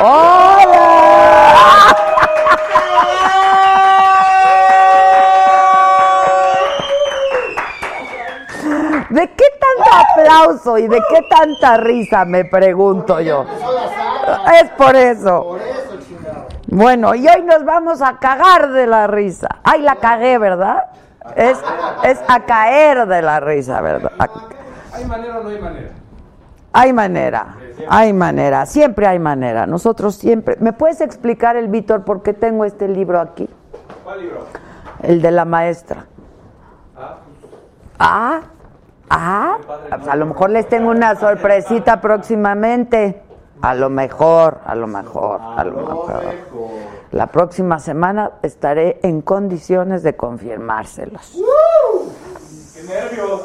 ¡Hola! 0.00 0.50
¿De 9.10 9.28
qué 9.28 9.44
tanto 9.58 9.90
aplauso 9.92 10.78
y 10.78 10.86
de 10.86 11.02
qué 11.10 11.22
tanta 11.28 11.76
risa, 11.78 12.24
me 12.24 12.44
pregunto 12.44 13.20
yo? 13.20 13.44
Es 14.62 14.70
por 14.70 14.94
eso. 14.94 15.58
Bueno, 16.68 17.14
y 17.16 17.26
hoy 17.26 17.42
nos 17.42 17.64
vamos 17.64 18.00
a 18.00 18.18
cagar 18.18 18.70
de 18.70 18.86
la 18.86 19.08
risa. 19.08 19.48
Ay, 19.64 19.82
la 19.82 19.96
cagué, 19.96 20.38
¿verdad? 20.38 20.84
Es, 21.34 21.58
es 22.04 22.20
a 22.28 22.40
caer 22.40 23.06
de 23.06 23.22
la 23.22 23.40
risa, 23.40 23.80
¿verdad? 23.80 24.12
¿Hay 24.92 25.04
manera 25.04 25.40
o 25.40 25.42
no 25.42 25.48
hay 25.48 25.60
manera? 25.60 25.88
Hay 26.72 26.92
manera, 26.92 27.56
hay 27.88 28.12
manera, 28.12 28.66
siempre 28.66 29.06
hay 29.06 29.18
manera. 29.18 29.66
Nosotros 29.66 30.14
siempre. 30.16 30.56
¿Me 30.60 30.72
puedes 30.72 31.00
explicar, 31.00 31.56
el 31.56 31.68
Víctor, 31.68 32.04
por 32.04 32.22
qué 32.22 32.32
tengo 32.32 32.64
este 32.64 32.88
libro 32.88 33.20
aquí? 33.20 33.48
¿Cuál 34.04 34.20
libro? 34.20 34.44
El 35.02 35.22
de 35.22 35.30
la 35.30 35.44
maestra. 35.44 36.06
Ah, 37.98 38.40
Ah, 39.12 39.58
ah, 39.58 39.58
pues 39.88 40.08
a 40.08 40.14
lo 40.14 40.26
mejor 40.26 40.50
les 40.50 40.68
tengo 40.68 40.90
una 40.90 41.16
sorpresita 41.16 42.00
próximamente. 42.00 43.22
A 43.60 43.74
lo 43.74 43.90
mejor, 43.90 44.60
a 44.64 44.74
lo 44.74 44.86
mejor, 44.86 45.40
a 45.42 45.64
lo 45.64 45.76
mejor. 45.76 46.22
La 47.10 47.26
próxima 47.26 47.80
semana 47.80 48.30
estaré 48.42 49.00
en 49.02 49.20
condiciones 49.20 50.04
de 50.04 50.16
confirmárselos. 50.16 51.36
¡Qué 52.72 52.82
nervios! 52.84 53.42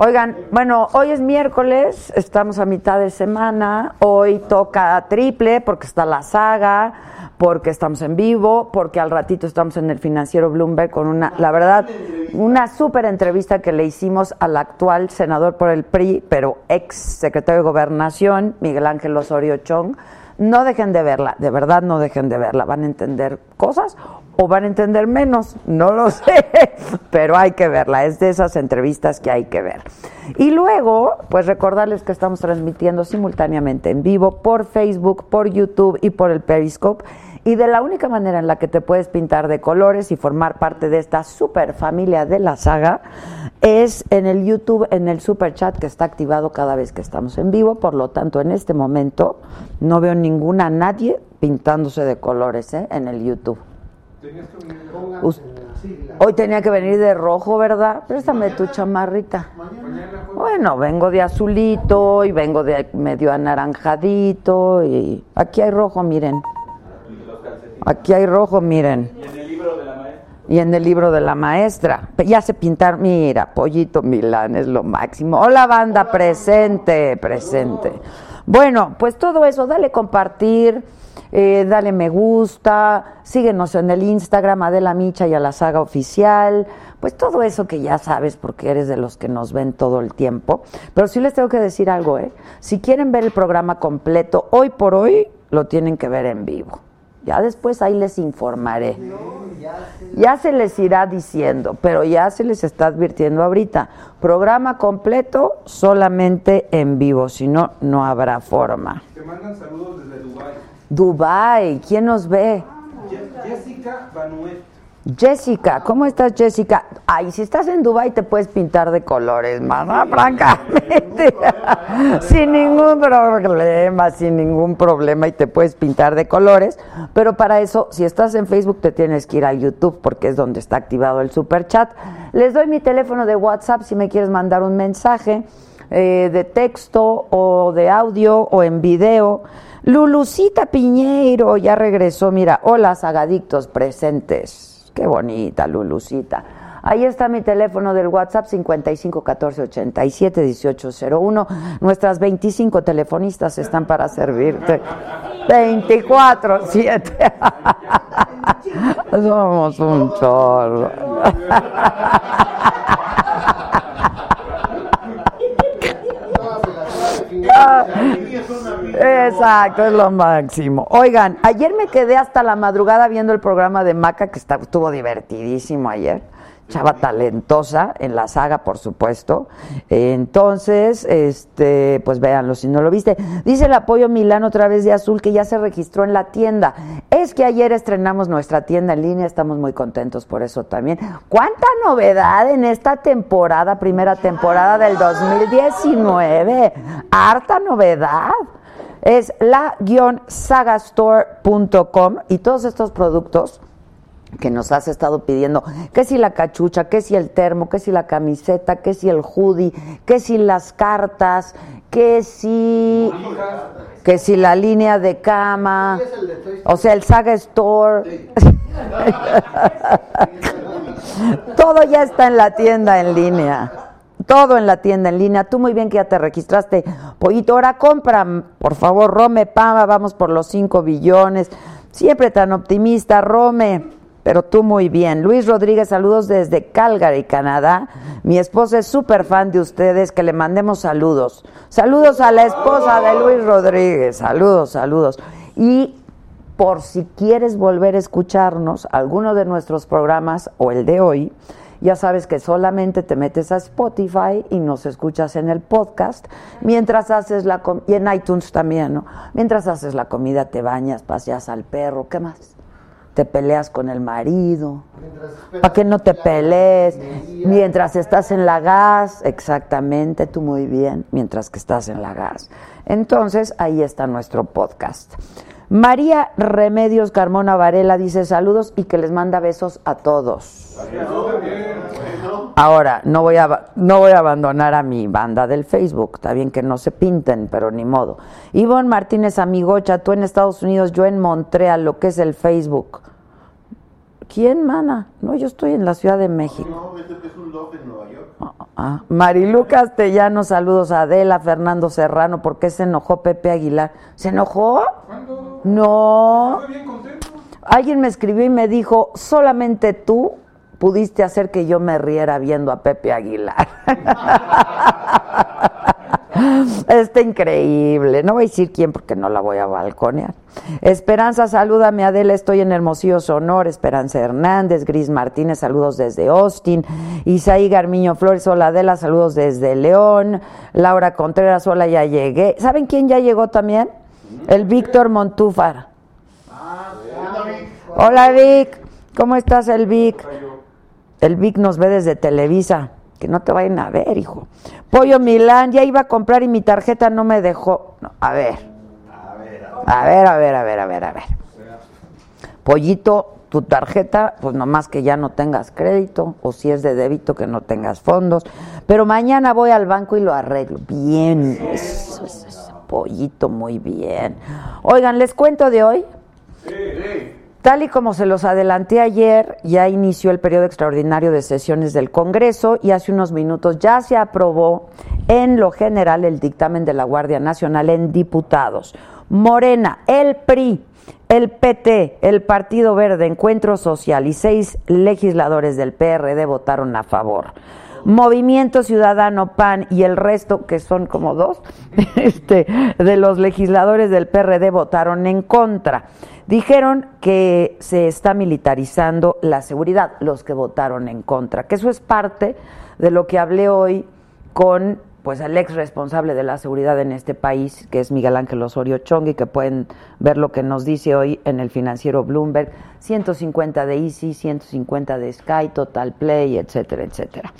Oigan, 0.00 0.36
bueno, 0.52 0.86
hoy 0.92 1.10
es 1.10 1.20
miércoles, 1.20 2.12
estamos 2.14 2.60
a 2.60 2.64
mitad 2.64 3.00
de 3.00 3.10
semana, 3.10 3.96
hoy 3.98 4.38
toca 4.38 5.04
triple 5.08 5.60
porque 5.60 5.88
está 5.88 6.06
la 6.06 6.22
saga, 6.22 6.92
porque 7.36 7.70
estamos 7.70 8.00
en 8.02 8.14
vivo, 8.14 8.70
porque 8.72 9.00
al 9.00 9.10
ratito 9.10 9.48
estamos 9.48 9.76
en 9.76 9.90
el 9.90 9.98
financiero 9.98 10.50
Bloomberg 10.50 10.92
con 10.92 11.08
una, 11.08 11.32
la 11.38 11.50
verdad, 11.50 11.88
una 12.32 12.68
súper 12.68 13.06
entrevista 13.06 13.58
que 13.58 13.72
le 13.72 13.86
hicimos 13.86 14.36
al 14.38 14.56
actual 14.56 15.10
senador 15.10 15.56
por 15.56 15.68
el 15.68 15.82
PRI, 15.82 16.22
pero 16.28 16.58
ex 16.68 16.94
secretario 16.94 17.62
de 17.64 17.68
Gobernación, 17.68 18.54
Miguel 18.60 18.86
Ángel 18.86 19.16
Osorio 19.16 19.56
Chong. 19.56 19.96
No 20.38 20.62
dejen 20.62 20.92
de 20.92 21.02
verla, 21.02 21.34
de 21.40 21.50
verdad 21.50 21.82
no 21.82 21.98
dejen 21.98 22.28
de 22.28 22.38
verla, 22.38 22.64
van 22.64 22.84
a 22.84 22.86
entender 22.86 23.40
cosas 23.56 23.96
o 24.36 24.46
van 24.46 24.62
a 24.62 24.66
entender 24.68 25.08
menos, 25.08 25.56
no 25.66 25.90
lo 25.90 26.10
sé, 26.12 26.46
pero 27.10 27.36
hay 27.36 27.52
que 27.52 27.66
verla, 27.66 28.04
es 28.04 28.20
de 28.20 28.28
esas 28.28 28.54
entrevistas 28.54 29.18
que 29.18 29.32
hay 29.32 29.46
que 29.46 29.62
ver. 29.62 29.82
Y 30.36 30.52
luego, 30.52 31.16
pues 31.28 31.46
recordarles 31.46 32.04
que 32.04 32.12
estamos 32.12 32.38
transmitiendo 32.38 33.04
simultáneamente 33.04 33.90
en 33.90 34.04
vivo 34.04 34.40
por 34.40 34.64
Facebook, 34.64 35.28
por 35.28 35.48
YouTube 35.50 35.98
y 36.02 36.10
por 36.10 36.30
el 36.30 36.40
Periscope. 36.40 37.04
Y 37.48 37.56
de 37.56 37.66
la 37.66 37.80
única 37.80 38.10
manera 38.10 38.40
en 38.40 38.46
la 38.46 38.56
que 38.56 38.68
te 38.68 38.82
puedes 38.82 39.08
pintar 39.08 39.48
de 39.48 39.58
colores 39.58 40.12
y 40.12 40.16
formar 40.16 40.58
parte 40.58 40.90
de 40.90 40.98
esta 40.98 41.24
super 41.24 41.72
familia 41.72 42.26
de 42.26 42.40
la 42.40 42.58
saga 42.58 43.00
es 43.62 44.04
en 44.10 44.26
el 44.26 44.44
YouTube, 44.44 44.86
en 44.90 45.08
el 45.08 45.22
super 45.22 45.54
chat 45.54 45.78
que 45.78 45.86
está 45.86 46.04
activado 46.04 46.52
cada 46.52 46.76
vez 46.76 46.92
que 46.92 47.00
estamos 47.00 47.38
en 47.38 47.50
vivo. 47.50 47.76
Por 47.76 47.94
lo 47.94 48.10
tanto, 48.10 48.42
en 48.42 48.50
este 48.50 48.74
momento 48.74 49.40
no 49.80 49.98
veo 49.98 50.14
ninguna 50.14 50.68
nadie 50.68 51.18
pintándose 51.40 52.04
de 52.04 52.16
colores 52.16 52.74
¿eh? 52.74 52.86
en 52.90 53.08
el 53.08 53.24
YouTube. 53.24 53.58
Hoy 56.18 56.32
tenía 56.34 56.60
que 56.60 56.68
venir 56.68 56.98
de 56.98 57.14
rojo, 57.14 57.56
¿verdad? 57.56 58.02
Préstame 58.06 58.50
tu 58.50 58.66
chamarrita. 58.66 59.52
Bueno, 60.34 60.76
vengo 60.76 61.10
de 61.10 61.22
azulito 61.22 62.26
y 62.26 62.32
vengo 62.32 62.62
de 62.62 62.90
medio 62.92 63.32
anaranjadito 63.32 64.84
y 64.84 65.24
aquí 65.34 65.62
hay 65.62 65.70
rojo, 65.70 66.02
miren. 66.02 66.42
Aquí 67.88 68.12
hay 68.12 68.26
rojo, 68.26 68.60
miren. 68.60 69.10
¿Y 69.16 69.24
en 69.24 69.38
el 69.38 69.48
libro 69.48 69.78
de 69.78 69.84
la 69.86 69.94
maestra? 69.94 70.24
Y 70.46 70.58
en 70.58 70.74
el 70.74 70.82
libro 70.82 71.10
de 71.10 71.20
la 71.22 71.34
maestra. 71.34 72.08
Ya 72.18 72.42
se 72.42 72.52
pintar, 72.52 72.98
mira, 72.98 73.54
Pollito 73.54 74.02
Milán 74.02 74.56
es 74.56 74.66
lo 74.66 74.82
máximo. 74.82 75.40
Hola 75.40 75.66
banda, 75.66 76.10
presente, 76.10 77.16
presente. 77.16 77.90
Bueno, 78.44 78.94
pues 78.98 79.16
todo 79.16 79.46
eso, 79.46 79.66
dale 79.66 79.90
compartir, 79.90 80.84
eh, 81.32 81.64
dale 81.66 81.92
me 81.92 82.10
gusta, 82.10 83.20
síguenos 83.22 83.74
en 83.74 83.90
el 83.90 84.02
Instagram, 84.02 84.64
Adela 84.64 84.92
Micha 84.92 85.26
y 85.26 85.32
a 85.32 85.40
la 85.40 85.52
saga 85.52 85.80
oficial. 85.80 86.66
Pues 87.00 87.16
todo 87.16 87.42
eso 87.42 87.66
que 87.66 87.80
ya 87.80 87.96
sabes 87.96 88.36
porque 88.36 88.70
eres 88.70 88.86
de 88.86 88.98
los 88.98 89.16
que 89.16 89.28
nos 89.28 89.54
ven 89.54 89.72
todo 89.72 90.00
el 90.00 90.12
tiempo. 90.12 90.62
Pero 90.92 91.08
sí 91.08 91.20
les 91.20 91.32
tengo 91.32 91.48
que 91.48 91.58
decir 91.58 91.88
algo, 91.88 92.18
¿eh? 92.18 92.32
Si 92.60 92.80
quieren 92.80 93.12
ver 93.12 93.24
el 93.24 93.30
programa 93.30 93.78
completo, 93.78 94.46
hoy 94.50 94.68
por 94.68 94.94
hoy 94.94 95.28
lo 95.48 95.68
tienen 95.68 95.96
que 95.96 96.10
ver 96.10 96.26
en 96.26 96.44
vivo. 96.44 96.80
Ya 97.28 97.42
después 97.42 97.82
ahí 97.82 97.94
les 97.94 98.18
informaré. 98.18 98.96
Ya 100.16 100.36
se 100.38 100.50
les 100.50 100.78
irá 100.78 101.06
diciendo, 101.06 101.76
pero 101.80 102.02
ya 102.02 102.30
se 102.30 102.42
les 102.42 102.64
está 102.64 102.86
advirtiendo 102.86 103.42
ahorita. 103.42 103.88
Programa 104.20 104.78
completo 104.78 105.58
solamente 105.66 106.66
en 106.70 106.98
vivo, 106.98 107.28
si 107.28 107.46
no, 107.46 107.72
no 107.82 108.04
habrá 108.06 108.40
forma. 108.40 109.02
Te 109.14 109.20
mandan 109.20 109.54
saludos 109.56 110.00
desde 110.08 110.22
Dubái. 110.24 110.54
Dubai, 110.88 111.80
¿quién 111.86 112.06
nos 112.06 112.26
ve? 112.28 112.64
Je- 113.10 113.48
Jessica 113.48 114.08
Banuet. 114.14 114.62
Jessica, 115.16 115.80
¿cómo 115.84 116.04
estás 116.04 116.34
Jessica? 116.36 116.84
Ay, 117.06 117.32
si 117.32 117.40
estás 117.40 117.66
en 117.66 117.82
Dubai 117.82 118.10
te 118.10 118.22
puedes 118.22 118.46
pintar 118.46 118.90
de 118.90 119.04
colores, 119.04 119.58
mamá, 119.62 120.04
francamente. 120.04 121.34
sin 122.20 122.52
ningún 122.52 123.00
problema, 123.00 124.10
sin 124.10 124.36
ningún 124.36 124.76
problema 124.76 125.26
y 125.26 125.32
te 125.32 125.46
puedes 125.46 125.76
pintar 125.76 126.14
de 126.14 126.28
colores, 126.28 126.78
pero 127.14 127.38
para 127.38 127.62
eso 127.62 127.88
si 127.90 128.04
estás 128.04 128.34
en 128.34 128.46
Facebook 128.46 128.82
te 128.82 128.92
tienes 128.92 129.26
que 129.26 129.38
ir 129.38 129.46
a 129.46 129.54
YouTube 129.54 129.98
porque 130.02 130.28
es 130.28 130.36
donde 130.36 130.60
está 130.60 130.76
activado 130.76 131.22
el 131.22 131.30
super 131.30 131.66
chat. 131.66 131.90
Les 132.32 132.52
doy 132.52 132.66
mi 132.66 132.80
teléfono 132.80 133.24
de 133.24 133.34
WhatsApp 133.34 133.84
si 133.84 133.94
me 133.94 134.10
quieres 134.10 134.28
mandar 134.28 134.62
un 134.62 134.76
mensaje 134.76 135.42
eh, 135.90 136.28
de 136.30 136.44
texto 136.44 137.28
o 137.30 137.72
de 137.72 137.88
audio 137.88 138.40
o 138.40 138.62
en 138.62 138.82
video. 138.82 139.44
Lulucita 139.84 140.66
Piñeiro 140.66 141.56
ya 141.56 141.76
regresó, 141.76 142.30
mira, 142.30 142.60
hola 142.62 142.94
sagadictos 142.94 143.68
presentes. 143.68 144.67
Qué 144.98 145.06
bonita, 145.06 145.68
Lulucita. 145.68 146.42
Ahí 146.82 147.04
está 147.04 147.28
mi 147.28 147.40
teléfono 147.42 147.94
del 147.94 148.08
WhatsApp 148.08 148.46
55 148.46 149.22
14 149.22 149.62
87 149.62 150.42
18 150.42 150.88
01. 151.08 151.46
Nuestras 151.80 152.18
25 152.18 152.82
telefonistas 152.82 153.58
están 153.58 153.86
para 153.86 154.08
servirte. 154.08 154.82
24 155.48 156.66
7. 156.66 157.32
Somos 159.12 159.78
un 159.78 160.12
chorro. 160.14 160.90
Exacto, 168.94 169.84
es 169.84 169.92
lo 169.92 170.10
máximo. 170.10 170.86
Oigan, 170.90 171.38
ayer 171.42 171.72
me 171.74 171.86
quedé 171.86 172.16
hasta 172.16 172.42
la 172.42 172.56
madrugada 172.56 173.08
viendo 173.08 173.32
el 173.32 173.40
programa 173.40 173.84
de 173.84 173.94
Maca, 173.94 174.28
que 174.28 174.38
estuvo 174.38 174.90
divertidísimo 174.90 175.88
ayer. 175.88 176.22
Chava 176.68 176.94
talentosa 176.94 177.94
en 177.98 178.14
la 178.14 178.28
saga, 178.28 178.58
por 178.58 178.78
supuesto. 178.78 179.48
Entonces, 179.88 181.04
este, 181.04 182.00
pues 182.04 182.20
véanlo 182.20 182.54
si 182.54 182.68
no 182.68 182.82
lo 182.82 182.90
viste. 182.90 183.16
Dice 183.44 183.66
el 183.66 183.72
apoyo 183.72 184.08
Milán 184.08 184.44
otra 184.44 184.68
vez 184.68 184.84
de 184.84 184.92
Azul 184.92 185.22
que 185.22 185.32
ya 185.32 185.44
se 185.44 185.58
registró 185.58 186.04
en 186.04 186.12
la 186.12 186.24
tienda. 186.24 186.74
Es 187.10 187.34
que 187.34 187.44
ayer 187.44 187.72
estrenamos 187.72 188.28
nuestra 188.28 188.62
tienda 188.62 188.92
en 188.92 189.02
línea, 189.02 189.26
estamos 189.26 189.58
muy 189.58 189.72
contentos 189.72 190.26
por 190.26 190.42
eso 190.42 190.64
también. 190.64 190.98
¿Cuánta 191.28 191.66
novedad 191.84 192.50
en 192.50 192.64
esta 192.64 192.98
temporada, 192.98 193.78
primera 193.78 194.16
temporada 194.16 194.78
del 194.78 194.98
2019? 194.98 196.72
Harta 197.10 197.60
novedad 197.60 198.32
es 199.02 199.32
la-sagastore.com 199.40 202.16
y 202.28 202.38
todos 202.38 202.64
estos 202.64 202.90
productos 202.90 203.60
que 204.40 204.50
nos 204.50 204.72
has 204.72 204.88
estado 204.88 205.24
pidiendo, 205.24 205.64
que 205.92 206.04
si 206.04 206.18
la 206.18 206.32
cachucha, 206.32 206.88
que 206.88 207.00
si 207.00 207.16
el 207.16 207.30
termo, 207.30 207.68
que 207.68 207.78
si 207.78 207.90
la 207.90 208.06
camiseta, 208.06 208.76
que 208.76 208.94
si 208.94 209.08
el 209.08 209.22
hoodie, 209.22 209.72
que 210.04 210.20
si 210.20 210.38
las 210.38 210.72
cartas, 210.72 211.54
que 211.90 212.22
si 212.22 213.10
que 214.04 214.18
si 214.18 214.36
la 214.36 214.54
línea 214.56 214.98
de 214.98 215.20
cama, 215.20 216.00
o 216.64 216.76
sea, 216.78 216.92
el 216.94 217.02
Saga 217.02 217.34
Store. 217.34 218.30
Todo 221.56 221.82
ya 221.82 222.04
está 222.04 222.28
en 222.28 222.36
la 222.36 222.52
tienda 222.52 223.00
en 223.00 223.14
línea. 223.14 223.72
Todo 224.26 224.56
en 224.56 224.66
la 224.66 224.78
tienda 224.78 225.08
en 225.10 225.18
línea. 225.18 225.44
Tú 225.44 225.58
muy 225.58 225.74
bien 225.74 225.90
que 225.90 225.96
ya 225.96 226.04
te 226.04 226.16
registraste. 226.18 226.84
Pollito, 227.18 227.54
ahora 227.54 227.76
compra, 227.76 228.26
por 228.58 228.74
favor, 228.76 229.12
Rome 229.12 229.46
Pama, 229.46 229.84
vamos 229.86 230.14
por 230.14 230.30
los 230.30 230.46
5 230.46 230.82
billones. 230.82 231.50
Siempre 231.90 232.30
tan 232.30 232.52
optimista, 232.52 233.20
Rome. 233.20 233.97
Pero 234.28 234.42
tú 234.42 234.62
muy 234.62 234.90
bien. 234.90 235.22
Luis 235.22 235.46
Rodríguez, 235.46 235.88
saludos 235.88 236.28
desde 236.28 236.66
Calgary, 236.66 237.24
Canadá. 237.24 237.88
Mi 238.24 238.38
esposa 238.38 238.80
es 238.80 238.86
súper 238.86 239.24
fan 239.24 239.50
de 239.52 239.58
ustedes, 239.58 240.12
que 240.12 240.22
le 240.22 240.34
mandemos 240.34 240.80
saludos. 240.80 241.46
Saludos 241.70 242.20
a 242.20 242.30
la 242.30 242.44
esposa 242.44 243.00
de 243.00 243.18
Luis 243.18 243.42
Rodríguez, 243.42 244.18
saludos, 244.18 244.72
saludos. 244.72 245.18
Y 245.56 245.94
por 246.58 246.82
si 246.82 247.06
quieres 247.16 247.56
volver 247.56 247.94
a 247.94 247.98
escucharnos, 248.00 248.86
alguno 248.92 249.34
de 249.34 249.46
nuestros 249.46 249.86
programas 249.86 250.50
o 250.58 250.72
el 250.72 250.84
de 250.84 251.00
hoy, 251.00 251.32
ya 251.80 251.96
sabes 251.96 252.26
que 252.26 252.38
solamente 252.38 253.02
te 253.02 253.16
metes 253.16 253.50
a 253.50 253.56
Spotify 253.56 254.44
y 254.50 254.60
nos 254.60 254.84
escuchas 254.84 255.36
en 255.36 255.48
el 255.48 255.60
podcast 255.60 256.26
mientras 256.60 257.10
haces 257.10 257.46
la 257.46 257.62
y 257.86 257.94
en 257.94 258.12
iTunes 258.12 258.52
también, 258.52 258.92
¿no? 258.92 259.06
Mientras 259.32 259.66
haces 259.66 259.94
la 259.94 260.04
comida, 260.04 260.50
te 260.50 260.60
bañas, 260.60 261.02
paseas 261.02 261.48
al 261.48 261.64
perro, 261.64 262.10
¿qué 262.10 262.20
más? 262.20 262.57
Te 263.18 263.24
peleas 263.24 263.68
con 263.68 263.90
el 263.90 264.00
marido. 264.00 264.84
Para 265.50 265.72
que 265.72 265.82
no 265.82 265.98
te 265.98 266.14
pelees. 266.14 266.96
Mientras 267.44 267.96
estás 267.96 268.30
en 268.30 268.46
la 268.46 268.60
gas, 268.60 269.22
exactamente, 269.24 270.28
tú 270.28 270.40
muy 270.40 270.68
bien, 270.68 271.04
mientras 271.10 271.50
que 271.50 271.58
estás 271.58 271.88
en 271.88 272.00
la 272.00 272.14
gas. 272.14 272.48
Entonces, 272.86 273.54
ahí 273.58 273.82
está 273.82 274.06
nuestro 274.06 274.44
podcast. 274.44 275.14
María 275.70 276.30
Remedios 276.38 277.10
Carmona 277.10 277.54
Varela 277.56 277.98
dice 277.98 278.24
saludos 278.24 278.72
y 278.74 278.84
que 278.84 278.96
les 278.96 279.12
manda 279.12 279.38
besos 279.38 279.80
a 279.84 279.96
todos. 279.96 280.78
Ahora, 282.56 283.02
no 283.04 283.20
voy, 283.20 283.36
a, 283.36 283.66
no 283.76 283.98
voy 283.98 284.12
a 284.12 284.18
abandonar 284.18 284.72
a 284.72 284.82
mi 284.82 285.06
banda 285.08 285.46
del 285.46 285.64
Facebook, 285.64 286.12
está 286.14 286.32
bien 286.32 286.50
que 286.50 286.62
no 286.62 286.78
se 286.78 286.90
pinten, 286.90 287.48
pero 287.50 287.70
ni 287.70 287.84
modo. 287.84 288.16
Ivonne 288.54 288.88
Martínez 288.88 289.38
Amigocha, 289.38 289.98
tú 289.98 290.12
en 290.12 290.22
Estados 290.22 290.62
Unidos, 290.62 290.92
yo 290.92 291.04
en 291.04 291.18
Montreal, 291.18 291.84
lo 291.84 291.98
que 291.98 292.08
es 292.08 292.18
el 292.18 292.32
Facebook. 292.32 293.02
¿Quién, 294.32 294.66
mana? 294.66 295.08
No, 295.22 295.34
yo 295.34 295.46
estoy 295.46 295.72
en 295.72 295.84
la 295.84 295.94
Ciudad 295.94 296.18
de 296.18 296.28
México. 296.28 296.68
No, 296.68 296.98
es 296.98 297.36
un 297.36 297.50
love 297.50 297.74
en 297.74 297.88
Nueva 297.88 298.10
York. 298.10 298.28
Ah, 298.40 298.52
ah. 298.76 299.02
Marilu 299.08 299.66
Castellano, 299.66 300.44
saludos 300.44 300.92
a 300.92 301.02
Adela, 301.02 301.40
Fernando 301.40 301.88
Serrano, 301.88 302.42
¿por 302.42 302.58
qué 302.58 302.70
se 302.70 302.82
enojó 302.82 303.22
Pepe 303.22 303.50
Aguilar? 303.50 303.92
¿Se 304.16 304.28
enojó? 304.28 304.82
¿Cuándo? 305.06 305.60
No. 305.64 306.60
Bien 306.68 306.86
contento. 306.86 307.28
Alguien 307.62 308.00
me 308.00 308.08
escribió 308.08 308.44
y 308.44 308.50
me 308.50 308.68
dijo, 308.68 309.12
solamente 309.14 309.94
tú 309.94 310.34
pudiste 310.78 311.24
hacer 311.24 311.50
que 311.50 311.66
yo 311.66 311.80
me 311.80 311.98
riera 311.98 312.38
viendo 312.38 312.70
a 312.70 312.82
Pepe 312.82 313.12
Aguilar. 313.12 313.66
Está 316.88 317.20
increíble. 317.20 318.22
No 318.22 318.34
voy 318.34 318.44
a 318.44 318.46
decir 318.46 318.72
quién 318.72 318.92
porque 318.92 319.16
no 319.16 319.28
la 319.28 319.40
voy 319.40 319.58
a 319.58 319.66
balconear. 319.66 320.34
Esperanza, 320.80 321.46
salúdame 321.48 322.04
Adela, 322.04 322.34
estoy 322.34 322.60
en 322.60 322.72
Hermosillo, 322.72 323.20
Sonor. 323.20 323.66
Esperanza 323.66 324.20
Hernández, 324.20 324.84
Gris 324.84 325.10
Martínez, 325.10 325.60
saludos 325.60 325.96
desde 325.96 326.28
Austin. 326.28 326.84
Isaí 327.24 327.68
Garmiño 327.68 328.14
Flores, 328.14 328.46
hola 328.46 328.68
Adela, 328.68 328.96
saludos 328.96 329.34
desde 329.34 329.76
León. 329.76 330.40
Laura 330.72 331.14
Contreras, 331.14 331.66
hola, 331.66 331.86
ya 331.86 332.04
llegué. 332.04 332.56
¿Saben 332.58 332.86
quién 332.86 333.08
ya 333.08 333.18
llegó 333.18 333.48
también? 333.48 333.90
El 334.46 334.64
Víctor 334.64 335.08
Montúfar. 335.08 335.88
Hola 337.96 338.30
Vic, 338.30 338.78
¿cómo 339.16 339.36
estás 339.36 339.68
el 339.68 339.86
Vic? 339.86 340.24
El 341.20 341.36
Vic 341.36 341.58
nos 341.58 341.78
ve 341.78 341.88
desde 341.88 342.14
Televisa. 342.14 342.92
Que 343.18 343.28
no 343.28 343.40
te 343.40 343.52
vayan 343.52 343.78
a 343.78 343.90
ver, 343.90 344.16
hijo. 344.16 344.46
Pollo 344.90 345.18
Milán, 345.18 345.72
ya 345.72 345.82
iba 345.84 346.00
a 346.00 346.04
comprar 346.08 346.42
y 346.42 346.48
mi 346.48 346.60
tarjeta 346.60 347.10
no 347.10 347.24
me 347.24 347.42
dejó. 347.42 347.96
ver. 348.00 348.08
A 348.20 348.34
ver, 348.34 349.64
a 349.86 350.04
ver, 350.04 350.26
a 350.26 350.36
ver, 350.36 350.54
a 350.54 350.62
ver, 350.62 350.80
a 350.80 350.86
ver, 350.86 351.04
a 351.04 351.12
ver. 351.12 351.22
Pollito, 352.62 353.34
tu 353.48 353.62
tarjeta, 353.62 354.34
pues 354.40 354.54
nomás 354.54 354.88
que 354.88 355.02
ya 355.02 355.16
no 355.16 355.30
tengas 355.30 355.70
crédito, 355.70 356.34
o 356.42 356.52
si 356.52 356.70
es 356.70 356.82
de 356.82 356.94
débito, 356.94 357.34
que 357.34 357.46
no 357.46 357.62
tengas 357.62 358.00
fondos. 358.00 358.44
Pero 358.86 359.06
mañana 359.06 359.54
voy 359.54 359.70
al 359.70 359.86
banco 359.86 360.16
y 360.16 360.20
lo 360.20 360.34
arreglo. 360.34 360.78
Bien. 360.86 361.58
Eso, 361.72 362.26
pollito, 362.86 363.48
muy 363.48 363.78
bien. 363.78 364.36
Oigan, 364.82 365.18
¿les 365.18 365.34
cuento 365.34 365.70
de 365.70 365.82
hoy? 365.82 366.04
Sí. 366.66 367.37
Tal 367.62 367.82
y 367.82 367.88
como 367.88 368.14
se 368.14 368.24
los 368.24 368.44
adelanté 368.44 369.00
ayer, 369.00 369.56
ya 369.64 369.88
inició 369.88 370.30
el 370.30 370.38
periodo 370.38 370.64
extraordinario 370.64 371.32
de 371.32 371.42
sesiones 371.42 371.92
del 371.92 372.10
Congreso 372.10 372.78
y 372.82 372.92
hace 372.92 373.12
unos 373.12 373.32
minutos 373.32 373.78
ya 373.80 374.00
se 374.00 374.16
aprobó 374.16 374.90
en 375.26 375.58
lo 375.58 375.72
general 375.72 376.24
el 376.24 376.38
dictamen 376.38 376.84
de 376.84 376.94
la 376.94 377.04
Guardia 377.04 377.40
Nacional 377.40 377.90
en 377.90 378.12
diputados. 378.12 378.94
Morena, 379.28 379.98
el 380.06 380.36
PRI, 380.36 380.84
el 381.28 381.50
PT, 381.50 382.18
el 382.22 382.42
Partido 382.42 382.94
Verde, 382.94 383.26
Encuentro 383.26 383.76
Social 383.76 384.26
y 384.28 384.32
seis 384.32 384.78
legisladores 384.86 385.76
del 385.76 385.92
PRD 385.92 386.46
votaron 386.46 386.94
a 386.94 387.02
favor. 387.02 387.52
Movimiento 388.04 388.82
Ciudadano 388.82 389.54
PAN 389.56 389.86
y 389.90 390.02
el 390.02 390.16
resto, 390.16 390.66
que 390.66 390.78
son 390.78 391.06
como 391.06 391.34
dos, 391.34 391.62
este, 392.16 392.66
de 392.98 393.16
los 393.16 393.38
legisladores 393.38 394.10
del 394.10 394.28
PRD 394.28 394.70
votaron 394.70 395.26
en 395.26 395.42
contra. 395.42 396.04
Dijeron 396.46 397.06
que 397.20 397.76
se 397.80 398.08
está 398.08 398.32
militarizando 398.34 399.36
la 399.42 399.62
seguridad, 399.62 400.12
los 400.20 400.44
que 400.44 400.54
votaron 400.54 401.08
en 401.08 401.22
contra, 401.22 401.64
que 401.64 401.74
eso 401.74 401.90
es 401.90 402.00
parte 402.00 402.56
de 402.98 403.10
lo 403.10 403.26
que 403.26 403.38
hablé 403.38 403.68
hoy 403.68 404.06
con 404.52 404.98
pues 405.22 405.40
el 405.40 405.58
ex 405.58 405.74
responsable 405.74 406.32
de 406.32 406.42
la 406.42 406.56
seguridad 406.56 406.98
en 407.00 407.12
este 407.12 407.34
país, 407.34 407.86
que 407.90 408.00
es 408.00 408.10
Miguel 408.10 408.34
Ángel 408.34 408.62
Osorio 408.62 408.96
Chong, 408.96 409.28
y 409.28 409.34
que 409.34 409.44
pueden 409.44 409.86
ver 410.20 410.38
lo 410.38 410.52
que 410.52 410.62
nos 410.62 410.86
dice 410.86 411.14
hoy 411.14 411.38
en 411.44 411.60
el 411.60 411.68
financiero 411.68 412.24
Bloomberg, 412.24 412.70
150 413.00 413.84
de 413.84 413.98
Easy, 413.98 414.32
150 414.32 415.18
de 415.18 415.32
Sky, 415.32 415.68
Total 415.74 416.14
Play, 416.14 416.56
etcétera, 416.56 417.04
etcétera. 417.04 417.52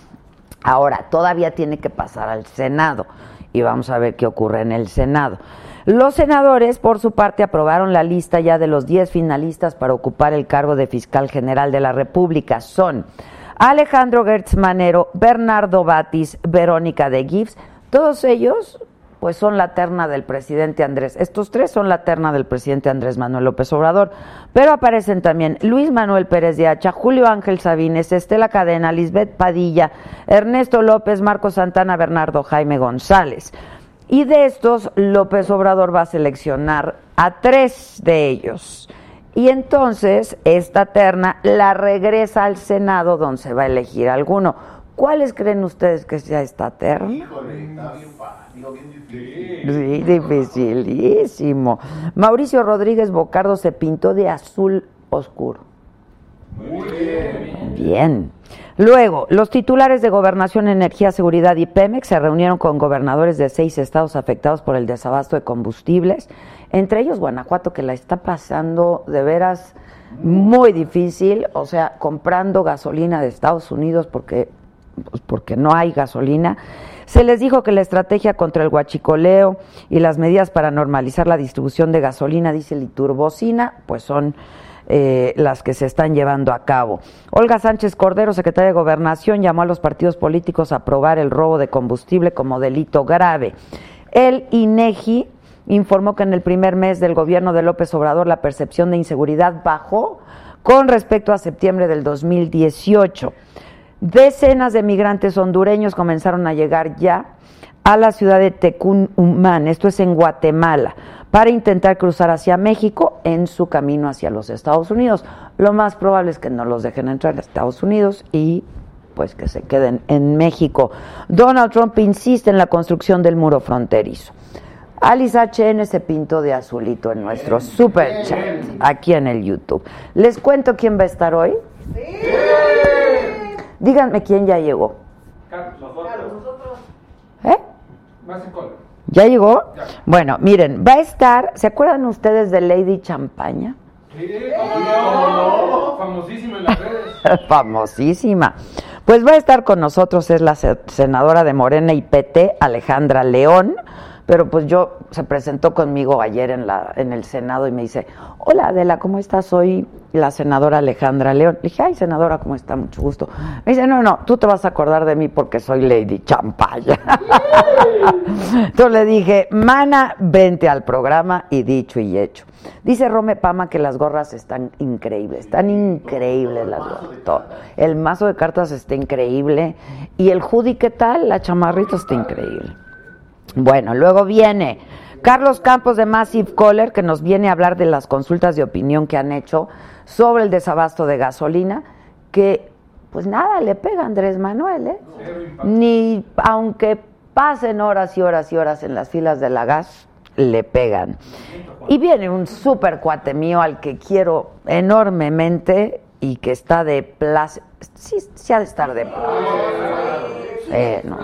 Ahora, 0.69 1.07
todavía 1.09 1.53
tiene 1.53 1.79
que 1.79 1.89
pasar 1.89 2.29
al 2.29 2.45
Senado 2.45 3.07
y 3.55 3.63
vamos 3.63 3.89
a 3.89 3.97
ver 3.97 4.17
qué 4.17 4.27
ocurre 4.27 4.61
en 4.61 4.71
el 4.71 4.89
Senado. 4.89 5.39
Los 5.87 6.17
senadores, 6.17 6.79
por 6.79 6.99
su 6.99 7.13
parte, 7.13 7.43
aprobaron 7.43 7.95
la 7.95 8.03
lista 8.03 8.39
ya 8.41 8.59
de 8.59 8.67
los 8.67 8.85
10 8.85 9.11
finalistas 9.11 9.75
para 9.75 9.95
ocupar 9.95 10.35
el 10.35 10.47
cargo 10.47 10.77
de 10.77 10.87
fiscal 10.87 11.31
general 11.31 11.73
de 11.73 11.81
la 11.81 11.93
República. 11.93 12.61
Son 12.61 13.07
Alejandro 13.59 14.27
Gertz 14.27 14.59
Manero, 14.59 15.09
Bernardo 15.15 15.85
Batis, 15.85 16.37
Verónica 16.47 17.09
de 17.09 17.27
Gibbs. 17.27 17.57
Todos 17.89 18.23
ellos, 18.25 18.79
pues 19.21 19.37
son 19.37 19.57
la 19.57 19.75
terna 19.75 20.09
del 20.09 20.23
presidente 20.23 20.85
Andrés. 20.85 21.17
Estos 21.17 21.51
tres 21.51 21.71
son 21.71 21.89
la 21.89 22.05
terna 22.05 22.33
del 22.33 22.47
presidente 22.47 22.91
Andrés 22.91 23.19
Manuel 23.19 23.45
López 23.45 23.73
Obrador. 23.73 24.11
Pero 24.53 24.73
aparecen 24.73 25.23
también 25.23 25.59
Luis 25.63 25.91
Manuel 25.91 26.27
Pérez 26.27 26.57
de 26.57 26.69
Hacha, 26.69 26.93
Julio 26.93 27.27
Ángel 27.27 27.59
Sabines, 27.61 28.13
Estela 28.13 28.49
Cadena, 28.49 28.93
Lisbeth 28.93 29.37
Padilla, 29.37 29.91
Ernesto 30.27 30.83
López, 30.83 31.21
Marco 31.21 31.51
Santana, 31.51 31.97
Bernardo 31.97 32.43
Jaime 32.43 32.79
González. 32.79 33.53
Y 34.09 34.25
de 34.25 34.47
estos, 34.47 34.91
López 34.95 35.51
Obrador 35.51 35.95
va 35.95 36.03
a 36.03 36.07
seleccionar 36.07 36.97
a 37.17 37.41
tres 37.41 38.01
de 38.03 38.29
ellos. 38.29 38.89
Y 39.35 39.51
entonces 39.51 40.37
esta 40.45 40.87
terna 40.87 41.39
la 41.43 41.75
regresa 41.75 42.45
al 42.45 42.57
Senado 42.57 43.19
donde 43.19 43.43
se 43.43 43.55
va 43.55 43.63
a 43.63 43.67
elegir 43.67 44.09
alguno. 44.09 44.57
¿Cuáles 44.97 45.33
creen 45.33 45.63
ustedes 45.63 46.05
que 46.07 46.19
sea 46.19 46.43
esta 46.43 46.73
terna? 46.73 47.13
Híjole, 47.13 47.71
está 47.71 47.93
bien 47.93 48.11
fácil. 48.19 48.38
Sí, 49.65 50.03
dificilísimo. 50.03 51.79
Mauricio 52.15 52.63
Rodríguez 52.63 53.11
Bocardo 53.11 53.57
se 53.57 53.73
pintó 53.73 54.15
de 54.15 54.29
azul 54.29 54.85
oscuro. 55.11 55.61
Muy 56.57 56.89
bien. 56.91 57.75
Bien. 57.75 58.33
Luego, 58.77 59.27
los 59.29 59.51
titulares 59.51 60.03
de 60.03 60.09
Gobernación, 60.09 60.69
Energía, 60.69 61.11
Seguridad 61.11 61.57
y 61.57 61.67
Pemex 61.67 62.09
se 62.09 62.19
reunieron 62.19 62.59
con 62.59 62.79
gobernadores 62.79 63.37
de 63.37 63.49
seis 63.49 63.77
estados 63.77 64.15
afectados 64.15 64.63
por 64.63 64.77
el 64.77 64.87
desabasto 64.87 65.37
de 65.37 65.43
combustibles, 65.43 66.29
entre 66.71 67.01
ellos 67.01 67.19
Guanajuato, 67.19 67.73
que 67.73 67.83
la 67.83 67.93
está 67.93 68.19
pasando 68.19 69.05
de 69.09 69.23
veras 69.23 69.75
muy 70.23 70.73
difícil, 70.73 71.47
o 71.53 71.67
sea, 71.67 71.97
comprando 71.99 72.63
gasolina 72.63 73.21
de 73.21 73.29
Estados 73.29 73.71
Unidos 73.71 74.07
porque, 74.07 74.49
pues, 75.11 75.23
porque 75.27 75.57
no 75.57 75.75
hay 75.75 75.93
gasolina. 75.93 76.57
Se 77.09 77.25
les 77.25 77.41
dijo 77.41 77.63
que 77.63 77.73
la 77.73 77.81
estrategia 77.81 78.35
contra 78.35 78.63
el 78.63 78.69
huachicoleo 78.69 79.57
y 79.89 79.99
las 79.99 80.19
medidas 80.19 80.51
para 80.51 80.71
normalizar 80.71 81.27
la 81.27 81.39
distribución 81.39 81.91
de 81.91 82.01
gasolina, 82.01 82.53
dice 82.53 82.77
Liturbocina, 82.77 83.77
pues 83.87 84.03
son 84.03 84.35
eh, 84.89 85.33
las 85.39 85.63
que 85.63 85.73
se 85.73 85.87
están 85.87 86.15
llevando 86.15 86.53
a 86.53 86.67
cabo. 86.67 87.01
Olga 87.31 87.59
Sánchez 87.61 87.97
Cordero, 87.97 88.35
secretaria 88.35 88.69
de 88.69 88.75
Gobernación, 88.75 89.41
llamó 89.41 89.63
a 89.63 89.65
los 89.65 89.81
partidos 89.81 90.19
políticos 90.19 90.71
a 90.71 90.77
aprobar 90.77 91.19
el 91.19 91.31
robo 91.31 91.57
de 91.57 91.69
combustible 91.69 92.33
como 92.33 92.61
delito 92.61 93.07
grave. 93.07 93.55
El 94.13 94.45
INEGI 94.51 95.29
informó 95.67 96.15
que 96.15 96.25
en 96.25 96.35
el 96.35 96.43
primer 96.43 96.77
mes 96.77 97.01
del 97.01 97.15
gobierno 97.15 97.55
de 97.55 97.63
López 97.63 97.95
Obrador 97.95 98.27
la 98.27 98.43
percepción 98.43 98.91
de 98.91 98.99
inseguridad 98.99 99.63
bajó 99.65 100.21
con 100.63 100.89
respecto 100.89 101.33
a 101.33 101.39
septiembre 101.39 101.89
del 101.89 102.05
2018. 102.05 103.33
Decenas 104.01 104.73
de 104.73 104.85
migrantes 104.85 105.37
hondureños 105.37 105.95
comenzaron 105.95 106.47
a 106.47 106.55
llegar 106.55 106.97
ya 106.97 107.35
a 107.83 107.97
la 107.97 108.13
ciudad 108.13 108.39
de 108.39 108.51
Tecumán, 108.53 109.67
esto 109.67 109.89
es 109.89 109.99
en 109.99 110.15
Guatemala, 110.15 110.95
para 111.31 111.51
intentar 111.51 111.99
cruzar 111.99 112.31
hacia 112.31 112.57
México 112.57 113.21
en 113.25 113.47
su 113.47 113.67
camino 113.67 114.09
hacia 114.09 114.31
los 114.31 114.51
Estados 114.51 114.91
Unidos. 114.91 115.25
Lo 115.57 115.73
más 115.73 115.97
probable 115.97 116.31
es 116.31 116.39
que 116.39 116.51
no 116.51 116.65
los 116.65 116.83
dejen 116.83 117.09
entrar 117.09 117.37
a 117.37 117.41
Estados 117.41 117.83
Unidos 117.83 118.25
y 118.31 118.63
pues 119.15 119.35
que 119.35 119.49
se 119.49 119.63
queden 119.63 120.01
en 120.07 120.37
México. 120.37 120.93
Donald 121.27 121.73
Trump 121.73 121.99
insiste 121.99 122.51
en 122.51 122.59
la 122.59 122.67
construcción 122.67 123.21
del 123.23 123.35
muro 123.35 123.59
fronterizo. 123.59 124.33
Alice 125.01 125.37
HN 125.37 125.87
se 125.87 125.99
pintó 126.01 126.41
de 126.41 126.55
azulito 126.55 127.11
en 127.11 127.23
nuestro 127.23 127.61
super 127.61 128.23
chat, 128.25 128.65
aquí 128.79 129.15
en 129.15 129.27
el 129.27 129.43
YouTube. 129.43 129.83
¿Les 130.15 130.39
cuento 130.39 130.77
quién 130.77 130.99
va 130.99 131.03
a 131.03 131.07
estar 131.07 131.35
hoy? 131.35 131.55
Díganme 133.81 134.23
quién 134.23 134.47
ya 134.47 134.59
llegó. 134.59 134.97
¿Eh? 137.45 137.59
¿Ya 139.07 139.27
llegó? 139.27 139.63
Bueno, 140.05 140.37
miren, 140.41 140.85
va 140.87 140.95
a 140.95 141.01
estar, 141.01 141.53
¿se 141.55 141.67
acuerdan 141.67 142.05
ustedes 142.07 142.51
de 142.51 142.61
Lady 142.61 143.01
Champaña? 143.01 143.75
Sí, 144.17 144.29
famosísima 145.99 146.59
en 146.59 146.65
las 146.65 146.79
redes. 146.79 147.15
Famosísima. 147.49 148.55
Pues 149.05 149.27
va 149.27 149.33
a 149.33 149.37
estar 149.37 149.65
con 149.65 149.81
nosotros, 149.81 150.31
es 150.31 150.41
la 150.41 150.55
senadora 150.55 151.45
de 151.45 151.55
Morena 151.55 151.93
y 151.93 152.03
PT, 152.03 152.57
Alejandra 152.61 153.25
León 153.25 153.77
pero 154.29 154.51
pues 154.51 154.67
yo 154.67 154.99
se 155.11 155.25
presentó 155.25 155.73
conmigo 155.73 156.21
ayer 156.21 156.51
en 156.51 156.67
la 156.67 156.93
en 156.97 157.15
el 157.15 157.25
Senado 157.25 157.67
y 157.67 157.73
me 157.73 157.81
dice, 157.81 158.07
"Hola 158.37 158.67
Adela, 158.67 158.99
¿cómo 158.99 159.19
estás? 159.19 159.47
Soy 159.47 159.87
la 160.13 160.31
senadora 160.31 160.79
Alejandra 160.79 161.35
León." 161.35 161.59
Le 161.63 161.69
dije, 161.69 161.83
"Ay, 161.83 161.95
senadora, 161.95 162.39
¿cómo 162.39 162.55
está? 162.55 162.77
Mucho 162.77 163.03
gusto." 163.03 163.29
Me 163.65 163.73
dice, 163.73 163.87
"No, 163.87 164.03
no, 164.03 164.21
tú 164.25 164.37
te 164.37 164.47
vas 164.47 164.65
a 164.65 164.69
acordar 164.69 165.05
de 165.05 165.17
mí 165.17 165.29
porque 165.29 165.61
soy 165.61 165.83
Lady 165.83 166.21
Champaya." 166.21 166.99
Entonces 168.55 168.93
le 168.93 169.05
dije, 169.05 169.49
"Mana, 169.51 170.15
vente 170.19 170.69
al 170.69 170.85
programa" 170.85 171.47
y 171.51 171.63
dicho 171.63 172.01
y 172.01 172.19
hecho. 172.19 172.45
Dice 172.83 173.09
Rome 173.09 173.37
Pama 173.37 173.69
que 173.69 173.79
las 173.79 173.99
gorras 173.99 174.33
están 174.33 174.71
increíbles, 174.79 175.41
están 175.41 175.71
increíbles 175.71 176.67
las 176.67 176.81
gorras. 176.81 177.43
El 177.77 177.97
mazo 177.97 178.27
de 178.27 178.35
cartas 178.35 178.71
está 178.71 178.95
increíble 178.95 179.77
y 180.17 180.31
el 180.31 180.41
hoodie, 180.41 180.77
¿qué 180.77 180.91
tal? 180.91 181.29
La 181.29 181.41
chamarrita 181.41 181.97
está 181.97 182.15
increíble. 182.15 182.77
Bueno, 183.55 183.95
luego 183.95 184.25
viene 184.25 184.79
Carlos 185.23 185.61
Campos 185.61 185.97
de 185.97 186.07
Massive 186.07 186.55
Caller, 186.55 186.93
que 186.93 187.03
nos 187.03 187.23
viene 187.23 187.49
a 187.49 187.53
hablar 187.53 187.77
de 187.77 187.87
las 187.87 188.07
consultas 188.07 188.57
de 188.57 188.63
opinión 188.63 189.07
que 189.07 189.17
han 189.17 189.33
hecho 189.33 189.69
sobre 190.09 190.43
el 190.43 190.51
desabasto 190.51 191.07
de 191.07 191.19
gasolina, 191.19 191.83
que 192.33 192.71
pues 193.11 193.27
nada 193.27 193.61
le 193.61 193.75
pega 193.75 194.03
a 194.03 194.07
Andrés 194.07 194.39
Manuel, 194.39 194.87
¿eh? 194.87 194.99
Ni 195.65 196.25
aunque 196.37 196.99
pasen 197.35 197.81
horas 197.81 198.17
y 198.17 198.23
horas 198.23 198.53
y 198.53 198.57
horas 198.57 198.83
en 198.83 198.95
las 198.95 199.11
filas 199.11 199.39
de 199.39 199.51
la 199.51 199.67
gas, 199.67 200.09
le 200.37 200.65
pegan. 200.65 201.19
Y 201.89 201.99
viene 201.99 202.31
un 202.31 202.47
super 202.47 203.01
cuate 203.01 203.35
mío 203.35 203.61
al 203.61 203.81
que 203.81 203.99
quiero 203.99 204.53
enormemente 204.67 206.01
y 206.21 206.37
que 206.37 206.53
está 206.53 206.85
de 206.85 207.03
plaza. 207.03 207.61
Sí, 207.95 208.17
sí 208.35 208.53
ha 208.53 208.59
de 208.59 208.65
estar 208.65 208.95
de 208.95 209.05
plaza. 209.05 209.29
Eh, 210.71 211.03
no. 211.05 211.19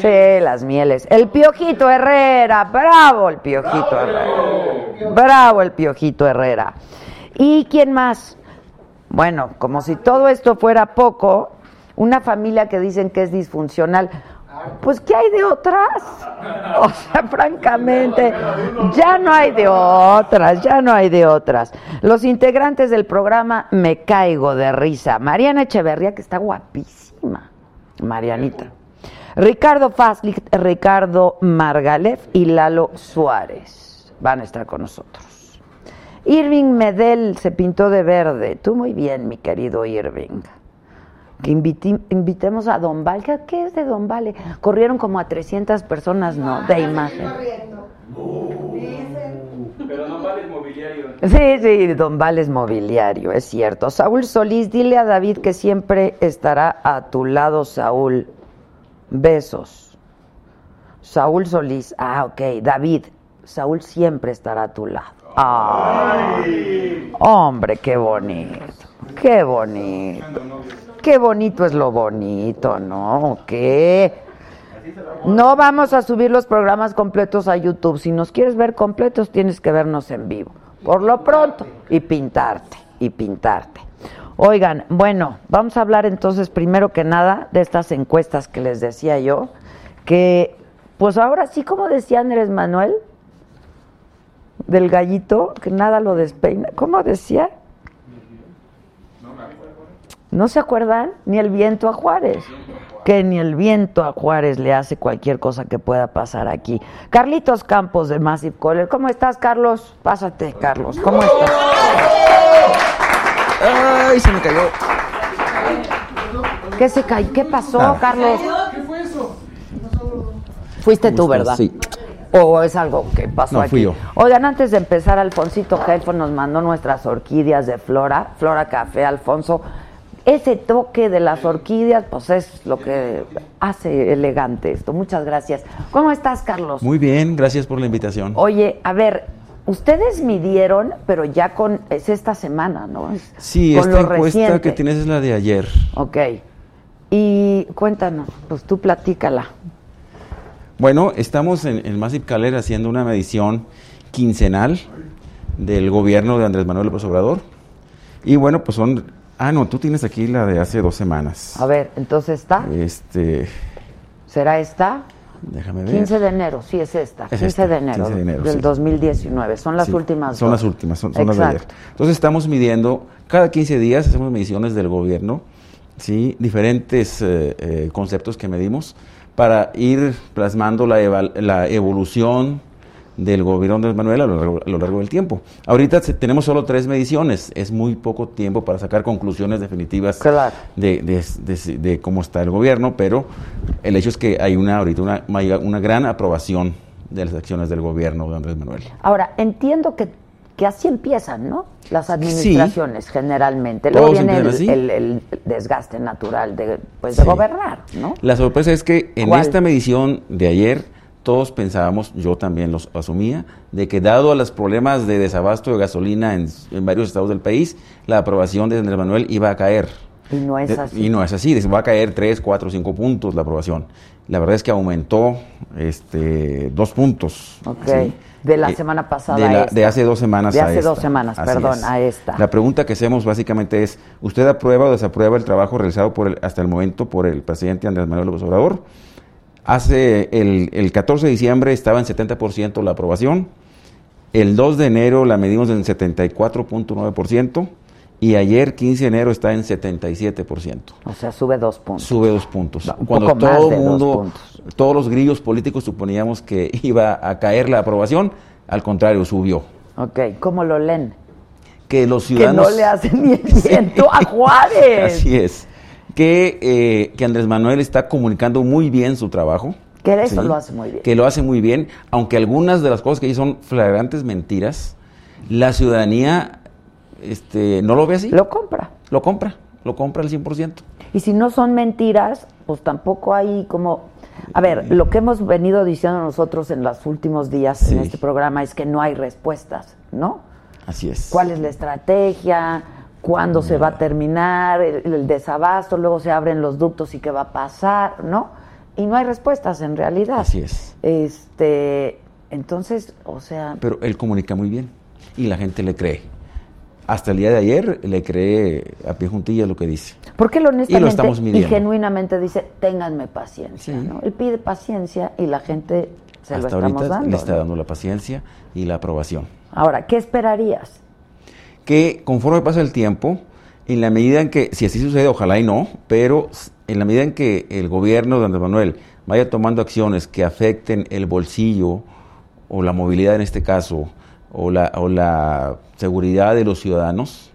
Sí, 0.00 0.42
las 0.42 0.64
mieles. 0.64 1.06
El 1.10 1.28
Piojito 1.28 1.88
Herrera, 1.88 2.64
bravo 2.64 3.28
el 3.28 3.38
Piojito 3.38 3.98
Herrera. 3.98 4.26
Bravo 5.12 5.62
el 5.62 5.72
Piojito 5.72 6.26
Herrera. 6.26 6.74
¿Y 7.42 7.64
quién 7.70 7.94
más? 7.94 8.36
Bueno, 9.08 9.54
como 9.56 9.80
si 9.80 9.96
todo 9.96 10.28
esto 10.28 10.56
fuera 10.56 10.94
poco, 10.94 11.52
una 11.96 12.20
familia 12.20 12.68
que 12.68 12.78
dicen 12.78 13.08
que 13.08 13.22
es 13.22 13.32
disfuncional. 13.32 14.10
Pues, 14.82 15.00
¿qué 15.00 15.14
hay 15.14 15.30
de 15.30 15.44
otras? 15.44 16.02
O 16.82 16.88
sea, 16.90 17.22
francamente, 17.24 18.32
ya 18.92 19.16
no 19.18 19.32
hay 19.32 19.52
de 19.52 19.68
otras, 19.68 20.62
ya 20.62 20.82
no 20.82 20.92
hay 20.92 21.08
de 21.08 21.26
otras. 21.26 21.72
Los 22.02 22.24
integrantes 22.24 22.90
del 22.90 23.06
programa 23.06 23.68
Me 23.70 24.04
Caigo 24.04 24.54
de 24.54 24.72
Risa. 24.72 25.18
Mariana 25.18 25.62
Echeverría, 25.62 26.14
que 26.14 26.22
está 26.22 26.36
guapísima. 26.36 27.50
Marianita. 28.02 28.66
Ricardo 29.34 29.90
Faslik, 29.90 30.42
Ricardo 30.52 31.38
Margalef 31.40 32.28
y 32.34 32.44
Lalo 32.44 32.90
Suárez 32.94 34.12
van 34.20 34.40
a 34.40 34.44
estar 34.44 34.66
con 34.66 34.82
nosotros. 34.82 35.29
Irving 36.24 36.72
Medel 36.72 37.36
se 37.38 37.50
pintó 37.50 37.90
de 37.90 38.02
verde. 38.02 38.56
Tú 38.56 38.74
muy 38.74 38.92
bien, 38.92 39.28
mi 39.28 39.36
querido 39.36 39.84
Irving. 39.84 40.42
Que 41.42 41.50
invitemos 41.50 42.68
a 42.68 42.78
Don 42.78 43.02
Vale. 43.02 43.22
¿Qué 43.46 43.64
es 43.64 43.74
de 43.74 43.84
Don 43.84 44.08
Vale? 44.08 44.34
Corrieron 44.60 44.98
como 44.98 45.18
a 45.18 45.28
300 45.28 45.82
personas, 45.84 46.36
¿no? 46.36 46.62
De 46.62 46.80
imagen. 46.80 47.28
Pero 49.88 50.06
Don 50.06 50.22
Vale 50.22 50.42
es 50.42 50.50
mobiliario. 50.50 51.06
Sí, 51.22 51.58
sí, 51.60 51.94
Don 51.94 52.18
Vale 52.18 52.42
es 52.42 52.48
mobiliario, 52.48 53.32
es 53.32 53.44
cierto. 53.46 53.88
Saúl 53.90 54.24
Solís, 54.24 54.70
dile 54.70 54.98
a 54.98 55.04
David 55.04 55.38
que 55.38 55.54
siempre 55.54 56.14
estará 56.20 56.80
a 56.84 57.10
tu 57.10 57.24
lado, 57.24 57.64
Saúl. 57.64 58.28
Besos. 59.10 59.98
Saúl 61.00 61.46
Solís, 61.46 61.94
ah, 61.98 62.26
ok. 62.26 62.62
David, 62.62 63.06
Saúl 63.50 63.82
siempre 63.82 64.30
estará 64.32 64.62
a 64.62 64.72
tu 64.72 64.86
lado. 64.86 65.10
Ay. 65.36 67.12
Hombre, 67.18 67.76
qué 67.76 67.96
bonito. 67.96 68.86
Qué 69.20 69.42
bonito. 69.42 70.40
Qué 71.02 71.18
bonito 71.18 71.64
es 71.64 71.74
lo 71.74 71.90
bonito, 71.90 72.78
¿no? 72.78 73.38
¿Qué? 73.46 74.22
No 75.24 75.56
vamos 75.56 75.92
a 75.92 76.02
subir 76.02 76.30
los 76.30 76.46
programas 76.46 76.94
completos 76.94 77.48
a 77.48 77.56
YouTube. 77.56 77.98
Si 77.98 78.12
nos 78.12 78.32
quieres 78.32 78.54
ver 78.56 78.74
completos, 78.74 79.30
tienes 79.30 79.60
que 79.60 79.72
vernos 79.72 80.10
en 80.10 80.28
vivo. 80.28 80.52
Por 80.84 81.02
lo 81.02 81.24
pronto, 81.24 81.66
y 81.88 82.00
pintarte, 82.00 82.76
y 82.98 83.10
pintarte. 83.10 83.80
Oigan, 84.36 84.84
bueno, 84.88 85.38
vamos 85.48 85.76
a 85.76 85.82
hablar 85.82 86.06
entonces 86.06 86.48
primero 86.48 86.90
que 86.90 87.04
nada 87.04 87.48
de 87.52 87.60
estas 87.60 87.92
encuestas 87.92 88.48
que 88.48 88.60
les 88.60 88.80
decía 88.80 89.18
yo, 89.18 89.48
que 90.04 90.56
pues 90.96 91.18
ahora 91.18 91.46
sí, 91.46 91.62
como 91.64 91.88
decía 91.88 92.20
Andrés 92.20 92.48
Manuel, 92.48 92.94
del 94.70 94.88
gallito, 94.88 95.52
que 95.60 95.70
nada 95.70 96.00
lo 96.00 96.14
despeina. 96.14 96.68
¿Cómo 96.74 97.02
decía? 97.02 97.50
¿No 100.30 100.46
se 100.48 100.60
acuerdan? 100.60 101.10
Ni 101.26 101.38
el 101.38 101.50
viento 101.50 101.88
a 101.88 101.92
Juárez 101.92 102.44
que 103.04 103.24
ni 103.24 103.38
el 103.38 103.54
viento 103.56 104.04
a 104.04 104.12
Juárez 104.12 104.58
le 104.58 104.74
hace 104.74 104.96
cualquier 104.96 105.40
cosa 105.40 105.64
que 105.64 105.78
pueda 105.78 106.08
pasar 106.08 106.48
aquí. 106.48 106.80
Carlitos 107.08 107.64
Campos 107.64 108.10
de 108.10 108.18
Massive 108.20 108.54
Caller. 108.60 108.88
¿Cómo 108.88 109.08
estás, 109.08 109.38
Carlos? 109.38 109.96
Pásate, 110.02 110.52
Carlos. 110.52 110.98
¿Cómo 111.02 111.22
estás? 111.22 111.50
Ay, 113.62 114.20
se 114.20 114.30
me 114.30 114.40
cayó. 114.42 114.60
¿Qué 116.76 116.88
se 116.90 117.02
cayó? 117.02 117.32
¿Qué 117.32 117.44
pasó, 117.46 117.80
Ah. 117.80 117.96
Carlos? 117.98 118.38
¿Qué 118.70 118.82
fue 118.82 119.00
eso? 119.00 119.36
Fuiste 120.82 121.10
tú, 121.12 121.26
¿verdad? 121.26 121.56
Sí. 121.56 121.72
¿O 122.32 122.62
es 122.62 122.76
algo 122.76 123.06
que 123.16 123.28
pasó 123.28 123.56
No, 123.56 123.60
aquí? 123.62 123.70
fui 123.70 123.82
yo. 123.82 123.94
Oigan, 124.14 124.44
antes 124.44 124.70
de 124.70 124.76
empezar, 124.76 125.18
Alfonsito 125.18 125.78
Gelfo 125.78 126.12
nos 126.12 126.30
mandó 126.30 126.60
nuestras 126.60 127.04
orquídeas 127.06 127.66
de 127.66 127.78
Flora, 127.78 128.32
Flora 128.38 128.68
Café, 128.68 129.04
Alfonso. 129.04 129.60
Ese 130.26 130.54
toque 130.56 131.08
de 131.08 131.18
las 131.18 131.44
orquídeas, 131.44 132.04
pues 132.08 132.30
es 132.30 132.64
lo 132.66 132.78
que 132.78 133.24
hace 133.58 134.12
elegante 134.12 134.70
esto. 134.70 134.92
Muchas 134.92 135.24
gracias. 135.24 135.62
¿Cómo 135.90 136.12
estás, 136.12 136.42
Carlos? 136.42 136.82
Muy 136.82 136.98
bien, 136.98 137.34
gracias 137.36 137.66
por 137.66 137.80
la 137.80 137.86
invitación. 137.86 138.34
Oye, 138.36 138.80
a 138.84 138.92
ver, 138.92 139.24
ustedes 139.66 140.22
midieron, 140.22 140.92
pero 141.06 141.24
ya 141.24 141.54
con, 141.54 141.80
es 141.88 142.08
esta 142.10 142.34
semana, 142.34 142.86
¿no? 142.86 143.10
Es 143.12 143.32
Sí, 143.38 143.74
con 143.74 143.88
esta 143.88 144.02
lo 144.02 144.14
encuesta 144.14 144.38
reciente. 144.40 144.60
que 144.60 144.72
tienes 144.72 144.96
es 144.98 145.06
la 145.06 145.20
de 145.20 145.32
ayer. 145.32 145.66
Ok. 145.94 146.16
Y 147.10 147.64
cuéntanos, 147.74 148.28
pues 148.46 148.62
tú 148.64 148.78
platícala. 148.78 149.46
Bueno, 150.80 151.12
estamos 151.14 151.66
en 151.66 151.84
el 151.84 151.98
Massive 151.98 152.24
Caler 152.24 152.54
haciendo 152.56 152.88
una 152.88 153.04
medición 153.04 153.66
quincenal 154.12 154.80
del 155.58 155.90
gobierno 155.90 156.38
de 156.38 156.46
Andrés 156.46 156.64
Manuel 156.64 156.86
López 156.86 157.04
Obrador. 157.04 157.40
Y 158.24 158.36
bueno, 158.36 158.64
pues 158.64 158.76
son... 158.76 159.04
Ah, 159.36 159.52
no, 159.52 159.68
tú 159.68 159.78
tienes 159.78 160.04
aquí 160.04 160.26
la 160.26 160.46
de 160.46 160.58
hace 160.58 160.80
dos 160.80 160.94
semanas. 160.94 161.60
A 161.60 161.66
ver, 161.66 161.90
entonces 161.96 162.40
está. 162.40 162.66
Este, 162.72 163.46
¿Será 164.26 164.58
esta? 164.58 165.02
déjame 165.42 165.84
ver. 165.84 165.96
15 165.96 166.18
de 166.18 166.28
enero, 166.28 166.62
sí 166.62 166.80
es 166.80 166.94
esta, 166.94 167.24
Es 167.24 167.30
15 167.40 167.46
esta, 167.46 167.66
de 167.66 167.76
enero, 167.76 168.04
15 168.04 168.14
de 168.14 168.22
enero, 168.22 168.42
del 168.42 168.54
sí. 168.54 168.60
2019, 168.60 169.56
son 169.58 169.76
las 169.76 169.86
Sí, 169.86 169.92
últimas 169.92 170.38
Son 170.38 170.48
dos. 170.50 170.60
las 170.60 170.64
últimas, 170.66 170.98
son, 170.98 171.12
son 171.12 171.26
las 171.26 171.36
de 171.36 171.44
ayer. 171.44 171.62
Entonces 171.90 172.16
estamos 172.16 172.48
midiendo, 172.48 173.06
cada 173.26 173.50
15 173.50 173.78
días 173.78 174.08
hacemos 174.08 174.32
mediciones 174.32 174.74
del 174.74 174.88
gobierno, 174.88 175.42
¿sí? 175.98 176.36
diferentes 176.38 177.20
eh, 177.20 177.54
eh, 177.58 177.90
conceptos 177.92 178.38
que 178.38 178.48
medimos 178.48 178.96
para 179.40 179.70
ir 179.72 180.12
plasmando 180.34 180.86
la, 180.86 181.22
la 181.34 181.66
evolución 181.66 182.60
del 183.16 183.42
gobierno 183.42 183.78
de 183.88 183.94
Manuel 183.94 184.20
a 184.20 184.26
lo 184.26 184.36
largo, 184.36 184.60
a 184.66 184.68
lo 184.68 184.76
largo 184.76 184.98
del 184.98 185.08
tiempo. 185.08 185.40
Ahorita 185.66 186.02
se- 186.02 186.12
tenemos 186.12 186.44
solo 186.44 186.66
tres 186.66 186.86
mediciones, 186.86 187.50
es 187.54 187.72
muy 187.72 187.94
poco 187.96 188.28
tiempo 188.28 188.66
para 188.66 188.78
sacar 188.78 189.02
conclusiones 189.02 189.58
definitivas 189.60 190.18
Claro. 190.18 190.54
de, 190.76 190.98
de- 190.98 191.24
de- 191.38 191.78
de 191.78 192.00
cómo 192.02 192.20
está 192.20 192.42
el 192.42 192.50
gobierno, 192.50 192.98
pero 192.98 193.24
el 193.82 193.96
hecho 193.96 194.10
es 194.10 194.18
que 194.18 194.36
hay 194.42 194.56
una 194.56 194.76
ahorita 194.76 195.00
una, 195.00 195.24
una 195.26 195.80
gran 195.80 196.04
aprobación 196.04 196.74
de 197.08 197.24
las 197.24 197.32
acciones 197.32 197.70
del 197.70 197.80
gobierno 197.80 198.28
de 198.28 198.36
Andrés 198.36 198.58
Manuel. 198.58 198.82
Ahora, 199.00 199.32
entiendo 199.38 199.96
que, 199.96 200.10
que 200.56 200.66
así 200.66 200.88
empiezan, 200.88 201.48
¿no? 201.48 201.64
Las 201.90 202.10
administraciones, 202.10 203.08
generalmente. 203.08 203.90
Luego 203.90 204.08
Todos 204.08 204.18
viene 204.18 204.38
el, 204.38 204.46
así. 204.48 204.68
el- 204.68 204.90
el 204.90 205.22
desgaste 205.44 205.98
natural 205.98 206.54
de, 206.56 206.78
pues, 207.00 207.16
de 207.16 207.24
gobernar, 207.24 207.80
¿no? 207.98 208.14
La 208.20 208.36
sorpresa 208.36 208.70
es 208.72 208.84
que 208.84 209.12
en 209.16 209.28
¿Cuál? 209.28 209.40
esta 209.40 209.60
medición 209.60 210.22
de 210.28 210.48
ayer 210.48 210.84
todos 211.22 211.52
pensábamos, 211.52 212.12
yo 212.14 212.36
también 212.36 212.72
los 212.72 212.88
asumía, 212.94 213.44
de 213.72 213.88
que 213.88 214.00
dado 214.00 214.32
a 214.32 214.34
los 214.34 214.50
problemas 214.50 215.06
de 215.06 215.18
desabasto 215.18 215.70
de 215.72 215.78
gasolina 215.78 216.34
en, 216.34 216.48
en 216.70 216.86
varios 216.86 217.08
estados 217.08 217.28
del 217.28 217.40
país, 217.40 217.76
la 218.06 218.18
aprobación 218.18 218.68
de 218.70 218.78
Andrés 218.78 218.96
Manuel 218.98 219.26
iba 219.28 219.50
a 219.50 219.56
caer. 219.56 219.88
Y 220.30 220.36
no 220.36 220.58
es 220.58 220.68
De- 220.68 220.80
así. 220.80 221.06
Y 221.06 221.08
no 221.10 221.22
es 221.24 221.32
así, 221.32 221.58
va 221.68 221.80
a 221.80 221.82
caer 221.82 222.14
3, 222.14 222.40
4, 222.40 222.70
5 222.70 222.94
puntos 222.94 223.34
la 223.34 223.42
aprobación. 223.42 223.86
La 224.28 224.38
verdad 224.38 224.54
es 224.54 224.62
que 224.62 224.70
aumentó 224.70 225.36
este, 225.76 226.70
dos 226.70 226.92
puntos. 226.92 227.58
Ok. 227.66 227.78
¿sí? 227.86 228.12
De 228.42 228.56
la 228.56 228.70
Eh, 228.70 228.74
semana 228.76 229.08
pasada 229.08 229.38
De, 229.38 229.44
a 229.44 229.52
la- 229.52 229.60
esta. 229.64 229.74
de 229.74 229.84
hace 229.84 230.02
dos 230.04 230.18
semanas 230.18 230.54
De 230.54 230.60
a 230.60 230.64
hace 230.66 230.78
esta. 230.78 230.88
dos 230.90 230.98
semanas, 230.98 231.38
Así 231.38 231.46
perdón, 231.52 231.78
es. 231.78 231.84
a 231.84 232.00
esta. 232.00 232.38
La 232.38 232.48
pregunta 232.48 232.86
que 232.86 232.94
hacemos 232.94 233.24
básicamente 233.24 233.82
es, 233.82 233.98
¿usted 234.22 234.46
aprueba 234.48 234.86
o 234.86 234.90
desaprueba 234.90 235.36
el 235.36 235.44
trabajo 235.44 235.76
realizado 235.78 236.14
por 236.14 236.26
el- 236.28 236.38
hasta 236.42 236.62
el 236.62 236.68
momento 236.68 237.08
por 237.08 237.26
el 237.26 237.42
presidente 237.42 237.86
Andrés 237.86 238.06
Manuel 238.08 238.26
López 238.26 238.42
Obrador? 238.42 238.82
Hace 239.64 240.30
el, 240.32 240.70
el 240.72 240.90
14 240.90 241.26
de 241.26 241.32
diciembre 241.32 241.72
estaba 241.74 241.98
en 241.98 242.06
70% 242.06 242.82
la 242.82 242.92
aprobación, 242.92 243.48
el 244.32 244.56
2 244.56 244.78
de 244.78 244.86
enero 244.86 245.24
la 245.26 245.36
medimos 245.36 245.68
en 245.70 245.84
74.9% 245.84 247.68
y 248.20 248.34
ayer 248.36 248.74
15 248.74 249.04
de 249.04 249.08
enero 249.08 249.30
está 249.30 249.52
en 249.54 249.62
77%. 249.64 250.78
O 251.04 251.12
sea, 251.14 251.32
sube 251.32 251.56
dos 251.58 251.78
puntos. 251.78 252.02
Sube 252.06 252.28
dos 252.28 252.46
puntos. 252.46 252.92
Un 252.98 253.06
Cuando 253.06 253.28
poco 253.28 253.38
todo 253.38 253.72
el 253.72 253.78
mundo, 253.78 254.12
puntos. 254.12 254.74
todos 254.76 254.94
los 254.94 255.08
grillos 255.08 255.40
políticos 255.40 255.84
suponíamos 255.84 256.42
que 256.42 256.70
iba 256.82 257.18
a 257.26 257.38
caer 257.38 257.68
la 257.68 257.78
aprobación, 257.80 258.32
al 258.68 258.82
contrario, 258.82 259.24
subió. 259.24 259.62
Ok, 259.96 260.20
¿cómo 260.38 260.64
lo 260.64 260.78
leen? 260.78 261.14
Que 261.88 262.06
los 262.06 262.22
Que 262.24 262.34
ciudadanos... 262.36 262.70
no 262.70 262.76
le 262.76 262.84
hacen 262.84 263.22
ni 263.22 263.32
el 263.32 263.42
viento 263.68 264.06
a 264.12 264.22
Juárez. 264.24 265.14
Así 265.14 265.36
es. 265.36 265.66
Que, 266.14 266.58
eh, 266.60 267.12
que 267.16 267.24
Andrés 267.24 267.46
Manuel 267.46 267.80
está 267.80 268.06
comunicando 268.08 268.62
muy 268.62 268.90
bien 268.90 269.16
su 269.16 269.28
trabajo. 269.28 269.74
Que 270.02 270.22
eso 270.22 270.42
lo 270.42 270.54
hace 270.54 270.72
muy 270.72 270.90
bien. 270.90 271.02
Que 271.02 271.14
lo 271.14 271.26
hace 271.26 271.42
muy 271.42 271.60
bien, 271.60 271.88
aunque 272.10 272.36
algunas 272.36 272.82
de 272.82 272.90
las 272.90 273.02
cosas 273.02 273.20
que 273.20 273.26
dice 273.26 273.36
son 273.36 273.58
flagrantes 273.62 274.24
mentiras, 274.24 274.96
la 275.50 275.72
ciudadanía 275.72 276.59
este, 277.22 277.82
no 277.82 277.94
lo 277.94 278.06
ve 278.06 278.16
así. 278.16 278.28
Lo 278.30 278.48
compra. 278.48 278.90
Lo 279.10 279.22
compra, 279.22 279.56
lo 279.84 279.96
compra 279.96 280.22
al 280.22 280.28
100%. 280.28 280.72
Y 281.12 281.20
si 281.20 281.32
no 281.32 281.50
son 281.50 281.74
mentiras, 281.74 282.46
pues 282.66 282.80
tampoco 282.82 283.34
hay 283.34 283.64
como... 283.66 284.10
A 284.54 284.60
ver, 284.60 284.90
lo 284.90 285.10
que 285.10 285.18
hemos 285.18 285.44
venido 285.44 285.84
diciendo 285.84 286.20
nosotros 286.20 286.70
en 286.70 286.82
los 286.82 287.04
últimos 287.04 287.50
días 287.50 287.90
en 287.90 287.98
este 287.98 288.16
programa 288.16 288.62
es 288.62 288.74
que 288.74 288.86
no 288.86 289.00
hay 289.00 289.14
respuestas, 289.14 289.96
¿no? 290.12 290.40
Así 290.86 291.10
es. 291.10 291.28
¿Cuál 291.30 291.50
es 291.50 291.58
la 291.58 291.68
estrategia? 291.68 292.82
¿Cuándo 293.20 293.60
se 293.62 293.76
va 293.76 293.88
a 293.88 293.98
terminar 293.98 294.80
el, 294.80 295.12
el 295.12 295.26
desabasto? 295.26 295.98
Luego 295.98 296.20
se 296.20 296.30
abren 296.30 296.62
los 296.62 296.78
ductos 296.78 297.14
y 297.14 297.18
qué 297.18 297.30
va 297.30 297.42
a 297.42 297.52
pasar, 297.52 298.24
¿no? 298.24 298.50
Y 298.96 299.06
no 299.06 299.16
hay 299.16 299.24
respuestas 299.24 299.82
en 299.82 299.96
realidad. 299.96 300.40
Así 300.40 300.60
es. 300.60 300.96
Este, 301.02 302.20
entonces, 302.50 303.14
o 303.24 303.40
sea, 303.40 303.76
Pero 303.80 303.98
él 304.02 304.16
comunica 304.16 304.54
muy 304.54 304.68
bien 304.68 304.90
y 305.36 305.46
la 305.46 305.56
gente 305.56 305.82
le 305.82 305.94
cree. 305.94 306.22
Hasta 307.10 307.32
el 307.32 307.38
día 307.38 307.50
de 307.50 307.56
ayer 307.56 307.98
le 308.04 308.22
cree 308.22 308.84
a 309.08 309.14
pie 309.14 309.26
juntilla 309.26 309.66
lo 309.66 309.74
que 309.74 309.86
dice. 309.86 310.14
porque 310.36 310.58
él 310.58 310.66
honestamente 310.68 311.38
y 311.38 311.40
midiendo. 311.42 311.68
genuinamente 311.68 312.38
dice, 312.38 312.64
ténganme 312.78 313.26
paciencia, 313.26 313.94
Sí. 314.00 314.06
¿no? 314.08 314.20
Él 314.22 314.32
pide 314.32 314.58
paciencia 314.58 315.32
y 315.36 315.46
la 315.46 315.58
gente 315.58 316.08
se 316.42 316.56
lo 316.56 316.66
estamos 316.68 316.84
ahorita 316.92 317.08
dando. 317.08 317.30
le 317.30 317.36
está 317.36 317.52
¿no? 317.52 317.58
dando 317.58 317.76
la 317.76 317.84
paciencia 317.84 318.42
y 318.74 318.84
la 318.84 318.94
aprobación. 318.96 319.46
Ahora, 319.72 320.06
¿qué 320.06 320.16
esperarías? 320.16 321.00
que 321.84 322.20
conforme 322.24 322.60
pasa 322.60 322.80
el 322.80 322.92
tiempo, 322.92 323.40
en 323.88 324.00
la 324.00 324.10
medida 324.10 324.40
en 324.40 324.50
que, 324.50 324.68
si 324.72 324.84
así 324.86 325.00
sucede, 325.00 325.26
ojalá 325.26 325.58
y 325.58 325.64
no, 325.64 325.88
pero 326.06 326.48
en 326.86 326.98
la 327.00 327.04
medida 327.04 327.22
en 327.24 327.32
que 327.32 327.66
el 327.70 327.88
gobierno 327.88 328.38
de 328.38 328.44
Andrés 328.44 328.62
Manuel 328.62 328.96
vaya 329.26 329.50
tomando 329.50 329.82
acciones 329.82 330.28
que 330.28 330.44
afecten 330.44 331.06
el 331.10 331.26
bolsillo 331.26 332.02
o 332.68 332.82
la 332.84 332.92
movilidad 332.92 333.34
en 333.34 333.40
este 333.40 333.62
caso, 333.64 334.10
o 334.52 334.70
la, 334.70 334.92
o 334.96 335.08
la 335.08 335.76
seguridad 335.96 336.54
de 336.54 336.64
los 336.64 336.80
ciudadanos, 336.80 337.50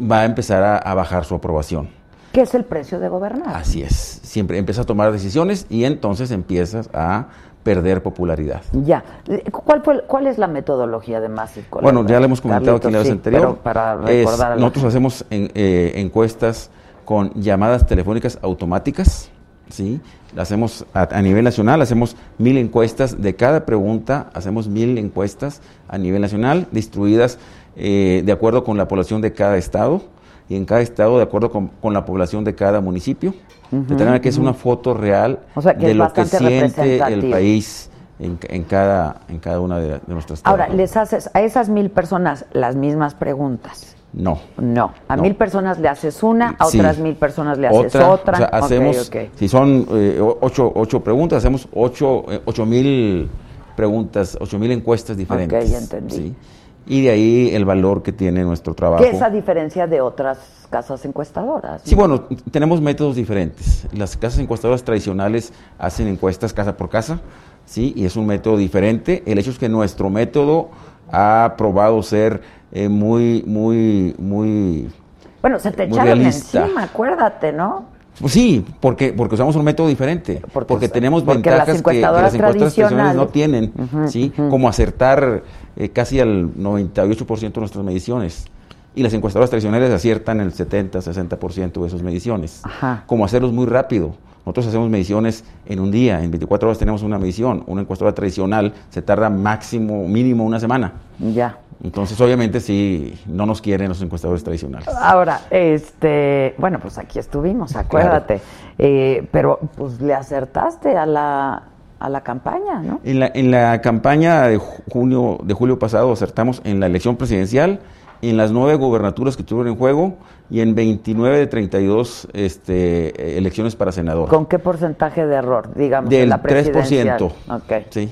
va 0.00 0.20
a 0.20 0.24
empezar 0.24 0.62
a, 0.62 0.76
a 0.78 0.94
bajar 0.94 1.24
su 1.24 1.34
aprobación. 1.34 1.88
¿Qué 2.32 2.42
es 2.42 2.54
el 2.54 2.64
precio 2.64 2.98
de 3.00 3.08
gobernar? 3.08 3.56
Así 3.56 3.82
es, 3.82 3.94
siempre 3.94 4.58
empieza 4.58 4.82
a 4.82 4.84
tomar 4.84 5.10
decisiones 5.12 5.66
y 5.70 5.84
entonces 5.84 6.30
empiezas 6.30 6.90
a 6.92 7.28
perder 7.62 8.02
popularidad. 8.02 8.62
Ya. 8.72 9.02
¿Cuál, 9.50 9.82
fue, 9.82 10.04
¿Cuál 10.06 10.26
es 10.28 10.38
la 10.38 10.46
metodología 10.46 11.20
de 11.20 11.28
Massive 11.28 11.66
Bueno, 11.82 12.06
ya 12.06 12.18
lo 12.20 12.26
hemos 12.26 12.40
comentado 12.40 12.76
aquí 12.76 12.86
en 12.88 12.92
la 12.92 12.98
vez 12.98 13.06
sí, 13.08 13.12
anterior. 13.12 13.40
pero 13.42 13.56
para 13.62 13.96
recordar 13.96 14.56
nosotros 14.58 14.84
hacemos 14.84 15.24
en- 15.30 15.50
eh, 15.54 15.92
encuestas 15.96 16.70
con 17.04 17.32
llamadas 17.34 17.86
telefónicas 17.86 18.38
automáticas, 18.42 19.30
¿sí? 19.70 20.00
Hacemos 20.36 20.84
a, 20.92 21.08
a 21.10 21.22
nivel 21.22 21.44
nacional, 21.44 21.80
hacemos 21.82 22.16
mil 22.38 22.58
encuestas. 22.58 23.22
De 23.22 23.34
cada 23.34 23.64
pregunta, 23.66 24.30
hacemos 24.34 24.68
mil 24.68 24.98
encuestas 24.98 25.60
a 25.88 25.98
nivel 25.98 26.20
nacional, 26.20 26.66
distribuidas 26.72 27.38
eh, 27.76 28.22
de 28.24 28.32
acuerdo 28.32 28.64
con 28.64 28.76
la 28.76 28.88
población 28.88 29.20
de 29.20 29.32
cada 29.32 29.56
estado. 29.56 30.02
Y 30.48 30.54
en 30.54 30.64
cada 30.64 30.80
estado 30.80 31.16
de 31.16 31.24
acuerdo 31.24 31.50
con, 31.50 31.68
con 31.80 31.92
la 31.92 32.04
población 32.04 32.44
de 32.44 32.54
cada 32.54 32.80
municipio. 32.80 33.34
de 33.70 33.96
tal 33.96 34.06
manera 34.06 34.20
que 34.20 34.28
es 34.28 34.38
una 34.38 34.54
foto 34.54 34.94
real 34.94 35.40
O 35.56 35.60
sea, 35.60 35.74
que 35.76 35.88
de 35.88 35.94
lo 35.94 36.12
que 36.12 36.24
siente 36.24 36.98
el 36.98 37.30
país 37.30 37.90
en, 38.20 38.38
en 38.48 38.62
cada, 38.62 39.22
en 39.28 39.40
cada 39.40 39.58
una 39.60 39.80
de, 39.80 39.88
de 39.88 40.00
nuestras 40.06 40.42
Ahora, 40.44 40.68
les 40.68 40.96
haces 40.96 41.28
a 41.34 41.40
esas 41.40 41.68
mil 41.68 41.90
personas 41.90 42.46
las 42.52 42.76
mismas 42.76 43.14
preguntas. 43.14 43.95
No. 44.16 44.38
No, 44.56 44.92
a 45.08 45.16
No. 45.16 45.22
mil 45.22 45.34
personas 45.36 45.78
le 45.78 45.88
haces 45.88 46.22
una, 46.22 46.56
a 46.58 46.64
Sí. 46.64 46.78
otras 46.78 46.98
mil 46.98 47.14
personas 47.16 47.58
le 47.58 47.68
haces 47.68 47.94
otra. 47.96 48.32
O 48.32 48.36
sea, 48.38 48.46
Ok, 48.46 48.54
hacemos, 48.64 49.08
ok. 49.08 49.16
si 49.36 49.46
son 49.46 49.86
eh, 49.92 50.18
ocho, 50.40 50.72
ocho 50.74 51.00
preguntas, 51.04 51.38
hacemos 51.38 51.68
ocho, 51.74 52.24
eh, 52.32 52.40
ocho 52.46 52.64
mil 52.64 53.28
preguntas, 53.76 54.36
ocho 54.40 54.58
mil 54.58 54.70
encuestas 54.72 55.16
diferentes. 55.18 55.70
ya 55.70 55.78
entendí. 55.78 56.16
¿sí? 56.16 56.34
Y 56.88 57.02
de 57.02 57.10
ahí 57.10 57.50
el 57.52 57.64
valor 57.66 58.02
que 58.02 58.12
tiene 58.12 58.42
nuestro 58.42 58.72
trabajo. 58.74 59.02
¿Qué 59.02 59.10
es 59.10 59.20
a 59.20 59.28
diferencia 59.28 59.86
de 59.86 60.00
otras 60.00 60.66
casas 60.70 61.04
encuestadoras? 61.04 61.82
Sí, 61.84 61.94
bueno, 61.94 62.24
tenemos 62.50 62.80
métodos 62.80 63.16
diferentes. 63.16 63.86
Las 63.92 64.16
casas 64.16 64.38
encuestadoras 64.38 64.82
tradicionales 64.82 65.52
hacen 65.78 66.06
encuestas 66.08 66.52
casa 66.54 66.76
por 66.76 66.88
casa, 66.88 67.20
¿sí? 67.66 67.92
Y 67.96 68.06
es 68.06 68.16
un 68.16 68.26
método 68.26 68.56
diferente. 68.56 69.22
El 69.26 69.38
hecho 69.38 69.50
es 69.50 69.58
que 69.58 69.68
nuestro 69.68 70.08
método 70.10 70.70
ha 71.10 71.54
probado 71.58 72.02
ser 72.02 72.40
eh, 72.72 72.88
muy, 72.88 73.42
muy, 73.46 74.14
muy... 74.18 74.88
Bueno, 75.42 75.58
se 75.58 75.70
te 75.70 75.84
echaron 75.84 76.04
realista. 76.06 76.62
encima, 76.64 76.82
acuérdate, 76.84 77.52
¿no? 77.52 77.84
Pues 78.20 78.32
sí, 78.32 78.64
porque, 78.80 79.12
porque 79.12 79.34
usamos 79.34 79.54
un 79.56 79.64
método 79.64 79.88
diferente. 79.88 80.40
Porque- 80.52 80.66
Porque, 80.68 80.88
tenemos 80.88 81.22
porque 81.22 81.34
las 81.38 81.44
ventajas 81.44 81.66
que- 81.66 81.72
que, 81.72 81.78
encuestadoras 81.78 82.22
las 82.22 82.34
encuestas 82.34 82.74
tradicionales 82.74 83.14
no 83.16 83.28
tienen, 83.28 83.72
¿sí? 84.08 84.32
Como 84.50 84.68
acertar 84.68 85.42
eh, 85.76 85.90
casi 85.90 86.18
al 86.20 86.54
98% 86.54 87.52
de 87.52 87.60
nuestras 87.60 87.84
mediciones. 87.84 88.46
Y 88.94 89.02
las 89.02 89.12
encuestadoras 89.12 89.50
tradicionales 89.50 89.90
aciertan 89.92 90.40
el 90.40 90.54
70, 90.54 91.00
60% 91.02 91.82
de 91.84 91.90
sus 91.90 92.02
mediciones. 92.02 92.62
Ajá. 92.64 93.04
Como 93.06 93.26
hacerlos 93.26 93.52
muy 93.52 93.66
rápido. 93.66 94.14
Nosotros 94.46 94.68
hacemos 94.68 94.88
mediciones 94.88 95.42
en 95.66 95.80
un 95.80 95.90
día, 95.90 96.22
en 96.22 96.30
24 96.30 96.68
horas 96.68 96.78
tenemos 96.78 97.02
una 97.02 97.18
medición. 97.18 97.64
Una 97.66 97.80
encuestadora 97.80 98.14
tradicional 98.14 98.72
se 98.90 99.02
tarda 99.02 99.28
máximo, 99.28 100.06
mínimo 100.06 100.44
una 100.44 100.60
semana. 100.60 100.92
Ya. 101.18 101.58
Entonces, 101.82 102.20
obviamente, 102.20 102.60
sí, 102.60 103.18
no 103.26 103.44
nos 103.44 103.60
quieren 103.60 103.88
los 103.88 104.00
encuestadores 104.02 104.44
tradicionales. 104.44 104.86
Ahora, 104.86 105.40
este, 105.50 106.54
bueno, 106.58 106.78
pues 106.78 106.96
aquí 106.96 107.18
estuvimos, 107.18 107.74
acuérdate. 107.74 108.40
Eh, 108.78 109.26
pero 109.32 109.58
pues 109.76 110.00
le 110.00 110.14
acertaste 110.14 110.96
a 110.96 111.06
la, 111.06 111.64
a 111.98 112.08
la 112.08 112.20
campaña, 112.20 112.80
¿no? 112.80 113.00
En 113.02 113.18
la, 113.18 113.32
en 113.34 113.50
la 113.50 113.80
campaña 113.80 114.42
de 114.46 114.58
junio, 114.58 115.38
de 115.42 115.54
julio 115.54 115.80
pasado 115.80 116.12
acertamos 116.12 116.62
en 116.62 116.78
la 116.78 116.86
elección 116.86 117.16
presidencial, 117.16 117.80
en 118.22 118.36
las 118.36 118.52
nueve 118.52 118.76
gubernaturas 118.76 119.36
que 119.36 119.42
estuvieron 119.42 119.72
en 119.72 119.78
juego 119.78 120.16
y 120.50 120.60
en 120.60 120.74
29 120.74 121.38
de 121.38 121.46
32 121.46 122.28
este, 122.32 123.38
elecciones 123.38 123.76
para 123.76 123.92
senador. 123.92 124.28
¿Con 124.28 124.46
qué 124.46 124.58
porcentaje 124.58 125.26
de 125.26 125.36
error, 125.36 125.74
digamos, 125.74 126.12
en 126.12 126.20
Del 126.20 126.28
la 126.28 126.42
presidencial? 126.42 127.18
3%. 127.18 127.32
Ok. 127.48 127.86
Sí. 127.90 128.10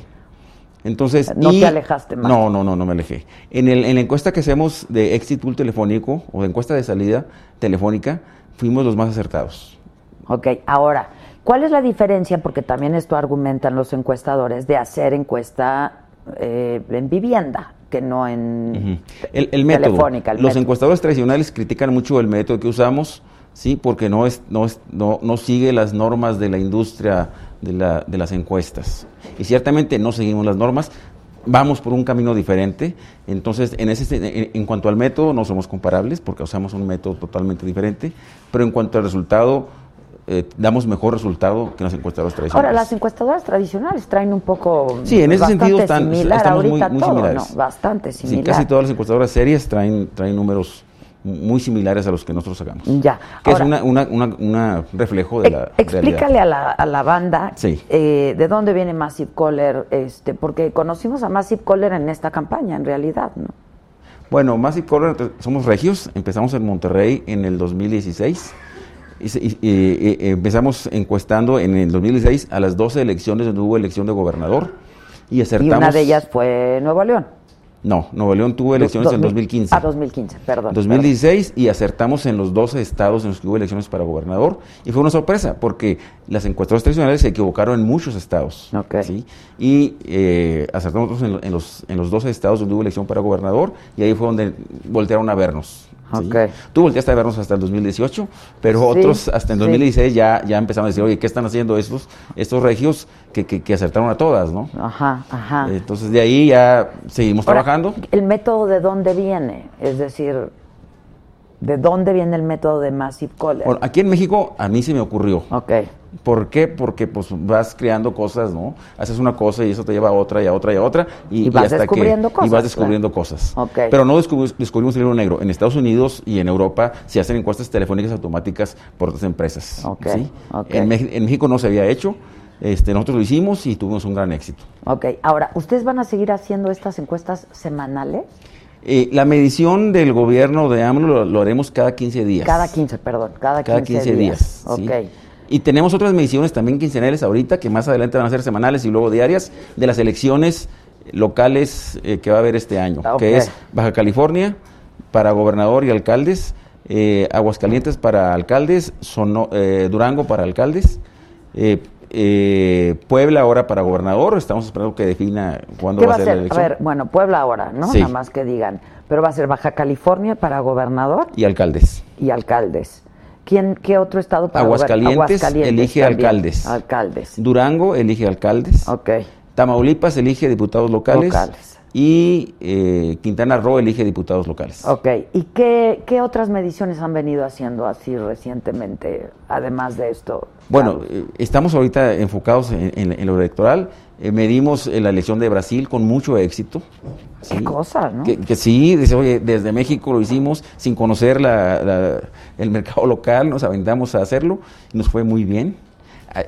Entonces, 0.84 1.34
No 1.34 1.50
te 1.50 1.66
alejaste 1.66 2.14
más. 2.14 2.30
No, 2.30 2.50
no, 2.50 2.62
no, 2.62 2.76
no 2.76 2.84
me 2.84 2.92
alejé. 2.92 3.26
En, 3.50 3.68
el, 3.68 3.86
en 3.86 3.94
la 3.94 4.02
encuesta 4.02 4.32
que 4.32 4.40
hacemos 4.40 4.86
de 4.90 5.14
exit 5.14 5.40
pool 5.40 5.56
telefónico 5.56 6.24
o 6.30 6.42
de 6.42 6.48
encuesta 6.48 6.74
de 6.74 6.82
salida 6.82 7.24
telefónica, 7.58 8.20
fuimos 8.56 8.84
los 8.84 8.94
más 8.94 9.08
acertados. 9.08 9.78
Ok, 10.26 10.48
ahora, 10.66 11.08
¿cuál 11.42 11.64
es 11.64 11.70
la 11.70 11.80
diferencia? 11.80 12.42
Porque 12.42 12.60
también 12.60 12.94
esto 12.94 13.16
argumentan 13.16 13.74
los 13.74 13.94
encuestadores 13.94 14.66
de 14.66 14.76
hacer 14.76 15.14
encuesta 15.14 16.04
eh, 16.36 16.82
en 16.90 17.08
vivienda 17.08 17.72
que 17.94 18.00
no 18.02 18.26
en 18.26 19.00
el, 19.32 19.48
el 19.52 19.64
método. 19.64 19.84
telefónica. 19.92 20.32
el 20.32 20.38
Los 20.38 20.46
método. 20.50 20.60
encuestadores 20.62 21.00
tradicionales 21.00 21.52
critican 21.52 21.94
mucho 21.94 22.18
el 22.18 22.26
método 22.26 22.58
que 22.58 22.66
usamos, 22.66 23.22
sí, 23.52 23.76
porque 23.80 24.08
no 24.08 24.26
es, 24.26 24.42
no 24.50 24.64
es, 24.64 24.80
no, 24.90 25.20
no 25.22 25.36
sigue 25.36 25.72
las 25.72 25.92
normas 25.92 26.40
de 26.40 26.48
la 26.48 26.58
industria 26.58 27.28
de, 27.60 27.72
la- 27.72 28.04
de 28.04 28.18
las 28.18 28.32
encuestas. 28.32 29.06
Y 29.38 29.44
ciertamente 29.44 29.98
no 30.00 30.10
seguimos 30.10 30.44
las 30.44 30.56
normas. 30.56 30.90
Vamos 31.46 31.80
por 31.80 31.92
un 31.92 32.02
camino 32.04 32.34
diferente. 32.34 32.94
Entonces, 33.28 33.74
en, 33.78 33.90
ese, 33.90 34.16
en, 34.16 34.50
en 34.54 34.66
cuanto 34.66 34.88
al 34.88 34.96
método, 34.96 35.32
no 35.32 35.44
somos 35.44 35.68
comparables 35.68 36.20
porque 36.20 36.42
usamos 36.42 36.72
un 36.74 36.86
método 36.86 37.14
totalmente 37.14 37.64
diferente. 37.64 38.12
Pero 38.50 38.64
en 38.64 38.70
cuanto 38.72 38.98
al 38.98 39.04
resultado, 39.04 39.68
eh, 40.26 40.48
damos 40.56 40.86
mejor 40.86 41.12
resultado 41.14 41.74
que 41.76 41.84
los 41.84 41.92
encuestadores 41.92 42.34
tradicionales. 42.34 42.66
Ahora, 42.68 42.72
las 42.72 42.92
encuestadoras 42.92 43.44
tradicionales 43.44 44.06
traen 44.06 44.32
un 44.32 44.40
poco. 44.40 45.00
Sí, 45.04 45.22
en 45.22 45.32
ese 45.32 45.44
sentido 45.46 45.80
están- 45.80 46.04
similar 46.04 46.38
estamos 46.38 46.62
muy- 46.64 46.70
ahorita 46.70 46.88
muy 46.88 46.98
todo, 47.00 47.10
similares. 47.10 47.50
¿no? 47.50 47.56
Bastante 47.56 48.12
Sí, 48.12 48.26
similar. 48.26 48.44
casi 48.54 48.66
todas 48.66 48.84
las 48.84 48.90
encuestadoras 48.92 49.30
serias 49.30 49.68
traen, 49.68 50.08
traen 50.14 50.34
números 50.34 50.84
muy 51.24 51.58
similares 51.58 52.06
a 52.06 52.10
los 52.10 52.22
que 52.24 52.34
nosotros 52.34 52.58
sacamos. 52.58 52.84
Ya. 53.00 53.18
Que 53.42 53.50
Ahora- 53.52 53.64
es 53.64 53.82
una, 53.82 53.82
una, 53.82 54.08
una, 54.10 54.36
una 54.38 54.84
reflejo 54.92 55.40
de 55.40 55.50
la 55.50 55.72
Explícale 55.78 56.38
a 56.38 56.44
la, 56.44 56.70
a 56.70 56.84
la 56.86 57.02
banda 57.02 57.52
Sí. 57.54 57.82
eh, 57.88 58.34
de 58.36 58.48
dónde 58.48 58.72
viene 58.74 58.92
Massive 58.92 59.30
Caller, 59.36 59.86
este, 59.90 60.34
porque 60.34 60.70
conocimos 60.72 61.22
a 61.22 61.28
Massive 61.30 61.62
Caller 61.66 61.94
en 61.94 62.08
esta 62.10 62.30
campaña, 62.30 62.76
en 62.76 62.84
realidad, 62.84 63.30
¿no? 63.36 63.46
Bueno, 64.30 64.56
Massive 64.58 64.86
Caller, 64.86 65.32
somos 65.38 65.64
regios, 65.64 66.10
empezamos 66.14 66.52
en 66.54 66.66
Monterrey 66.66 67.22
en 67.26 67.44
el 67.44 67.56
2016. 67.56 68.52
Y, 69.20 69.26
y- 69.38 69.58
y- 69.62 70.16
y- 70.20 70.28
empezamos 70.30 70.88
encuestando 70.92 71.58
en 71.58 71.76
el 71.76 71.92
2016 71.92 72.48
a 72.50 72.60
las 72.60 72.76
12 72.76 73.02
elecciones 73.02 73.46
donde 73.46 73.60
hubo 73.60 73.76
elección 73.76 74.06
de 74.06 74.12
gobernador. 74.12 74.74
Y 75.30 75.38
Y 75.38 75.40
acertamos. 75.42 75.76
una 75.78 75.90
de 75.90 76.00
ellas 76.00 76.28
fue 76.30 76.80
Nuevo 76.82 77.02
León. 77.04 77.26
No, 77.82 78.08
Nuevo 78.12 78.34
León 78.34 78.56
tuvo 78.56 78.74
elecciones 78.74 79.12
en 79.12 79.20
2015. 79.20 79.74
Ah, 79.74 79.78
2015, 79.78 80.38
perdón. 80.46 80.72
2016 80.72 81.52
y 81.54 81.68
acertamos 81.68 82.24
en 82.24 82.38
los 82.38 82.54
12 82.54 82.80
estados 82.80 83.24
en 83.24 83.28
los 83.30 83.40
que 83.42 83.46
hubo 83.46 83.58
elecciones 83.58 83.88
para 83.88 84.04
gobernador 84.04 84.58
y 84.86 84.90
fue 84.90 85.02
una 85.02 85.10
sorpresa 85.10 85.56
porque 85.60 85.98
las 86.26 86.46
encuestadoras 86.46 86.82
tradicionales 86.82 87.20
se 87.20 87.28
equivocaron 87.28 87.78
en 87.78 87.86
muchos 87.86 88.14
estados 88.16 88.70
Ok. 88.74 89.02
¿sí? 89.02 89.26
y 89.58 89.96
eh, 90.06 90.66
acertamos 90.72 91.20
en, 91.20 91.38
en 91.42 91.52
los, 91.52 91.84
en 91.86 91.98
los 91.98 92.10
12 92.10 92.30
estados 92.30 92.60
donde 92.60 92.74
hubo 92.74 92.80
elección 92.80 93.04
para 93.06 93.20
gobernador 93.20 93.74
y 93.98 94.02
ahí 94.02 94.14
fue 94.14 94.28
donde 94.28 94.54
voltearon 94.88 95.28
a 95.28 95.34
vernos. 95.34 95.83
¿Sí? 96.16 96.26
Ok. 96.26 96.36
Tú 96.72 96.82
volteaste 96.82 97.10
a 97.10 97.14
vernos 97.14 97.38
hasta 97.38 97.54
el 97.54 97.60
2018, 97.60 98.28
pero 98.60 98.80
Sí, 98.80 98.86
otros 98.98 99.28
hasta 99.28 99.54
sí. 99.54 99.58
2016 99.58 100.14
ya, 100.14 100.42
ya 100.46 100.58
empezaron 100.58 100.86
a 100.86 100.88
decir, 100.88 101.02
oye, 101.02 101.18
¿qué 101.18 101.26
están 101.26 101.44
haciendo 101.46 101.76
estos, 101.78 102.08
estos 102.36 102.62
regios 102.62 103.06
que, 103.32 103.44
que, 103.46 103.62
que 103.62 103.74
acertaron 103.74 104.08
a 104.10 104.16
todas? 104.16 104.52
¿no? 104.52 104.68
Ajá, 104.78 105.24
ajá. 105.30 105.68
Entonces 105.70 106.10
de 106.10 106.20
ahí 106.20 106.46
ya 106.48 106.90
seguimos 107.08 107.46
Ahora, 107.46 107.62
trabajando. 107.62 107.94
¿El 108.10 108.22
método 108.22 108.66
de 108.66 108.80
dónde 108.80 109.14
viene? 109.14 109.68
Es 109.80 109.98
decir, 109.98 110.50
¿de 111.64 111.76
dónde 111.78 112.12
viene 112.12 112.36
el 112.36 112.42
método 112.42 112.80
de 112.80 112.90
Massive 112.90 113.32
Caller? 113.38 113.64
Bueno, 113.64 113.80
aquí 113.82 114.00
en 114.00 114.08
México 114.08 114.54
a 114.58 114.68
mí 114.68 114.82
se 114.82 114.92
me 114.94 115.00
ocurrió. 115.00 115.44
ok. 115.50 115.72
¿Por 116.22 116.48
qué? 116.48 116.68
Porque 116.68 117.08
pues 117.08 117.26
vas 117.32 117.74
creando 117.74 118.14
cosas, 118.14 118.54
¿no? 118.54 118.74
Haces 118.96 119.18
una 119.18 119.34
cosa 119.34 119.64
y 119.64 119.72
eso 119.72 119.84
te 119.84 119.92
lleva 119.92 120.10
a 120.10 120.12
otra 120.12 120.40
y 120.44 120.46
a 120.46 120.52
otra 120.52 120.72
y 120.72 120.76
a 120.76 120.82
otra. 120.82 121.08
Y, 121.28 121.46
Y 121.46 121.50
vas 121.50 121.64
hasta 121.64 121.78
descubriendo 121.78 122.28
que, 122.28 122.34
cosas, 122.34 122.48
Y 122.48 122.52
vas 122.52 122.62
descubriendo 122.62 123.10
cosas. 123.10 123.52
Ok. 123.56 123.78
Pero 123.90 124.04
no 124.04 124.16
descubrimos, 124.16 124.54
descubrimos 124.56 124.94
el 124.94 125.00
libro 125.02 125.14
negro. 125.16 125.42
En 125.42 125.50
Estados 125.50 125.74
Unidos 125.74 126.22
y 126.24 126.38
en 126.38 126.46
Europa 126.46 126.92
se 127.06 127.18
hacen 127.18 127.34
encuestas 127.36 127.68
telefónicas 127.68 128.12
automáticas 128.12 128.76
por 128.96 129.08
otras 129.08 129.24
empresas. 129.24 129.84
Ok, 129.84 130.06
¿sí? 130.06 130.30
ok. 130.52 130.66
En, 130.74 130.88
Mex- 130.88 131.08
en 131.12 131.24
México 131.24 131.48
no 131.48 131.58
se 131.58 131.66
había 131.66 131.84
hecho. 131.86 132.14
Este, 132.60 132.94
nosotros 132.94 133.16
lo 133.16 133.22
hicimos 133.22 133.66
y 133.66 133.74
tuvimos 133.74 134.04
un 134.04 134.14
gran 134.14 134.30
éxito. 134.30 134.62
Ok, 134.84 135.06
ahora, 135.20 135.50
¿ustedes 135.54 135.82
van 135.82 135.98
a 135.98 136.04
seguir 136.04 136.30
haciendo 136.30 136.70
estas 136.70 137.00
encuestas 137.00 137.48
semanales? 137.50 138.22
Eh, 138.86 139.08
la 139.12 139.24
medición 139.24 139.92
del 139.92 140.12
gobierno 140.12 140.68
de 140.68 140.82
AMLO 140.82 141.06
lo, 141.08 141.24
lo 141.24 141.40
haremos 141.40 141.70
cada 141.70 141.94
15 141.94 142.24
días. 142.24 142.46
Cada 142.46 142.68
15, 142.70 142.98
perdón, 142.98 143.32
cada 143.40 143.62
15, 143.62 143.64
cada 143.72 143.82
15 143.82 144.14
días. 144.16 144.64
¿sí? 144.76 144.86
Ok. 144.88 144.90
Y 145.48 145.58
tenemos 145.60 145.94
otras 145.94 146.12
mediciones 146.12 146.52
también 146.52 146.78
quincenales 146.78 147.22
ahorita, 147.22 147.58
que 147.60 147.70
más 147.70 147.86
adelante 147.88 148.16
van 148.18 148.26
a 148.26 148.30
ser 148.30 148.42
semanales 148.42 148.84
y 148.84 148.90
luego 148.90 149.10
diarias, 149.10 149.52
de 149.76 149.86
las 149.86 149.98
elecciones 149.98 150.68
locales 151.12 151.98
eh, 152.02 152.18
que 152.18 152.30
va 152.30 152.36
a 152.36 152.40
haber 152.40 152.56
este 152.56 152.78
año, 152.78 153.00
Ah, 153.04 153.16
que 153.18 153.36
es 153.36 153.50
Baja 153.72 153.92
California 153.92 154.56
para 155.10 155.32
gobernador 155.32 155.84
y 155.84 155.90
alcaldes, 155.90 156.54
eh, 156.88 157.28
Aguascalientes 157.32 157.96
para 157.96 158.32
alcaldes, 158.34 158.92
Sono- 159.00 159.48
eh, 159.52 159.88
Durango 159.90 160.24
para 160.24 160.42
alcaldes, 160.42 160.98
eh, 162.10 162.94
Puebla 163.08 163.40
ahora 163.40 163.66
para 163.66 163.82
gobernador, 163.82 164.36
estamos 164.38 164.66
esperando 164.66 164.94
que 164.94 165.06
defina 165.06 165.60
cuándo 165.80 166.00
¿Qué 166.00 166.06
va 166.06 166.16
va 166.16 166.22
a 166.22 166.24
ser 166.24 166.26
la 166.26 166.32
A 166.32 166.36
elección. 166.40 166.62
ver, 166.62 166.76
bueno, 166.80 167.06
Puebla 167.06 167.40
ahora, 167.40 167.72
¿no? 167.74 167.88
Sí. 167.88 168.00
Nada 168.00 168.12
más 168.12 168.30
que 168.30 168.44
digan. 168.44 168.80
Pero 169.08 169.20
va 169.22 169.28
a 169.28 169.32
ser 169.32 169.46
Baja 169.46 169.72
California 169.72 170.34
para 170.34 170.60
gobernador 170.60 171.26
Y 171.36 171.44
alcaldes. 171.44 172.02
y 172.18 172.30
alcaldes. 172.30 173.02
¿Quién, 173.44 173.74
¿Qué 173.74 173.98
otro 173.98 174.18
estado 174.20 174.48
para 174.48 174.64
gober- 174.64 174.74
Aguascalientes 174.84 175.42
elige 175.52 176.00
también. 176.00 176.18
alcaldes. 176.20 176.66
Alcaldes. 176.66 177.34
Durango 177.36 177.94
elige 177.94 178.26
alcaldes. 178.26 178.88
Ok. 178.88 179.10
Tamaulipas 179.54 180.16
elige 180.16 180.48
diputados 180.48 180.90
locales. 180.90 181.24
Locales. 181.32 181.73
Y 181.96 182.56
eh, 182.60 183.18
Quintana 183.22 183.56
Roo 183.58 183.78
elige 183.78 184.04
diputados 184.04 184.48
locales. 184.48 184.84
Ok. 184.84 185.06
¿Y 185.32 185.42
qué, 185.54 186.02
qué 186.06 186.20
otras 186.20 186.48
mediciones 186.50 186.98
han 186.98 187.14
venido 187.14 187.44
haciendo 187.44 187.86
así 187.86 188.16
recientemente, 188.16 189.28
además 189.48 189.96
de 189.96 190.10
esto? 190.10 190.48
Bueno, 190.68 191.02
eh, 191.08 191.24
estamos 191.38 191.72
ahorita 191.72 192.14
enfocados 192.14 192.72
en, 192.72 192.90
en- 192.96 193.12
en 193.12 193.26
lo 193.26 193.38
electoral. 193.38 193.90
Eh, 194.20 194.32
medimos 194.32 194.88
eh, 194.88 195.00
la 195.00 195.10
elección 195.10 195.38
de 195.38 195.48
Brasil 195.48 195.88
con 195.88 196.02
mucho 196.04 196.36
éxito. 196.36 196.82
Qué 197.48 197.62
cosa, 197.62 198.10
¿no? 198.10 198.24
Que, 198.24 198.38
que 198.38 198.56
sí, 198.56 198.96
dice, 198.96 199.14
oye, 199.14 199.38
desde 199.38 199.70
México 199.70 200.12
lo 200.12 200.20
hicimos 200.20 200.64
sin 200.76 200.96
conocer 200.96 201.40
la- 201.40 201.80
la- 201.84 202.20
el 202.58 202.70
mercado 202.72 203.06
local, 203.06 203.48
nos 203.50 203.62
aventamos 203.62 204.16
a 204.16 204.22
hacerlo 204.22 204.58
y 204.92 204.98
nos 204.98 205.08
fue 205.08 205.22
muy 205.22 205.44
bien. 205.44 205.76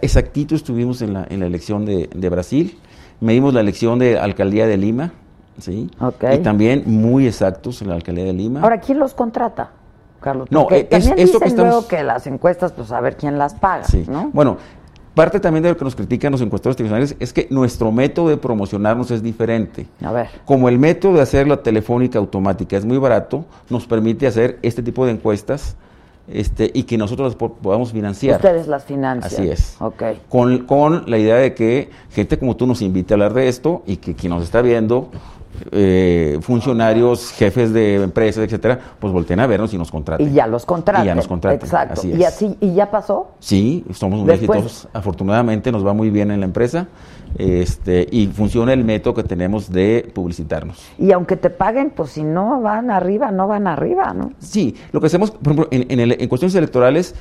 Exactito 0.03 0.57
estuvimos 0.57 1.03
en 1.03 1.13
la, 1.13 1.25
en 1.31 1.39
la 1.39 1.47
elección 1.47 1.85
de, 1.87 2.11
de 2.13 2.29
Brasil. 2.31 2.77
Medimos 3.21 3.55
la 3.55 3.61
elección 3.61 4.01
de 4.01 4.19
alcaldía 4.19 4.67
de 4.67 4.77
Lima, 4.77 5.13
¿sí? 5.59 5.90
Ok. 6.01 6.25
Y 6.35 6.38
también 6.38 6.83
muy 6.87 7.27
exactos 7.27 7.81
en 7.83 7.88
la 7.88 7.95
alcaldía 7.95 8.25
de 8.25 8.33
Lima. 8.33 8.61
Ahora, 8.62 8.81
¿quién 8.81 8.99
los 8.99 9.14
contrata, 9.14 9.71
Carlos? 10.21 10.49
No, 10.51 10.69
es- 10.71 10.88
también 10.88 11.12
esto 11.19 11.25
dicen 11.25 11.40
que 11.40 11.47
estamos- 11.49 11.73
luego 11.73 11.88
que 11.88 12.03
las 12.03 12.27
encuestas, 12.27 12.73
pues 12.73 12.90
a 12.92 13.01
ver 13.01 13.16
quién 13.16 13.38
las 13.38 13.55
paga, 13.55 13.85
Sí. 13.85 14.05
¿no? 14.09 14.31
Bueno, 14.33 14.57
parte 15.14 15.40
también 15.40 15.62
de 15.62 15.71
lo 15.71 15.77
que 15.77 15.85
nos 15.85 15.97
critican 15.97 16.31
los 16.33 16.40
encuestadores 16.42 16.77
tradicionales 16.77 17.16
es 17.19 17.33
que 17.33 17.47
nuestro 17.51 17.90
método 17.90 18.29
de 18.29 18.37
promocionarnos 18.37 19.11
es 19.11 19.23
diferente. 19.23 19.87
A 20.05 20.12
ver. 20.12 20.29
Como 20.45 20.69
el 20.69 20.79
método 20.79 21.14
de 21.14 21.23
hacer 21.23 21.49
la 21.49 21.62
telefónica 21.62 22.19
automática 22.19 22.77
es 22.77 22.85
muy 22.85 22.99
barato, 22.99 23.45
nos 23.71 23.87
permite 23.87 24.27
hacer 24.27 24.59
este 24.62 24.83
tipo 24.83 25.07
de 25.07 25.12
encuestas 25.12 25.77
este, 26.29 26.73
y 26.75 26.83
que 26.83 26.99
nosotros 26.99 27.29
las 27.29 27.37
po- 27.37 27.53
podamos 27.55 27.92
financiar. 27.92 28.35
Ustedes 28.37 28.66
las 28.66 28.85
financian. 28.85 29.33
Así 29.33 29.49
es. 29.49 29.77
Ok. 29.79 30.03
Con, 30.29 30.66
con 30.66 31.05
la 31.09 31.19
idea 31.19 31.37
de 31.37 31.55
que 31.55 31.88
gente 32.11 32.37
como 32.37 32.57
tú 32.57 32.66
nos 32.66 32.83
invite 32.83 33.14
a 33.14 33.14
hablar 33.14 33.33
de 33.33 33.47
esto 33.47 33.85
y 33.87 33.99
que 33.99 34.16
quien 34.16 34.31
nos 34.33 34.42
está 34.42 34.61
viendo, 34.61 35.09
eh, 35.73 36.38
funcionarios, 36.42 37.33
jefes 37.33 37.73
de 37.73 38.03
empresas, 38.03 38.45
etcétera, 38.45 38.79
pues 38.99 39.12
volteen 39.12 39.40
a 39.40 39.47
vernos 39.47 39.73
y 39.75 39.79
nos 39.79 39.90
contraten. 39.90 40.29
Y 40.29 40.33
ya 40.33 40.47
los 40.47 40.64
contratan. 40.66 41.05
Y 41.05 41.07
ya 41.07 41.14
nos 41.14 41.27
contraten, 41.29 41.61
Exacto. 41.62 41.95
así 42.01 42.12
Y 42.12 42.25
así, 42.25 42.57
y 42.61 42.75
ya 42.75 42.90
pasó. 42.90 43.33
Sí, 43.40 43.85
somos 43.92 44.21
muy 44.21 44.29
Después- 44.29 44.59
exitosos. 44.61 44.88
Afortunadamente 44.92 45.71
nos 45.73 45.87
va 45.87 45.92
muy 45.92 46.11
bien 46.11 46.31
en 46.31 46.40
la 46.40 46.47
empresa 46.47 46.88
este, 47.38 48.07
y 48.11 48.29
funciona 48.29 48.73
el 48.73 48.85
método 48.85 49.14
que 49.14 49.23
tenemos 49.25 49.71
de 49.71 50.11
publicitarnos. 50.14 50.83
Y 50.99 51.12
aunque 51.12 51.37
te 51.37 51.51
paguen, 51.51 51.90
pues 51.90 52.11
si 52.11 52.23
no 52.23 52.61
van 52.62 52.90
arriba, 52.90 53.31
no 53.31 53.47
van 53.49 53.66
arriba, 53.66 54.14
¿no? 54.14 54.33
Sí, 54.38 54.75
lo 54.92 55.01
que 55.01 55.07
hacemos, 55.07 55.31
por 55.31 55.53
ejemplo, 55.53 55.69
en, 55.71 55.90
en 55.90 56.01
el- 56.01 56.21
en 56.21 56.29
cuestiones 56.29 56.55
electorales, 56.55 57.14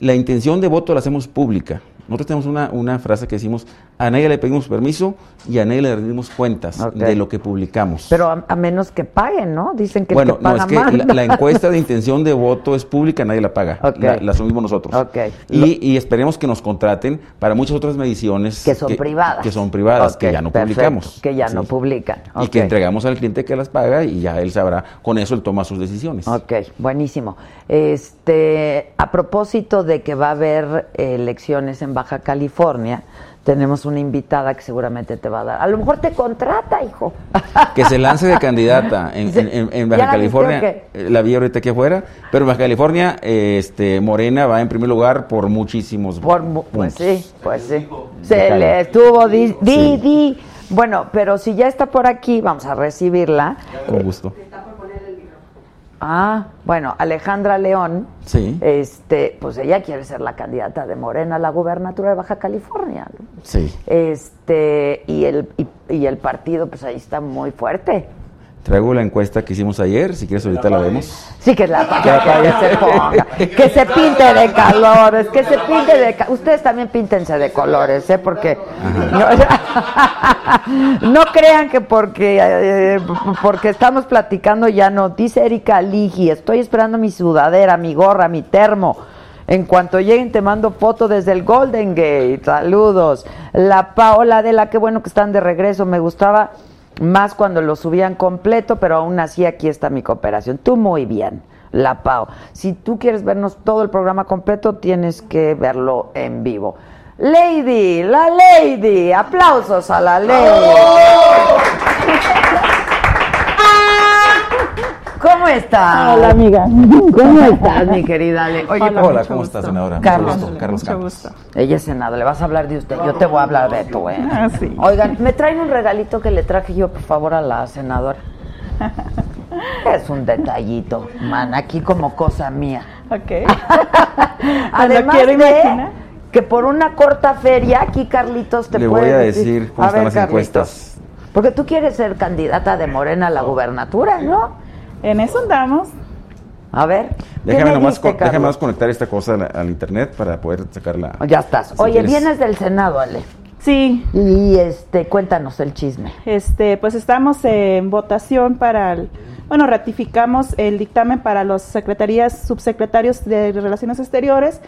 la 0.00 0.14
intención 0.14 0.60
de 0.60 0.68
voto 0.68 0.94
la 0.94 1.00
hacemos 1.00 1.28
pública. 1.28 1.80
Nosotros 2.08 2.26
tenemos 2.26 2.46
una, 2.46 2.70
una 2.72 2.98
frase 2.98 3.28
que 3.28 3.36
decimos, 3.36 3.68
a 3.96 4.10
nadie 4.10 4.28
le 4.28 4.36
pedimos 4.36 4.66
permiso 4.66 5.14
y 5.48 5.60
a 5.60 5.64
nadie 5.64 5.80
le 5.80 5.94
rendimos 5.94 6.28
cuentas 6.28 6.76
de 6.92 7.14
lo 7.14 7.28
que 7.28 7.38
publicamos. 7.38 8.08
Pero 8.10 8.26
a, 8.26 8.44
a 8.48 8.56
menos 8.56 8.90
que 8.90 9.04
paguen, 9.04 9.54
¿no? 9.54 9.74
Dicen 9.76 10.06
que 10.06 10.14
bueno, 10.14 10.32
el 10.32 10.38
que 10.38 10.42
no, 10.42 10.56
es 10.56 10.64
que 10.66 10.96
la, 10.96 11.14
la 11.14 11.24
encuesta 11.24 11.70
de 11.70 11.78
intención 11.78 12.24
de 12.24 12.32
voto 12.32 12.74
es 12.74 12.84
pública, 12.84 13.24
nadie 13.24 13.40
la 13.40 13.54
paga. 13.54 13.78
La, 14.00 14.16
la 14.16 14.32
asumimos 14.32 14.60
nosotros. 14.60 15.06
Y, 15.48 15.86
y 15.86 15.96
esperemos 15.96 16.36
que 16.36 16.48
nos 16.48 16.60
contraten 16.60 17.20
para 17.38 17.54
muchas 17.54 17.76
otras 17.76 17.96
mediciones. 17.96 18.64
que 18.64 18.74
son 18.74 18.96
privadas. 18.96 19.44
Que 19.44 19.52
son 19.52 19.70
privadas, 19.70 20.16
que 20.16 20.32
ya 20.32 20.42
no 20.42 20.50
perfecto, 20.50 20.74
publicamos. 20.74 21.20
Que 21.22 21.34
ya 21.36 21.48
no 21.50 21.62
publican. 21.62 22.22
Y 22.40 22.48
que 22.48 22.60
entregamos 22.60 23.04
al 23.04 23.16
cliente 23.18 23.44
que 23.44 23.54
las 23.54 23.68
paga 23.68 24.02
y 24.02 24.20
ya 24.20 24.40
él 24.40 24.50
sabrá, 24.50 24.82
con 25.02 25.16
eso 25.18 25.34
él 25.36 25.42
toma 25.42 25.62
sus 25.62 25.78
decisiones. 25.78 26.26
Ok, 26.26 26.54
buenísimo. 26.78 27.36
Este, 27.68 28.94
a 28.96 29.12
propósito 29.12 29.84
de 29.84 29.89
que 30.02 30.14
va 30.14 30.28
a 30.28 30.30
haber 30.32 30.88
elecciones 30.94 31.82
en 31.82 31.92
Baja 31.94 32.20
California, 32.20 33.02
tenemos 33.44 33.84
una 33.86 33.98
invitada 33.98 34.54
que 34.54 34.60
seguramente 34.62 35.16
te 35.16 35.28
va 35.28 35.40
a 35.40 35.44
dar. 35.44 35.60
A 35.62 35.66
lo 35.66 35.78
mejor 35.78 35.98
te 35.98 36.10
contrata, 36.12 36.84
hijo. 36.84 37.12
Que 37.74 37.84
se 37.86 37.98
lance 37.98 38.26
de 38.26 38.38
candidata 38.38 39.10
en, 39.14 39.28
en- 39.38 39.48
en- 39.48 39.68
en 39.72 39.90
¿Ya 39.90 39.96
Baja 39.96 40.04
la 40.06 40.10
California. 40.12 40.60
qué? 40.60 40.84
eh, 40.94 41.10
La 41.10 41.22
vi 41.22 41.34
ahorita 41.34 41.58
aquí 41.58 41.70
afuera. 41.70 42.04
Pero 42.30 42.44
en 42.44 42.48
Baja 42.48 42.58
California, 42.60 43.16
este, 43.22 44.00
Morena 44.00 44.46
va 44.46 44.60
en 44.60 44.68
primer 44.68 44.88
lugar 44.88 45.26
por 45.26 45.48
muchísimos 45.48 46.20
Por 46.20 46.42
pues 46.70 46.94
sí, 46.94 47.24
pues 47.42 47.62
sí. 47.64 47.88
Se 48.22 48.50
le 48.56 48.80
estuvo 48.80 49.26
di, 49.26 49.56
di, 49.60 49.72
Sí. 49.74 49.96
di. 50.02 50.40
Bueno, 50.72 51.06
pero 51.10 51.36
si 51.36 51.56
ya 51.56 51.66
está 51.66 51.86
por 51.86 52.06
aquí, 52.06 52.40
vamos 52.40 52.64
a 52.64 52.76
recibirla. 52.76 53.56
Con 53.88 54.02
gusto. 54.04 54.32
Ah, 56.00 56.46
bueno, 56.64 56.94
Alejandra 56.98 57.58
León, 57.58 58.06
Sí. 58.24 58.58
este, 58.62 59.36
pues 59.40 59.58
ella 59.58 59.82
quiere 59.82 60.04
ser 60.04 60.20
la 60.22 60.34
candidata 60.34 60.86
de 60.86 60.96
Morena 60.96 61.36
a 61.36 61.38
la 61.38 61.50
gubernatura 61.50 62.10
de 62.10 62.16
Baja 62.16 62.36
California. 62.36 63.06
¿no? 63.18 63.26
Sí. 63.42 63.74
Este, 63.86 65.02
y 65.06 65.24
el, 65.26 65.48
y, 65.58 65.66
y 65.94 66.06
el 66.06 66.16
partido, 66.16 66.68
pues 66.68 66.84
ahí 66.84 66.96
está 66.96 67.20
muy 67.20 67.50
fuerte. 67.50 68.08
Traigo 68.62 68.92
la 68.92 69.00
encuesta 69.00 69.42
que 69.42 69.54
hicimos 69.54 69.80
ayer, 69.80 70.14
si 70.14 70.26
quieres 70.26 70.44
ahorita 70.44 70.68
la 70.68 70.78
vemos. 70.78 71.06
Sí, 71.40 71.56
que 71.56 71.66
la 71.66 71.88
que, 72.02 72.10
que 72.10 72.68
se 72.68 72.76
ponga, 72.76 73.26
que 73.36 73.68
se 73.70 73.86
pinte 73.86 74.34
de 74.34 74.52
colores, 74.52 75.28
que 75.28 75.44
se 75.44 75.58
pinte 75.58 75.96
de 75.96 76.16
ustedes 76.28 76.62
también 76.62 76.88
píntense 76.88 77.38
de 77.38 77.52
colores, 77.52 78.08
¿eh? 78.10 78.18
Porque 78.18 78.58
no, 79.12 79.20
no 81.10 81.24
crean 81.32 81.70
que 81.70 81.80
porque 81.80 82.38
eh, 82.38 83.00
porque 83.40 83.70
estamos 83.70 84.04
platicando 84.04 84.68
ya 84.68 84.90
no. 84.90 85.08
Dice 85.08 85.46
Erika 85.46 85.80
Ligi, 85.80 86.30
estoy 86.30 86.58
esperando 86.58 86.98
mi 86.98 87.10
sudadera, 87.10 87.78
mi 87.78 87.94
gorra, 87.94 88.28
mi 88.28 88.42
termo. 88.42 88.98
En 89.46 89.64
cuanto 89.64 90.00
lleguen 90.00 90.30
te 90.30 90.42
mando 90.42 90.70
foto 90.70 91.08
desde 91.08 91.32
el 91.32 91.44
Golden 91.44 91.94
Gate. 91.94 92.42
Saludos. 92.44 93.26
La 93.54 93.94
Paola 93.94 94.42
de 94.42 94.52
la 94.52 94.68
qué 94.68 94.76
bueno 94.76 95.02
que 95.02 95.08
están 95.08 95.32
de 95.32 95.40
regreso. 95.40 95.86
Me 95.86 95.98
gustaba 95.98 96.52
más 97.00 97.34
cuando 97.34 97.62
lo 97.62 97.76
subían 97.76 98.14
completo, 98.14 98.76
pero 98.76 98.96
aún 98.96 99.20
así 99.20 99.46
aquí 99.46 99.68
está 99.68 99.90
mi 99.90 100.02
cooperación. 100.02 100.58
Tú 100.58 100.76
muy 100.76 101.06
bien, 101.06 101.42
la 101.72 102.02
Pau. 102.02 102.26
Si 102.52 102.72
tú 102.72 102.98
quieres 102.98 103.24
vernos 103.24 103.58
todo 103.64 103.82
el 103.82 103.90
programa 103.90 104.24
completo, 104.24 104.76
tienes 104.76 105.22
que 105.22 105.54
verlo 105.54 106.10
en 106.14 106.42
vivo. 106.42 106.76
Lady, 107.18 108.02
la 108.02 108.28
Lady, 108.30 109.12
aplausos 109.12 109.90
a 109.90 110.00
la 110.00 110.20
Lady. 110.20 110.40
¿Cómo 115.20 115.48
estás? 115.48 116.16
Hola, 116.16 116.30
amiga. 116.30 116.64
¿Cómo 117.12 117.40
estás, 117.42 117.86
mi 117.88 118.04
querida 118.04 118.46
Ale? 118.46 118.64
Oye, 118.68 118.82
Hola, 118.82 119.02
¿cómo 119.02 119.40
gusto. 119.40 119.42
estás, 119.42 119.64
senadora? 119.66 119.96
Mucho 119.96 120.08
Carlos. 120.10 120.36
gusto, 120.38 120.58
Carlos 120.58 120.80
Mucho 120.80 120.92
Campos. 120.92 121.22
gusto. 121.22 121.58
ella 121.58 121.76
es 121.76 121.82
senadora, 121.82 122.16
le 122.18 122.24
vas 122.24 122.40
a 122.40 122.44
hablar 122.44 122.68
de 122.68 122.78
usted, 122.78 122.96
yo 123.04 123.14
te 123.14 123.26
voy 123.26 123.38
a 123.38 123.42
hablar 123.42 123.70
de 123.70 123.84
tú, 123.84 124.08
¿eh? 124.08 124.16
Ah, 124.32 124.48
sí. 124.58 124.74
Oigan, 124.78 125.16
¿me 125.20 125.32
traen 125.34 125.60
un 125.60 125.68
regalito 125.68 126.20
que 126.20 126.30
le 126.30 126.42
traje 126.42 126.74
yo, 126.74 126.88
por 126.88 127.02
favor, 127.02 127.34
a 127.34 127.42
la 127.42 127.66
senadora? 127.66 128.18
Es 129.94 130.08
un 130.08 130.24
detallito, 130.24 131.08
man, 131.20 131.52
aquí 131.54 131.80
como 131.80 132.14
cosa 132.16 132.48
mía. 132.50 132.82
Ok. 133.10 133.46
Además 134.72 135.14
quiero 135.16 135.28
de 135.28 135.34
imaginar. 135.34 135.90
que 136.32 136.42
por 136.42 136.64
una 136.64 136.94
corta 136.94 137.34
feria, 137.34 137.82
aquí 137.82 138.06
Carlitos 138.06 138.70
te 138.70 138.78
Le 138.78 138.88
puede 138.88 139.04
voy 139.04 139.12
a 139.12 139.18
decir 139.18 139.72
cómo 139.74 139.88
están 139.88 140.04
las 140.04 140.16
encuestas. 140.16 140.96
Porque 141.34 141.50
tú 141.50 141.66
quieres 141.66 141.96
ser 141.96 142.16
candidata 142.16 142.76
de 142.78 142.86
Morena 142.86 143.26
a 143.26 143.30
la 143.30 143.42
gubernatura, 143.42 144.20
¿no? 144.22 144.52
En 145.02 145.20
eso 145.20 145.38
andamos. 145.38 145.88
A 146.72 146.86
ver. 146.86 147.08
¿qué 147.16 147.24
Déjame 147.52 147.70
me 147.70 147.76
nomás, 147.78 147.98
con- 147.98 148.12
déjame 148.12 148.38
nomás 148.38 148.56
conectar 148.56 148.88
esta 148.90 149.06
cosa 149.06 149.34
al, 149.34 149.50
al 149.54 149.68
internet 149.70 150.14
para 150.16 150.40
poder 150.40 150.64
sacarla. 150.70 151.12
Ya 151.26 151.40
estás. 151.40 151.68
Si 151.68 151.74
Oye, 151.78 151.92
quieres. 151.94 152.10
vienes 152.10 152.38
del 152.38 152.56
Senado, 152.56 153.00
Ale. 153.00 153.22
Sí, 153.58 154.06
Y 154.14 154.56
este, 154.56 155.06
cuéntanos 155.06 155.58
el 155.60 155.74
chisme. 155.74 156.12
este, 156.24 156.76
pues 156.78 156.94
estamos 156.94 157.44
en 157.44 157.90
votación 157.90 158.54
para, 158.54 158.92
el- 158.92 159.10
bueno, 159.48 159.66
ratificamos 159.66 160.54
el 160.58 160.78
dictamen 160.78 161.18
para 161.20 161.44
los 161.44 161.60
secretarías, 161.62 162.46
subsecretarios 162.46 163.24
de 163.24 163.52
Relaciones 163.52 163.98
Exteriores 163.98 164.60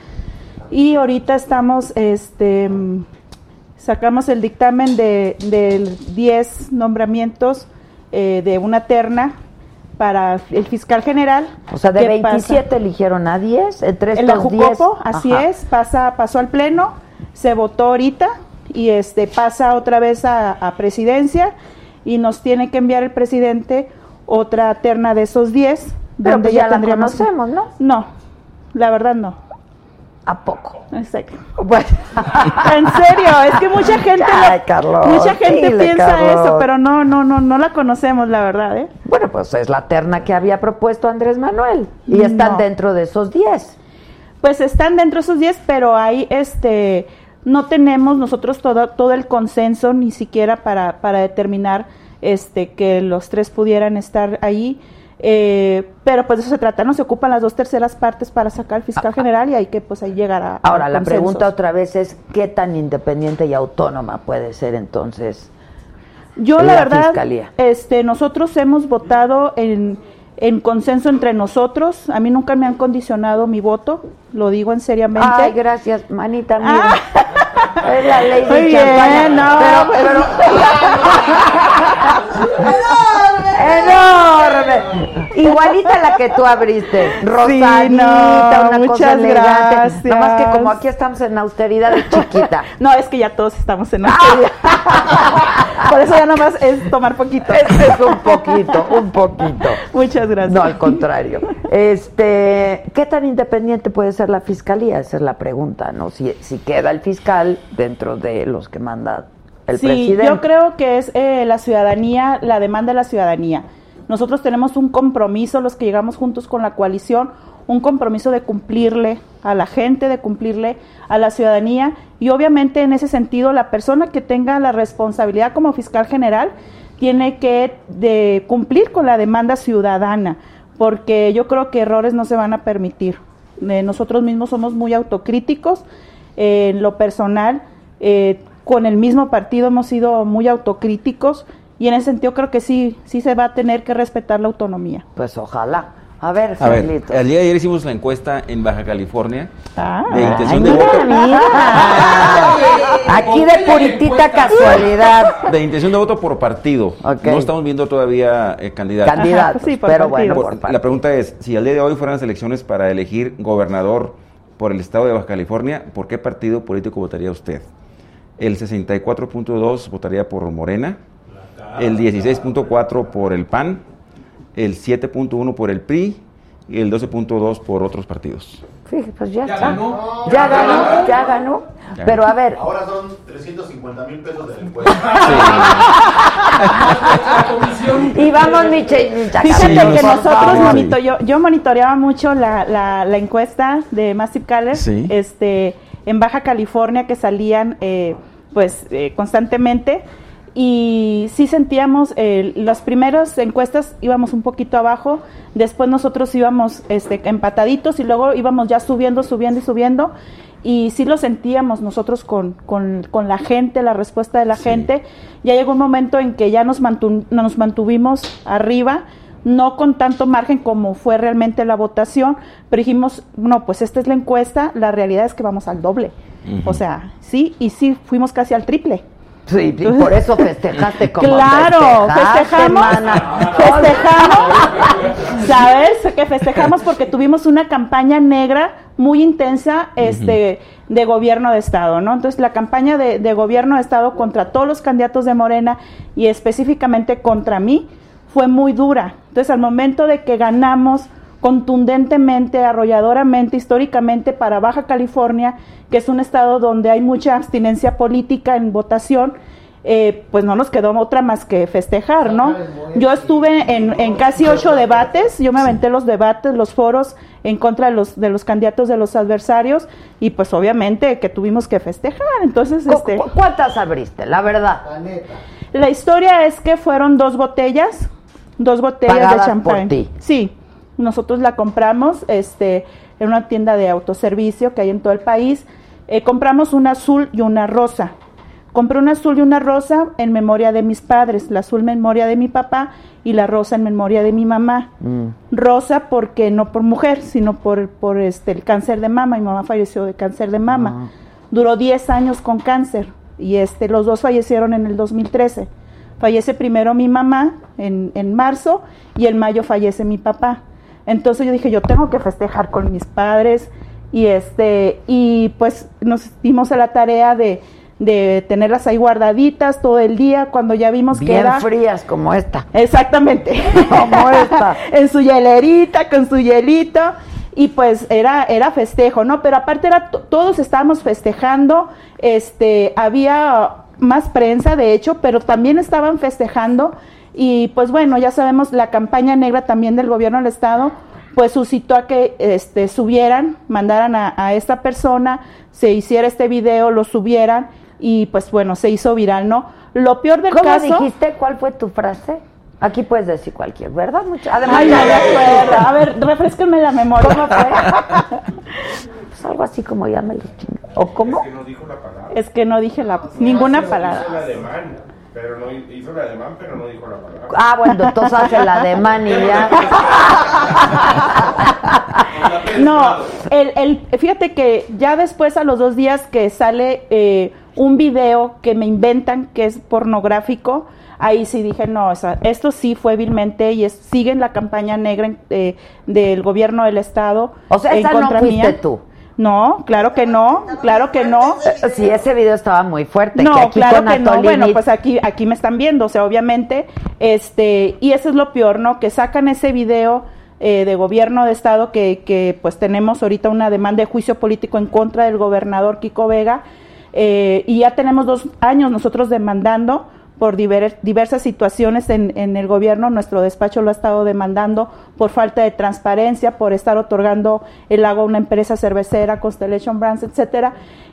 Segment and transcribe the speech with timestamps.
[0.70, 2.68] y ahorita estamos, este,
[3.76, 7.66] sacamos el dictamen de, de 10 nombramientos
[8.10, 9.34] eh, de una terna
[10.02, 11.46] para el fiscal general.
[11.72, 12.54] O sea, de ¿Qué pasa?
[12.54, 14.64] 27 eligieron a 10, entre En la estos 10.
[14.64, 15.44] Jucopo, así Ajá.
[15.44, 16.94] es, pasa, pasó al pleno,
[17.34, 18.28] se votó ahorita
[18.74, 21.52] y este pasa otra vez a, a presidencia
[22.04, 23.92] y nos tiene que enviar el presidente
[24.26, 25.94] otra terna de esos 10.
[26.20, 27.66] Pero donde pues ya la conocemos, ¿no?
[27.78, 28.06] No,
[28.74, 29.36] la verdad no.
[30.24, 30.84] ¿A poco?
[30.92, 31.32] Exacto.
[31.62, 31.84] Bueno.
[32.76, 36.46] En serio, es que mucha gente, Ay, lo- Carlos, mucha gente dile, piensa Carlos.
[36.46, 38.88] eso, pero no, no, no, no la conocemos, la verdad, ¿eh?
[39.04, 41.88] Bueno, pues es la terna que había propuesto Andrés Manuel.
[42.06, 42.58] Y están No.
[42.58, 43.78] dentro de esos 10.
[44.40, 47.06] Pues están dentro de esos 10, pero ahí este
[47.44, 51.86] no tenemos nosotros todo, todo el consenso ni siquiera para, para determinar
[52.20, 54.80] este que los tres pudieran estar ahí.
[55.24, 58.50] Eh, pero pues de eso se trata, no se ocupan las dos terceras partes para
[58.50, 60.56] sacar al fiscal general y hay que pues ahí llegar a.
[60.64, 65.48] Ahora, a la pregunta otra vez es, ¿qué tan independiente y autónoma puede ser entonces?
[66.36, 67.52] Yo la la verdad, fiscalía.
[67.56, 69.96] este, nosotros hemos votado en,
[70.38, 72.10] en consenso entre nosotros.
[72.10, 75.28] A mí nunca me han condicionado mi voto, lo digo en seriamente.
[75.30, 76.80] Ay, gracias, manita mía.
[76.84, 76.96] Ah.
[77.96, 79.28] Es la ley Muy de bien, champaña.
[79.30, 80.48] no, pero, pues.
[83.42, 85.30] ¡Enorme!
[85.36, 87.20] Igualita a la que tú abriste.
[87.22, 89.74] Rosadita, no, una cosa muchas elegante.
[89.74, 90.04] gracias.
[90.04, 92.64] Nomás que como aquí estamos en austeridad es chiquita.
[92.80, 94.50] No, es que ya todos estamos en austeridad.
[95.90, 97.52] Por eso ya nomás es tomar poquito.
[97.52, 99.68] Este es un poquito, un poquito.
[99.92, 100.52] Muchas gracias.
[100.52, 101.40] No, al contrario.
[101.70, 105.00] Este, ¿qué tan independiente puede ser la fiscalía?
[105.00, 106.10] Esa es la pregunta, ¿no?
[106.10, 109.26] Si, si queda el fiscal dentro de los que manda
[109.66, 110.26] el sí, presidente.
[110.26, 113.64] yo creo que es eh, la ciudadanía, la demanda de la ciudadanía.
[114.08, 117.30] Nosotros tenemos un compromiso, los que llegamos juntos con la coalición,
[117.66, 120.76] un compromiso de cumplirle a la gente, de cumplirle
[121.08, 125.72] a la ciudadanía y obviamente en ese sentido la persona que tenga la responsabilidad como
[125.72, 126.50] fiscal general
[126.98, 130.36] tiene que de cumplir con la demanda ciudadana,
[130.78, 133.16] porque yo creo que errores no se van a permitir.
[133.68, 135.84] Eh, nosotros mismos somos muy autocríticos
[136.36, 137.62] eh, en lo personal.
[138.00, 141.46] eh, con el mismo partido hemos sido muy autocríticos
[141.78, 144.46] y en ese sentido creo que sí, sí se va a tener que respetar la
[144.48, 145.04] autonomía.
[145.14, 145.94] Pues ojalá.
[146.24, 150.04] A ver, A ver, el día de ayer hicimos la encuesta en Baja California Ah,
[150.14, 151.04] de Ay, intención de mira, voto.
[151.04, 151.40] mira.
[153.08, 155.50] Aquí de puritita casualidad.
[155.50, 156.94] De intención de voto por partido.
[157.24, 159.12] No estamos viendo todavía eh, candidatos.
[159.14, 160.34] Candidatos, sí, por pero partido.
[160.36, 162.88] bueno, Por- por la pregunta es, si al día de hoy fueran las elecciones para
[162.92, 164.14] elegir gobernador
[164.58, 167.62] por el estado de Baja California, ¿por qué partido político votaría usted?
[168.42, 170.96] El 64.2 votaría por Morena,
[171.78, 173.78] el 16.4 por el PAN,
[174.56, 176.16] el 7.1 por el PRI
[176.68, 178.64] y el 12.2 por otros partidos.
[178.90, 179.68] Fíjate, pues ya, Ya está.
[179.70, 180.26] ganó.
[180.32, 181.62] Ya ganó, ya ganó.
[181.96, 182.04] Ya.
[182.04, 184.92] Pero a ver, Ahora son 350 mil pesos de la encuesta.
[186.62, 188.12] La comisión.
[188.16, 193.16] y vamos, Miche, Fíjate Sí, que nosotros monito- yo, yo monitoreaba mucho la, la, la
[193.18, 195.06] encuesta de Massive Caller Sí.
[195.10, 195.74] este,
[196.06, 198.16] en Baja California que salían eh,
[198.54, 200.02] pues eh, constantemente
[200.54, 205.20] y sí sentíamos eh, las primeras encuestas íbamos un poquito abajo,
[205.54, 210.12] después nosotros íbamos este, empataditos y luego íbamos ya subiendo, subiendo y subiendo
[210.62, 214.64] y sí lo sentíamos nosotros con, con, con la gente, la respuesta de la Sí.
[214.64, 215.02] gente.
[215.42, 219.04] Ya llegó un momento en que ya nos, mantu- nos mantuvimos arriba,
[219.44, 222.36] no con tanto margen como fue realmente la votación,
[222.70, 226.12] pero dijimos, no, pues esta es la encuesta, la realidad es que vamos al doble.
[226.64, 229.02] O sea, sí, y sí, fuimos casi al triple.
[229.46, 233.52] sí, y por eso festejaste como claro, festejamos, mana.
[233.56, 236.14] festejamos, ¿sabes?
[236.14, 242.12] Que festejamos porque tuvimos una campaña negra muy intensa este, de gobierno de Estado, ¿no?
[242.12, 245.78] Entonces, la campaña de, de gobierno de Estado contra todos los candidatos de Morena
[246.16, 247.88] y específicamente contra mí
[248.32, 249.14] fue muy dura.
[249.28, 251.06] Entonces, al momento de que ganamos
[251.40, 255.54] contundentemente, arrolladoramente, históricamente para Baja California,
[255.90, 259.34] que es un estado donde hay mucha abstinencia política en votación,
[259.84, 262.54] eh, pues no nos quedó otra más que festejar, ¿no?
[262.96, 267.56] Yo estuve en, en casi ocho debates, yo me aventé los debates, los foros en
[267.58, 269.88] contra de los, de los candidatos de los adversarios
[270.20, 272.26] y pues obviamente que tuvimos que festejar.
[272.44, 274.24] Entonces, ¿Cu- este, cu- ¿Cuántas abriste?
[274.26, 274.82] La verdad.
[274.88, 275.32] La neta.
[275.72, 278.08] la historia es que fueron dos botellas,
[278.64, 279.88] dos botellas Pagadas de por champán.
[279.88, 280.08] ti.
[280.18, 280.52] Sí,
[280.98, 282.84] nosotros la compramos este,
[283.20, 285.66] en una tienda de autoservicio que hay en todo el país.
[286.08, 288.12] Eh, compramos una azul y una rosa.
[288.72, 292.26] Compré una azul y una rosa en memoria de mis padres, la azul en memoria
[292.26, 294.90] de mi papá y la rosa en memoria de mi mamá.
[295.00, 295.26] Mm.
[295.50, 299.36] Rosa porque no por mujer, sino por, por este, el cáncer de mama.
[299.36, 301.10] Mi mamá falleció de cáncer de mama.
[301.50, 305.68] Duró 10 años con cáncer y este, los dos fallecieron en el 2013.
[306.18, 308.82] Fallece primero mi mamá en, en marzo
[309.16, 310.60] y en mayo fallece mi papá.
[311.06, 313.70] Entonces yo dije, yo tengo que festejar con mis padres
[314.12, 317.60] y este y pues nos dimos a la tarea de,
[317.98, 322.34] de tenerlas ahí guardaditas todo el día cuando ya vimos que Bien era frías como
[322.34, 322.66] esta.
[322.72, 323.52] Exactamente.
[323.88, 324.76] Como esta.
[324.92, 327.00] en su hielerita, con su hielito.
[327.54, 329.42] Y pues era, era festejo, ¿no?
[329.42, 333.68] Pero aparte era to- todos estábamos festejando, este, había
[334.02, 336.94] más prensa, de hecho, pero también estaban festejando.
[337.34, 340.92] Y pues bueno, ya sabemos, la campaña negra también del gobierno del estado,
[341.34, 346.90] pues suscitó a que este, subieran, mandaran a, a esta persona, se hiciera este video,
[346.90, 347.68] lo subieran
[348.00, 349.66] y pues bueno, se hizo viral, ¿no?
[349.94, 350.84] Lo peor del ¿Cómo caso...
[350.98, 351.34] dijiste?
[351.38, 352.38] ¿Cuál fue tu frase?
[352.80, 354.24] Aquí puedes decir cualquier, ¿verdad?
[354.24, 355.86] Mucha- Además, Ay, no me acuerdo.
[355.88, 357.28] A ver, refresquenme la memoria.
[357.28, 358.40] ¿Cómo fue?
[359.42, 360.78] Pues algo así como ya me lo chingué.
[360.94, 361.42] ¿O cómo?
[361.42, 362.28] que no dijo la palabra.
[362.36, 364.24] Es que no dije la, ninguna Hizo palabra.
[364.28, 364.96] el ademán,
[365.34, 367.48] pero no hizo el ademán, pero no dijo la palabra.
[367.56, 369.70] Ah, bueno, entonces hace la de man y ya.
[372.78, 373.16] No,
[373.50, 378.54] el, el, fíjate que ya después a los dos días que sale eh, un video
[378.62, 380.86] que me inventan que es pornográfico,
[381.18, 384.96] ahí sí dije, no, o sea, esto sí fue vilmente y es, siguen la campaña
[384.96, 385.76] negra eh,
[386.06, 387.52] del gobierno del Estado.
[387.68, 388.80] O sea, en esa no contra fuiste mía.
[388.80, 389.00] tú.
[389.36, 391.56] No, claro que no, claro que no.
[391.94, 393.42] Sí, ese video estaba muy fuerte.
[393.42, 394.42] No, que aquí claro con que no.
[394.42, 396.86] Bueno, pues aquí, aquí me están viendo, o sea, obviamente,
[397.18, 399.00] este, y eso es lo peor, ¿no?
[399.00, 400.24] Que sacan ese video
[400.60, 404.78] eh, de gobierno de estado que, que, pues tenemos ahorita una demanda de juicio político
[404.78, 406.62] en contra del gobernador Kiko Vega,
[407.12, 410.08] eh, y ya tenemos dos años nosotros demandando
[410.42, 413.10] por diver- diversas situaciones en, en el gobierno.
[413.10, 418.24] Nuestro despacho lo ha estado demandando por falta de transparencia, por estar otorgando el agua
[418.24, 420.72] a una empresa cervecera, Constellation Brands, etcétera.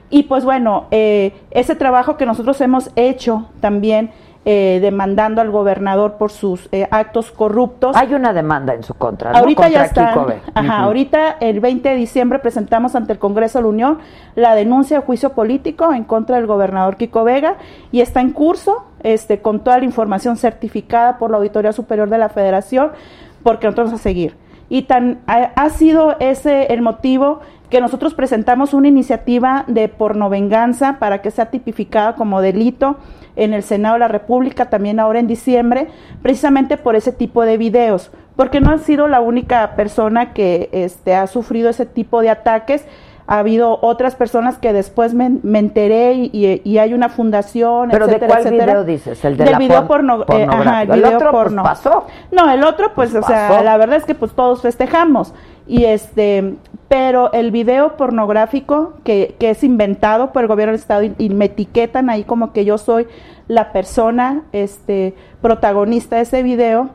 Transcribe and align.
Y 0.09 0.23
pues 0.23 0.45
bueno, 0.45 0.87
eh, 0.89 1.33
ese 1.51 1.75
trabajo 1.75 2.17
que 2.17 2.25
nosotros 2.25 2.59
hemos 2.61 2.89
hecho 2.95 3.45
también 3.61 4.09
eh, 4.45 4.79
demandando 4.81 5.41
al 5.41 5.51
gobernador 5.51 6.13
por 6.13 6.31
sus 6.31 6.69
eh, 6.71 6.87
actos 6.91 7.29
corruptos. 7.29 7.93
Hay 7.97 8.13
una 8.13 8.31
demanda 8.31 8.73
en 8.73 8.83
su 8.83 8.93
contra, 8.93 9.33
¿no? 9.33 9.39
Ahorita 9.39 9.63
contra 9.63 9.79
ya 9.79 9.85
está. 9.85 10.15
Ajá, 10.53 10.79
ahorita 10.79 11.31
el 11.41 11.59
20 11.59 11.89
de 11.89 11.95
diciembre 11.95 12.39
presentamos 12.39 12.95
ante 12.95 13.11
el 13.11 13.19
Congreso 13.19 13.59
de 13.59 13.63
la 13.63 13.69
Unión 13.69 13.99
la 14.35 14.55
denuncia 14.55 14.99
de 14.99 15.05
juicio 15.05 15.33
político 15.33 15.93
en 15.93 16.05
contra 16.05 16.37
del 16.37 16.47
gobernador 16.47 16.95
Kiko 16.95 17.25
Vega 17.25 17.57
y 17.91 17.99
está 17.99 18.21
en 18.21 18.31
curso 18.31 18.85
este 19.03 19.41
con 19.41 19.59
toda 19.59 19.77
la 19.77 19.83
información 19.83 20.37
certificada 20.37 21.17
por 21.17 21.31
la 21.31 21.37
Auditoría 21.37 21.73
Superior 21.73 22.09
de 22.09 22.17
la 22.17 22.29
Federación 22.29 22.91
porque 23.43 23.67
nosotros 23.67 23.87
vamos 23.87 23.99
a 23.99 24.03
seguir. 24.03 24.37
Y 24.69 24.83
tan 24.83 25.19
ha, 25.27 25.51
ha 25.55 25.69
sido 25.69 26.15
ese 26.19 26.71
el 26.73 26.81
motivo 26.81 27.41
que 27.69 27.81
nosotros 27.81 28.13
presentamos 28.13 28.73
una 28.73 28.87
iniciativa 28.87 29.65
de 29.67 29.89
pornovenganza 29.89 30.97
para 30.97 31.21
que 31.21 31.29
sea 31.29 31.47
tipificada 31.47 32.15
como 32.15 32.41
delito 32.41 32.97
en 33.39 33.53
el 33.53 33.63
Senado 33.63 33.95
de 33.95 33.99
la 33.99 34.07
República, 34.07 34.69
también 34.69 34.99
ahora 34.99 35.19
en 35.19 35.27
diciembre, 35.27 35.87
precisamente 36.21 36.77
por 36.77 36.95
ese 36.95 37.11
tipo 37.11 37.45
de 37.45 37.57
videos, 37.57 38.11
porque 38.35 38.61
no 38.61 38.71
ha 38.71 38.77
sido 38.77 39.07
la 39.07 39.21
única 39.21 39.75
persona 39.75 40.33
que 40.33 40.69
este, 40.71 41.15
ha 41.15 41.25
sufrido 41.27 41.69
ese 41.69 41.85
tipo 41.85 42.21
de 42.21 42.29
ataques. 42.29 42.85
Ha 43.31 43.37
habido 43.39 43.77
otras 43.83 44.15
personas 44.15 44.57
que 44.57 44.73
después 44.73 45.13
me, 45.13 45.29
me 45.43 45.59
enteré 45.59 46.13
y, 46.13 46.29
y- 46.33 46.61
y 46.63 46.77
hay 46.79 46.95
una 46.95 47.09
fundación, 47.09 47.89
¿Pero 47.91 48.07
de 48.07 48.13
etcétera, 48.13 48.27
cuál 48.33 48.41
etcétera. 48.47 48.65
video 48.73 48.83
dices? 48.85 49.23
¿El 49.23 49.37
de 49.37 49.43
Del 49.43 49.51
la 49.53 49.59
video 49.59 49.81
porn- 49.87 50.25
porno, 50.25 50.25
eh, 50.35 50.47
ajá, 50.49 50.81
el 50.81 50.89
El 50.91 50.95
video 50.97 51.15
otro, 51.17 51.31
pues, 51.31 51.43
porno. 51.43 51.61
pasó. 51.63 52.07
No, 52.31 52.49
el 52.51 52.63
otro, 52.63 52.93
pues, 52.95 53.11
Pues 53.11 53.23
o 53.23 53.27
sea, 53.27 53.61
la 53.61 53.77
verdad 53.77 53.97
es 53.97 54.05
que 54.05 54.15
pues 54.15 54.31
todos 54.33 54.63
festejamos. 54.63 55.33
Y 55.67 55.85
este, 55.85 56.55
pero 56.87 57.31
el 57.31 57.51
video 57.51 57.95
pornográfico 57.97 58.93
que, 59.03 59.35
que 59.39 59.51
es 59.51 59.63
inventado 59.63 60.31
por 60.33 60.41
el 60.41 60.47
gobierno 60.47 60.71
del 60.71 60.79
estado 60.81 61.03
y, 61.03 61.13
y 61.19 61.29
me 61.29 61.45
etiquetan 61.45 62.09
ahí 62.09 62.23
como 62.23 62.51
que 62.51 62.65
yo 62.65 62.79
soy 62.79 63.05
la 63.47 63.71
persona 63.71 64.41
este, 64.53 65.13
protagonista 65.39 66.15
de 66.15 66.23
ese 66.23 66.41
video, 66.41 66.89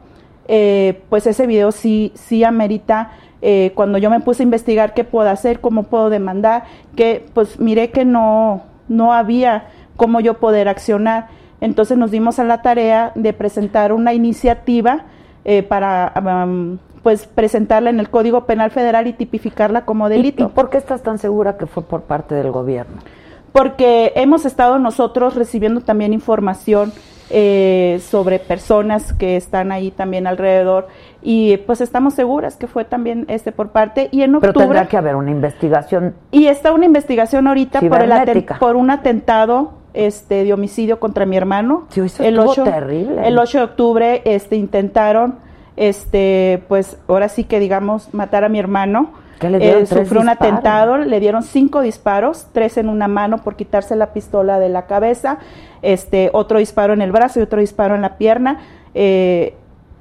eh, 0.48 1.00
pues 1.08 1.26
ese 1.28 1.46
video 1.46 1.70
sí, 1.72 2.10
sí 2.14 2.42
amerita, 2.44 3.12
eh, 3.46 3.72
cuando 3.74 3.98
yo 3.98 4.08
me 4.08 4.20
puse 4.20 4.42
a 4.42 4.44
investigar 4.44 4.94
qué 4.94 5.04
puedo 5.04 5.28
hacer, 5.28 5.60
cómo 5.60 5.82
puedo 5.82 6.08
demandar, 6.08 6.64
que 6.96 7.26
pues 7.34 7.60
miré 7.60 7.90
que 7.90 8.06
no, 8.06 8.62
no 8.88 9.12
había 9.12 9.68
cómo 9.96 10.20
yo 10.20 10.38
poder 10.38 10.66
accionar. 10.66 11.28
Entonces 11.60 11.98
nos 11.98 12.10
dimos 12.10 12.38
a 12.38 12.44
la 12.44 12.62
tarea 12.62 13.12
de 13.14 13.34
presentar 13.34 13.92
una 13.92 14.14
iniciativa 14.14 15.04
eh, 15.44 15.62
para 15.62 16.14
um, 16.46 16.78
pues 17.02 17.26
presentarla 17.26 17.90
en 17.90 18.00
el 18.00 18.08
Código 18.08 18.46
Penal 18.46 18.70
Federal 18.70 19.06
y 19.06 19.12
tipificarla 19.12 19.84
como 19.84 20.08
¿Y, 20.08 20.12
delito 20.12 20.44
y 20.44 20.48
por 20.48 20.70
qué 20.70 20.78
estás 20.78 21.02
tan 21.02 21.18
segura 21.18 21.58
que 21.58 21.66
fue 21.66 21.82
por 21.82 22.04
parte 22.04 22.34
del 22.34 22.50
gobierno? 22.50 23.02
porque 23.54 24.12
hemos 24.16 24.44
estado 24.46 24.80
nosotros 24.80 25.36
recibiendo 25.36 25.80
también 25.80 26.12
información 26.12 26.92
eh, 27.30 28.00
sobre 28.02 28.38
personas 28.38 29.12
que 29.12 29.36
están 29.36 29.72
ahí 29.72 29.90
también 29.90 30.26
alrededor 30.26 30.88
y 31.22 31.56
pues 31.58 31.80
estamos 31.80 32.14
seguras 32.14 32.56
que 32.56 32.66
fue 32.66 32.84
también 32.84 33.24
este 33.28 33.50
por 33.50 33.70
parte 33.70 34.08
y 34.12 34.22
en 34.22 34.38
Pero 34.40 34.50
octubre 34.50 34.66
tendrá 34.66 34.86
que 34.86 34.96
haber 34.98 35.16
una 35.16 35.30
investigación. 35.30 36.14
y 36.30 36.46
está 36.46 36.72
una 36.72 36.84
investigación 36.84 37.46
ahorita 37.46 37.80
por, 37.80 38.02
el 38.02 38.44
por 38.60 38.76
un 38.76 38.90
atentado 38.90 39.72
este 39.94 40.44
de 40.44 40.52
homicidio 40.52 41.00
contra 41.00 41.24
mi 41.24 41.36
hermano. 41.36 41.86
Sí, 41.88 42.00
eso 42.00 42.22
estuvo 42.22 42.64
terrible. 42.64 43.26
El 43.26 43.38
8 43.38 43.58
de 43.58 43.64
octubre 43.64 44.22
este 44.24 44.56
intentaron 44.56 45.36
este 45.76 46.62
pues 46.68 46.98
ahora 47.08 47.28
sí 47.28 47.44
que 47.44 47.58
digamos 47.58 48.12
matar 48.12 48.44
a 48.44 48.48
mi 48.48 48.58
hermano. 48.58 49.23
¿Qué 49.38 49.50
le 49.50 49.58
dieron? 49.58 49.82
Eh, 49.82 49.86
¿Tres 49.86 50.06
sufrió 50.06 50.20
un 50.20 50.28
disparos? 50.28 50.54
atentado, 50.54 50.98
le 50.98 51.20
dieron 51.20 51.42
cinco 51.42 51.80
disparos, 51.80 52.46
tres 52.52 52.76
en 52.76 52.88
una 52.88 53.08
mano 53.08 53.38
por 53.38 53.56
quitarse 53.56 53.96
la 53.96 54.12
pistola 54.12 54.58
de 54.58 54.68
la 54.68 54.86
cabeza, 54.86 55.38
este 55.82 56.30
otro 56.32 56.58
disparo 56.58 56.92
en 56.92 57.02
el 57.02 57.12
brazo 57.12 57.40
y 57.40 57.42
otro 57.42 57.60
disparo 57.60 57.94
en 57.94 58.02
la 58.02 58.16
pierna, 58.16 58.60
eh, 58.94 59.54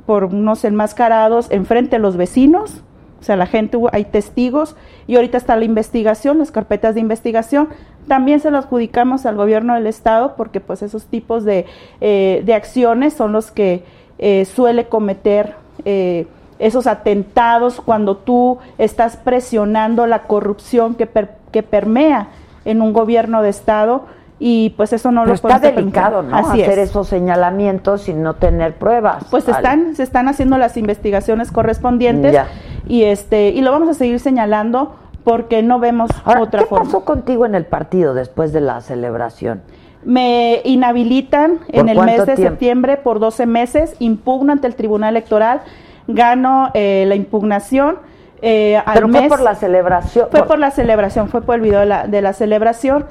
por 0.06 0.26
unos 0.26 0.66
enmascarados 0.66 1.50
enfrente 1.52 1.96
de 1.96 2.00
los 2.00 2.18
vecinos, 2.18 2.84
o 3.24 3.26
sea, 3.26 3.38
la 3.38 3.46
gente, 3.46 3.80
hay 3.94 4.04
testigos 4.04 4.76
y 5.08 5.16
ahorita 5.16 5.38
está 5.38 5.56
la 5.56 5.64
investigación, 5.64 6.40
las 6.40 6.52
carpetas 6.52 6.94
de 6.94 7.00
investigación. 7.00 7.70
También 8.06 8.42
se 8.42 8.52
lo 8.52 8.58
adjudicamos 8.58 9.26
al 9.26 9.38
gobierno 9.38 9.76
del 9.76 9.88
estado 9.88 10.36
porque 10.36 10.60
pues 10.60 10.82
esos 10.82 11.06
tipos 11.06 11.46
de, 11.46 11.66
eh, 12.02 12.42
de 12.44 12.54
acciones 12.54 13.14
son 13.14 13.32
los 13.32 13.50
que 13.50 13.86
eh, 14.20 14.44
suele 14.44 14.90
cometer 14.90 15.56
eh, 15.86 16.28
esos 16.60 16.88
atentados 16.88 17.82
cuando 17.82 18.18
tú 18.18 18.58
estás 18.78 19.18
presionando 19.18 20.08
la 20.08 20.24
corrupción 20.24 20.96
que, 20.96 21.06
per- 21.06 21.36
que 21.52 21.64
permea 21.64 22.28
en 22.66 22.82
un 22.82 22.94
gobierno 22.94 23.42
de 23.42 23.50
estado 23.50 24.06
y 24.40 24.72
pues 24.72 24.92
eso 24.94 25.12
no 25.12 25.22
Pero 25.22 25.30
lo 25.30 25.36
está 25.36 25.48
permitir. 25.60 25.76
delicado, 25.76 26.22
¿no? 26.24 26.36
Así 26.36 26.62
Hacer 26.62 26.80
es. 26.80 26.90
esos 26.90 27.08
señalamientos 27.08 28.02
sin 28.02 28.24
no 28.24 28.34
tener 28.36 28.74
pruebas. 28.76 29.24
Pues 29.32 29.46
Vale. 29.46 29.58
están, 29.58 29.96
se 29.96 30.04
están 30.04 30.28
haciendo 30.28 30.58
las 30.58 30.76
investigaciones 30.78 31.52
correspondientes 31.52 32.34
Ya. 32.34 32.48
y 32.88 33.04
este 33.04 33.50
y 33.50 33.62
lo 33.62 33.72
vamos 33.72 33.90
a 33.90 33.94
seguir 33.94 34.20
señalando 34.20 34.96
porque 35.24 35.64
no 35.64 35.80
vemos 35.80 36.10
Ahora, 36.26 36.42
otra 36.42 36.62
¿qué 36.62 36.66
forma. 36.66 36.86
pasó 36.86 37.06
contigo 37.06 37.46
en 37.46 37.56
el 37.56 37.66
partido 37.66 38.14
después 38.14 38.52
de 38.52 38.60
la 38.62 38.82
celebración? 38.82 39.62
Me 40.04 40.60
inhabilitan 40.66 41.60
en 41.70 41.88
el 41.88 41.98
mes 42.02 42.26
de 42.26 42.36
tiempo? 42.36 42.42
septiembre 42.42 42.98
por 42.98 43.20
12 43.20 43.46
meses, 43.46 43.96
impugno 44.00 44.52
ante 44.52 44.68
el 44.68 44.76
Tribunal 44.76 45.12
Electoral, 45.16 45.62
gano 46.08 46.70
eh, 46.74 47.06
la 47.08 47.16
impugnación. 47.16 47.98
eh, 48.42 48.76
al 48.86 48.94
Pero 48.96 49.08
fue 49.10 49.22
mes- 49.22 49.30
por 49.30 49.40
la 49.42 49.56
celebración. 49.56 50.28
Fue 50.30 50.46
por 50.46 50.60
la 50.60 50.70
celebración, 50.72 51.30
fue 51.30 51.42
por 51.42 51.56
el 51.56 51.62
video 51.62 51.80
de 51.80 51.86
la, 51.86 52.08
de 52.08 52.22
la 52.22 52.34
celebración. 52.34 53.06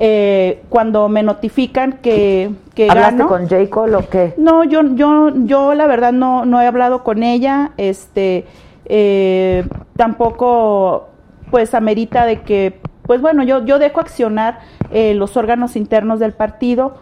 eh, 0.00 0.62
cuando 0.68 1.08
me 1.08 1.24
notifican 1.24 1.94
que, 1.94 2.50
que 2.76 2.88
¿Hablaste 2.88 3.16
gano. 3.16 3.28
con 3.28 3.48
J. 3.48 3.68
Cole 3.68 3.96
o 3.96 4.08
qué? 4.08 4.32
No, 4.38 4.62
yo, 4.62 4.80
yo, 4.94 5.32
yo 5.34 5.74
la 5.74 5.86
verdad 5.88 6.12
no, 6.12 6.44
no 6.44 6.60
he 6.62 6.66
hablado 6.68 7.02
con 7.02 7.24
ella, 7.24 7.72
este, 7.78 8.46
eh, 8.84 9.64
tampoco, 9.96 11.08
pues 11.50 11.74
amerita 11.74 12.24
de 12.26 12.42
que, 12.42 12.80
pues 13.02 13.20
bueno, 13.20 13.42
yo, 13.42 13.64
yo 13.64 13.78
dejo 13.78 14.00
accionar 14.00 14.60
eh, 14.92 15.14
los 15.14 15.36
órganos 15.36 15.76
internos 15.76 16.18
del 16.20 16.32
partido, 16.32 16.94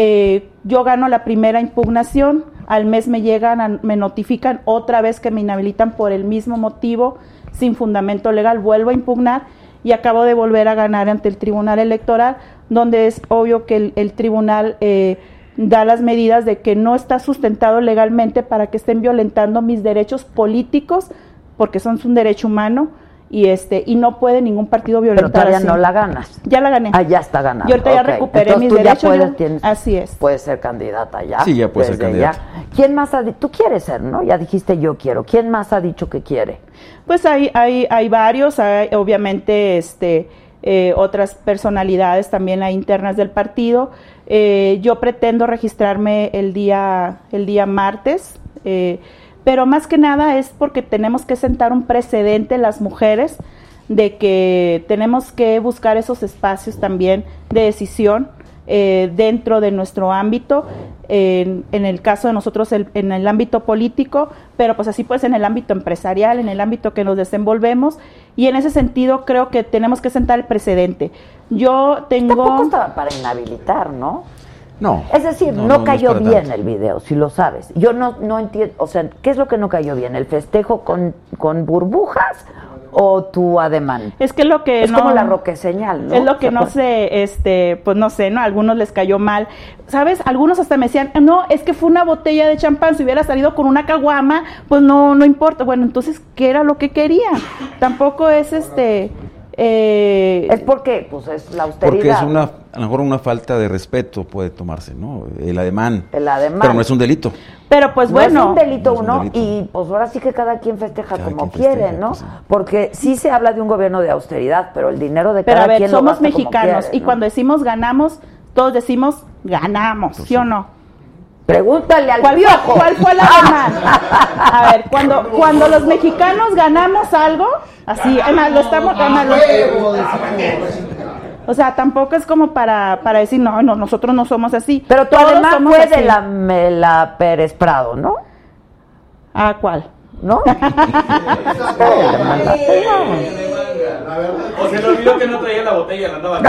eh, 0.00 0.48
yo 0.62 0.84
gano 0.84 1.08
la 1.08 1.24
primera 1.24 1.60
impugnación, 1.60 2.44
al 2.68 2.84
mes 2.84 3.08
me 3.08 3.20
llegan, 3.20 3.80
me 3.82 3.96
notifican 3.96 4.60
otra 4.64 5.02
vez 5.02 5.18
que 5.18 5.32
me 5.32 5.40
inhabilitan 5.40 5.96
por 5.96 6.12
el 6.12 6.22
mismo 6.22 6.56
motivo, 6.56 7.18
sin 7.50 7.74
fundamento 7.74 8.30
legal, 8.30 8.60
vuelvo 8.60 8.90
a 8.90 8.92
impugnar 8.92 9.46
y 9.82 9.90
acabo 9.90 10.22
de 10.22 10.34
volver 10.34 10.68
a 10.68 10.76
ganar 10.76 11.08
ante 11.08 11.28
el 11.28 11.36
Tribunal 11.36 11.80
Electoral, 11.80 12.36
donde 12.68 13.08
es 13.08 13.20
obvio 13.26 13.66
que 13.66 13.74
el, 13.74 13.92
el 13.96 14.12
tribunal 14.12 14.76
eh, 14.80 15.18
da 15.56 15.84
las 15.84 16.00
medidas 16.00 16.44
de 16.44 16.58
que 16.58 16.76
no 16.76 16.94
está 16.94 17.18
sustentado 17.18 17.80
legalmente 17.80 18.44
para 18.44 18.68
que 18.68 18.76
estén 18.76 19.00
violentando 19.00 19.62
mis 19.62 19.82
derechos 19.82 20.24
políticos, 20.24 21.10
porque 21.56 21.80
son 21.80 21.98
un 22.04 22.14
derecho 22.14 22.46
humano, 22.46 22.90
y 23.30 23.48
este 23.48 23.82
y 23.86 23.94
no 23.96 24.18
puede 24.18 24.40
ningún 24.40 24.66
partido 24.68 25.00
Pero 25.00 25.12
violentar 25.14 25.32
todavía 25.42 25.58
así. 25.58 25.66
no 25.66 25.76
la 25.76 25.92
ganas. 25.92 26.40
Ya 26.44 26.60
la 26.60 26.70
gané. 26.70 26.90
Ah, 26.94 27.02
ya 27.02 27.18
está 27.20 27.42
ganada. 27.42 27.66
Yo 27.68 27.74
ahorita 27.74 27.92
ya 27.94 28.00
Ok. 28.00 28.06
recuperé 28.06 28.50
Entonces 28.52 28.60
mis 28.60 28.68
tú 28.70 28.76
ya 28.76 28.82
derechos, 28.82 29.08
puedes, 29.10 29.30
ya- 29.30 29.36
tienes- 29.36 29.64
así 29.64 29.96
es. 29.96 30.16
Puedes 30.16 30.42
ser 30.42 30.60
candidata 30.60 31.22
ya. 31.24 31.40
Sí, 31.40 31.54
ya 31.54 31.68
puedes 31.72 31.88
ser 31.90 31.98
candidata. 31.98 32.38
ya. 32.54 32.64
¿Quién 32.74 32.94
más 32.94 33.12
ha 33.14 33.22
dicho? 33.22 33.36
Tú 33.38 33.50
quieres 33.50 33.84
ser, 33.84 34.00
¿no? 34.02 34.22
Ya 34.22 34.38
dijiste 34.38 34.78
yo 34.78 34.96
quiero. 34.96 35.24
¿Quién 35.24 35.50
más 35.50 35.72
ha 35.72 35.80
dicho 35.80 36.08
que 36.08 36.22
quiere? 36.22 36.58
Pues 37.06 37.26
hay, 37.26 37.50
hay, 37.54 37.86
hay 37.90 38.08
varios, 38.08 38.58
hay, 38.58 38.88
obviamente 38.94 39.78
este, 39.78 40.28
eh, 40.62 40.92
otras 40.96 41.34
personalidades 41.34 42.30
también 42.30 42.62
hay 42.62 42.74
internas 42.74 43.16
del 43.16 43.30
partido. 43.30 43.90
Eh, 44.26 44.78
yo 44.82 45.00
pretendo 45.00 45.46
registrarme 45.46 46.30
el 46.32 46.52
día, 46.52 47.18
el 47.32 47.46
día 47.46 47.66
martes, 47.66 48.38
eh, 48.64 49.00
pero 49.44 49.66
más 49.66 49.86
que 49.86 49.98
nada 49.98 50.36
es 50.38 50.50
porque 50.58 50.82
tenemos 50.82 51.24
que 51.24 51.36
sentar 51.36 51.72
un 51.72 51.84
precedente 51.84 52.58
las 52.58 52.80
mujeres 52.80 53.36
de 53.88 54.16
que 54.16 54.84
tenemos 54.88 55.32
que 55.32 55.58
buscar 55.60 55.96
esos 55.96 56.22
espacios 56.22 56.78
también 56.78 57.24
de 57.50 57.62
decisión 57.62 58.28
eh, 58.66 59.10
dentro 59.16 59.62
de 59.62 59.70
nuestro 59.70 60.12
ámbito, 60.12 60.66
en, 61.08 61.64
en 61.72 61.86
el 61.86 62.02
caso 62.02 62.28
de 62.28 62.34
nosotros 62.34 62.70
el- 62.72 62.88
en 62.92 63.12
el 63.12 63.26
ámbito 63.26 63.60
político, 63.64 64.28
pero 64.58 64.76
pues 64.76 64.88
así 64.88 65.04
pues 65.04 65.24
en 65.24 65.32
el 65.34 65.42
ámbito 65.46 65.72
empresarial, 65.72 66.38
en 66.38 66.50
el 66.50 66.60
ámbito 66.60 66.92
que 66.92 67.02
nos 67.02 67.16
desenvolvemos 67.16 67.96
y 68.36 68.46
en 68.48 68.56
ese 68.56 68.68
sentido 68.68 69.24
creo 69.24 69.48
que 69.48 69.64
tenemos 69.64 70.02
que 70.02 70.10
sentar 70.10 70.38
el 70.38 70.44
precedente. 70.44 71.10
Yo 71.48 72.04
tengo... 72.10 72.36
Tampoco 72.44 72.62
estaba 72.64 72.94
para 72.94 73.08
inhabilitar, 73.14 73.88
¿no? 73.88 74.24
No. 74.80 75.02
Es 75.12 75.24
decir, 75.24 75.52
no, 75.54 75.66
no 75.66 75.74
es 75.76 75.80
cayó 75.82 76.14
bien 76.14 76.32
tanto. 76.44 76.52
el 76.54 76.62
video, 76.62 77.00
si 77.00 77.14
lo 77.14 77.30
sabes. 77.30 77.70
Yo 77.74 77.92
no, 77.92 78.16
no 78.20 78.38
entiendo, 78.38 78.74
o 78.78 78.86
sea, 78.86 79.08
¿qué 79.22 79.30
es 79.30 79.36
lo 79.36 79.48
que 79.48 79.58
no 79.58 79.68
cayó 79.68 79.94
bien? 79.96 80.14
¿El 80.16 80.26
festejo 80.26 80.82
con, 80.82 81.14
con 81.36 81.66
burbujas 81.66 82.46
o 82.92 83.24
tu 83.24 83.58
ademán? 83.60 84.14
Es 84.20 84.32
que 84.32 84.44
lo 84.44 84.62
que 84.64 84.84
es 84.84 84.90
no- 84.90 84.98
como 85.00 85.10
la 85.12 85.24
roque 85.24 85.56
señal, 85.56 86.06
¿no? 86.08 86.14
Es 86.14 86.24
lo 86.24 86.38
que 86.38 86.46
¿Se 86.46 86.52
no 86.52 86.66
sé, 86.66 87.22
este, 87.22 87.80
pues 87.84 87.96
no 87.96 88.08
sé, 88.08 88.30
¿no? 88.30 88.40
A 88.40 88.44
algunos 88.44 88.76
les 88.76 88.92
cayó 88.92 89.18
mal. 89.18 89.48
¿Sabes? 89.88 90.20
Algunos 90.26 90.58
hasta 90.60 90.76
me 90.76 90.86
decían, 90.86 91.10
no, 91.20 91.42
es 91.48 91.62
que 91.64 91.74
fue 91.74 91.88
una 91.90 92.04
botella 92.04 92.46
de 92.46 92.56
champán, 92.56 92.94
si 92.94 93.02
hubiera 93.02 93.24
salido 93.24 93.54
con 93.56 93.66
una 93.66 93.84
caguama, 93.84 94.44
pues 94.68 94.80
no, 94.82 95.14
no 95.16 95.24
importa. 95.24 95.64
Bueno, 95.64 95.82
entonces, 95.84 96.22
¿qué 96.36 96.50
era 96.50 96.62
lo 96.62 96.78
que 96.78 96.90
quería? 96.90 97.30
Tampoco 97.80 98.28
es 98.30 98.52
este. 98.52 99.10
Eh, 99.60 100.46
Es 100.50 100.60
porque, 100.60 101.06
pues 101.10 101.26
es 101.28 101.52
la 101.52 101.64
austeridad. 101.64 101.92
Porque 101.96 102.10
es 102.10 102.22
una, 102.22 102.42
a 102.44 102.76
lo 102.76 102.82
mejor 102.82 103.00
una 103.00 103.18
falta 103.18 103.58
de 103.58 103.66
respeto 103.68 104.22
puede 104.22 104.50
tomarse, 104.50 104.94
¿no? 104.94 105.24
El 105.40 105.58
ademán. 105.58 106.06
El 106.12 106.28
ademán. 106.28 106.60
Pero 106.60 106.74
no 106.74 106.80
es 106.80 106.88
un 106.90 106.98
delito. 106.98 107.32
pero 107.68 107.92
pues 107.92 108.08
no 108.10 108.14
bueno. 108.14 108.40
es 108.40 108.46
un 108.46 108.54
delito 108.54 108.92
No 108.94 108.98
un 109.00 109.04
uno 109.04 109.18
delito. 109.18 109.38
y 109.40 109.68
pues 109.72 109.88
ahora 109.88 110.06
sí 110.06 110.20
que 110.20 110.32
cada 110.32 110.60
quien 110.60 110.78
festeja 110.78 111.16
Cada 111.16 111.24
como 111.24 111.50
quien 111.50 111.64
festeja, 111.64 111.74
quiere, 111.76 111.98
¿no? 111.98 112.08
pues, 112.10 112.20
sí. 112.20 112.24
Porque 112.46 112.90
sí 112.92 113.16
se 113.16 113.30
habla 113.32 113.52
de 113.52 113.60
un 113.60 113.66
gobierno 113.68 114.00
de 114.00 114.10
austeridad, 114.10 114.70
pero 114.74 114.90
el 114.90 114.98
dinero 115.00 115.34
de 115.34 115.42
Pero 115.42 115.56
cada 115.56 115.64
a 115.64 115.68
ver, 115.68 115.78
quien 115.78 115.90
lo 115.90 115.98
somos 115.98 116.18
como 116.18 116.28
mexicanos 116.28 116.84
quiere, 116.84 116.96
y 116.96 117.00
¿no? 117.00 117.04
cuando 117.06 117.24
decimos 117.24 117.62
ganamos, 117.64 118.20
todos 118.54 118.72
decimos 118.72 119.24
ganamos, 119.42 120.16
Pues 120.18 120.28
¿sí 120.28 120.36
o 120.36 120.44
no? 120.44 120.78
Pregúntale 121.46 122.12
al 122.12 122.20
¿Cuál 122.20 122.36
fue, 122.38 122.74
cuál 122.74 122.96
fue 122.96 123.14
la 123.14 123.22
demás? 123.42 123.72
A 124.52 124.70
ver, 124.70 124.84
cuando, 124.90 125.30
cuando 125.30 125.66
los 125.68 125.84
mexicanos 125.86 126.54
ganamos 126.54 127.12
algo, 127.14 127.46
así, 127.88 128.20
además 128.20 128.52
lo 128.52 128.60
estamos, 128.60 128.94
además 128.96 129.26
lo- 129.26 129.36
o 131.46 131.54
sea, 131.54 131.74
tampoco 131.74 132.14
es 132.14 132.26
como 132.26 132.52
para, 132.52 133.00
para 133.02 133.20
decir, 133.20 133.40
no, 133.40 133.62
no, 133.62 133.74
nosotros 133.74 134.14
no 134.14 134.24
somos 134.26 134.52
así. 134.54 134.84
Pero 134.86 135.08
tu 135.08 135.16
somos 135.16 135.74
fue 135.74 135.82
así. 135.84 135.94
de 135.94 136.02
la, 136.04 136.20
la 136.70 137.14
Pérez 137.18 137.54
Prado, 137.54 137.96
¿no? 137.96 138.16
¿Ah, 139.32 139.56
cuál? 139.60 139.84
¿No? 140.20 140.42
La 140.44 140.54
verdad. 141.78 142.56
O 144.60 144.68
se 144.68 144.78
le 144.82 144.88
olvidó 144.88 145.16
que 145.16 145.26
no 145.26 145.38
traía 145.38 145.62
la 145.62 145.72
botella, 145.72 146.08
la 146.08 146.16
andaba. 146.16 146.40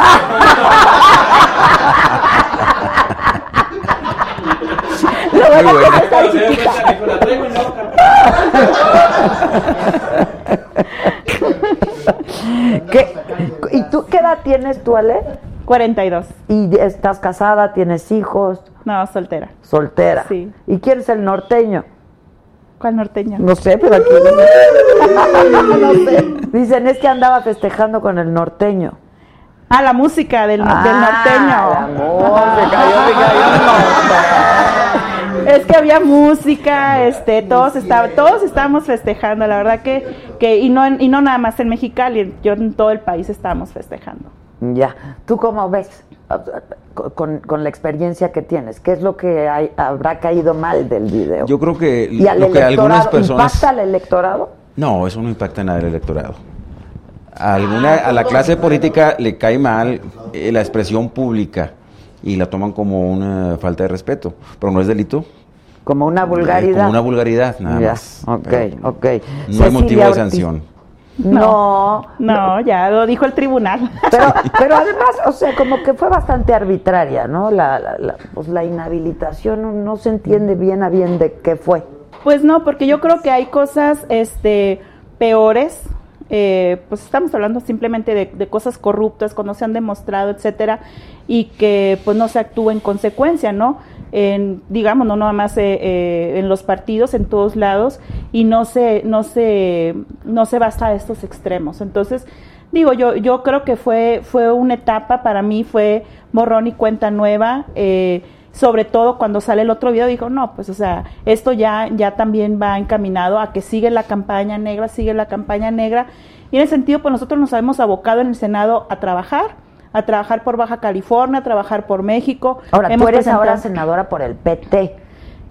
Lo 5.31 5.47
bueno 5.47 5.79
está 5.97 6.31
chiquita. 6.31 6.71
cuenta, 6.73 6.91
dijo, 6.91 7.05
la 7.05 7.19
traigo 7.19 7.45
en 7.45 7.53
la 7.53 7.61
boca. 7.61 7.81
¿Qué- 12.91 13.13
¿Y 13.71 13.83
tú 13.89 14.05
qué 14.09 14.17
edad 14.17 14.38
tienes 14.49 14.83
tú, 14.83 14.97
Ale? 14.97 15.21
42. 15.65 16.25
¿Y 16.47 16.75
estás 16.79 17.19
casada, 17.19 17.73
tienes 17.73 18.11
hijos, 18.11 18.63
No, 18.85 19.05
soltera. 19.05 19.49
soltera? 19.61 20.25
Sí. 20.27 20.51
¿Y 20.65 20.79
quién 20.79 20.99
es 21.01 21.09
el 21.09 21.23
norteño? 21.23 21.83
¿Cuál 22.79 22.95
norteño? 22.95 23.37
No 23.39 23.55
sé, 23.55 23.77
pero 23.77 23.95
aquí 23.95 24.05
no 25.81 25.93
sé. 25.93 26.25
Dicen, 26.51 26.87
es 26.87 26.97
que 26.97 27.07
andaba 27.07 27.41
festejando 27.41 28.01
con 28.01 28.17
el 28.17 28.33
norteño. 28.33 28.93
Ah, 29.69 29.83
la 29.83 29.93
música 29.93 30.47
del, 30.47 30.61
del 30.61 30.67
Ah, 30.71 30.83
la 30.83 31.85
norteño. 31.85 32.07
música, 32.07 32.77
yo 32.83 33.07
dije, 33.07 33.25
yo 33.35 33.65
no. 33.65 35.49
Es 35.51 35.65
que 35.65 35.75
había 35.77 35.99
música, 35.99 37.03
este, 37.03 37.41
todos 37.43 37.75
estaban, 37.75 38.11
todos 38.15 38.43
estábamos 38.43 38.85
festejando, 38.85 39.45
la 39.47 39.57
verdad 39.57 39.81
que, 39.81 40.35
que 40.39 40.57
y 40.57 40.69
no 40.69 40.85
en- 40.85 40.99
y 41.01 41.07
no 41.07 41.21
nada 41.21 41.37
más 41.37 41.59
en 41.59 41.69
Mexicali, 41.69 42.35
yo 42.43 42.53
en 42.53 42.73
todo 42.73 42.91
el 42.91 42.99
país 42.99 43.29
estábamos 43.29 43.71
festejando. 43.71 44.29
Ya, 44.61 44.95
¿tú 45.25 45.37
cómo 45.37 45.69
ves 45.69 45.89
con, 47.15 47.39
con 47.39 47.63
la 47.63 47.69
experiencia 47.69 48.31
que 48.31 48.41
tienes? 48.41 48.79
¿Qué 48.79 48.91
es 48.91 49.01
lo 49.01 49.15
que 49.15 49.47
hay- 49.47 49.71
habrá 49.77 50.19
caído 50.19 50.53
mal 50.53 50.89
del 50.89 51.05
video? 51.05 51.45
Yo 51.45 51.59
creo 51.59 51.77
que 51.77 52.09
¿Y 52.11 52.27
al 52.27 52.39
lo 52.41 52.51
que 52.51 52.61
algunas 52.61 53.07
personas... 53.07 53.53
impacta 53.53 53.69
al 53.69 53.79
electorado? 53.79 54.49
No, 54.75 55.07
eso 55.07 55.21
no 55.21 55.29
impacta 55.29 55.63
nada 55.63 55.79
al 55.79 55.85
electorado. 55.85 56.35
A, 57.35 57.53
alguna, 57.53 57.95
a 57.95 58.11
la 58.11 58.25
clase 58.25 58.57
política 58.57 59.15
le 59.17 59.37
cae 59.37 59.57
mal 59.57 60.01
eh, 60.33 60.51
la 60.51 60.59
expresión 60.59 61.09
pública 61.09 61.71
y 62.21 62.35
la 62.35 62.49
toman 62.49 62.73
como 62.73 63.09
una 63.11 63.57
falta 63.61 63.83
de 63.83 63.87
respeto, 63.87 64.33
pero 64.59 64.73
no 64.73 64.81
es 64.81 64.87
delito. 64.87 65.23
Como 65.85 66.05
una 66.05 66.25
vulgaridad. 66.25 66.71
Eh, 66.71 66.77
Como 66.79 66.89
una 66.89 66.99
vulgaridad, 66.99 67.57
nada 67.59 67.79
Ya, 67.79 67.89
más. 67.91 68.23
ok, 68.27 68.41
Pero 68.49 68.77
ok. 68.89 69.05
No 69.47 69.63
hay 69.63 69.71
motivo 69.71 70.01
de 70.01 70.07
Ortiz. 70.21 70.45
No, 71.23 72.05
No, 72.19 72.59
ya 72.61 72.89
lo 72.89 73.05
dijo 73.05 73.25
el 73.25 73.33
tribunal. 73.33 73.89
Pero, 74.11 74.33
pero 74.57 74.75
además, 74.75 75.09
o 75.25 75.31
sea, 75.31 75.55
como 75.55 75.83
que 75.83 75.93
fue 75.93 76.09
bastante 76.09 76.53
arbitraria, 76.53 77.27
¿no? 77.27 77.51
La, 77.51 77.77
la, 77.79 77.97
la- 77.97 78.15
pues 78.33 78.47
la 78.47 78.63
inhabilitación 78.63 79.61
no, 79.61 79.71
no 79.71 79.97
se 79.97 80.09
entiende 80.09 80.55
bien 80.55 80.81
a 80.83 80.89
bien 80.89 81.19
de 81.19 81.33
qué 81.43 81.55
fue. 81.55 81.83
Pues 82.23 82.43
no, 82.43 82.63
porque 82.63 82.87
yo 82.87 82.99
creo 82.99 83.21
que 83.21 83.31
hay 83.31 83.45
cosas 83.47 84.05
este, 84.09 84.81
peores. 85.17 85.81
eh, 86.29 86.81
pues 86.89 87.03
estamos 87.03 87.33
hablando 87.33 87.59
simplemente 87.59 88.13
de, 88.13 88.25
de 88.27 88.47
cosas 88.47 88.77
corruptas 88.77 89.33
cuando 89.33 89.53
se 89.53 89.65
han 89.65 89.73
demostrado, 89.73 90.29
etcétera, 90.31 90.79
y 91.27 91.45
que 91.45 91.97
pues 92.05 92.15
no 92.17 92.27
se 92.27 92.39
actúa 92.39 92.71
en 92.73 92.79
consecuencia, 92.79 93.51
¿no? 93.51 93.77
En, 94.11 94.61
digamos, 94.69 95.05
no 95.05 95.15
nada 95.15 95.33
más 95.33 95.57
eh, 95.57 95.79
eh, 95.81 96.39
en 96.39 96.49
los 96.49 96.63
partidos, 96.63 97.13
en 97.13 97.25
todos 97.25 97.55
lados, 97.55 97.99
y 98.31 98.43
no 98.43 98.65
se, 98.65 99.03
no 99.05 99.23
se, 99.23 99.95
no 100.23 100.45
se 100.45 100.59
basta 100.59 100.87
a 100.87 100.93
estos 100.93 101.23
extremos. 101.23 101.81
Entonces, 101.81 102.25
digo, 102.71 102.93
yo, 102.93 103.15
yo 103.15 103.43
creo 103.43 103.63
que 103.63 103.75
fue, 103.75 104.21
fue 104.23 104.51
una 104.51 104.75
etapa 104.75 105.23
para 105.23 105.41
mí, 105.41 105.63
fue 105.63 106.03
borrón 106.31 106.67
y 106.67 106.71
cuenta 106.71 107.11
nueva. 107.11 107.65
eh, 107.75 108.23
sobre 108.51 108.83
todo 108.83 109.17
cuando 109.17 109.41
sale 109.41 109.61
el 109.61 109.69
otro 109.69 109.91
video, 109.91 110.07
dijo, 110.07 110.29
no, 110.29 110.53
pues 110.55 110.69
o 110.69 110.73
sea, 110.73 111.05
esto 111.25 111.51
ya, 111.53 111.87
ya 111.95 112.15
también 112.15 112.59
va 112.61 112.77
encaminado 112.77 113.39
a 113.39 113.53
que 113.53 113.61
sigue 113.61 113.89
la 113.89 114.03
campaña 114.03 114.57
negra, 114.57 114.87
sigue 114.87 115.13
la 115.13 115.27
campaña 115.27 115.71
negra. 115.71 116.07
Y 116.51 116.57
en 116.57 116.63
ese 116.63 116.71
sentido, 116.71 116.99
pues 116.99 117.11
nosotros 117.11 117.39
nos 117.39 117.53
hemos 117.53 117.79
abocado 117.79 118.21
en 118.21 118.27
el 118.27 118.35
Senado 118.35 118.87
a 118.89 118.99
trabajar, 118.99 119.55
a 119.93 120.03
trabajar 120.03 120.43
por 120.43 120.57
Baja 120.57 120.77
California, 120.77 121.39
a 121.39 121.43
trabajar 121.43 121.87
por 121.87 122.03
México. 122.03 122.59
Ahora, 122.71 122.87
Hemos 122.89 123.05
tú 123.05 123.07
eres 123.09 123.17
presentado- 123.19 123.39
ahora 123.39 123.57
senadora 123.57 124.09
por 124.09 124.21
el 124.21 124.35
PT. 124.35 124.95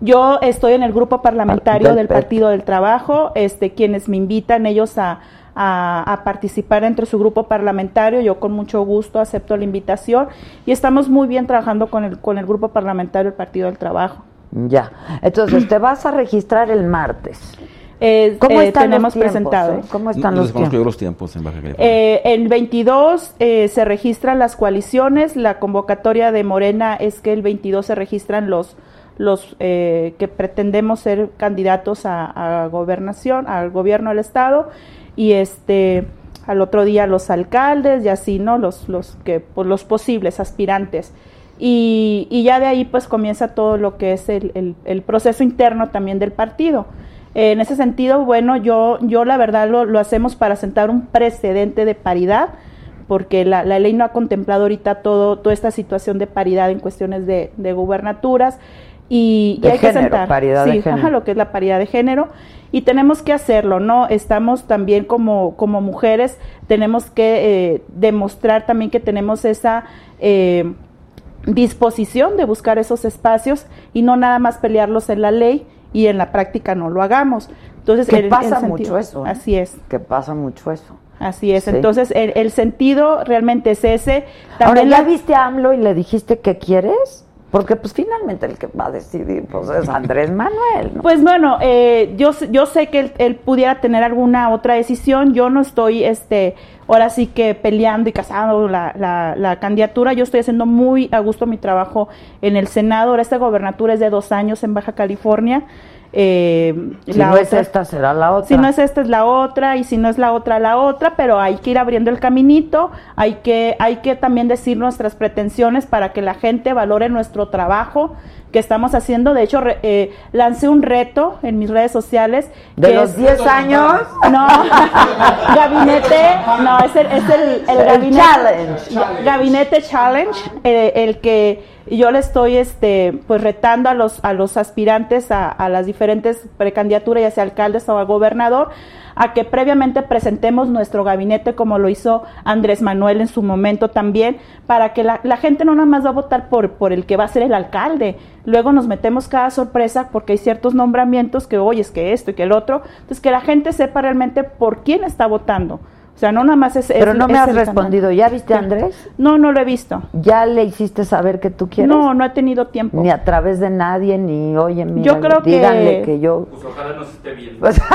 yo 0.01 0.39
estoy 0.43 0.75
en 0.75 0.83
el 0.85 0.93
grupo 0.93 1.23
parlamentario 1.23 1.95
Del. 1.95 2.07
Partido 2.09 2.49
del 2.51 2.63
Trabajo, 2.63 3.33
este, 3.35 3.73
quienes 3.75 4.09
me 4.09 4.17
invitan 4.17 4.65
ellos 4.67 4.97
a, 4.97 5.19
a- 5.57 6.05
a 6.13 6.23
participar 6.23 6.85
entre 6.85 7.05
su 7.05 7.19
grupo 7.19 7.49
parlamentario, 7.49 8.21
yo 8.21 8.39
con 8.39 8.53
mucho 8.53 8.83
gusto 8.83 9.19
acepto 9.19 9.57
la 9.57 9.65
invitación 9.65 10.29
y 10.67 10.71
estamos 10.71 11.09
muy 11.09 11.27
bien 11.27 11.49
trabajando 11.49 11.89
con 11.89 12.05
el, 12.05 12.21
con 12.21 12.39
el 12.39 12.47
grupo 12.47 12.69
parlamentario 12.69 13.31
del 13.33 13.37
Partido 13.37 13.67
del 13.67 13.77
Trabajo. 13.79 14.23
Ya. 14.53 14.93
Entonces, 15.21 15.67
te 15.69 15.79
vas 15.79 16.07
a 16.07 16.11
registrar 16.13 16.71
el 16.71 16.85
martes. 16.85 17.59
Eh, 18.01 18.37
¿Cómo 18.39 18.61
eh, 18.61 18.69
están 18.69 18.85
tenemos 18.85 19.03
los 19.03 19.13
tiempos? 19.15 19.33
presentado. 19.33 19.79
eh? 19.79 19.81
¿Cómo 19.91 20.11
están 20.11 20.35
No 20.35 20.43
los 20.43 20.53
tiempos? 20.53 20.85
los 20.85 20.97
tiempos 20.97 21.37
en 21.37 21.43
Baja 21.45 21.61
California. 21.61 21.87
Eh, 21.91 22.21
el 22.25 22.49
22 22.49 23.35
eh, 23.41 23.69
se 23.69 23.85
registran 23.85 24.39
las 24.39 24.55
coaliciones, 24.57 25.35
la 25.37 25.59
convocatoria 25.59 26.31
de 26.31 26.45
Morena 26.45 26.95
es 26.95 27.21
que 27.21 27.33
el 27.33 27.43
22 27.43 27.87
se 27.87 27.95
registran 27.95 28.51
los 28.51 28.77
los 29.17 29.57
eh, 29.59 30.15
que 30.21 30.29
pretendemos 30.29 31.01
ser 31.01 31.31
candidatos 31.37 32.07
a, 32.07 32.63
a 32.63 32.69
gobernación, 32.69 33.49
al 33.49 33.71
gobierno 33.71 34.11
del 34.11 34.21
estado 34.21 34.69
y 35.17 35.33
este 35.33 36.07
al 36.47 36.61
otro 36.61 36.85
día 36.85 37.09
los 37.09 37.29
alcaldes 37.29 38.05
y 38.05 38.09
así, 38.09 38.39
¿no? 38.39 38.59
Los 38.59 38.89
los 38.89 39.17
que 39.25 39.41
pues, 39.41 39.67
los 39.67 39.83
posibles 39.83 40.39
aspirantes. 40.39 41.13
Y, 41.59 42.29
y 42.31 42.45
ya 42.45 42.61
de 42.61 42.67
ahí 42.67 42.85
pues 42.85 43.09
comienza 43.09 43.57
todo 43.57 43.77
lo 43.77 43.97
que 43.99 44.13
es 44.13 44.29
el, 44.29 44.53
el- 44.55 44.77
el 44.85 45.03
proceso 45.03 45.43
interno 45.43 45.89
también 45.89 46.21
del 46.21 46.31
partido. 46.31 46.87
Eh, 47.35 47.53
en 47.53 47.61
ese 47.61 47.77
sentido, 47.77 48.25
bueno, 48.25 48.57
yo, 48.57 48.99
yo 49.03 49.25
la 49.25 49.37
verdad 49.37 49.69
lo, 49.69 49.85
lo 49.85 49.99
hacemos 49.99 50.37
para 50.37 50.57
sentar 50.57 50.91
un 50.91 51.07
precedente 51.07 51.85
de 51.85 51.95
paridad, 51.95 52.51
porque 53.07 53.45
la, 53.45 53.65
la 53.65 53.79
ley 53.79 53.93
no 53.93 54.05
ha 54.05 54.11
contemplado 54.11 54.63
ahorita 54.63 54.97
todo, 54.97 55.39
toda 55.39 55.53
esta 55.53 55.71
situación 55.71 56.19
de 56.19 56.27
paridad 56.27 56.71
en 56.71 56.81
cuestiones 56.81 57.27
de, 57.27 57.53
de 57.57 57.73
gubernaturas. 57.73 58.59
Y, 59.11 59.61
y 59.63 59.63
De 59.63 59.73
hay 59.73 59.79
género, 59.79 59.95
que 59.95 60.01
sentar 60.03 60.29
paridad 60.29 60.67
de 60.67 60.73
sí, 60.73 60.83
género. 60.83 61.01
ajá, 61.01 61.11
lo 61.11 61.25
que 61.25 61.31
es 61.31 61.37
la 61.39 61.51
paridad 61.51 61.79
de 61.79 61.87
género 61.87 62.29
y 62.73 62.83
tenemos 62.83 63.23
que 63.23 63.33
hacerlo, 63.33 63.81
¿no? 63.81 64.07
Estamos 64.09 64.65
también 64.65 65.05
como, 65.07 65.57
como 65.57 65.81
mujeres, 65.81 66.39
tenemos 66.67 67.07
que 67.09 67.73
eh, 67.75 67.83
demostrar 67.89 68.67
también 68.67 68.91
que 68.91 69.01
tenemos 69.01 69.47
esa 69.47 69.85
eh, 70.19 70.75
disposición 71.47 72.37
de 72.37 72.45
buscar 72.45 72.79
esos 72.79 73.07
espacios 73.07 73.65
y 73.95 74.03
no 74.03 74.17
nada 74.17 74.39
más 74.39 74.59
pelearlos 74.59 75.09
en 75.09 75.23
la 75.23 75.31
ley 75.31 75.67
y 75.93 76.07
en 76.07 76.19
la 76.19 76.33
práctica 76.33 76.75
no 76.75 76.91
lo 76.91 77.03
hagamos. 77.03 77.49
Entonces, 77.79 78.07
Que 78.09 78.17
el- 78.19 78.25
el 78.25 78.31
pasa 78.31 78.61
sentido- 78.61 78.69
mucho 78.69 78.99
eso. 78.99 79.27
¿eh? 79.27 79.31
Así 79.31 79.57
es. 79.57 79.77
Que 79.89 79.99
pasa 79.99 80.35
mucho 80.35 80.71
eso. 80.73 80.97
Así 81.19 81.53
es, 81.53 81.65
Sí. 81.65 81.71
entonces 81.71 82.13
el, 82.15 82.33
el 82.37 82.51
sentido 82.53 83.25
realmente 83.25 83.73
es 83.73 83.83
ese. 83.85 84.25
Ahora, 84.61 84.83
¿ya 84.85 84.99
la- 84.99 85.03
viste 85.03 85.35
a 85.35 85.47
AMLO 85.47 85.73
y 85.73 85.79
le 85.79 85.93
dijiste 85.95 86.39
que 86.39 86.59
quieres? 86.59 87.25
Porque 87.51 87.77
pues 87.77 87.95
finalmente 87.95 88.45
el 88.45 88.59
que 88.59 88.67
va 88.67 88.87
a 88.87 88.91
decidir 88.91 89.47
pues 89.51 89.71
es 89.71 89.89
Andrés 89.89 90.31
Manuel, 90.31 90.97
¿no? 90.97 91.03
Pues 91.03 91.23
bueno, 91.23 91.57
eh, 91.63 92.13
yo, 92.19 92.33
yo 92.51 92.67
sé 92.67 92.89
que 92.89 93.13
él, 93.17 93.37
pudiera 93.37 93.81
tener 93.81 94.03
alguna 94.05 94.51
otra 94.51 94.75
decisión. 94.75 95.33
Yo 95.33 95.49
no 95.49 95.63
estoy, 95.63 96.05
este, 96.05 96.57
ahora 96.87 97.09
sí 97.09 97.27
que 97.27 97.55
peleando 97.55 98.11
y 98.11 98.13
casando 98.13 98.69
la, 98.69 98.93
la, 98.99 99.35
la 99.35 99.61
candidatura. 99.61 100.13
Yo 100.13 100.25
estoy 100.25 100.41
haciendo 100.41 100.67
muy 100.67 101.09
a 101.11 101.21
gusto 101.21 101.47
mi 101.47 101.57
trabajo 101.57 102.09
en 102.43 102.57
el 102.57 102.67
Senado. 102.67 103.11
Ahora 103.11 103.23
esta 103.23 103.39
gobernatura 103.39 103.95
es 103.95 104.01
de 104.01 104.11
dos 104.11 104.31
años 104.31 104.63
en 104.63 104.75
Baja 104.75 104.93
California. 104.93 105.65
Eh, 106.13 106.75
si 107.05 107.13
la 107.13 107.27
no 107.27 107.37
es 107.37 107.53
esta, 107.53 107.85
será 107.85 108.15
la 108.15 108.33
otra. 108.33 108.49
si 108.49 108.57
no 108.57 108.67
es 108.67 108.79
esta 108.79 109.03
es 109.03 109.09
la 109.09 109.27
otra 109.27 109.77
y 109.77 109.85
si 109.85 109.99
no 109.99 110.09
es 110.09 110.17
la 110.17 110.33
otra 110.33 110.59
la 110.59 110.79
otra, 110.79 111.15
pero 111.17 111.39
hay 111.39 111.57
que 111.57 111.71
ir 111.71 111.79
abriendo 111.79 112.11
el 112.11 112.19
caminito, 112.19 112.91
hay 113.15 113.35
que 113.43 113.77
hay 113.79 113.97
que 113.97 114.17
también 114.17 114.49
decir 114.49 114.79
nuestras 114.79 115.15
pretensiones 115.15 115.85
para 115.85 116.13
que 116.15 116.23
la 116.23 116.33
gente 116.35 116.73
valore 116.73 117.11
nuestro 117.11 117.49
trabajo 117.49 118.15
que 118.53 118.59
estamos 118.59 118.95
haciendo. 118.95 119.35
De 119.35 119.43
hecho, 119.43 119.61
re- 119.61 119.79
eh, 119.83 120.15
lancé 120.33 120.71
un 120.71 120.81
reto 120.81 121.39
en 121.43 121.59
mis 121.59 121.69
redes 121.69 121.93
sociales 121.93 122.51
De 122.77 122.89
que 122.89 122.95
los 122.95 123.11
es- 123.11 123.17
10 123.19 123.47
años, 123.47 124.01
no, 124.33 124.47
gabinete, 125.55 126.23
no, 126.63 126.79
es 126.79 126.97
el, 126.97 127.07
es 127.07 127.25
el, 127.31 127.63
el 127.69 127.79
El 127.79 127.87
gabinete 127.87 128.17
challenge. 128.23 129.25
Gabinete 129.25 129.83
Challenge, 129.83 130.41
eh, 130.65 130.93
el 130.97 131.19
que 131.21 131.78
yo 131.97 132.11
le 132.11 132.19
estoy 132.19 132.57
este 132.57 133.19
pues 133.27 133.41
retando 133.41 133.89
a 133.89 133.95
los 133.95 134.25
a 134.25 134.33
los 134.33 134.57
aspirantes 134.57 135.31
a, 135.31 135.69
las 135.69 135.87
diferentes 135.87 136.47
precandidaturas, 136.57 137.23
ya 137.23 137.31
sea 137.31 137.45
alcaldes 137.45 137.89
o 137.89 137.99
a 137.99 138.05
gobernador, 138.05 138.71
a 139.15 139.33
que 139.33 139.45
previamente 139.45 140.03
presentemos 140.03 140.69
nuestro 140.69 141.05
gabinete 141.05 141.55
como 141.55 141.79
lo 141.79 141.89
hizo 141.89 142.25
Andrés 142.45 142.83
Manuel 142.83 143.21
en 143.21 143.29
su 143.29 143.43
momento 143.43 143.89
también, 143.89 144.39
para 144.67 144.93
que 144.93 145.05
la, 145.05 145.21
la 145.23 145.37
gente 145.37 145.65
no 145.65 145.75
nada 145.75 145.87
más 145.87 146.05
va 146.05 146.11
a 146.11 146.13
votar 146.13 146.49
por, 146.49 146.73
por 146.73 146.93
el 146.93 147.07
que 147.07 147.17
va 147.17 147.25
a 147.25 147.29
ser 147.29 147.43
el 147.43 147.55
alcalde. 147.55 148.17
Luego 148.45 148.73
nos 148.73 148.87
metemos 148.87 149.29
cada 149.29 149.51
sorpresa 149.51 150.09
porque 150.13 150.33
hay 150.33 150.39
ciertos 150.39 150.75
nombramientos 150.75 151.47
que 151.47 151.59
hoy 151.59 151.81
es 151.81 151.91
que 151.91 152.13
esto 152.13 152.31
y 152.31 152.35
que 152.35 152.45
el 152.45 152.53
otro. 152.53 152.83
Entonces 153.01 153.21
que 153.21 153.31
la 153.31 153.41
gente 153.41 153.73
sepa 153.73 154.03
realmente 154.03 154.45
por 154.45 154.83
quién 154.85 155.05
está 155.05 155.27
votando. 155.27 155.81
O 156.19 156.21
sea, 156.21 156.33
no 156.33 156.43
nada 156.43 156.57
más 156.57 156.75
es... 156.75 156.89
Pero 156.89 157.13
es- 157.13 157.17
no 157.17 157.29
me 157.29 157.39
has 157.39 157.55
respondido. 157.55 158.11
¿Ya 158.11 158.29
viste 158.29 158.53
a 158.53 158.59
Andrés? 158.59 159.09
No, 159.19 159.39
no 159.39 159.53
lo 159.53 159.61
he 159.61 159.65
visto. 159.65 160.03
¿Ya 160.15 160.47
le 160.47 160.65
hiciste 160.65 161.05
saber 161.05 161.39
que 161.39 161.49
tú 161.51 161.69
quieres? 161.69 161.89
No, 161.89 162.13
no 162.13 162.25
he 162.25 162.31
tenido 162.31 162.67
tiempo. 162.67 163.01
Ni 163.01 163.09
a 163.09 163.23
través 163.23 163.61
de 163.61 163.71
nadie, 163.71 164.19
ni 164.19 164.57
oye, 164.57 164.85
mira, 164.85 165.07
Yo 165.07 165.21
creo 165.21 165.45
que- 165.45 165.51
díganle 165.51 166.03
que, 166.03 166.19
yo... 166.19 166.49
Pues 166.51 166.65
ojalá 166.65 166.97
nos 166.97 167.07
esté 167.09 167.35
viendo. 167.35 167.61
Pues, 167.61 167.77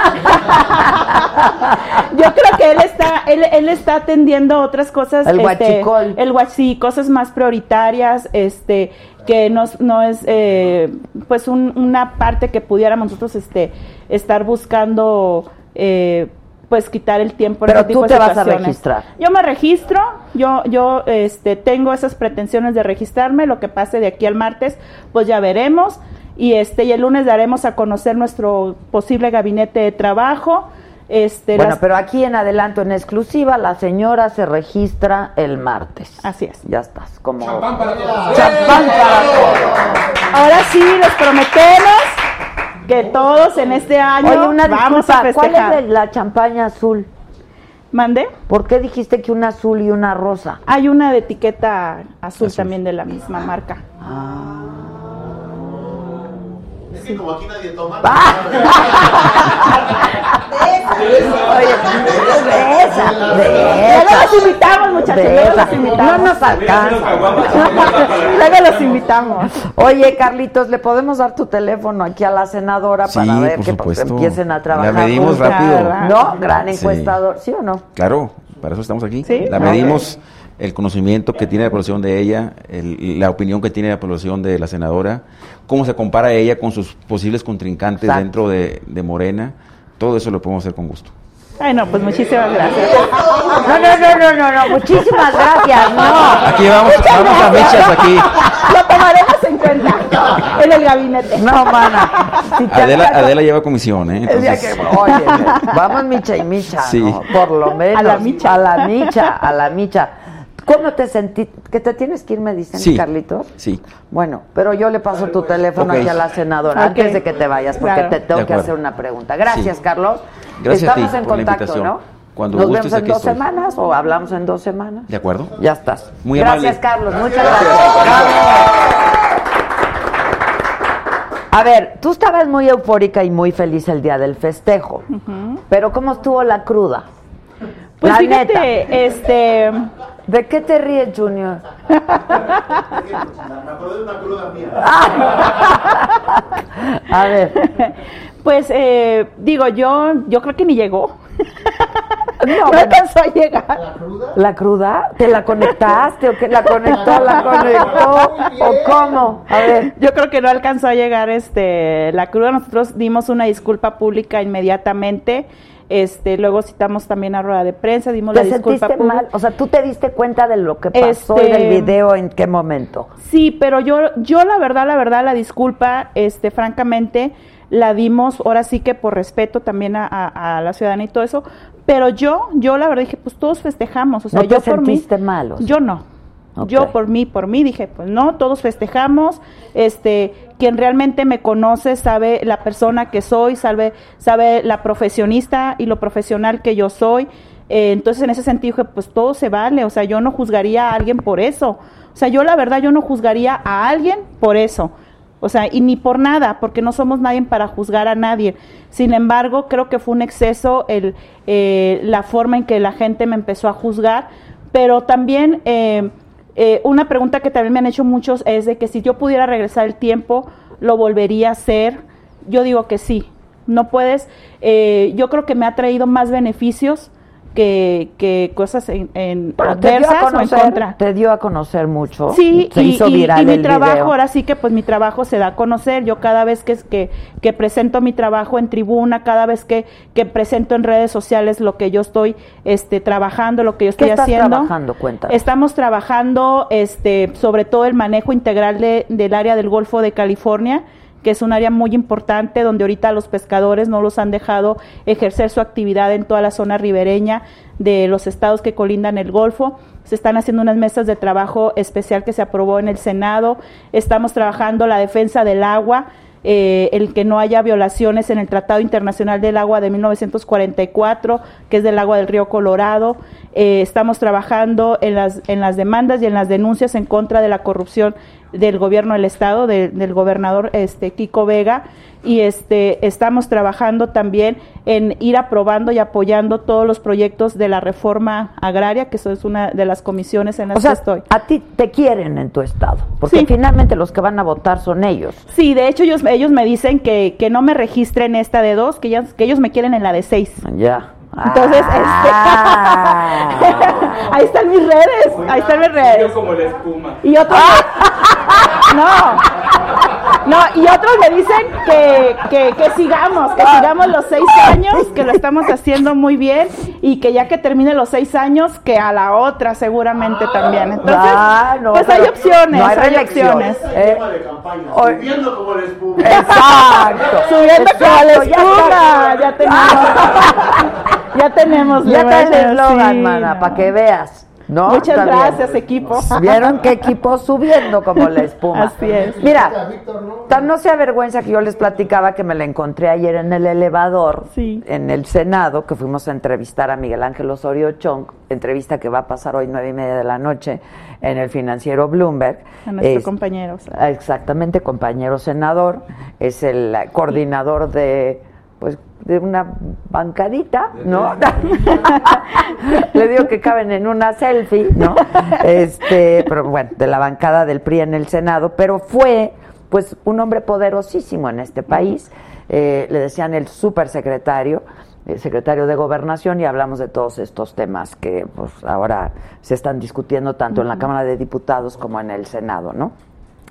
Yo 2.16 2.24
creo 2.34 2.58
que 2.58 2.72
él 2.72 2.78
está, 2.86 3.24
él, 3.28 3.44
él 3.52 3.68
está 3.68 3.96
atendiendo 3.96 4.62
otras 4.62 4.90
cosas. 4.90 5.28
El 5.28 5.42
este, 5.42 5.84
huachicol. 5.84 6.14
El 6.18 6.34
sí, 6.48 6.78
cosas 6.80 7.10
más 7.10 7.30
prioritarias, 7.32 8.30
este, 8.32 8.92
que 9.28 9.50
no, 9.50 9.64
es- 9.64 9.82
no 9.82 10.02
es, 10.02 10.22
eh, 10.28 10.94
pues, 11.28 11.50
un- 11.50 11.74
una 11.76 12.14
parte 12.18 12.52
que 12.52 12.62
pudiéramos 12.62 13.08
nosotros, 13.08 13.36
este, 13.36 13.74
estar 14.08 14.46
buscando, 14.46 15.52
eh, 15.76 16.30
pues, 16.70 16.90
quitar 16.90 17.22
el 17.22 17.34
tiempo. 17.34 17.66
Pero 17.66 17.86
tipo 17.86 18.00
tú 18.02 18.08
de 18.08 18.14
te 18.16 18.20
vas 18.20 18.38
a 18.38 18.44
registrar. 18.44 19.04
Yo 19.20 19.30
me 19.32 19.42
registro, 19.42 20.00
yo, 20.34 20.64
yo, 20.66 21.04
este, 21.06 21.56
tengo 21.56 21.94
esas 21.94 22.16
pretensiones 22.16 22.74
de 22.76 22.84
registrarme. 22.84 23.46
Lo 23.46 23.60
que 23.60 23.68
pase 23.70 24.00
de 24.00 24.08
aquí 24.08 24.26
al 24.26 24.36
martes, 24.36 24.78
pues 25.12 25.28
ya 25.28 25.40
veremos. 25.40 26.00
Y 26.36 26.54
este, 26.54 26.84
y 26.86 26.92
el 26.92 27.02
lunes 27.02 27.26
daremos 27.28 27.64
a 27.66 27.76
conocer 27.76 28.16
nuestro 28.16 28.76
posible 28.92 29.30
gabinete 29.30 29.80
de 29.82 29.92
trabajo. 29.92 30.68
Este, 31.10 31.58
bueno, 31.58 31.72
las- 31.72 31.80
pero 31.80 31.96
aquí 31.96 32.24
en 32.24 32.34
adelanto, 32.34 32.82
en 32.82 32.92
exclusiva, 32.92 33.58
la 33.60 33.76
señora 33.76 34.30
se 34.30 34.46
registra 34.48 35.34
el 35.36 35.58
martes. 35.60 36.18
Así 36.24 36.46
es. 36.46 36.60
Ya 36.64 36.80
estás, 36.80 37.20
como... 37.22 37.46
Champán 37.46 37.78
para 37.78 37.94
todos. 37.94 38.36
Champán 38.38 38.86
para 38.88 39.22
todos. 39.22 40.34
Ahora 40.34 40.64
sí, 40.72 40.80
les 40.80 41.12
prometemos 41.12 41.92
que 42.88 43.04
todos 43.06 43.58
en 43.58 43.72
este 43.72 44.00
año 44.00 44.30
Oye, 44.30 44.48
una 44.48 44.68
vamos 44.68 45.10
a 45.10 45.24
disculpa, 45.24 45.34
¿cuál 45.34 45.84
es 45.84 45.90
la 45.90 46.12
champaña 46.12 46.66
azul? 46.66 47.06
¿Mande? 47.92 48.28
¿Por 48.48 48.68
qué 48.68 48.80
dijiste 48.80 49.22
que 49.22 49.32
una 49.32 49.50
azul 49.50 49.82
y 49.82 49.92
una 49.92 50.14
rosa? 50.16 50.62
Hay 50.66 50.88
una 50.88 51.12
de 51.12 51.20
etiqueta 51.20 52.04
azul, 52.22 52.52
también 52.52 52.84
de 52.84 52.94
la 52.94 53.06
misma 53.06 53.40
marca. 53.40 53.84
Es 57.04 57.10
que 57.10 57.16
como 57.18 57.34
aquí 57.34 57.46
nadie 57.48 57.72
toma. 57.72 58.00
Luego 63.36 63.74
esa. 63.74 64.24
los 64.24 64.34
invitamos, 64.44 64.92
muchachos. 64.94 65.24
Luego 65.24 65.56
los 65.58 65.74
invitamos. 65.74 66.06
No 66.06 66.18
nos 66.28 66.42
alcanza. 66.44 67.16
Luego 68.38 68.72
los 68.72 68.82
invitamos. 68.82 69.52
Oye, 69.76 70.16
Carlitos, 70.16 70.70
¿le 70.70 70.80
podemos 70.80 71.18
dar 71.18 71.36
tu 71.36 71.46
teléfono 71.48 72.04
aquí 72.06 72.24
a 72.24 72.32
la 72.32 72.46
senadora 72.46 73.08
Sí, 73.08 73.20
para 73.20 73.40
ver 73.40 73.56
por 73.58 73.66
que 73.66 73.74
pues, 73.74 73.98
supuesto. 74.00 74.14
empiecen 74.16 74.52
a 74.52 74.62
trabajar? 74.62 74.94
La 74.94 75.00
medimos 75.02 75.38
rápido. 75.40 75.94
¿No? 76.10 76.36
Gran 76.40 76.70
encuestador, 76.70 77.38
¿sí 77.40 77.52
o 77.58 77.62
no? 77.62 77.82
Claro, 77.94 78.32
para 78.62 78.74
eso 78.76 78.82
estamos 78.82 79.04
aquí. 79.04 79.24
Sí. 79.26 79.46
La 79.50 79.58
Ah, 79.58 79.60
medimos 79.60 80.20
el 80.60 80.74
conocimiento 80.74 81.34
que 81.34 81.48
tiene 81.48 81.66
la 81.66 81.72
población 81.72 82.02
de 82.02 82.20
ella, 82.20 82.54
el- 82.70 83.20
la 83.20 83.30
opinión 83.30 83.62
que 83.62 83.70
tiene 83.70 83.90
la 83.90 84.00
población 84.00 84.42
de 84.44 84.60
la 84.60 84.68
senadora, 84.68 85.24
cómo 85.68 85.86
se 85.86 85.94
compara 85.96 86.32
ella 86.32 86.60
con 86.60 86.72
sus 86.72 86.94
posibles 87.08 87.44
contrincantes 87.44 88.04
Exacto. 88.04 88.24
dentro 88.24 88.50
de, 88.50 88.82
de 88.86 89.04
Morena. 89.04 89.54
Todo 89.98 90.18
eso 90.18 90.30
lo 90.32 90.42
podemos 90.42 90.64
hacer 90.64 90.76
con 90.76 90.88
gusto. 90.88 91.12
Ay, 91.60 91.74
no, 91.74 91.86
pues 91.86 92.02
muchísimas 92.02 92.52
gracias. 92.52 92.90
No, 93.68 93.80
no, 93.80 93.98
no, 93.98 94.16
no, 94.18 94.34
no, 94.34 94.52
no. 94.52 94.70
Muchísimas 94.70 95.34
gracias. 95.34 95.94
No. 95.94 96.48
Aquí 96.48 96.68
vamos, 96.68 96.94
vamos 97.06 97.42
a 97.44 97.52
mechas 97.52 97.90
aquí. 97.92 98.16
Lo 98.74 98.84
tomaremos 98.88 99.44
en 99.48 99.58
cuenta 99.60 99.96
en 100.64 100.72
el 100.72 100.84
gabinete. 100.84 101.38
No, 101.38 101.64
mana. 101.66 102.10
Si 102.58 102.82
Adela, 102.82 103.08
Adela 103.14 103.42
lleva 103.44 103.62
comisión, 103.62 104.10
¿eh? 104.12 104.24
Entonces, 104.24 104.60
que, 104.76 104.82
oye, 104.98 105.14
vamos 105.76 106.04
micha 106.06 106.36
y 106.36 106.44
micha, 106.44 106.82
Sí. 106.82 107.00
¿no? 107.00 107.22
Por 107.32 107.52
lo 107.52 107.76
menos. 107.76 108.00
A 108.00 108.04
la 108.04 108.18
micha. 108.18 108.54
A 108.54 108.58
la 108.58 108.88
micha, 108.88 109.28
a 109.38 109.52
la 109.54 109.70
micha. 109.70 110.10
¿Cómo 110.66 110.94
te 110.94 111.08
sentí? 111.08 111.50
¿Que 111.72 111.80
te 111.80 111.94
tienes 111.94 112.24
que 112.24 112.34
ir, 112.34 112.40
me 112.40 112.54
dicen, 112.56 112.80
Sí. 112.80 112.96
Carlitos? 112.96 113.48
Sí. 113.58 113.82
Bueno, 114.12 114.44
pero 114.54 114.74
yo 114.74 114.90
le 114.90 115.00
paso 115.02 115.28
tu 115.28 115.42
teléfono 115.44 115.94
aquí 115.94 116.08
a 116.08 116.14
la 116.14 116.30
senadora 116.30 116.84
antes 116.86 117.12
de 117.14 117.22
que 117.22 117.34
te 117.34 117.48
vayas, 117.48 117.78
porque 117.78 117.94
Claro. 117.96 118.10
te 118.10 118.20
tengo 118.22 118.46
que 118.46 118.54
hacer 118.54 118.74
una 118.74 118.96
pregunta. 118.96 119.36
Gracias, 119.36 119.78
Sí. 119.78 119.84
Carlos. 119.84 120.22
Gracias 120.64 120.90
a 120.92 120.96
ti 120.96 121.02
Estamos 121.02 121.14
en 121.22 121.26
por 121.28 121.36
contacto. 121.38 121.84
¿no? 121.84 122.00
Cuando 122.34 122.58
Nos 122.60 122.68
gustes, 122.68 122.86
vemos 122.92 123.00
en 123.04 123.08
dos 123.10 123.18
estoy. 123.18 123.34
semanas 123.34 123.78
o 123.78 123.94
hablamos 123.94 124.32
en 124.32 124.46
dos 124.46 124.62
semanas. 124.62 125.04
¿De 125.08 125.18
acuerdo? 125.18 125.48
Ya 125.60 125.74
estás. 125.74 126.12
Muy 126.24 126.40
gracias, 126.40 126.64
amable. 126.64 126.80
Carlos. 126.80 127.14
Muchas 127.16 127.44
gracias. 127.44 128.04
Bravo. 128.04 128.30
A 131.52 131.64
ver, 131.64 131.98
tú 132.02 132.12
estabas 132.12 132.48
muy 132.48 132.68
eufórica 132.68 133.24
y 133.24 133.30
muy 133.30 133.52
feliz 133.52 133.88
el 133.88 134.02
día 134.02 134.18
del 134.18 134.36
festejo. 134.36 135.04
Pero 135.70 135.92
¿cómo 135.92 136.14
estuvo 136.14 136.44
la 136.44 136.64
cruda? 136.64 137.04
Pues 138.00 138.12
la 138.12 138.20
fíjate, 138.20 138.54
neta. 138.54 138.96
este. 138.96 139.72
¿De 140.28 140.46
qué 140.48 140.62
te 140.62 140.78
ríes, 140.78 141.10
Junior? 141.16 141.60
Me 141.90 141.96
acordé 143.72 143.98
de 143.98 144.04
una 144.04 144.20
cruda 144.20 144.52
mía. 144.52 144.70
A 147.12 147.28
ver. 147.28 147.52
Pues 148.44 148.68
eh, 148.70 149.28
digo, 149.38 149.68
yo, 149.70 150.14
yo 150.28 150.42
creo 150.42 150.56
que 150.56 150.66
ni 150.66 150.76
llegó. 150.76 151.18
No, 151.38 151.44
No, 152.46 152.68
bueno, 152.68 152.82
alcanzó 152.82 153.20
a 153.20 153.34
llegar. 153.34 153.96
¿La 154.36 154.54
cruda? 154.54 155.12
¿Te 155.18 155.30
la 155.30 155.46
conectaste 155.46 156.28
o 156.28 156.38
qué? 156.38 156.50
¿La 156.50 156.64
conectó, 156.64 157.20
la 157.22 157.42
conectó? 157.42 158.66
¿O 158.66 158.74
cómo? 158.86 159.46
A 159.48 159.60
ver. 159.60 159.94
Yo 160.00 160.14
creo 160.14 160.30
que 160.30 160.42
no 160.42 160.50
alcanzó 160.50 160.88
a 160.88 160.94
llegar 160.94 161.30
este 161.30 162.12
la 162.12 162.30
cruda. 162.32 162.52
Nosotros 162.52 162.98
dimos 162.98 163.30
una 163.30 163.46
disculpa 163.46 163.98
pública 163.98 164.42
inmediatamente. 164.42 165.48
Este, 165.96 166.40
luego 166.40 166.64
citamos 166.64 167.06
también 167.06 167.36
a 167.36 167.44
rueda 167.44 167.64
de 167.64 167.72
prensa, 167.72 168.12
dimos 168.12 168.34
la 168.34 168.42
¿Te 168.42 168.48
disculpa 168.48 168.88
sentiste 168.88 169.04
mal? 169.04 169.28
O 169.32 169.38
sea, 169.38 169.52
¿tú 169.52 169.68
te 169.68 169.84
diste 169.84 170.10
cuenta 170.10 170.48
de 170.48 170.58
lo 170.58 170.80
que 170.80 170.90
pasó 170.90 171.36
Este- 171.36 171.48
y 171.48 171.52
del 171.52 171.70
video 171.82 172.16
en 172.16 172.30
qué 172.30 172.48
momento? 172.48 173.10
Sí, 173.30 173.52
pero 173.52 173.80
yo, 173.80 174.00
yo 174.16 174.44
la 174.44 174.58
verdad, 174.58 174.88
la 174.88 174.96
verdad, 174.96 175.24
la 175.24 175.36
disculpa, 175.36 176.10
este, 176.16 176.50
francamente, 176.50 177.34
la 177.70 177.94
dimos, 177.94 178.42
ahora 178.44 178.64
sí 178.64 178.80
que 178.80 178.96
por 178.96 179.14
respeto 179.14 179.60
también 179.60 179.96
a, 179.96 180.08
a- 180.08 180.58
a 180.58 180.62
la 180.62 180.74
ciudadanía 180.74 181.06
y 181.06 181.10
todo 181.10 181.24
eso, 181.24 181.44
pero 181.86 182.10
yo, 182.10 182.50
yo 182.56 182.80
la 182.80 182.88
verdad 182.88 183.04
dije, 183.04 183.18
pues 183.18 183.36
todos 183.36 183.62
festejamos, 183.62 184.26
o 184.26 184.30
sea, 184.30 184.42
¿No 184.42 184.48
te 184.48 184.56
yo 184.56 184.62
por 184.62 184.80
mí, 184.82 184.86
sentiste 184.88 185.20
mal, 185.20 185.52
o 185.52 185.58
sea? 185.60 185.68
yo 185.68 185.80
no. 185.80 186.06
Yo 186.68 186.92
por 186.92 187.08
mí, 187.08 187.26
por 187.26 187.48
mí 187.48 187.64
dije, 187.64 187.88
pues 187.88 188.10
no, 188.10 188.36
todos 188.36 188.62
festejamos, 188.62 189.42
este, 189.74 190.34
quien 190.60 190.78
realmente 190.78 191.26
me 191.26 191.42
conoce 191.42 191.96
sabe 191.96 192.42
la 192.44 192.64
persona 192.64 193.10
que 193.10 193.22
soy, 193.22 193.56
sabe, 193.56 193.94
sabe 194.20 194.62
la 194.62 194.84
profesionista 194.84 195.76
y 195.80 195.88
lo 195.88 196.00
profesional 196.00 196.62
que 196.62 196.76
yo 196.76 196.90
soy. 196.90 197.28
Eh, 197.70 197.92
entonces 197.92 198.22
en 198.24 198.30
ese 198.30 198.44
sentido 198.44 198.78
dije, 198.78 198.90
pues 198.94 199.10
todo 199.10 199.34
se 199.34 199.50
vale, 199.50 199.84
o 199.84 199.90
sea, 199.90 200.04
yo 200.04 200.22
no 200.22 200.32
juzgaría 200.32 200.90
a 200.90 200.94
alguien 200.94 201.18
por 201.18 201.40
eso. 201.40 201.80
O 202.14 202.16
sea, 202.16 202.28
yo 202.28 202.44
la 202.44 202.56
verdad 202.56 202.82
yo 202.82 202.92
no 202.92 203.02
juzgaría 203.02 203.60
a 203.64 203.88
alguien 203.88 204.20
por 204.40 204.56
eso. 204.56 204.92
O 205.40 205.50
sea, 205.50 205.68
y 205.70 205.82
ni 205.82 205.98
por 205.98 206.20
nada, 206.20 206.60
porque 206.62 206.82
no 206.82 206.94
somos 206.94 207.20
nadie 207.20 207.42
para 207.42 207.68
juzgar 207.68 208.08
a 208.08 208.16
nadie. 208.16 208.56
Sin 208.90 209.14
embargo, 209.14 209.68
creo 209.68 209.90
que 209.90 210.00
fue 210.00 210.14
un 210.14 210.22
exceso 210.22 210.86
el, 210.88 211.16
eh, 211.48 212.00
la 212.04 212.24
forma 212.24 212.58
en 212.58 212.64
que 212.64 212.80
la 212.80 212.94
gente 212.94 213.26
me 213.26 213.36
empezó 213.36 213.68
a 213.68 213.74
juzgar, 213.74 214.30
pero 214.72 215.02
también 215.02 215.62
eh, 215.66 216.12
eh, 216.56 216.82
una 216.84 217.08
pregunta 217.08 217.40
que 217.40 217.50
también 217.50 217.74
me 217.74 217.80
han 217.80 217.86
hecho 217.86 218.04
muchos 218.04 218.44
es 218.46 218.66
de 218.66 218.78
que 218.78 218.88
si 218.88 219.02
yo 219.02 219.18
pudiera 219.18 219.46
regresar 219.46 219.86
el 219.86 219.96
tiempo, 219.96 220.48
¿lo 220.80 220.98
volvería 220.98 221.50
a 221.50 221.54
hacer? 221.54 222.02
Yo 222.48 222.64
digo 222.64 222.88
que 222.88 222.98
sí. 222.98 223.28
No 223.66 223.90
puedes, 223.90 224.28
eh, 224.62 225.14
yo 225.16 225.30
creo 225.30 225.46
que 225.46 225.56
me 225.56 225.66
ha 225.66 225.76
traído 225.76 226.06
más 226.06 226.30
beneficios 226.30 227.12
que, 227.54 228.10
que 228.18 228.52
cosas 228.56 228.90
en, 228.90 229.10
en 229.14 229.54
adversas 229.58 230.34
o 230.34 230.40
en 230.40 230.48
contra. 230.48 230.96
te 230.98 231.14
dio 231.14 231.32
a 231.32 231.38
conocer 231.38 231.88
mucho. 231.88 232.34
Sí, 232.34 232.70
se 232.74 232.84
y, 232.84 232.90
hizo 232.90 233.08
y- 233.08 233.14
viral 233.14 233.44
y 233.44 233.46
mi 233.46 233.54
el 233.54 233.62
trabajo, 233.62 233.92
video. 233.94 234.06
ahora 234.06 234.28
sí 234.28 234.44
que 234.44 234.56
pues 234.56 234.74
mi 234.74 234.82
trabajo 234.84 235.24
se 235.26 235.38
da 235.38 235.48
a 235.48 235.56
conocer. 235.56 236.04
Yo 236.04 236.20
cada 236.20 236.44
vez 236.46 236.64
que, 236.64 236.76
que, 236.78 237.10
que 237.42 237.54
presento 237.54 238.02
mi 238.02 238.14
trabajo 238.14 238.58
en 238.60 238.70
tribuna, 238.70 239.24
cada 239.24 239.46
vez 239.46 239.66
que, 239.66 239.86
que 240.14 240.26
presento 240.26 240.76
en 240.76 240.84
redes 240.84 241.12
sociales 241.12 241.60
lo 241.60 241.78
que 241.78 241.92
yo 241.92 242.02
estoy 242.02 242.36
este, 242.66 243.00
trabajando, 243.02 243.64
lo 243.64 243.78
que 243.78 243.86
yo 243.86 243.90
¿Qué 243.90 244.06
estoy 244.06 244.10
estás 244.10 244.24
haciendo. 244.24 244.50
trabajando? 244.50 244.94
Cuéntame. 244.96 245.36
Estamos 245.36 245.74
trabajando 245.76 246.68
este, 246.72 247.32
sobre 247.34 247.66
todo 247.66 247.86
el 247.86 247.94
manejo 247.94 248.34
integral 248.34 248.80
de- 248.80 249.06
del 249.10 249.34
área 249.34 249.56
del 249.56 249.70
Golfo 249.70 250.02
de 250.02 250.12
California 250.12 250.84
que 251.24 251.32
es 251.32 251.42
un 251.42 251.54
área 251.54 251.72
muy 251.72 251.96
importante 251.96 252.62
donde 252.62 252.84
ahorita 252.84 253.12
los 253.12 253.28
pescadores 253.28 253.90
no 253.90 254.02
los 254.02 254.20
han 254.20 254.30
dejado 254.30 254.78
ejercer 255.06 255.50
su 255.50 255.62
actividad 255.62 256.14
en 256.14 256.26
toda 256.26 256.42
la 256.42 256.52
zona 256.52 256.78
ribereña 256.78 257.44
de 257.80 258.08
los 258.08 258.28
estados 258.28 258.62
que 258.62 258.76
colindan 258.76 259.18
el 259.18 259.32
Golfo. 259.32 259.80
Se 260.04 260.16
están 260.16 260.38
haciendo 260.38 260.62
unas 260.62 260.76
mesas 260.76 261.08
de 261.08 261.16
trabajo 261.16 261.74
especial 261.76 262.24
que 262.24 262.34
se 262.34 262.42
aprobó 262.42 262.78
en 262.80 262.88
el 262.88 262.98
Senado. 262.98 263.58
Estamos 263.94 264.34
trabajando 264.34 264.86
la 264.86 264.98
defensa 264.98 265.44
del 265.44 265.64
agua, 265.64 266.08
eh, 266.44 266.90
el 266.94 267.14
que 267.14 267.24
no 267.26 267.40
haya 267.40 267.62
violaciones 267.62 268.30
en 268.30 268.38
el 268.38 268.48
Tratado 268.48 268.80
Internacional 268.80 269.40
del 269.42 269.58
Agua 269.58 269.80
de 269.82 269.90
1944, 269.90 271.40
que 271.70 271.78
es 271.78 271.84
del 271.84 272.00
agua 272.00 272.18
del 272.18 272.28
río 272.28 272.50
Colorado. 272.50 273.18
Eh, 273.54 273.82
estamos 273.82 274.20
trabajando 274.20 274.98
en 275.02 275.16
las, 275.16 275.42
en 275.48 275.60
las 275.60 275.78
demandas 275.78 276.22
y 276.22 276.26
en 276.26 276.34
las 276.34 276.50
denuncias 276.50 276.96
en 276.96 277.06
contra 277.06 277.42
de 277.42 277.50
la 277.50 277.60
corrupción 277.60 278.16
del 278.52 278.78
gobierno 278.78 279.14
del 279.14 279.26
estado, 279.26 279.68
de- 279.68 279.90
del 279.90 280.14
gobernador 280.14 280.70
este 280.74 281.12
Kiko 281.12 281.46
Vega, 281.46 281.84
y 282.24 282.40
este 282.42 283.06
estamos 283.06 283.50
trabajando 283.50 284.10
también 284.10 284.58
en 284.86 285.16
ir 285.20 285.38
aprobando 285.38 285.92
y 285.92 286.00
apoyando 286.00 286.60
todos 286.62 286.86
los 286.88 287.00
proyectos 287.00 287.58
de 287.58 287.68
la 287.70 287.80
reforma 287.80 288.54
agraria, 288.62 289.10
que 289.10 289.18
eso 289.18 289.32
es 289.32 289.46
una 289.46 289.72
de 289.72 289.86
las 289.86 290.02
comisiones 290.02 290.60
en 290.60 290.70
las 290.70 290.78
O 290.78 290.82
sea, 290.82 290.92
que 290.92 290.96
estoy. 291.00 291.24
a 291.30 291.40
ti 291.42 291.62
te 291.76 291.92
quieren 291.92 292.38
en 292.38 292.50
tu 292.50 292.62
estado, 292.62 292.98
porque 293.20 293.40
Sí. 293.40 293.46
finalmente 293.46 293.96
los 293.96 294.12
que 294.12 294.22
van 294.22 294.40
a 294.40 294.44
votar 294.44 294.80
son 294.80 295.04
ellos. 295.04 295.36
Sí, 295.56 295.74
de 295.74 295.88
hecho 295.88 296.04
ellos, 296.04 296.24
ellos 296.26 296.52
me 296.52 296.66
dicen 296.66 297.00
que, 297.00 297.36
que 297.40 297.50
no 297.50 297.62
me 297.62 297.74
registren 297.74 298.36
esta 298.36 298.62
de 298.62 298.76
dos, 298.76 299.00
que, 299.00 299.10
ya, 299.10 299.24
que 299.24 299.44
ellos 299.46 299.60
me 299.60 299.72
quieren 299.72 299.94
en 299.94 300.04
la 300.04 300.12
de 300.14 300.22
seis. 300.24 300.52
Ya. 300.76 301.10
Entonces, 301.46 301.82
Ah. 301.90 303.50
este, 303.60 303.76
ahí 304.36 304.44
están 304.46 304.70
mis 304.70 304.80
redes, 304.86 305.34
ahí 305.50 305.60
están 305.62 305.80
mis 305.80 305.92
redes. 305.92 306.18
Yo 306.28 306.34
como 306.34 306.54
la 306.54 306.64
espuma. 306.66 307.16
Y 307.24 307.36
otros 307.38 307.60
no, 308.96 309.38
no, 310.46 310.58
y 310.76 310.82
otros 310.88 311.12
me 311.22 311.30
dicen 311.36 311.68
que, 311.86 312.36
que, 312.50 312.74
que 312.76 312.90
sigamos, 312.92 313.54
que 313.54 313.62
sigamos 313.66 314.08
los 314.08 314.26
seis 314.26 314.44
años, 314.68 314.96
que 315.16 315.24
lo 315.24 315.32
estamos 315.32 315.66
haciendo 315.70 316.16
muy 316.16 316.36
bien 316.38 316.68
y 317.02 317.20
que 317.20 317.32
ya 317.34 317.48
que 317.48 317.58
termine 317.58 317.94
los 317.94 318.10
seis 318.10 318.36
años, 318.36 318.78
que 318.80 318.98
a 318.98 319.14
la 319.14 319.34
otra 319.36 319.74
seguramente 319.76 320.46
también. 320.54 320.92
Entonces, 320.92 321.32
Ah, 321.36 321.78
no, 321.82 321.94
pues 321.94 322.08
hay 322.10 322.22
opciones, 322.28 322.80
no 322.80 322.86
hay 322.86 323.16
opciones. 323.16 323.78
Eh, 323.94 324.12
Tema 324.16 324.30
de 324.30 324.44
campaña. 324.44 324.84
Hoy- 324.94 325.16
Subiendo 325.16 325.56
como 325.58 325.74
la 325.76 325.84
espuma. 325.84 326.24
Exacto. 326.24 327.38
Subiendo 327.50 327.92
como 328.00 328.24
la 328.24 328.24
ya 328.26 328.44
espuma, 328.44 329.36
ya 329.40 329.54
tenemos, 329.58 331.36
ya 331.36 331.50
tenemos. 331.56 332.06
Ya 332.06 332.20
está 332.22 332.42
el 332.42 332.54
eslogan, 332.72 333.12
sí, 333.14 333.18
mana, 333.22 333.54
no. 333.56 333.60
para 333.60 333.76
que 333.76 333.92
veas. 333.92 334.48
¿No? 334.68 334.90
Muchas 334.90 335.16
bien. 335.16 335.28
gracias, 335.28 335.76
equipo. 335.76 336.20
¿Vieron 336.42 336.80
qué 336.80 336.92
equipo 336.92 337.38
subiendo 337.38 338.04
como 338.04 338.30
la 338.30 338.44
espuma? 338.44 338.84
Así 338.84 339.10
es. 339.12 339.36
Mira, 339.44 339.90
tan 340.48 340.68
no 340.68 340.78
se 340.78 340.90
avergüenza 340.90 341.42
que 341.44 341.50
yo 341.52 341.62
les 341.62 341.76
platicaba 341.76 342.34
que 342.34 342.44
me 342.44 342.56
la 342.56 342.64
encontré 342.64 343.10
ayer 343.10 343.36
en 343.36 343.52
el 343.54 343.66
elevador, 343.66 344.46
Sí. 344.54 344.84
en 344.88 345.10
el 345.10 345.26
Senado, 345.26 345.86
que 345.86 345.96
fuimos 345.96 346.28
a 346.28 346.32
entrevistar 346.32 346.92
a 346.92 346.96
Miguel 346.96 347.24
Ángel 347.24 347.50
Osorio 347.52 347.94
Chong, 347.94 348.26
entrevista 348.50 349.00
que 349.00 349.10
va 349.10 349.20
a 349.20 349.28
pasar 349.28 349.56
hoy 349.56 349.68
nueve 349.68 349.90
y 349.90 349.94
media 349.94 350.16
de 350.18 350.24
la 350.24 350.38
noche 350.38 350.80
en 351.22 351.38
el 351.38 351.50
financiero 351.50 352.08
Bloomberg. 352.08 352.60
A 352.86 352.92
nuestro 352.92 353.18
Es- 353.20 353.24
compañero. 353.24 353.76
o 353.76 353.80
sea. 353.80 354.10
Exactamente, 354.10 354.82
compañero 354.82 355.40
senador, 355.40 356.04
es 356.40 356.64
el 356.64 356.96
coordinador 357.12 357.90
de 357.92 358.42
pues 358.80 358.98
de 359.26 359.40
una 359.40 359.76
bancadita, 360.10 360.92
¿no? 361.06 361.36
Le 363.14 363.28
digo 363.28 363.48
que 363.48 363.62
caben 363.62 363.92
en 363.92 364.08
una 364.08 364.34
selfie, 364.34 364.90
¿no? 364.96 365.16
Este, 365.64 366.46
pero 366.48 366.66
bueno, 366.66 366.92
de 366.98 367.08
la 367.08 367.20
bancada 367.20 367.66
del 367.66 367.82
PRI 367.82 368.02
en 368.02 368.14
el 368.14 368.28
Senado, 368.28 368.74
pero 368.76 369.00
fue 369.00 369.54
pues 369.90 370.16
un 370.26 370.40
hombre 370.40 370.62
poderosísimo 370.62 371.50
en 371.50 371.60
este 371.60 371.84
país. 371.84 372.32
Eh, 372.70 373.08
le 373.10 373.20
decían 373.20 373.54
el 373.54 373.68
supersecretario, 373.68 374.84
el 375.26 375.40
secretario 375.40 375.88
de 375.88 375.96
Gobernación, 375.96 376.60
y 376.60 376.66
hablamos 376.66 377.00
de 377.00 377.08
todos 377.08 377.40
estos 377.40 377.76
temas 377.76 378.16
que 378.16 378.46
pues 378.56 378.72
ahora 378.84 379.32
se 379.62 379.74
están 379.74 380.00
discutiendo 380.00 380.56
tanto 380.56 380.82
en 380.82 380.88
la 380.88 380.98
Cámara 380.98 381.24
de 381.24 381.38
Diputados 381.38 381.98
como 381.98 382.20
en 382.20 382.32
el 382.32 382.46
Senado, 382.46 382.92
¿no? 382.94 383.12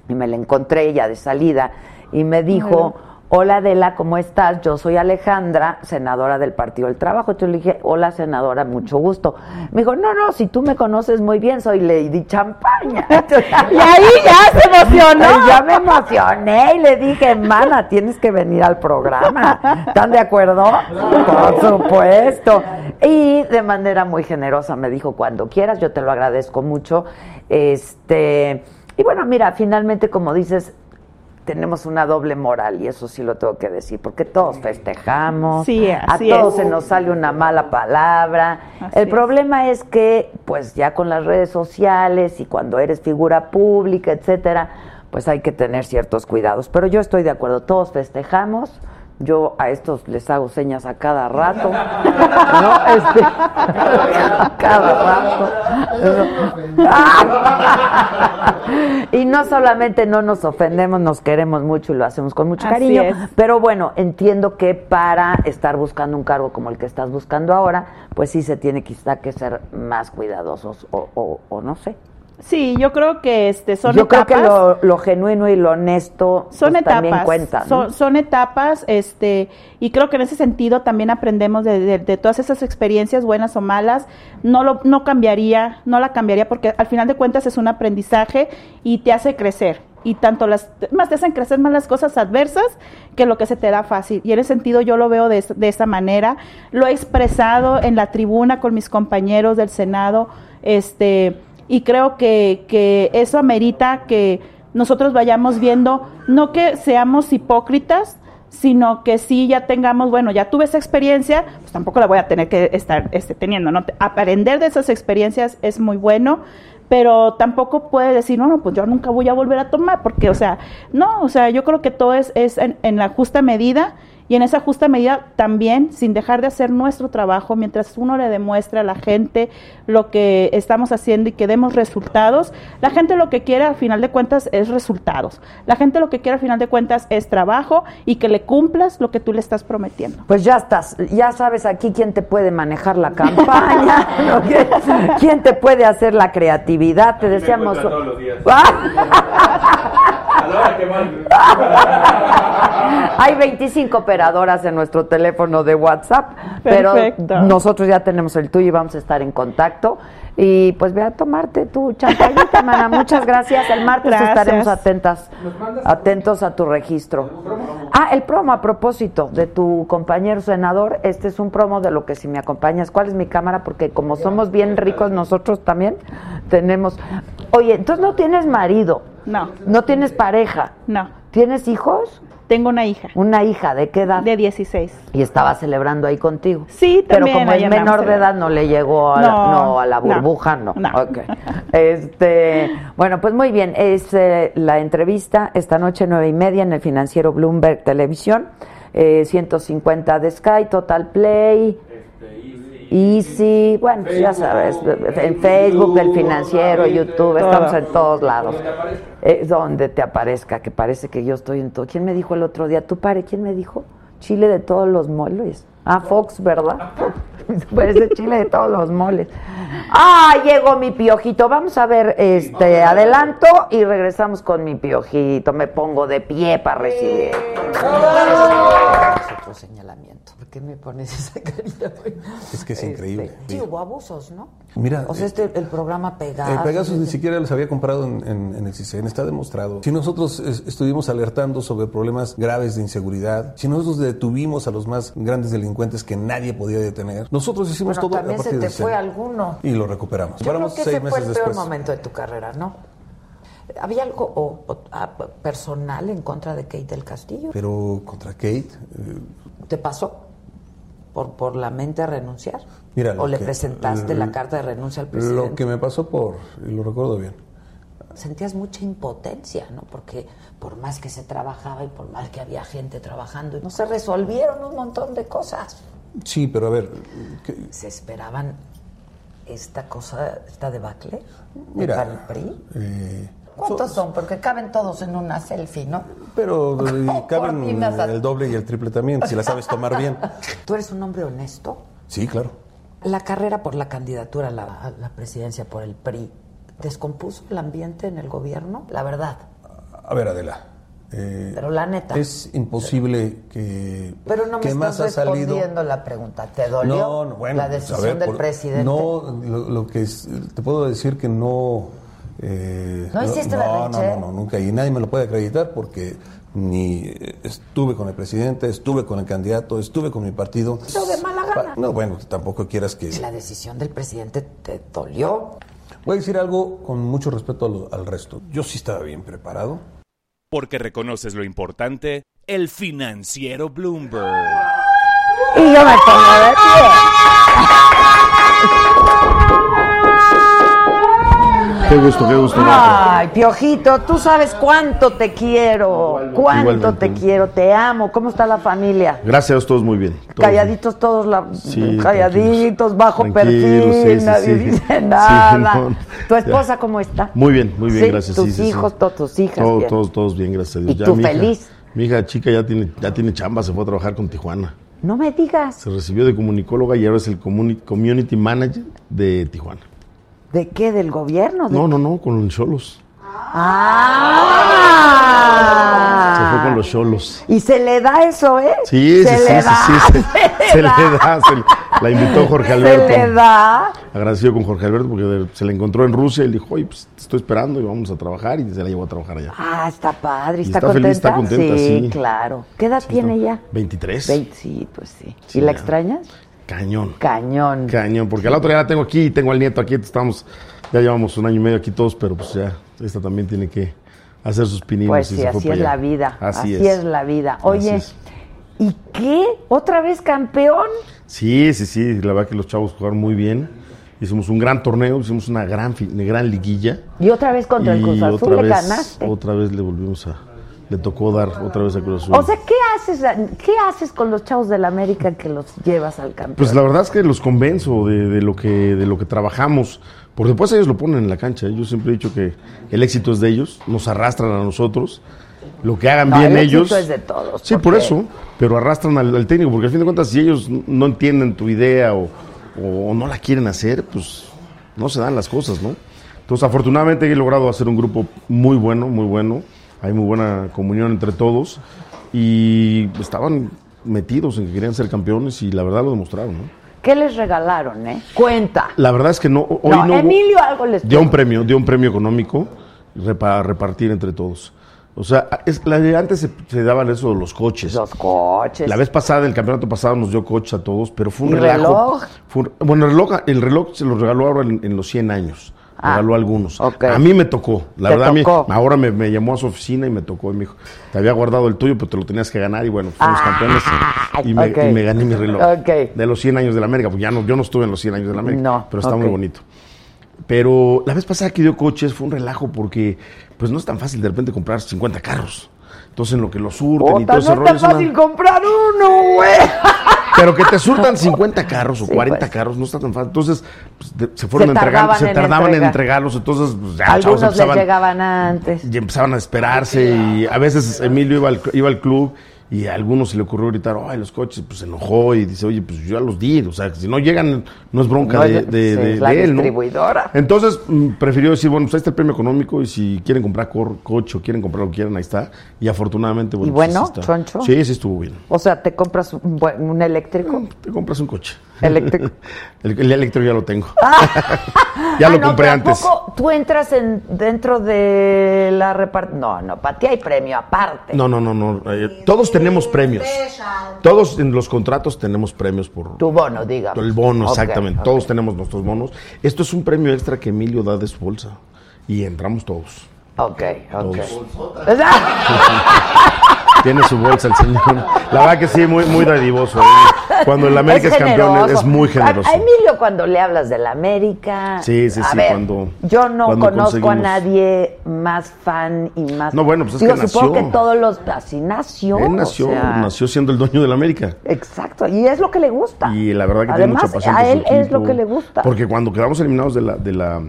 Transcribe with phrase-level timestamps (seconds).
[0.08, 1.72] y me la encontré ya de salida
[2.12, 2.94] y me dijo,
[3.34, 4.60] hola Adela, ¿cómo estás?
[4.60, 7.30] Yo soy Alejandra, senadora del Partido del Trabajo.
[7.30, 9.36] Entonces le dije, hola senadora, mucho gusto.
[9.70, 13.06] Me dijo, no, no, si tú me conoces muy bien, soy Lady Champaña.
[13.70, 15.24] Y ahí ya se emocionó.
[15.24, 19.84] Y ya me emocioné y le dije, mana, tienes que venir al programa.
[19.86, 20.64] ¿Están de acuerdo?
[21.26, 22.62] Por supuesto.
[23.00, 27.06] Y de manera muy generosa me dijo, cuando quieras, yo te lo agradezco mucho.
[27.48, 28.62] Este,
[28.98, 30.74] y bueno, mira, finalmente, como dices,
[31.44, 35.90] tenemos una doble moral y eso sí lo tengo que decir, porque todos festejamos, Sí,
[35.90, 36.60] a todos es.
[36.62, 38.60] se nos sale una mala palabra.
[38.80, 39.10] Así El es.
[39.10, 44.70] problema es que, pues ya con las redes sociales y cuando eres figura pública, etcétera,
[45.10, 46.68] pues hay que tener ciertos cuidados.
[46.68, 48.80] Pero yo estoy de acuerdo, todos festejamos.
[49.22, 51.70] Yo a estos les hago señas a cada rato,
[52.62, 52.86] ¿no?
[52.94, 55.48] Este, a cada rato.
[59.12, 63.02] y no solamente no nos ofendemos, nos queremos mucho y lo hacemos con mucho cariño.
[63.36, 67.86] Pero bueno, entiendo que para estar buscando un cargo como el que estás buscando ahora,
[68.14, 71.96] pues sí se tiene quizá que ser más cuidadosos o, o- o no sé.
[72.44, 74.48] Sí, yo creo que este son Yo creo que etapas.
[74.50, 77.60] lo, lo genuino y lo honesto son pues, etapas, también cuenta.
[77.60, 77.66] ¿no?
[77.66, 79.48] son, son etapas, este,
[79.80, 83.54] y creo que en ese sentido también aprendemos de, de- de todas esas experiencias, buenas
[83.56, 84.06] o malas.
[84.42, 88.48] No lo, no cambiaría, no la cambiaría porque al final de cuentas es un aprendizaje
[88.82, 89.80] y te hace crecer.
[90.04, 92.64] Y tanto las, más te hacen crecer más las cosas adversas
[93.14, 94.20] que lo que se te da fácil.
[94.24, 96.36] Y en ese sentido yo lo veo de, de esa manera.
[96.72, 100.28] Lo he expresado en la tribuna con mis compañeros del Senado,
[100.62, 101.36] este,
[101.68, 104.40] y creo que, que eso amerita que
[104.74, 110.64] nosotros vayamos viendo, no que seamos hipócritas, sino que sí ya tengamos, bueno, ya tuve
[110.64, 113.84] esa experiencia, pues tampoco la voy a tener que estar este, teniendo, ¿no?
[113.98, 116.40] Aprender de esas experiencias es muy bueno,
[116.88, 120.28] pero tampoco puede decir, no, no, pues yo nunca voy a volver a tomar, porque,
[120.28, 120.58] o sea,
[120.92, 123.94] no, o sea, yo creo que todo es, es en, en la justa medida
[124.28, 128.28] y en esa justa medida también, sin dejar de hacer nuestro trabajo, mientras uno le
[128.28, 129.50] demuestra a la gente
[129.86, 134.00] lo que estamos haciendo y que demos resultados, la gente lo que quiere al final
[134.00, 135.40] de cuentas es resultados.
[135.66, 139.00] La gente lo que quiere al final de cuentas es trabajo y que le cumplas
[139.00, 140.24] lo que tú le estás prometiendo.
[140.26, 144.42] Pues ya estás, ya sabes aquí quién te puede manejar la campaña, ¿no?
[145.18, 148.38] ¿Quién- te puede hacer la creatividad, te encuentran todos los días.
[148.46, 151.26] Ah, A la hora que van.
[153.18, 156.32] Hay 25 operadoras en nuestro teléfono de WhatsApp,
[156.62, 156.94] pero
[157.44, 159.96] nosotros ya tenemos el tuyo y vamos a estar en contacto.
[160.36, 162.88] Y pues ve a tomarte tu champañita, mana.
[162.88, 163.68] Muchas gracias.
[163.70, 164.30] El martes Gracias.
[164.30, 165.30] estaremos atentas,
[165.84, 167.28] atentos a tu registro.
[167.92, 171.00] Ah, el promo a propósito de tu compañero senador.
[171.02, 172.90] Este es un promo de lo que si me acompañas.
[172.90, 173.62] ¿Cuál es mi cámara?
[173.62, 175.96] Porque como somos bien ricos nosotros también
[176.48, 176.98] tenemos.
[177.50, 180.72] Oye, entonces no tienes marido, No, no tienes pareja.
[180.86, 181.08] no.
[181.30, 182.20] ¿Tienes hijos?
[182.52, 184.22] Tengo una hija Una hija, ¿de qué edad?
[184.22, 184.92] de 16.
[185.14, 186.66] Y estaba celebrando ahí contigo.
[186.68, 187.38] Sí, Pero también.
[187.38, 190.56] como ahí es menor de edad, no le llegó a, la, No, a la burbuja,
[190.56, 190.74] no.
[190.76, 190.88] no.
[191.00, 191.18] Ok.
[191.72, 193.72] Este, bueno, pues muy bien.
[193.74, 198.48] Es eh, la entrevista esta noche, nueve y media, en el financiero Bloomberg Televisión.
[198.92, 201.78] Eh, 150 de Sky, Total Play.
[202.90, 204.78] Easy, bueno, pues ya sabes,
[205.16, 208.54] en Facebook, el financiero, YouTube, estamos en todos lados.
[209.24, 211.86] Eh, donde te aparezca, que parece que yo estoy en todo.
[211.86, 212.86] ¿Quién me dijo el otro día?
[212.86, 213.22] ¿Tú pare?
[213.22, 213.84] ¿Quién me dijo?
[214.18, 215.64] Chile de todos los moles.
[215.84, 216.90] Ah, Fox, ¿verdad?
[217.74, 219.28] Parece chile de todos los moles.
[219.90, 221.48] Ah, llegó mi piojito.
[221.48, 225.52] Vamos a ver este adelanto y regresamos con mi piojito.
[225.52, 227.30] Me pongo de pie para recibir.
[227.32, 230.32] Es otro señalamiento.
[230.38, 231.92] ¿Por qué me pones esa carita?
[232.52, 233.30] Es que es Este, increíble.
[233.48, 234.48] Sí, hubo abusos, ¿no?
[234.74, 236.54] Mira, O sea, este, el programa Pegasus.
[236.56, 239.80] El Pegasus ni siquiera los había comprado en, en- en el CISEN, está demostrado.
[239.82, 244.86] Si nosotros es- estuvimos alertando sobre problemas graves de inseguridad, si nosotros detuvimos a los
[244.86, 248.70] más grandes delincuentes que nadie podía detener, nosotros hicimos Bueno, todo también a se te
[248.70, 249.58] fue alguno.
[249.64, 250.40] Y lo recuperamos.
[250.40, 251.56] Yo creo que seis ese fue el peor después.
[251.56, 252.74] momento de tu carrera, ¿no?
[253.80, 257.50] ¿Había algo o- o- personal en contra de Kate del Castillo?
[257.52, 259.18] Pero contra Kate, eh,
[259.66, 260.12] ¿Te pasó
[261.14, 262.60] por, por la mente a renunciar?
[262.94, 265.48] Mira, ¿O le que- presentaste la carta de renuncia al presidente?
[265.50, 267.34] lo que me pasó por, y lo recuerdo bien,
[268.14, 269.82] Sentías mucha impotencia, ¿no?
[269.90, 270.26] Porque
[270.58, 274.62] por más que se trabajaba y por más que había gente trabajando, no se resolvieron
[274.62, 275.78] un montón de cosas.
[276.24, 276.90] Sí, pero a ver,
[277.70, 278.54] ¿Se esperaban
[279.46, 281.22] esta cosa, esta debacle?
[281.74, 282.66] mira, ¿Para el PRI?
[282.74, 284.12] eh, ¿Cuántos son?
[284.12, 286.02] Porque caben todos en una selfie, ¿no?
[286.34, 290.16] pero eh, caben el doble y el triple también, si la sabes tomar bien.
[290.64, 291.82] ¿Tú eres un hombre honesto?
[292.08, 292.50] Sí, claro.
[293.02, 296.30] La carrera por la candidatura a la, a la presidencia por el PRI
[296.80, 299.36] descompuso el ambiente en el gobierno, la verdad.
[300.04, 300.66] A ver, Adela.
[301.12, 302.16] Eh, Pero la neta.
[302.18, 304.14] Es imposible que.
[304.26, 305.34] Pero no me estás más ha salido.
[305.54, 306.46] respondiendo la pregunta.
[306.46, 308.84] ¿Te dolió No, no, bueno, la pues, decisión ver, del por- presidente?
[308.84, 311.88] No, lo, lo que es- te puedo decir que no.
[312.40, 314.58] eh, ¿No hiciste no, no, no, no, nunca.
[314.58, 316.16] Y nadie me lo puede acreditar porque
[316.54, 320.78] ni estuve con el presidente, estuve con el candidato, estuve con mi partido.
[320.92, 321.74] Pero de mala gana.
[321.76, 323.10] No, bueno, tampoco quieras que.
[323.20, 325.58] La decisión del presidente te dolió.
[326.04, 328.42] Voy a decir algo con mucho respeto al resto.
[328.50, 329.78] Yo sí estaba bien preparado.
[330.52, 334.26] Porque reconoces lo importante, el financiero Bloomberg.
[335.56, 336.52] Y yo me pongo de
[341.88, 342.60] Qué gusto, qué gusto.
[342.64, 347.08] Ay, Piojito, tú sabes cuánto te quiero, cuánto Igualmente.
[347.08, 348.10] te quiero, te amo.
[348.10, 349.20] ¿Cómo está la familia?
[349.24, 350.12] Gracias a Dios, todos muy bien.
[350.34, 355.58] Todos Calladitos todos, la- Sí, calladitos, bajo perfil, sí, sí, nadie dice nada.
[355.58, 355.96] no.
[356.28, 357.30] ¿Tu esposa cómo está?
[357.34, 358.36] Muy bien, muy bien, gracias.
[358.36, 359.88] tus hijos, todos tus hijas, Todos, bien.
[359.90, 360.92] todos, todos bien, gracias a Dios.
[361.00, 361.70] ¿Y tú mi hija- feliz?
[361.94, 364.74] mi hija chica ya tiene, ya tiene chamba, se fue a trabajar con Tijuana.
[365.02, 365.74] No me digas.
[365.74, 369.80] Se recibió de comunicóloga y ahora es el community manager de Tijuana.
[370.52, 370.92] ¿De qué?
[370.92, 371.68] ¿Del gobierno?
[371.68, 373.00] ¿De No, no, no, con los cholos.
[374.92, 376.36] ¡Ah!
[376.38, 377.44] Se fue con los cholos.
[377.48, 378.72] Y se le da eso, ¿eh?
[378.84, 380.12] Sí, se sí, le sí, da, sí, sí,
[380.58, 380.88] se, se le le
[381.18, 381.40] da.
[381.46, 381.64] se le-
[382.00, 383.06] la invitó Jorge Alberto.
[383.08, 383.92] Se le da.
[384.12, 387.06] Agradecido con Jorge Alberto porque se la encontró en Rusia y le dijo, oye, pues
[387.14, 389.52] te estoy esperando y vamos a trabajar y se la llevó a trabajar allá.
[389.56, 390.62] Ah, está padre.
[390.62, 391.02] ¿Está, está contenta?
[391.08, 392.08] feliz, está contenta, sí.
[392.10, 392.64] claro.
[392.76, 393.60] ¿Qué edad tiene está- ya?
[393.72, 394.26] 23.
[394.28, 395.36] Veinte, sí, pues sí.
[395.54, 396.26] ¿Y la extrañas?
[396.72, 397.14] Cañón.
[397.18, 397.86] Cañón.
[397.86, 400.46] Cañón, porque la otra ya la tengo aquí y tengo al nieto aquí, estamos,
[400.92, 403.94] ya llevamos un año y medio aquí todos, pero pues ya, esta también tiene que
[404.42, 405.10] hacer sus pininos.
[405.10, 406.36] Pues y sí, se así es la vida.
[406.40, 406.98] Así, Así, es.
[406.98, 407.04] es.
[407.04, 407.58] la vida.
[407.62, 408.00] Oye.
[408.78, 409.44] ¿y qué?
[409.68, 410.86] ¿Otra vez campeón?
[411.26, 413.68] Sí, sí, sí, la verdad que los chavos jugaron muy bien.
[414.20, 417.00] Hicimos un gran torneo, hicimos una gran, una gran liguilla.
[417.18, 419.26] Y otra vez contra el Cruz Azul otra le vez, ganaste.
[419.26, 420.36] Otra vez le volvimos a,
[420.88, 422.34] le tocó dar otra vez a Cruz Azul.
[422.36, 423.20] O sea, ¿qué haces,
[423.64, 426.56] ¿qué haces con los chavos del América que los llevas al campeón?
[426.56, 430.00] Pues la verdad es que los convenzo de, de lo que de lo que trabajamos,
[430.34, 431.68] porque después ellos lo ponen en la cancha.
[431.68, 432.52] Yo siempre he dicho que
[432.90, 435.22] el éxito es de ellos, nos arrastran a nosotros,
[435.82, 436.92] lo que hagan No, bien el éxito ellos.
[436.92, 438.24] es de todos, Sí, por eso,
[438.58, 441.68] pero arrastran al, al técnico, porque al fin de cuentas si ellos no entienden tu
[441.68, 442.28] idea o,
[442.82, 444.44] o no la quieren hacer, pues
[444.96, 445.96] no se dan las cosas, ¿no?
[446.42, 449.62] Entonces, afortunadamente he logrado hacer un grupo muy bueno, muy bueno.
[450.02, 451.80] Hay muy buena comunión entre todos
[452.32, 453.70] y estaban
[454.04, 456.82] metidos en que querían ser campeones y la verdad lo demostraron, ¿no?
[457.02, 458.22] ¿Qué les regalaron, eh?
[458.34, 458.88] Cuenta.
[458.96, 459.62] La verdad es que no.
[459.62, 462.68] Hoy No, no, hubo- Emilio algo les dio un premio, dio un premio económico
[463.38, 464.72] para repartir entre todos.
[465.14, 467.92] O sea, es, la de antes se, se daban eso de los coches.
[467.94, 468.88] Los coches.
[468.88, 471.60] La vez pasada, el campeonato pasado, nos dio coches a todos, pero fue un ¿Y
[471.60, 471.76] relajo.
[471.82, 472.24] reloj?
[472.48, 475.30] Fue un- bueno, el reloj, el reloj se lo regaló ahora en, en los 100
[475.30, 475.74] años
[476.04, 476.80] Ah, regaló algunos.
[476.80, 480.06] A mí me tocó, la verdad, a mí- ahora me, me llamó a su oficina
[480.06, 480.74] y me tocó y me dijo,
[481.12, 483.82] te había guardado el tuyo, pero te lo tenías que ganar y bueno, fuimos campeones
[484.44, 484.78] y me, Ah, ok.
[484.90, 487.46] y me gané mi reloj de los 100 años de la América, porque ya no,
[487.46, 489.60] yo no estuve en los 100 años de la América, No, pero está muy bonito.
[490.46, 493.16] Pero la vez pasada que dio coches fue un relajo porque
[493.56, 495.70] pues no es tan fácil de repente comprar 50 carros.
[496.08, 498.12] Entonces en lo que los surten y todo ese no rollo está es una- fácil
[498.12, 499.50] comprar uno, güey.
[500.36, 502.50] Pero que te surtan 50 carros o Sí, 40 pues.
[502.50, 503.28] carros no está tan fácil.
[503.28, 503.64] Entonces
[503.98, 505.86] pues, de- se fueron Se tardaban se en tardaban en entregar.
[505.88, 506.34] entregarlos.
[506.36, 508.84] Entonces pues, ya, chavos Algunos les empezaban, llegaban antes.
[508.84, 512.32] y empezaban a esperarse y a veces Emilio iba al, iba al club
[512.72, 515.66] y a algunos se le ocurrió gritar, ay, los coches, pues se enojó y dice,
[515.66, 518.44] oye, pues yo ya los di, o sea, si no llegan, no es bronca No
[518.44, 519.60] de, es- de- sí, de- es la de él, ¿no?
[519.62, 520.30] distribuidora.
[520.32, 523.68] Entonces mm, prefirió decir, bueno, pues ahí está el premio económico y si quieren comprar
[524.02, 525.50] coche o quieren comprar lo que quieran, ahí está.
[525.80, 527.60] Y afortunadamente, bueno, ¿Y pues, bueno, choncho?
[527.60, 528.32] Sí, sí estuvo bien.
[528.48, 530.66] O sea, te compras un, eléctrico.
[530.80, 531.54] Te compras un coche.
[531.82, 532.30] Eléctrico.
[532.82, 533.86] el, el eléctrico ya lo tengo.
[535.18, 536.00] ya Ah, lo no, compré pero ¿a antes.
[536.00, 539.40] poco tú entras en, dentro de la repartición?
[539.40, 541.14] No, no, para ti hay premio aparte.
[541.14, 541.82] No, no, no, no.
[541.92, 543.24] eh, todos tenemos premios.
[544.02, 547.02] Todos en los contratos tenemos premios por Tu bono, digamos.
[547.04, 548.00] el bono, exactamente.
[548.04, 549.12] Todos tenemos nuestros bonos.
[549.42, 551.50] Esto es un premio extra que Emilio da de su bolsa.
[552.08, 553.06] Y entramos todos.
[553.36, 553.62] Ok,
[553.92, 554.16] ok.
[554.54, 554.86] Todos.
[556.82, 557.82] Tiene su bolsa el señor.
[558.32, 559.80] La verdad que sí, muy, muy dadivoso.
[559.80, 559.84] ¿eh?
[560.44, 562.48] Cuando el América es, campeón es muy generoso.
[562.48, 564.80] A, a Emilio cuando le hablas del América.
[564.82, 569.32] Sí, sí, a sí, ver, cuando- Yo no cuando conozco a nadie más fan y
[569.34, 569.54] más.
[569.54, 570.66] No, bueno, pues es Digo, que supongo nació.
[570.66, 571.20] que todos los.
[571.28, 572.18] Así nació.
[572.18, 574.34] Él o nació, sea, nació siendo el dueño del América.
[574.44, 576.12] Exacto, y es lo que le gusta.
[576.12, 577.36] Y la verdad que Además, tiene mucha pasión.
[577.36, 578.62] a él es lo que le gusta.
[578.62, 580.40] Porque cuando quedamos eliminados de la, de la,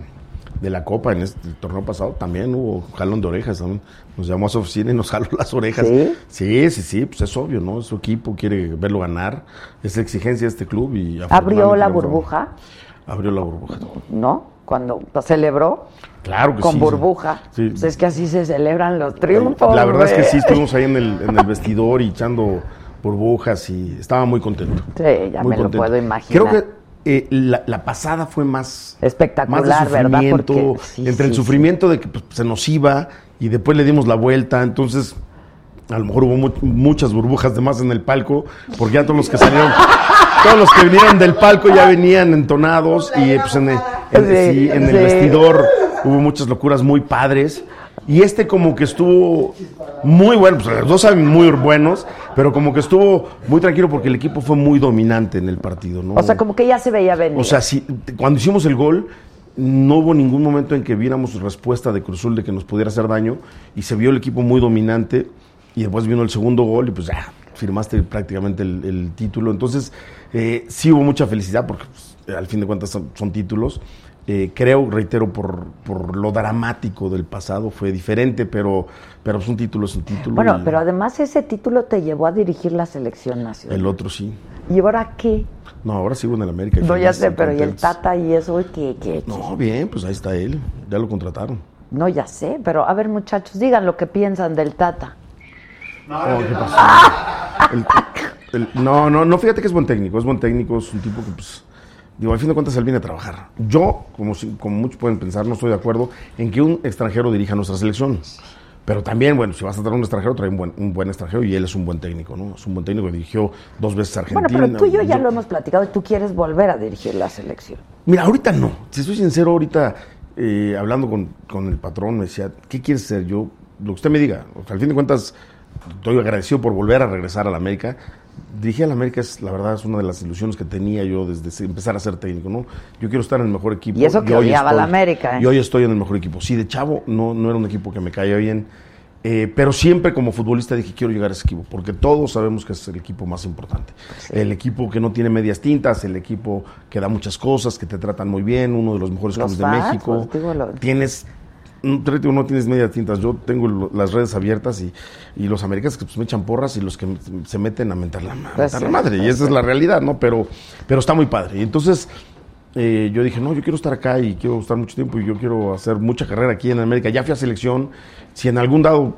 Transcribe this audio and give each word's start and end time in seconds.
de 0.64 0.70
la 0.70 0.84
Copa 0.86 1.12
en 1.12 1.22
este 1.22 1.50
torneo 1.60 1.84
pasado, 1.84 2.12
también 2.12 2.56
hubo 2.56 2.84
jalón 2.96 3.22
de 3.22 3.28
orejas. 3.28 3.60
también. 3.60 3.82
Nos 4.18 4.28
llamó 4.28 4.46
a 4.46 4.50
su 4.50 4.60
oficina 4.60 4.92
y 4.92 4.94
nos 4.96 5.12
jaló 5.12 5.28
las 5.38 5.54
orejas. 5.54 5.86
¿Sí? 5.86 6.16
Sí, 6.30 6.70
sí, 6.72 6.82
sí, 6.82 7.06
pues 7.06 7.22
es 7.22 7.36
obvio, 7.38 7.60
¿no? 7.60 7.82
Su 7.82 7.98
equipo 7.98 8.36
quiere 8.36 8.70
verlo 8.76 9.00
ganar. 9.00 9.44
Es 9.84 9.96
la 9.98 10.02
exigencia 10.02 10.46
de 10.46 10.50
este 10.50 10.66
club 10.66 10.96
y 10.96 11.22
Abrió 11.30 11.76
la 11.76 11.90
burbuja, 11.90 12.50
Abrió 13.06 13.32
la 13.32 13.42
burbuja. 13.42 13.78
¿no? 14.10 14.46
Cuando 14.66 15.02
celebró 15.22 15.88
Claro 16.24 16.56
que 16.56 16.62
con 16.62 16.74
sí. 16.74 16.80
burbuja. 16.80 17.42
Sí. 17.52 17.70
Pues 17.70 17.84
es 17.84 17.98
que 17.98 18.06
así 18.06 18.28
se 18.28 18.46
celebran 18.46 18.98
los 18.98 19.16
triunfos. 19.16 19.76
La 19.76 19.84
verdad 19.84 20.06
es 20.06 20.14
que 20.14 20.24
sí, 20.24 20.38
estuvimos 20.38 20.74
ahí 20.74 20.86
en 20.86 20.96
el, 20.96 21.22
en 21.28 21.38
el 21.38 21.46
vestidor 21.46 22.02
y 22.02 22.08
echando 22.08 22.62
burbujas 23.04 23.70
y 23.70 23.98
estaba 24.00 24.24
muy 24.24 24.40
contento. 24.40 24.82
Sí, 24.96 25.32
ya 25.34 25.44
Muy 25.44 25.58
me 25.58 25.64
lo 25.64 25.70
puedo 25.70 25.98
imaginar. 25.98 26.44
Creo 26.48 26.50
que 26.50 26.83
eh, 27.06 27.28
la, 27.30 27.64
la 27.68 27.84
pasada 27.84 28.26
fue 28.26 28.46
más 28.46 28.98
Espectacular, 29.02 29.66
más 29.66 29.86
de 29.92 29.92
¿verdad? 29.92 30.20
sufrimiento, 30.20 30.54
Porque- 30.54 30.80
sí, 30.96 31.08
entre 31.08 31.26
el 31.28 31.32
sí, 31.32 31.36
sufrimiento 31.36 31.90
de 31.90 32.00
que 32.00 32.08
pues, 32.08 32.24
se 32.30 32.44
nos 32.44 32.68
iba 32.70 33.10
y 33.40 33.50
después 33.50 33.78
le 33.78 33.84
dimos 33.84 34.08
la 34.08 34.16
vuelta, 34.16 34.64
entonces 34.64 35.16
a 35.90 36.00
lo 36.00 36.06
mejor 36.06 36.24
hubo 36.24 36.38
mu- 36.38 36.54
muchas 36.62 37.12
burbujas 37.12 37.54
de 37.56 37.62
más 37.62 37.82
en 37.82 37.92
el 37.92 38.02
palco, 38.02 38.46
porque 38.78 38.94
ya 38.96 39.04
todos 39.04 39.18
los 39.18 39.30
que 39.30 39.38
salieron, 39.38 39.70
todos 40.44 40.58
los 40.60 40.70
que 40.72 40.86
vinieron 40.88 41.20
del 41.20 41.36
palco 41.36 41.68
ya 41.70 41.88
venían 41.88 42.34
entonados 42.34 43.12
y 43.18 43.38
pues, 43.38 43.56
en 43.56 43.70
el, 43.70 43.78
en- 44.12 44.26
Sí, 44.26 44.60
sí, 44.62 44.70
en 44.72 44.84
el 44.84 44.94
vestidor 44.94 45.66
hubo 46.06 46.16
muchas 46.20 46.48
locuras 46.48 46.82
muy 46.84 47.02
padres. 47.02 47.64
Y 48.08 48.22
este 48.22 48.48
como 48.48 48.76
que 48.76 48.84
estuvo 48.84 49.56
muy 50.04 50.36
bueno, 50.36 50.58
pues 50.58 50.80
los 50.80 50.88
dos 50.88 51.02
saben 51.02 51.26
muy 51.26 51.50
buenos, 51.52 52.06
pero 52.36 52.52
como 52.52 52.74
que 52.74 52.82
estuvo 52.82 53.30
muy 53.48 53.62
tranquilo 53.62 53.90
porque 53.90 54.10
el 54.10 54.16
equipo 54.16 54.42
fue 54.42 54.56
muy 54.56 54.80
dominante 54.80 55.38
en 55.38 55.50
el 55.50 55.58
partido, 55.58 56.04
¿no? 56.04 56.16
O 56.16 56.24
sea, 56.24 56.36
como 56.36 56.56
que 56.56 56.68
ya 56.68 56.80
se 56.80 56.92
veía 56.92 57.16
venir. 57.16 57.40
O 57.40 57.44
sea, 57.44 57.62
si, 57.62 57.86
cuando 58.18 58.40
hicimos 58.40 58.66
el 58.66 58.76
gol, 58.76 59.08
no 59.56 59.98
hubo 59.98 60.14
ningún 60.14 60.44
momento 60.44 60.76
en 60.76 60.84
que 60.84 60.96
viéramos 60.96 61.40
respuesta 61.42 61.92
de 61.92 62.02
Cruzul 62.02 62.36
de 62.36 62.44
que 62.44 62.52
nos 62.52 62.64
pudiera 62.64 62.90
hacer 62.90 63.08
daño 63.08 63.38
y 63.76 63.84
se 63.84 63.96
vio 63.96 64.10
el 64.10 64.18
equipo 64.18 64.42
muy 64.42 64.60
dominante 64.60 65.28
y 65.76 65.82
después 65.82 66.08
vino 66.08 66.24
el 66.24 66.30
segundo 66.30 66.64
gol 66.64 66.90
y 66.90 66.92
pues 66.92 67.08
ya 67.08 67.32
firmaste 67.54 68.02
prácticamente 68.04 68.64
el, 68.64 68.84
el 68.84 69.12
título. 69.16 69.52
Entonces, 69.52 69.94
eh, 70.34 70.66
sí 70.68 70.92
hubo 70.92 71.04
mucha 71.04 71.28
felicidad 71.28 71.66
porque 71.68 71.86
pues, 71.86 72.36
al 72.36 72.48
fin 72.48 72.60
de 72.60 72.66
cuentas 72.66 72.90
son, 72.90 73.10
son 73.14 73.32
títulos. 73.32 73.80
Eh, 74.26 74.52
creo, 74.54 74.90
reitero, 74.90 75.34
por, 75.34 75.66
por 75.86 76.16
lo 76.16 76.32
dramático 76.32 77.10
del 77.10 77.26
pasado 77.26 77.70
fue 77.70 77.92
diferente, 77.92 78.46
pero, 78.46 78.88
pero 79.22 79.40
es 79.40 79.48
un 79.50 79.58
título, 79.58 79.86
es 79.86 79.96
un 79.98 80.04
título. 80.04 80.34
bueno, 80.36 80.60
y 80.60 80.64
pero 80.64 80.80
además 80.80 81.20
ese 81.20 81.44
título 81.44 81.84
te 81.84 82.02
llevó 82.02 82.26
a 82.28 82.32
dirigir 82.32 82.72
la 82.72 82.86
selección 82.86 83.44
nacional. 83.44 83.78
el 83.80 83.86
otro 83.86 84.10
sí. 84.10 84.34
¿Y 84.70 84.80
ahora 84.80 85.12
qué? 85.18 85.46
No, 85.84 85.92
ahora 85.94 86.16
sigo 86.16 86.36
en 86.36 86.44
el 86.44 86.50
América. 86.50 86.80
No, 86.82 86.96
ya 86.96 87.12
sé, 87.12 87.32
pero 87.32 87.52
¿y 87.52 87.62
el. 87.62 87.76
Tata 87.76 88.16
y 88.16 88.32
eso? 88.34 88.62
¿y 88.62 88.64
¿Qué, 88.66 88.96
qué, 89.02 89.22
qué? 89.22 89.24
No, 89.28 89.58
bien, 89.58 89.90
pues 89.90 90.06
ahí 90.06 90.14
está 90.14 90.34
él. 90.36 90.58
Ya 90.90 90.98
lo 91.00 91.10
contrataron. 91.10 91.60
No, 91.92 92.08
ya 92.08 92.26
sé, 92.26 92.62
pero 92.64 92.88
a 92.88 92.94
ver, 92.94 93.10
muchachos, 93.10 93.60
digan 93.60 93.86
lo 93.86 93.98
que 93.98 94.08
piensan 94.08 94.56
del 94.56 94.74
Tata. 94.76 95.18
Oh, 96.10 96.40
¿qué 96.40 96.54
pasó? 96.54 96.78
El- 97.74 97.86
el- 98.54 98.84
no, 98.84 99.10
no, 99.10 99.26
no, 99.26 99.38
fíjate 99.38 99.60
que 99.62 99.68
es 99.68 99.74
buen 99.74 99.86
técnico, 99.86 100.18
es 100.18 100.24
buen 100.24 100.40
técnico, 100.40 100.78
es 100.78 100.94
un 100.94 101.02
tipo 101.02 101.22
que, 101.24 101.32
pues, 101.32 101.64
digo, 102.18 102.34
al 102.34 102.40
fin 102.40 102.48
de 102.50 102.54
cuentas 102.54 102.76
él 102.78 102.84
viene 102.84 102.98
a 102.98 103.02
trabajar. 103.02 103.50
Yo, 103.68 104.06
como, 104.16 104.34
si- 104.36 104.56
como 104.60 104.78
muchos 104.78 104.98
pueden 104.98 105.20
pensar, 105.20 105.46
no 105.46 105.54
estoy 105.54 105.70
de 105.70 105.76
acuerdo 105.76 106.10
en 106.38 106.52
que 106.52 106.62
un 106.62 106.80
extranjero 106.84 107.32
dirija 107.32 107.56
nuestra 107.56 107.78
selección. 107.78 108.20
Pero 108.86 109.02
también, 109.02 109.38
bueno, 109.38 109.54
si 109.54 109.64
vas 109.64 109.78
a 109.78 109.82
traer 109.82 109.96
un 109.96 110.02
extranjero, 110.02 110.36
trae 110.36 110.50
un 110.50 110.58
buen, 110.58 110.74
un 110.76 110.92
buen 110.94 111.08
extranjero 111.08 111.42
y 111.44 111.56
él 111.56 111.64
es 111.64 111.74
un 111.74 111.86
buen 111.86 112.00
técnico, 112.00 112.36
¿no? 112.36 112.56
Es 112.56 112.68
un 112.68 112.74
buen 112.74 112.84
técnico 112.86 113.08
que 113.08 113.14
dirigió 113.14 113.50
dos 113.80 113.96
veces 113.96 114.18
a 114.18 114.22
Bueno, 114.24 114.40
Argentina. 114.40 114.66
pero 114.68 114.78
tú 114.78 114.86
y 114.86 114.92
yo 114.92 115.02
ya 115.04 115.18
lo 115.18 115.30
hemos 115.30 115.46
platicado 115.46 115.86
y 115.86 115.88
tú 115.88 116.04
quieres 116.04 116.36
volver 116.36 116.70
a 116.70 116.76
dirigir 116.78 117.16
la 117.16 117.30
selección. 117.30 117.80
Mira, 118.06 118.24
ahorita 118.24 118.52
no. 118.52 118.72
Si 118.90 119.02
soy 119.04 119.16
sincero, 119.16 119.52
ahorita 119.52 119.96
eh, 120.36 120.76
hablando 120.78 121.10
con, 121.10 121.30
con 121.50 121.70
el 121.70 121.78
patrón, 121.78 122.16
me 122.18 122.26
decía, 122.26 122.52
¿qué 122.68 122.82
quieres 122.82 123.04
ser? 123.04 123.26
Yo, 123.26 123.48
lo 123.80 123.86
que 123.86 123.92
usted 123.94 124.10
me 124.10 124.20
diga. 124.20 124.46
O 124.54 124.66
sea, 124.66 124.74
al 124.74 124.80
fin 124.82 124.90
de 124.90 124.96
cuentas, 124.96 125.34
estoy 125.96 126.20
agradecido 126.20 126.60
por 126.60 126.74
volver 126.74 127.02
a 127.04 127.08
regresar 127.08 127.48
a 127.48 127.52
la 127.52 127.58
América. 127.58 127.96
Dirigir 128.62 128.86
a 128.86 128.88
la 128.88 128.94
América 128.94 129.20
es, 129.22 129.42
la 129.42 129.52
verdad, 129.52 129.74
es 129.74 129.84
una 129.86 129.98
de 129.98 130.04
las 130.04 130.22
ilusiones 130.22 130.56
que 130.56 130.64
tenía 130.64 131.04
yo 131.04 131.26
desde 131.26 131.66
empezar 131.66 131.96
a 131.96 132.00
ser 132.00 132.18
técnico, 132.18 132.50
¿no? 132.50 132.66
Yo 133.02 133.10
quiero 133.10 133.22
estar 133.22 133.40
en 133.40 133.48
el 133.48 133.52
mejor 133.52 133.74
equipo. 133.74 134.00
Y 134.00 134.06
eso 134.06 134.24
que 134.24 134.36
odiaba 134.36 134.70
a 134.70 134.74
la 134.74 134.84
América, 134.84 135.38
¿eh? 135.38 135.42
Y 135.42 135.46
hoy 135.46 135.58
estoy 135.58 135.84
en 135.84 135.92
el 135.92 135.98
mejor 135.98 136.18
equipo. 136.18 136.40
Sí, 136.40 136.56
de 136.56 136.68
chavo 136.68 137.04
no, 137.08 137.34
no 137.34 137.50
era 137.50 137.58
un 137.58 137.66
equipo 137.66 137.92
que 137.92 138.00
me 138.00 138.12
caía 138.12 138.38
bien. 138.38 138.66
eh, 139.26 139.52
pero 139.56 139.72
siempre 139.72 140.14
como 140.14 140.32
futbolista 140.34 140.76
dije 140.76 140.94
quiero 140.94 141.14
llegar 141.14 141.30
a 141.30 141.34
ese 141.34 141.44
equipo, 141.46 141.64
porque 141.70 141.94
todos 141.94 142.34
sabemos 142.34 142.66
que 142.66 142.74
es 142.74 142.88
el 142.90 142.98
equipo 142.98 143.26
más 143.26 143.46
importante. 143.46 143.94
El 144.32 144.52
equipo 144.52 144.90
que 144.90 145.00
no 145.00 145.12
tiene 145.14 145.30
medias 145.30 145.60
tintas, 145.62 146.04
el 146.04 146.16
equipo 146.18 146.64
que 146.90 147.00
da 147.00 147.08
muchas 147.08 147.38
cosas, 147.38 147.80
que 147.80 147.86
te 147.86 147.98
tratan 147.98 148.28
muy 148.28 148.42
bien, 148.44 148.74
uno 148.76 148.94
de 148.94 149.00
los 149.00 149.10
mejores 149.12 149.38
clubes 149.38 149.58
de 149.58 149.64
México. 149.92 150.28
pues, 150.30 150.44
lo- 150.58 150.68
Tienes 150.80 151.26
digo, 151.84 152.32
no 152.32 152.46
tienes 152.46 152.66
medias 152.66 152.92
tintas. 152.92 153.20
Yo 153.20 153.36
tengo 153.46 153.92
las 153.94 154.14
redes 154.14 154.34
abiertas 154.34 154.82
y, 154.82 154.94
y 155.36 155.48
los 155.48 155.64
americanos 155.64 155.98
que 155.98 156.06
pues, 156.06 156.18
me 156.18 156.24
echan 156.24 156.44
porras 156.44 156.78
y 156.78 156.82
los 156.82 156.98
que 156.98 157.08
se 157.46 157.60
meten 157.60 157.92
a 157.92 157.96
mentar 157.96 158.24
la, 158.24 158.32
a 158.32 158.36
Pues 158.56 158.74
mentar 158.74 158.82
la 158.82 158.90
madre. 158.90 159.18
Y 159.18 159.28
esa 159.28 159.44
es 159.44 159.50
la 159.50 159.62
realidad, 159.62 160.02
¿no? 160.02 160.18
Pero, 160.18 160.48
pero 160.88 161.00
está 161.00 161.14
muy 161.14 161.26
padre. 161.26 161.60
Y 161.60 161.62
entonces 161.62 162.08
eh, 162.76 163.12
yo 163.14 163.24
dije, 163.24 163.40
no, 163.40 163.54
yo 163.54 163.62
quiero 163.62 163.76
estar 163.76 163.94
acá 163.94 164.20
y 164.20 164.36
quiero 164.36 164.60
estar 164.60 164.76
mucho 164.78 164.96
tiempo 164.96 165.20
y 165.20 165.26
yo 165.26 165.36
quiero 165.38 165.74
hacer 165.74 165.98
mucha 165.98 166.28
carrera 166.28 166.54
aquí 166.54 166.72
en 166.72 166.80
América. 166.80 167.10
Ya 167.10 167.24
fui 167.24 167.32
a 167.34 167.36
selección. 167.36 167.90
Si 168.34 168.48
en 168.50 168.58
algún 168.58 168.82
dado 168.82 169.16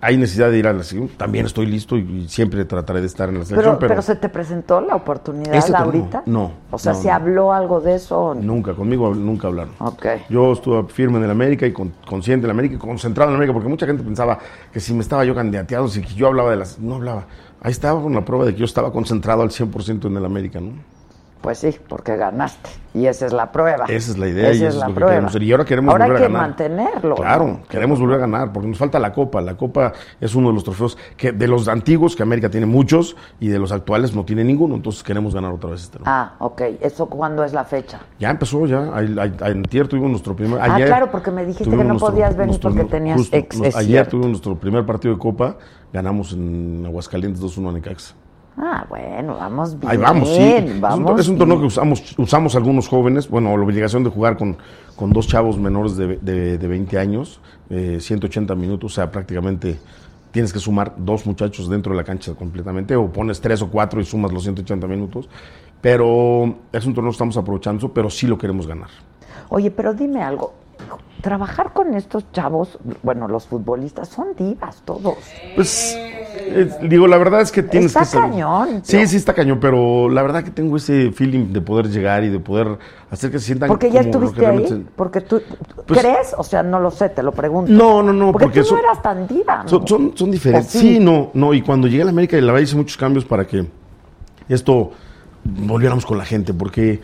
hay 0.00 0.18
necesidad 0.18 0.50
de 0.50 0.58
ir 0.58 0.66
a 0.66 0.72
la 0.74 0.82
selección, 0.82 1.16
también 1.16 1.46
estoy 1.46 1.64
listo 1.66 1.96
y, 1.96 2.26
siempre 2.28 2.64
trataré 2.66 3.00
de 3.00 3.06
estar 3.06 3.28
en 3.30 3.38
la 3.38 3.44
selección. 3.44 3.76
Pero, 3.76 3.78
Pero, 3.78 3.88
pero, 3.88 4.02
se 4.02 4.16
te 4.16 4.28
presentó 4.28 4.80
la 4.82 4.96
oportunidad 4.96 5.54
Este 5.54 5.74
ahorita. 5.74 6.22
no, 6.26 6.52
O 6.70 6.78
sea, 6.78 6.92
no, 6.92 7.00
¿se 7.00 7.08
no. 7.08 7.14
habló 7.14 7.52
algo 7.52 7.80
de 7.80 7.94
eso? 7.94 8.34
nunca, 8.34 8.74
conmigo 8.74 9.14
nunca 9.14 9.48
hablaron. 9.48 9.72
Ok. 9.78 10.06
Yo 10.28 10.52
estuve 10.52 10.84
firme 10.88 11.18
en 11.18 11.24
el 11.24 11.30
América 11.30 11.66
y 11.66 11.72
con- 11.72 11.92
consciente 12.06 12.44
en 12.46 12.50
el 12.50 12.50
América 12.50 12.74
y 12.74 12.78
concentrado 12.78 13.30
en 13.30 13.34
el 13.34 13.36
América, 13.38 13.54
porque 13.54 13.68
mucha 13.68 13.86
gente 13.86 14.02
pensaba 14.02 14.38
que 14.72 14.80
si 14.80 14.92
me 14.94 15.00
estaba 15.00 15.24
yo 15.24 15.34
candidateado, 15.34 15.88
si 15.88 16.02
yo 16.02 16.26
hablaba 16.26 16.50
de 16.50 16.56
las... 16.56 16.78
No 16.78 16.96
hablaba. 16.96 17.26
Ahí 17.62 17.72
estaba 17.72 18.02
con 18.02 18.12
la 18.14 18.24
prueba 18.26 18.44
de 18.44 18.52
que 18.52 18.58
yo 18.60 18.66
estaba 18.66 18.92
concentrado 18.92 19.40
al 19.42 19.48
100% 19.50 20.06
en 20.06 20.16
el 20.18 20.24
América, 20.24 20.60
¿no? 20.60 20.72
Pues 21.44 21.58
sí, 21.58 21.76
porque 21.88 22.16
ganaste. 22.16 22.70
Y 22.94 23.04
esa 23.06 23.26
es 23.26 23.32
la 23.34 23.52
prueba. 23.52 23.84
Esa 23.86 24.12
es 24.12 24.16
la 24.16 24.28
idea 24.28 24.48
Esa 24.48 24.62
y 24.64 24.66
es 24.66 24.74
eso 24.74 24.78
es 24.82 24.88
lo 24.88 24.94
que 24.94 25.04
queremos 25.04 25.30
hacer. 25.30 25.42
Y 25.42 25.52
ahora 25.52 25.64
queremos 25.66 25.92
Ahora 25.92 26.06
volver 26.06 26.16
hay 26.16 26.24
a 26.24 26.26
que 26.26 26.32
ganar. 26.32 26.48
mantenerlo. 26.48 27.14
Claro, 27.16 27.46
¿no? 27.46 27.62
queremos 27.68 28.00
volver 28.00 28.16
a 28.16 28.20
ganar, 28.20 28.50
porque 28.50 28.66
nos 28.68 28.78
falta 28.78 28.98
la 28.98 29.12
Copa. 29.12 29.42
La 29.42 29.54
Copa 29.54 29.92
es 30.22 30.34
uno 30.34 30.48
de 30.48 30.54
los 30.54 30.64
trofeos 30.64 30.96
que 31.18 31.32
de 31.32 31.46
los 31.46 31.68
antiguos, 31.68 32.16
que 32.16 32.22
América 32.22 32.48
tiene 32.48 32.64
muchos, 32.64 33.14
y 33.40 33.48
de 33.48 33.58
los 33.58 33.72
actuales 33.72 34.14
no 34.14 34.24
tiene 34.24 34.42
ninguno, 34.42 34.74
entonces 34.76 35.02
queremos 35.02 35.34
ganar 35.34 35.52
otra 35.52 35.68
vez 35.68 35.82
este 35.82 35.98
trofeo. 35.98 36.10
Ah, 36.10 36.32
ok. 36.38 36.62
¿Eso 36.80 37.04
cuándo 37.10 37.44
es 37.44 37.52
la 37.52 37.64
fecha? 37.64 38.00
Ya 38.18 38.30
empezó, 38.30 38.64
ya. 38.64 38.90
Ay- 38.94 39.14
ay- 39.20 39.36
Ayer 39.68 39.86
tuvimos 39.86 40.08
nuestro 40.10 40.34
primer. 40.34 40.58
Ah, 40.62 40.76
Ayer 40.76 40.86
claro, 40.88 41.10
porque 41.10 41.30
me 41.30 41.44
dijiste 41.44 41.76
que 41.76 41.84
no 41.84 41.98
podías 41.98 42.34
venir 42.38 42.58
porque 42.58 42.84
tenías 42.84 43.18
justo, 43.18 43.36
ex- 43.36 43.58
nos- 43.58 43.76
Ayer 43.76 43.86
cierto. 43.90 44.10
tuvimos 44.12 44.30
nuestro 44.30 44.56
primer 44.56 44.86
partido 44.86 45.12
de 45.12 45.20
Copa, 45.20 45.58
ganamos 45.92 46.32
en 46.32 46.84
Aguascalientes 46.86 47.42
2-1 47.42 47.68
a 47.68 47.72
Necaxa. 47.72 48.14
Ah, 48.56 48.86
bueno, 48.88 49.34
vamos 49.34 49.78
bien. 49.78 49.90
Ahí 49.90 49.96
vamos, 49.96 50.28
sí. 50.28 50.40
Es 50.40 50.70
un, 50.74 50.80
Vamos 50.80 51.20
es 51.20 51.28
un 51.28 51.38
torneo 51.38 51.58
que 51.58 51.66
usamos, 51.66 52.18
usamos 52.18 52.54
algunos 52.54 52.88
jóvenes, 52.88 53.28
bueno, 53.28 53.56
la 53.56 53.64
obligación 53.64 54.04
de 54.04 54.10
jugar 54.10 54.36
con, 54.36 54.56
con 54.94 55.12
dos 55.12 55.26
chavos 55.26 55.58
menores 55.58 55.96
de, 55.96 56.18
de, 56.18 56.58
de 56.58 56.68
20 56.68 56.98
años, 56.98 57.40
eh, 57.70 57.98
180 58.00 58.54
minutos, 58.54 58.92
o 58.92 58.94
sea, 58.94 59.10
prácticamente 59.10 59.78
tienes 60.30 60.52
que 60.52 60.58
sumar 60.58 60.94
dos 60.96 61.26
muchachos 61.26 61.68
dentro 61.68 61.92
de 61.92 61.96
la 61.96 62.04
cancha 62.04 62.34
completamente, 62.34 62.94
o 62.94 63.08
pones 63.12 63.40
tres 63.40 63.60
o 63.62 63.70
cuatro 63.70 64.00
y 64.00 64.04
sumas 64.04 64.32
los 64.32 64.42
180 64.44 64.86
minutos, 64.86 65.28
pero 65.80 66.56
es 66.72 66.86
un 66.86 66.94
torneo 66.94 67.10
que 67.10 67.14
estamos 67.14 67.36
aprovechando, 67.36 67.92
pero 67.92 68.08
sí 68.08 68.26
lo 68.26 68.38
queremos 68.38 68.66
ganar. 68.66 68.88
Oye, 69.48 69.70
pero 69.70 69.94
dime 69.94 70.22
algo. 70.22 70.54
Trabajar 71.24 71.72
con 71.72 71.94
estos 71.94 72.30
chavos, 72.32 72.78
bueno, 73.02 73.26
los 73.28 73.46
futbolistas 73.46 74.08
son 74.08 74.34
divas 74.36 74.82
todos. 74.84 75.14
Pues, 75.54 75.94
eh, 75.96 76.68
digo, 76.82 77.06
la 77.06 77.16
verdad 77.16 77.40
es 77.40 77.50
que 77.50 77.62
tienes 77.62 77.86
Está 77.92 78.00
que 78.00 78.06
ser- 78.06 78.20
cañón, 78.20 78.68
Sí, 78.84 78.98
tío. 78.98 79.08
sí 79.08 79.16
está 79.16 79.32
cañón, 79.32 79.58
pero 79.58 80.10
la 80.10 80.20
verdad 80.20 80.44
que 80.44 80.50
tengo 80.50 80.76
ese 80.76 81.12
feeling 81.12 81.50
de 81.50 81.62
poder 81.62 81.88
llegar 81.88 82.24
y 82.24 82.28
de 82.28 82.38
poder 82.40 82.78
hacer 83.10 83.30
que 83.30 83.38
se 83.38 83.46
sientan 83.46 83.68
Porque 83.68 83.90
ya 83.90 84.00
estuviste 84.02 84.44
ahí, 84.44 84.86
porque 84.96 85.22
tú 85.22 85.40
Pues- 85.86 85.98
crees, 86.00 86.34
o 86.36 86.44
sea, 86.44 86.62
no 86.62 86.78
lo 86.78 86.90
sé, 86.90 87.08
te 87.08 87.22
lo 87.22 87.32
pregunto. 87.32 87.72
No, 87.72 88.02
no, 88.02 88.12
no, 88.12 88.30
porque, 88.30 88.44
porque 88.44 88.60
tú 88.60 88.66
son- 88.66 88.78
no 88.80 88.84
eras 88.84 89.00
tan 89.02 89.26
diva. 89.26 89.62
¿no? 89.62 89.68
Son, 89.70 89.88
son, 89.88 90.12
son 90.14 90.30
diferentes. 90.30 90.76
¿O 90.76 90.78
Sí? 90.78 90.98
no, 91.00 91.30
no. 91.32 91.54
Y 91.54 91.62
cuando 91.62 91.86
llegué 91.88 92.02
a 92.02 92.04
la 92.04 92.10
América, 92.10 92.36
y 92.36 92.42
la 92.42 92.48
verdad 92.52 92.64
hice 92.64 92.76
muchos 92.76 92.98
cambios 92.98 93.24
para 93.24 93.46
que 93.46 93.64
esto 94.50 94.90
volviéramos 95.42 96.04
con 96.04 96.18
la 96.18 96.26
gente, 96.26 96.52
porque 96.52 97.00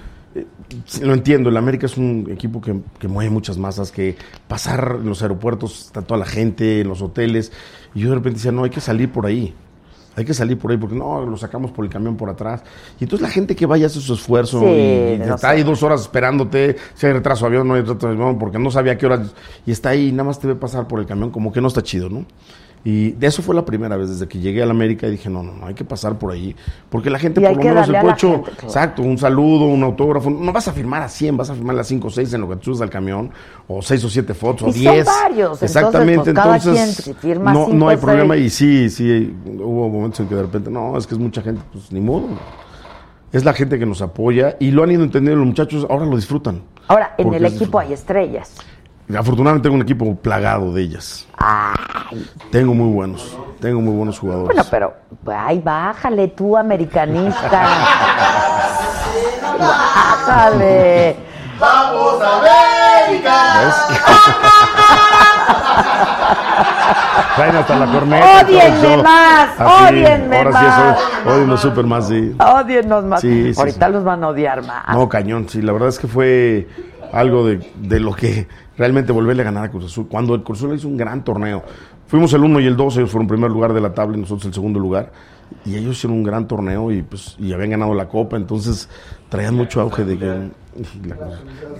lo 1.03 1.15
entiendo, 1.15 1.51
el 1.51 1.57
América 1.57 1.87
es 1.87 1.97
un 1.97 2.29
equipo 2.31 2.61
que, 2.61 2.81
que 2.99 3.09
mueve 3.09 3.31
muchas 3.31 3.59
masas, 3.59 3.91
que 3.91 4.17
pasar 4.49 4.99
en 5.01 5.09
los 5.09 5.23
aeropuertos 5.23 5.87
está 5.87 6.03
toda 6.03 6.19
la 6.19 6.27
gente, 6.27 6.81
en 6.81 6.89
los 6.89 7.03
hoteles, 7.03 7.53
y 7.95 8.01
yo 8.01 8.11
de 8.11 8.17
repente 8.17 8.39
decía, 8.39 8.53
no, 8.53 8.65
hay 8.65 8.71
que 8.71 8.81
salir 8.81 9.11
por 9.11 9.27
ahí. 9.27 9.55
Hay 10.17 10.25
que 10.25 10.35
salir 10.35 10.59
por 10.59 10.71
ahí 10.71 10.77
porque 10.77 10.97
no, 10.97 11.25
lo 11.25 11.37
sacamos 11.37 11.71
por 11.71 11.85
el 11.85 11.91
camión 11.91 12.17
por 12.17 12.29
atrás. 12.29 12.63
Y 12.99 13.05
entonces 13.05 13.23
la 13.23 13.33
gente 13.33 13.55
que 13.55 13.65
vaya 13.65 13.87
hace 13.87 14.01
su 14.01 14.13
esfuerzo 14.13 14.61
Sí, 14.61 14.67
y, 14.67 15.23
está 15.23 15.51
ahí 15.51 15.63
dos 15.63 15.83
horas 15.83 16.03
esperándote, 16.03 16.77
si 16.95 17.07
hay 17.07 17.13
retraso 17.13 17.47
avión, 17.47 17.69
no 17.69 17.75
hay 17.75 17.83
retraso 17.83 18.09
avión, 18.09 18.39
porque 18.39 18.59
no 18.59 18.71
sabía 18.71 18.99
qué 18.99 19.07
horas, 19.07 19.33
y 19.65 19.71
está 19.71 19.91
ahí 19.91 20.09
y 20.09 20.13
nada 20.13 20.25
más 20.25 20.41
te 20.41 20.49
ve 20.49 20.57
pasar 20.57 20.89
por 20.89 21.01
el 21.01 21.07
camión, 21.07 21.31
como 21.31 21.53
que 21.53 21.61
no 21.61 21.69
está 21.69 21.83
chido, 21.83 22.09
¿no? 22.09 22.27
Y 22.83 23.11
de 23.13 23.27
eso 23.27 23.43
fue 23.43 23.55
la 23.55 23.65
primera 23.65 23.97
vez, 23.97 24.09
desde 24.09 24.27
que 24.27 24.39
llegué 24.39 24.63
a 24.63 24.67
la 24.67 24.71
América 24.71 25.07
y 25.07 25.11
dije, 25.11 25.29
no, 25.29 25.43
no, 25.43 25.53
no, 25.53 25.67
hay 25.67 25.75
que 25.75 25.85
pasar 25.85 26.19
por 26.19 26.33
ahí, 26.33 26.57
porque 26.89 27.11
la 27.11 27.19
gente 27.19 27.41
Y 27.41 27.45
por 27.45 27.57
lo 27.57 27.63
menos 27.63 27.89
el 27.89 27.97
pocho, 27.97 28.31
gente, 28.37 28.51
claro. 28.53 28.67
exacto, 28.67 29.03
un 29.03 29.19
saludo, 29.19 29.67
un 29.67 29.83
autógrafo, 29.83 30.31
no 30.31 30.51
vas 30.51 30.67
a 30.69 30.73
firmar 30.73 31.03
a 31.03 31.09
100, 31.11 31.37
vas 31.37 31.51
a 31.51 31.55
firmar 31.55 31.79
a 31.79 31.85
5 31.85 32.07
o 32.07 32.11
6 32.11 32.33
en 32.33 32.41
lo 32.41 32.49
que 32.49 32.57
te 32.57 32.65
subes 32.65 32.81
al 32.81 32.89
camión, 32.89 33.31
o 33.69 33.83
6 33.83 34.05
o 34.05 34.09
7 34.09 34.33
fotos, 34.33 34.63
o 34.63 34.69
Y 34.71 34.85
son 34.85 34.95
10. 34.95 35.05
varios, 35.07 35.63
entonces, 35.63 35.77
Exactamente, 35.77 36.33
pues, 36.33 36.35
cada 36.35 36.57
entonces, 36.57 37.03
quien 37.03 37.15
si 37.15 37.21
firma 37.21 37.53
no, 37.53 37.69
no 37.69 37.89
hay 37.91 37.97
o 37.97 38.01
problema 38.01 38.37
y 38.39 38.49
sí, 38.49 38.89
sí, 38.89 39.37
hubo 39.45 39.91
momentos 39.91 40.21
en 40.21 40.29
que 40.29 40.35
de 40.35 40.43
repente, 40.43 40.71
no, 40.71 40.97
es 40.97 41.07
que 41.07 41.15
es 41.15 41.21
mucha 41.21 41.43
gente, 41.43 41.61
pues 41.73 41.93
ni 41.93 42.01
modo. 42.01 42.29
Es 43.31 43.45
la 43.45 43.53
gente 43.53 43.79
que 43.79 43.87
nos 43.87 44.03
apoya 44.03 44.57
y 44.59 44.71
lo 44.71 44.83
han 44.83 44.91
ido 44.91 45.05
entendiendo 45.05 45.39
los 45.39 45.47
muchachos, 45.47 45.87
ahora 45.89 46.07
lo 46.07 46.17
disfrutan. 46.17 46.63
Ahora, 46.89 47.15
en 47.19 47.33
el 47.33 47.45
equipo 47.45 47.79
hay 47.79 47.93
estrellas. 47.93 48.57
Afortunadamente 49.19 49.65
tengo 49.67 49.77
un 49.77 49.83
equipo 49.83 50.15
plagado 50.17 50.73
de 50.73 50.83
ellas. 50.83 51.27
Tengo 52.51 52.75
muy 52.75 52.93
buenos, 52.93 53.37
tengo 53.61 53.81
muy 53.81 53.95
buenos 53.95 54.19
jugadores. 54.19 54.55
Bueno, 54.55 54.69
pero 54.71 54.95
pues, 55.25 55.37
ay, 55.41 55.59
bájale 55.61 56.29
tú, 56.29 56.57
americanista. 56.57 57.63
bájale. 59.59 61.17
¡Vamos, 61.59 62.21
América! 62.23 63.31
Traen 67.37 67.57
hasta 67.57 67.77
la 67.79 67.87
corneta. 67.87 68.43
y 68.43 68.47
todo 68.47 68.59
¡Ódienme 68.59 68.95
eso. 68.95 69.03
más! 69.03 69.49
Así, 69.61 69.95
¡Ódienme 69.95 70.37
ahora 70.39 70.51
más! 70.51 70.63
sí, 70.63 70.67
eso, 70.67 70.97
ódienos 71.35 71.61
súper 71.61 71.87
más, 71.87 72.09
sí. 72.09 72.37
Odienos 72.39 73.05
más. 73.05 73.21
Sí, 73.21 73.55
sí, 73.55 73.61
Ahorita 73.61 73.87
sí. 73.87 73.93
los 73.93 74.05
van 74.05 74.25
a 74.25 74.29
odiar 74.29 74.63
más. 74.65 74.85
No, 74.93 75.09
cañón, 75.09 75.49
sí, 75.49 75.63
la 75.63 75.73
verdad 75.73 75.89
es 75.89 75.99
que 75.99 76.09
fue 76.09 76.69
algo 77.13 77.47
de, 77.47 77.61
de 77.81 78.01
lo 78.01 78.15
que 78.15 78.47
realmente 78.77 79.13
volverle 79.13 79.43
a 79.43 79.45
ganar 79.47 79.65
a 79.65 79.71
Cruz 79.71 79.87
Azul. 79.87 80.07
Cuando 80.09 80.35
el 80.35 80.43
Cruz 80.43 80.59
Azul 80.59 80.75
hizo 80.75 80.89
un 80.89 80.97
gran 80.97 81.25
torneo, 81.25 81.63
fuimos 82.07 82.33
el 82.33 82.43
1 82.43 82.61
y 82.61 82.67
el 82.67 82.77
2, 82.77 82.97
ellos 82.99 83.11
fueron 83.11 83.29
primer 83.29 83.51
lugar 83.51 83.73
de 83.73 83.81
la 83.81 83.95
tabla 83.95 84.17
y 84.17 84.21
nosotros 84.21 84.47
el 84.47 84.55
segundo 84.55 84.81
lugar. 84.81 85.13
Y 85.65 85.77
ellos 85.77 85.97
hicieron 85.97 86.19
un 86.19 86.25
gran 86.25 86.47
torneo 86.47 86.93
y 86.93 87.03
pues 87.03 87.37
y 87.39 87.53
habían 87.53 87.71
ganado 87.71 87.93
la 87.95 88.09
copa, 88.09 88.37
entonces 88.37 88.89
traían 89.29 89.55
mucho 89.57 89.81
auge 89.81 90.05
de 90.05 90.17
que 90.17 90.49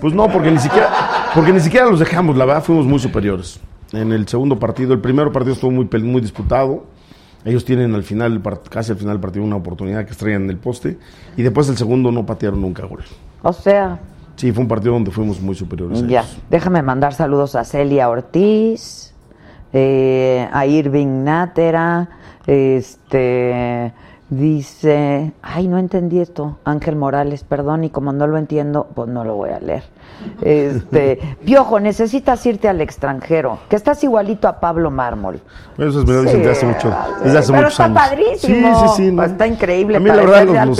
pues 0.01 0.13
no, 0.13 0.27
porque 0.29 0.51
ni 0.51 0.59
siquiera 0.59 0.89
porque 1.33 1.53
ni 1.53 1.61
siquiera 1.61 1.89
los 1.89 1.99
dejamos, 1.99 2.35
la 2.35 2.45
verdad 2.45 2.63
fuimos 2.63 2.85
muy 2.85 2.99
superiores. 2.99 3.59
En 3.93 4.11
el 4.11 4.27
segundo 4.27 4.59
partido, 4.59 4.93
el 4.93 4.99
primer 4.99 5.31
partido 5.31 5.53
estuvo 5.53 5.71
muy 5.71 5.85
muy 6.01 6.21
disputado. 6.21 6.85
Ellos 7.43 7.65
tienen 7.65 7.95
al 7.95 8.03
final, 8.03 8.41
casi 8.69 8.91
al 8.91 8.97
final 8.97 9.15
del 9.15 9.21
partido, 9.21 9.43
una 9.43 9.55
oportunidad 9.55 10.05
que 10.05 10.11
estrellan 10.11 10.43
en 10.43 10.51
el 10.51 10.57
poste. 10.57 10.97
Y 11.35 11.41
después 11.41 11.67
el 11.69 11.77
segundo 11.77 12.11
no 12.11 12.25
patearon 12.25 12.61
nunca 12.61 12.85
gol. 12.85 13.03
O 13.41 13.51
sea, 13.51 13.99
Sí, 14.35 14.51
fue 14.51 14.63
un 14.63 14.67
partido 14.67 14.93
donde 14.93 15.11
fuimos 15.11 15.41
muy 15.41 15.55
superiores. 15.55 16.01
a 16.03 16.07
ya. 16.07 16.21
ellos. 16.21 16.37
Déjame 16.49 16.81
mandar 16.81 17.13
saludos 17.13 17.55
a 17.55 17.63
Celia 17.63 18.09
Ortiz, 18.09 19.13
eh, 19.73 20.47
a 20.51 20.65
Irving 20.65 21.23
Nátera, 21.23 22.09
este. 22.47 23.93
Dice, 24.29 25.33
ay, 25.41 25.67
no 25.67 25.77
entendí 25.77 26.19
esto, 26.21 26.57
Ángel 26.63 26.95
Morales, 26.95 27.43
perdón, 27.43 27.83
y 27.83 27.89
como 27.89 28.13
no 28.13 28.27
lo 28.27 28.37
entiendo, 28.37 28.87
pues 28.95 29.09
no 29.09 29.25
lo 29.25 29.35
voy 29.35 29.49
a 29.49 29.59
leer. 29.59 29.83
Este, 30.41 31.37
Piojo, 31.45 31.79
necesitas 31.79 32.45
irte 32.45 32.67
al 32.67 32.81
extranjero, 32.81 33.59
que 33.69 33.75
estás 33.75 34.03
igualito 34.03 34.47
a 34.47 34.59
Pablo 34.59 34.89
Mármol. 34.89 35.39
Esas 35.77 36.05
me 36.05 36.13
lo 36.13 36.21
dicen 36.23 36.39
desde 36.39 36.51
hace 36.51 36.65
mucho, 36.65 36.95
desde 37.23 37.37
hace 37.37 37.51
Pero 37.51 37.63
muchos 37.63 37.73
está 37.73 37.85
años. 37.85 37.97
padrísimo. 37.97 38.87
Sí, 38.87 39.03
sí, 39.03 39.11
sí. 39.11 39.21
Está 39.23 39.47
increíble, 39.47 39.97
A 39.97 39.99
mí 39.99 40.07
la 40.07 40.15
verdad 40.15 40.65
los, 40.65 40.79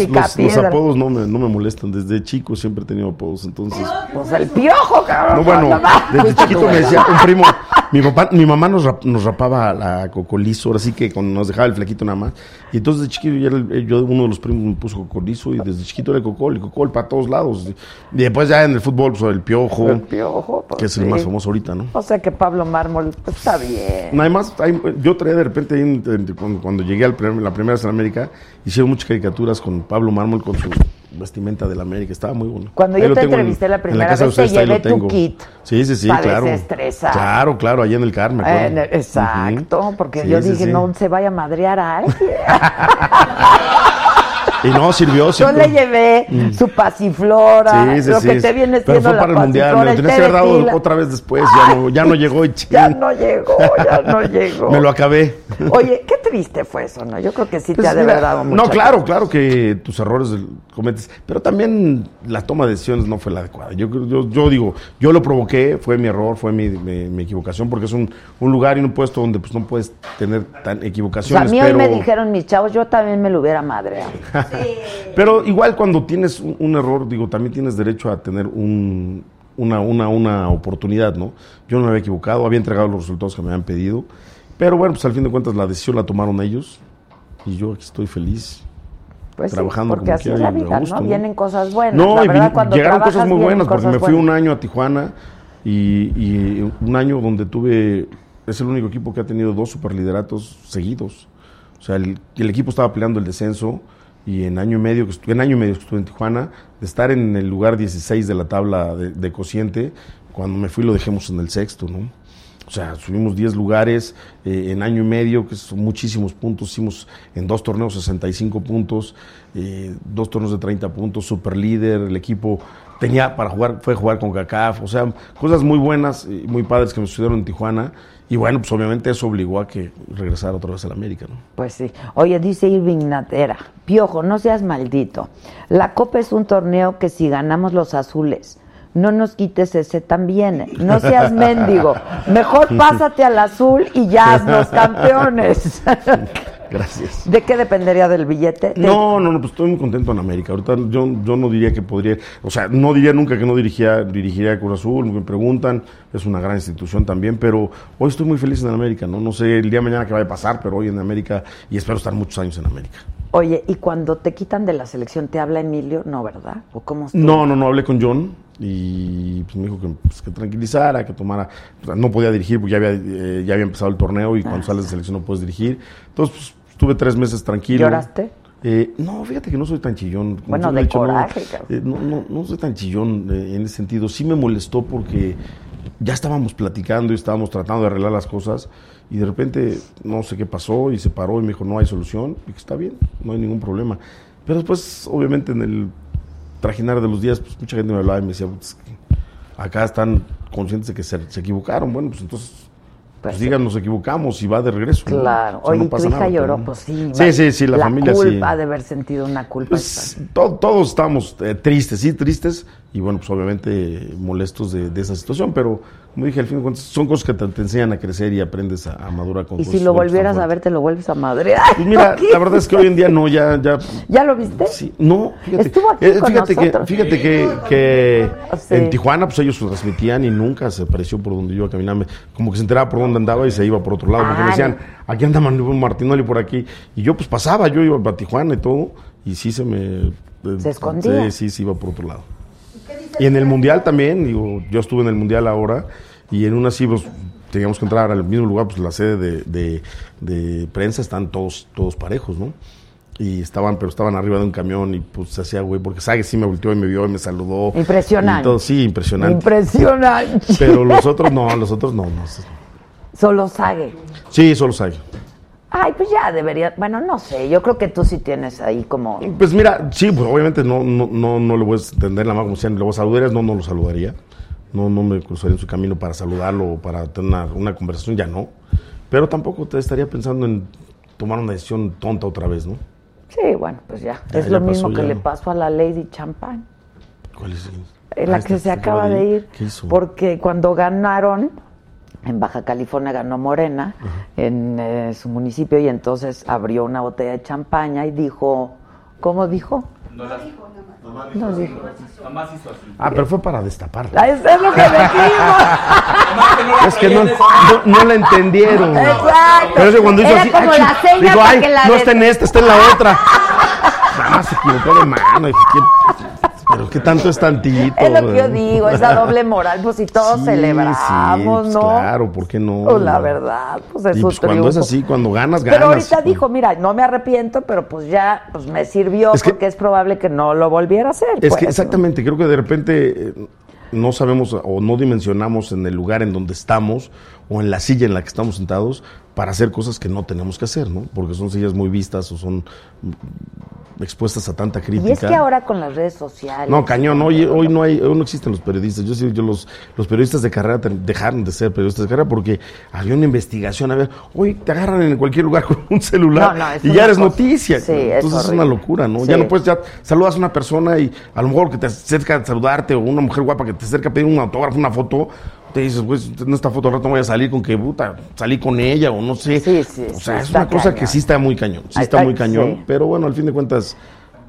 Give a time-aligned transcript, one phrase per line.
[0.57, 1.91] apodos no me, no me molestan.
[1.91, 3.87] Desde chico siempre he tenido apodos, entonces...
[4.13, 5.37] Pues el piojo, cabrón.
[5.37, 7.43] No, bueno, desde chiquito me decía un primo,
[7.91, 11.47] mi papá, mi mamá nos, rap- nos rapaba la cocolizo, ahora sí que con- nos
[11.49, 12.33] dejaba el flequito nada más.
[12.71, 15.53] Y entonces de chiquito yo, era el- yo uno de los primos me puso cocolizo
[15.53, 17.67] y desde chiquito era cocol, el cocol para todos lados.
[18.13, 21.03] Y después ya en el fútbol, pues el piojo, El piojo, pues, que es el
[21.03, 21.09] sí.
[21.09, 21.87] más famoso ahorita, ¿no?
[21.93, 24.19] O sea que Pablo Mármol pues, está bien.
[24.19, 26.01] Además, hay- yo traía de repente, ahí
[26.37, 28.29] cuando, cuando llegué al primer- la primera vez en América,
[28.65, 30.69] hicieron muchas caricaturas con Pablo Mármol con su
[31.11, 32.71] vestimenta de la América, estaba muy bueno.
[32.73, 35.41] Cuando Ahí yo te en- entrevisté la primera de vez, te ustedes, llevé tu kit
[35.63, 36.45] Sí, sí, sí, para claro.
[36.45, 37.11] desestresar.
[37.11, 38.45] Claro, claro, allá en el Carmen.
[38.47, 42.15] Eh, exacto, porque yo dije, no se vaya a madrear a alguien.
[44.63, 48.27] Y no, sirvió, Yo le llevé su pasiflora, Sí, sí, lo sí.
[48.27, 50.65] que te viene siendo fue la para el mundial, me lo tenías que haber dado
[50.75, 52.45] otra vez después, ya no, ya no llegó.
[52.45, 54.69] y Ya no llegó, ya no llegó.
[54.71, 55.35] Me lo acabé.
[55.71, 57.19] Oye, qué triste fue eso, ¿no?
[57.19, 58.55] Yo creo que sí te Pues ha de haber dado mucho.
[58.63, 60.29] No, claro, claro que tus errores
[60.75, 63.73] cometes, pero también la toma de decisiones no fue la adecuada.
[63.73, 67.69] Yo, yo, yo digo, yo lo provoqué, fue mi error, fue mi, mi- mi equivocación,
[67.69, 70.81] porque es un, un lugar y un puesto donde pues no puedes tener tan O
[70.81, 71.51] sea, a equivocaciones.
[71.51, 74.11] mí hoy me dijeron mis chavos, yo también me lo hubiera madreado.
[75.15, 79.23] pero igual cuando tienes un, un error, digo, también tienes derecho a tener un,
[79.57, 81.33] una, una, una oportunidad, ¿no?
[81.67, 84.05] Yo no me había equivocado, había entregado los resultados que me habían pedido,
[84.57, 86.79] pero bueno, pues al fin de cuentas la decisión la tomaron ellos
[87.45, 88.63] y yo aquí estoy feliz.
[89.35, 91.01] Pues sí, trabajando porque como así es la vida, gusto, ¿no?
[91.01, 91.07] ¿no?
[91.07, 91.95] Vienen cosas buenas.
[91.95, 94.35] No, la verdad, cuando llegaron cosas muy buenas porque me fui un buenas.
[94.35, 95.13] año a Tijuana
[95.63, 98.09] y, y un año donde tuve,
[98.45, 101.27] es el único equipo que ha tenido dos superlideratos seguidos.
[101.79, 103.79] O sea, el, el equipo estaba peleando el descenso
[104.25, 106.51] y en año y medio que estuve, en año y medio que estuve en Tijuana,
[106.79, 109.91] de estar en el lugar 16 de la tabla de, de cociente,
[110.31, 112.09] cuando me fui lo dejemos en el sexto, ¿no?
[112.71, 114.15] O sea, subimos 10 lugares
[114.45, 116.71] eh, en año y medio, que son muchísimos puntos.
[116.71, 119.13] Hicimos en dos torneos 65 puntos,
[119.53, 121.99] eh, dos torneos de 30 puntos, super líder.
[121.99, 122.61] El equipo
[122.97, 124.83] tenía para jugar, fue jugar con CACAF.
[124.83, 127.91] O sea, cosas muy buenas y muy padres que me sucedieron en Tijuana.
[128.31, 131.35] Y bueno, pues obviamente eso obligó a que regresara otra vez a la América, ¿no?
[131.55, 131.91] Pues sí.
[132.13, 135.27] Oye, dice Irving Natera, Piojo, no seas maldito.
[135.67, 138.57] La Copa es un torneo que si ganamos los azules,
[138.93, 140.65] no nos quites ese también.
[140.79, 141.93] No seas mendigo.
[142.27, 145.83] Mejor pásate al azul y ya haznos campeones.
[146.71, 147.29] Gracias.
[147.29, 148.73] ¿De qué dependería del billete?
[148.77, 150.53] No, no, no, pues estoy muy contento en América.
[150.53, 154.05] Ahorita yo, yo no diría que podría, o sea, no diría nunca que no dirigiría,
[154.05, 155.83] dirigiría a Cruz Azul, me preguntan,
[156.13, 157.69] es una gran institución también, pero
[157.99, 159.19] hoy estoy muy feliz en América, ¿no?
[159.19, 161.75] No sé el día de mañana qué vaya a pasar, pero hoy en América y
[161.75, 162.99] espero estar muchos años en América.
[163.31, 166.03] Oye, ¿y cuando te quitan de la selección te habla Emilio?
[166.05, 166.63] No, ¿verdad?
[166.73, 167.21] ¿O cómo estuvo?
[167.21, 171.13] No, no, no, hablé con John y pues, me dijo que, pues, que tranquilizara, que
[171.13, 171.47] tomara,
[171.81, 174.43] o sea, no podía dirigir porque ya había, eh, ya había empezado el torneo y
[174.43, 175.79] cuando sales de selección no puedes dirigir.
[176.09, 177.81] Entonces, pues, estuve tres meses tranquilo.
[177.85, 178.31] ¿Lloraste?
[178.63, 180.37] Eh, no, fíjate que no soy tan chillón.
[180.37, 183.75] Como Bueno, de no, coraje, eh, no, no, no soy tan chillón eh, en ese
[183.75, 184.09] sentido.
[184.09, 185.35] Sí me molestó porque
[185.99, 188.67] ya estábamos platicando y estábamos tratando de arreglar las cosas
[189.11, 191.85] y de repente no sé qué pasó y se paró y me dijo no hay
[191.85, 192.93] solución y que está bien,
[193.23, 193.99] no hay ningún problema.
[194.45, 195.87] Pero después, obviamente, en el
[196.61, 198.91] trajinar de los días, pues mucha gente me hablaba y me decía, "Putz, que
[199.55, 201.93] acá están conscientes de que se, se equivocaron.
[201.93, 202.70] Bueno, pues entonces,
[203.21, 205.03] pues, digan, nos equivocamos y va de regreso.
[205.09, 205.21] ¿no?
[205.21, 205.59] Claro.
[205.59, 206.57] O sea, Oye, no ¿y tu hija nada, lloró?
[206.65, 207.11] Pues sí.
[207.13, 208.21] Sí, sí, sí, la, familia sí.
[208.21, 209.69] culpa de haber sentido una culpa.
[209.71, 215.01] Pues, to- todos estamos eh, tristes, sí, tristes, y bueno, pues obviamente molestos de, de
[215.01, 215.81] esa situación, pero
[216.13, 218.41] como dije, al fin de cuentas, son cosas que te, te enseñan a crecer y
[218.41, 221.07] aprendes a, a madurar con y cosas si lo volvieras a ver, te lo vuelves
[221.09, 221.61] a madrear.
[221.75, 223.77] Pues mira, la verdad es que hoy en día no, ya, ya,
[224.09, 224.67] ¿Ya lo viste?
[224.67, 228.75] sí, no, fíjate, Estuvo aquí eh, con fíjate que, fíjate que, que Sí.
[228.75, 232.05] en Tijuana, pues ellos lo transmitían y nunca se apareció por donde yo iba caminando,
[232.35, 234.49] como que se enteraba por dónde andaba y se iba por otro lado, porque me
[234.49, 234.77] decían,
[235.07, 236.65] aquí anda Manuel Martinoli por aquí,
[236.95, 238.91] y yo pues pasaba, yo iba a Tijuana y todo,
[239.23, 240.07] y sí se me...
[240.07, 240.11] eh,
[240.57, 241.23] Se escondía.
[241.25, 242.21] Sí, sí, sí iba por otro lado.
[243.19, 245.85] Y en el Mundial también, digo, yo estuve en el Mundial ahora
[246.31, 247.03] y en una sí, pues,
[247.51, 249.81] teníamos que entrar al mismo lugar, pues la sede de, de-
[250.21, 252.53] de prensa están todos, todos parejos, ¿no?
[253.19, 256.23] Y estaban, pero estaban arriba de un camión y pues se hacía, güey, porque Sague
[256.23, 257.71] sí me volteó y me vio y me saludó.
[257.77, 258.43] Impresionante.
[258.43, 259.33] Todo, sí, impresionante.
[259.33, 260.53] Impresionante.
[260.57, 262.03] Pero los otros no, los otros no.
[262.05, 262.23] no.
[263.15, 263.93] Solo Sague.
[264.29, 264.95] Sí, solo Sague.
[265.73, 266.73] Ay, pues ya debería.
[266.75, 267.47] Bueno, no sé.
[267.47, 269.19] Yo creo que tú sí tienes ahí como.
[269.37, 272.47] Pues mira, sí, pues obviamente no, no, no, no le voy a tender la mano
[272.47, 274.13] como si le voy a saludar, no, no lo saludaría.
[274.73, 278.15] No, no me cruzaría en su camino para saludarlo o para tener una, una conversación,
[278.17, 278.49] ya no.
[279.09, 280.67] Pero tampoco te estaría pensando en
[281.17, 282.75] tomar una decisión tonta otra vez, ¿no?
[283.29, 284.21] Sí, bueno, pues ya.
[284.31, 286.63] Ya, es ya lo mismo pasó, que le pasó a la Lady Champagne.
[287.37, 287.69] ¿Cuál es?
[288.15, 289.47] La Ah, que esta se acaba de ir.
[289.57, 289.87] ¿Qué hizo?
[289.87, 291.51] Porque cuando ganaron,
[292.25, 293.95] en Baja California ganó Morena,
[294.37, 298.75] en eh, su municipio, y entonces abrió una botella de champaña y dijo,
[299.19, 299.83] ¿cómo dijo?
[300.11, 300.37] No la
[301.33, 301.79] No dijo.
[302.23, 302.95] Nomás hizo así.
[302.99, 304.21] Ah, pero fue para destaparla.
[304.21, 305.57] Ah, Eso es lo que decimos.
[306.87, 307.31] Es que no, no,
[307.85, 308.95] no la entendieron.
[308.95, 309.71] Exacto.
[309.75, 311.85] Pero es que cuando hizo Era así, como ay, la seña dijo, ay, que la
[311.85, 313.19] no de- está en esta, está en la otra.
[314.19, 315.47] Nada más se equivocó de mano.
[315.47, 315.59] Dije,
[316.91, 317.95] ¿qué- pero qué tanto es tantito.
[317.97, 320.97] Es lo que yo digo, esa doble moral, pues si todos Sí, celebramos,
[321.37, 321.61] sí, ¿no?
[321.61, 322.83] pues Claro, ¿por qué no?
[322.85, 325.79] Pues la verdad, pues es Y pues cuando es así, cuando ganas, ganas.
[325.79, 329.51] Pero ahorita dijo, mira, no me arrepiento, pero pues ya pues me sirvió Es que-
[329.51, 331.29] porque es probable que no lo volviera a hacer.
[331.41, 331.69] Es pues, que ¿no?
[331.69, 333.33] exactamente, creo que de repente eh,
[333.91, 337.11] no sabemos o no dimensionamos en el lugar en donde estamos
[337.49, 339.03] o en la silla en la que estamos sentados
[339.35, 341.03] para hacer cosas que no tenemos que hacer, ¿no?
[341.13, 342.63] Porque son sillas muy vistas o son
[343.99, 345.09] expuestas a tanta crítica.
[345.09, 346.69] Y es que ahora con las redes sociales.
[346.69, 349.05] No, cañón, hoy, hoy no hay, hoy no existen los periodistas.
[349.05, 352.59] Yo sí, yo los, los periodistas de carrera dejaron de ser periodistas de carrera porque
[352.91, 353.91] había una investigación.
[353.91, 356.91] A ver, hoy te agarran en cualquier lugar con un celular No, no, es y
[356.93, 357.79] ya eres cosa- noticia.
[357.79, 358.65] sí, es Entonces es, horrible.
[358.65, 359.19] una locura, ¿no?
[359.19, 359.27] Sí.
[359.27, 362.37] Ya no puedes, ya saludas a una persona y a lo mejor que te acerca
[362.37, 365.29] a saludarte o una mujer guapa que te acerca a pedir un autógrafo, una foto.
[365.73, 368.57] Te dices, pues, en esta foto al rato voy a salir con que, puta, salí
[368.59, 369.59] con ella o no sé.
[369.59, 370.95] Sí, sí, o sí, sea, es una cosa cañón.
[370.99, 371.83] que sí está muy cañón.
[371.89, 372.83] Sí Ay, está muy cañón.
[372.85, 373.95] Pero bueno, al fin de cuentas,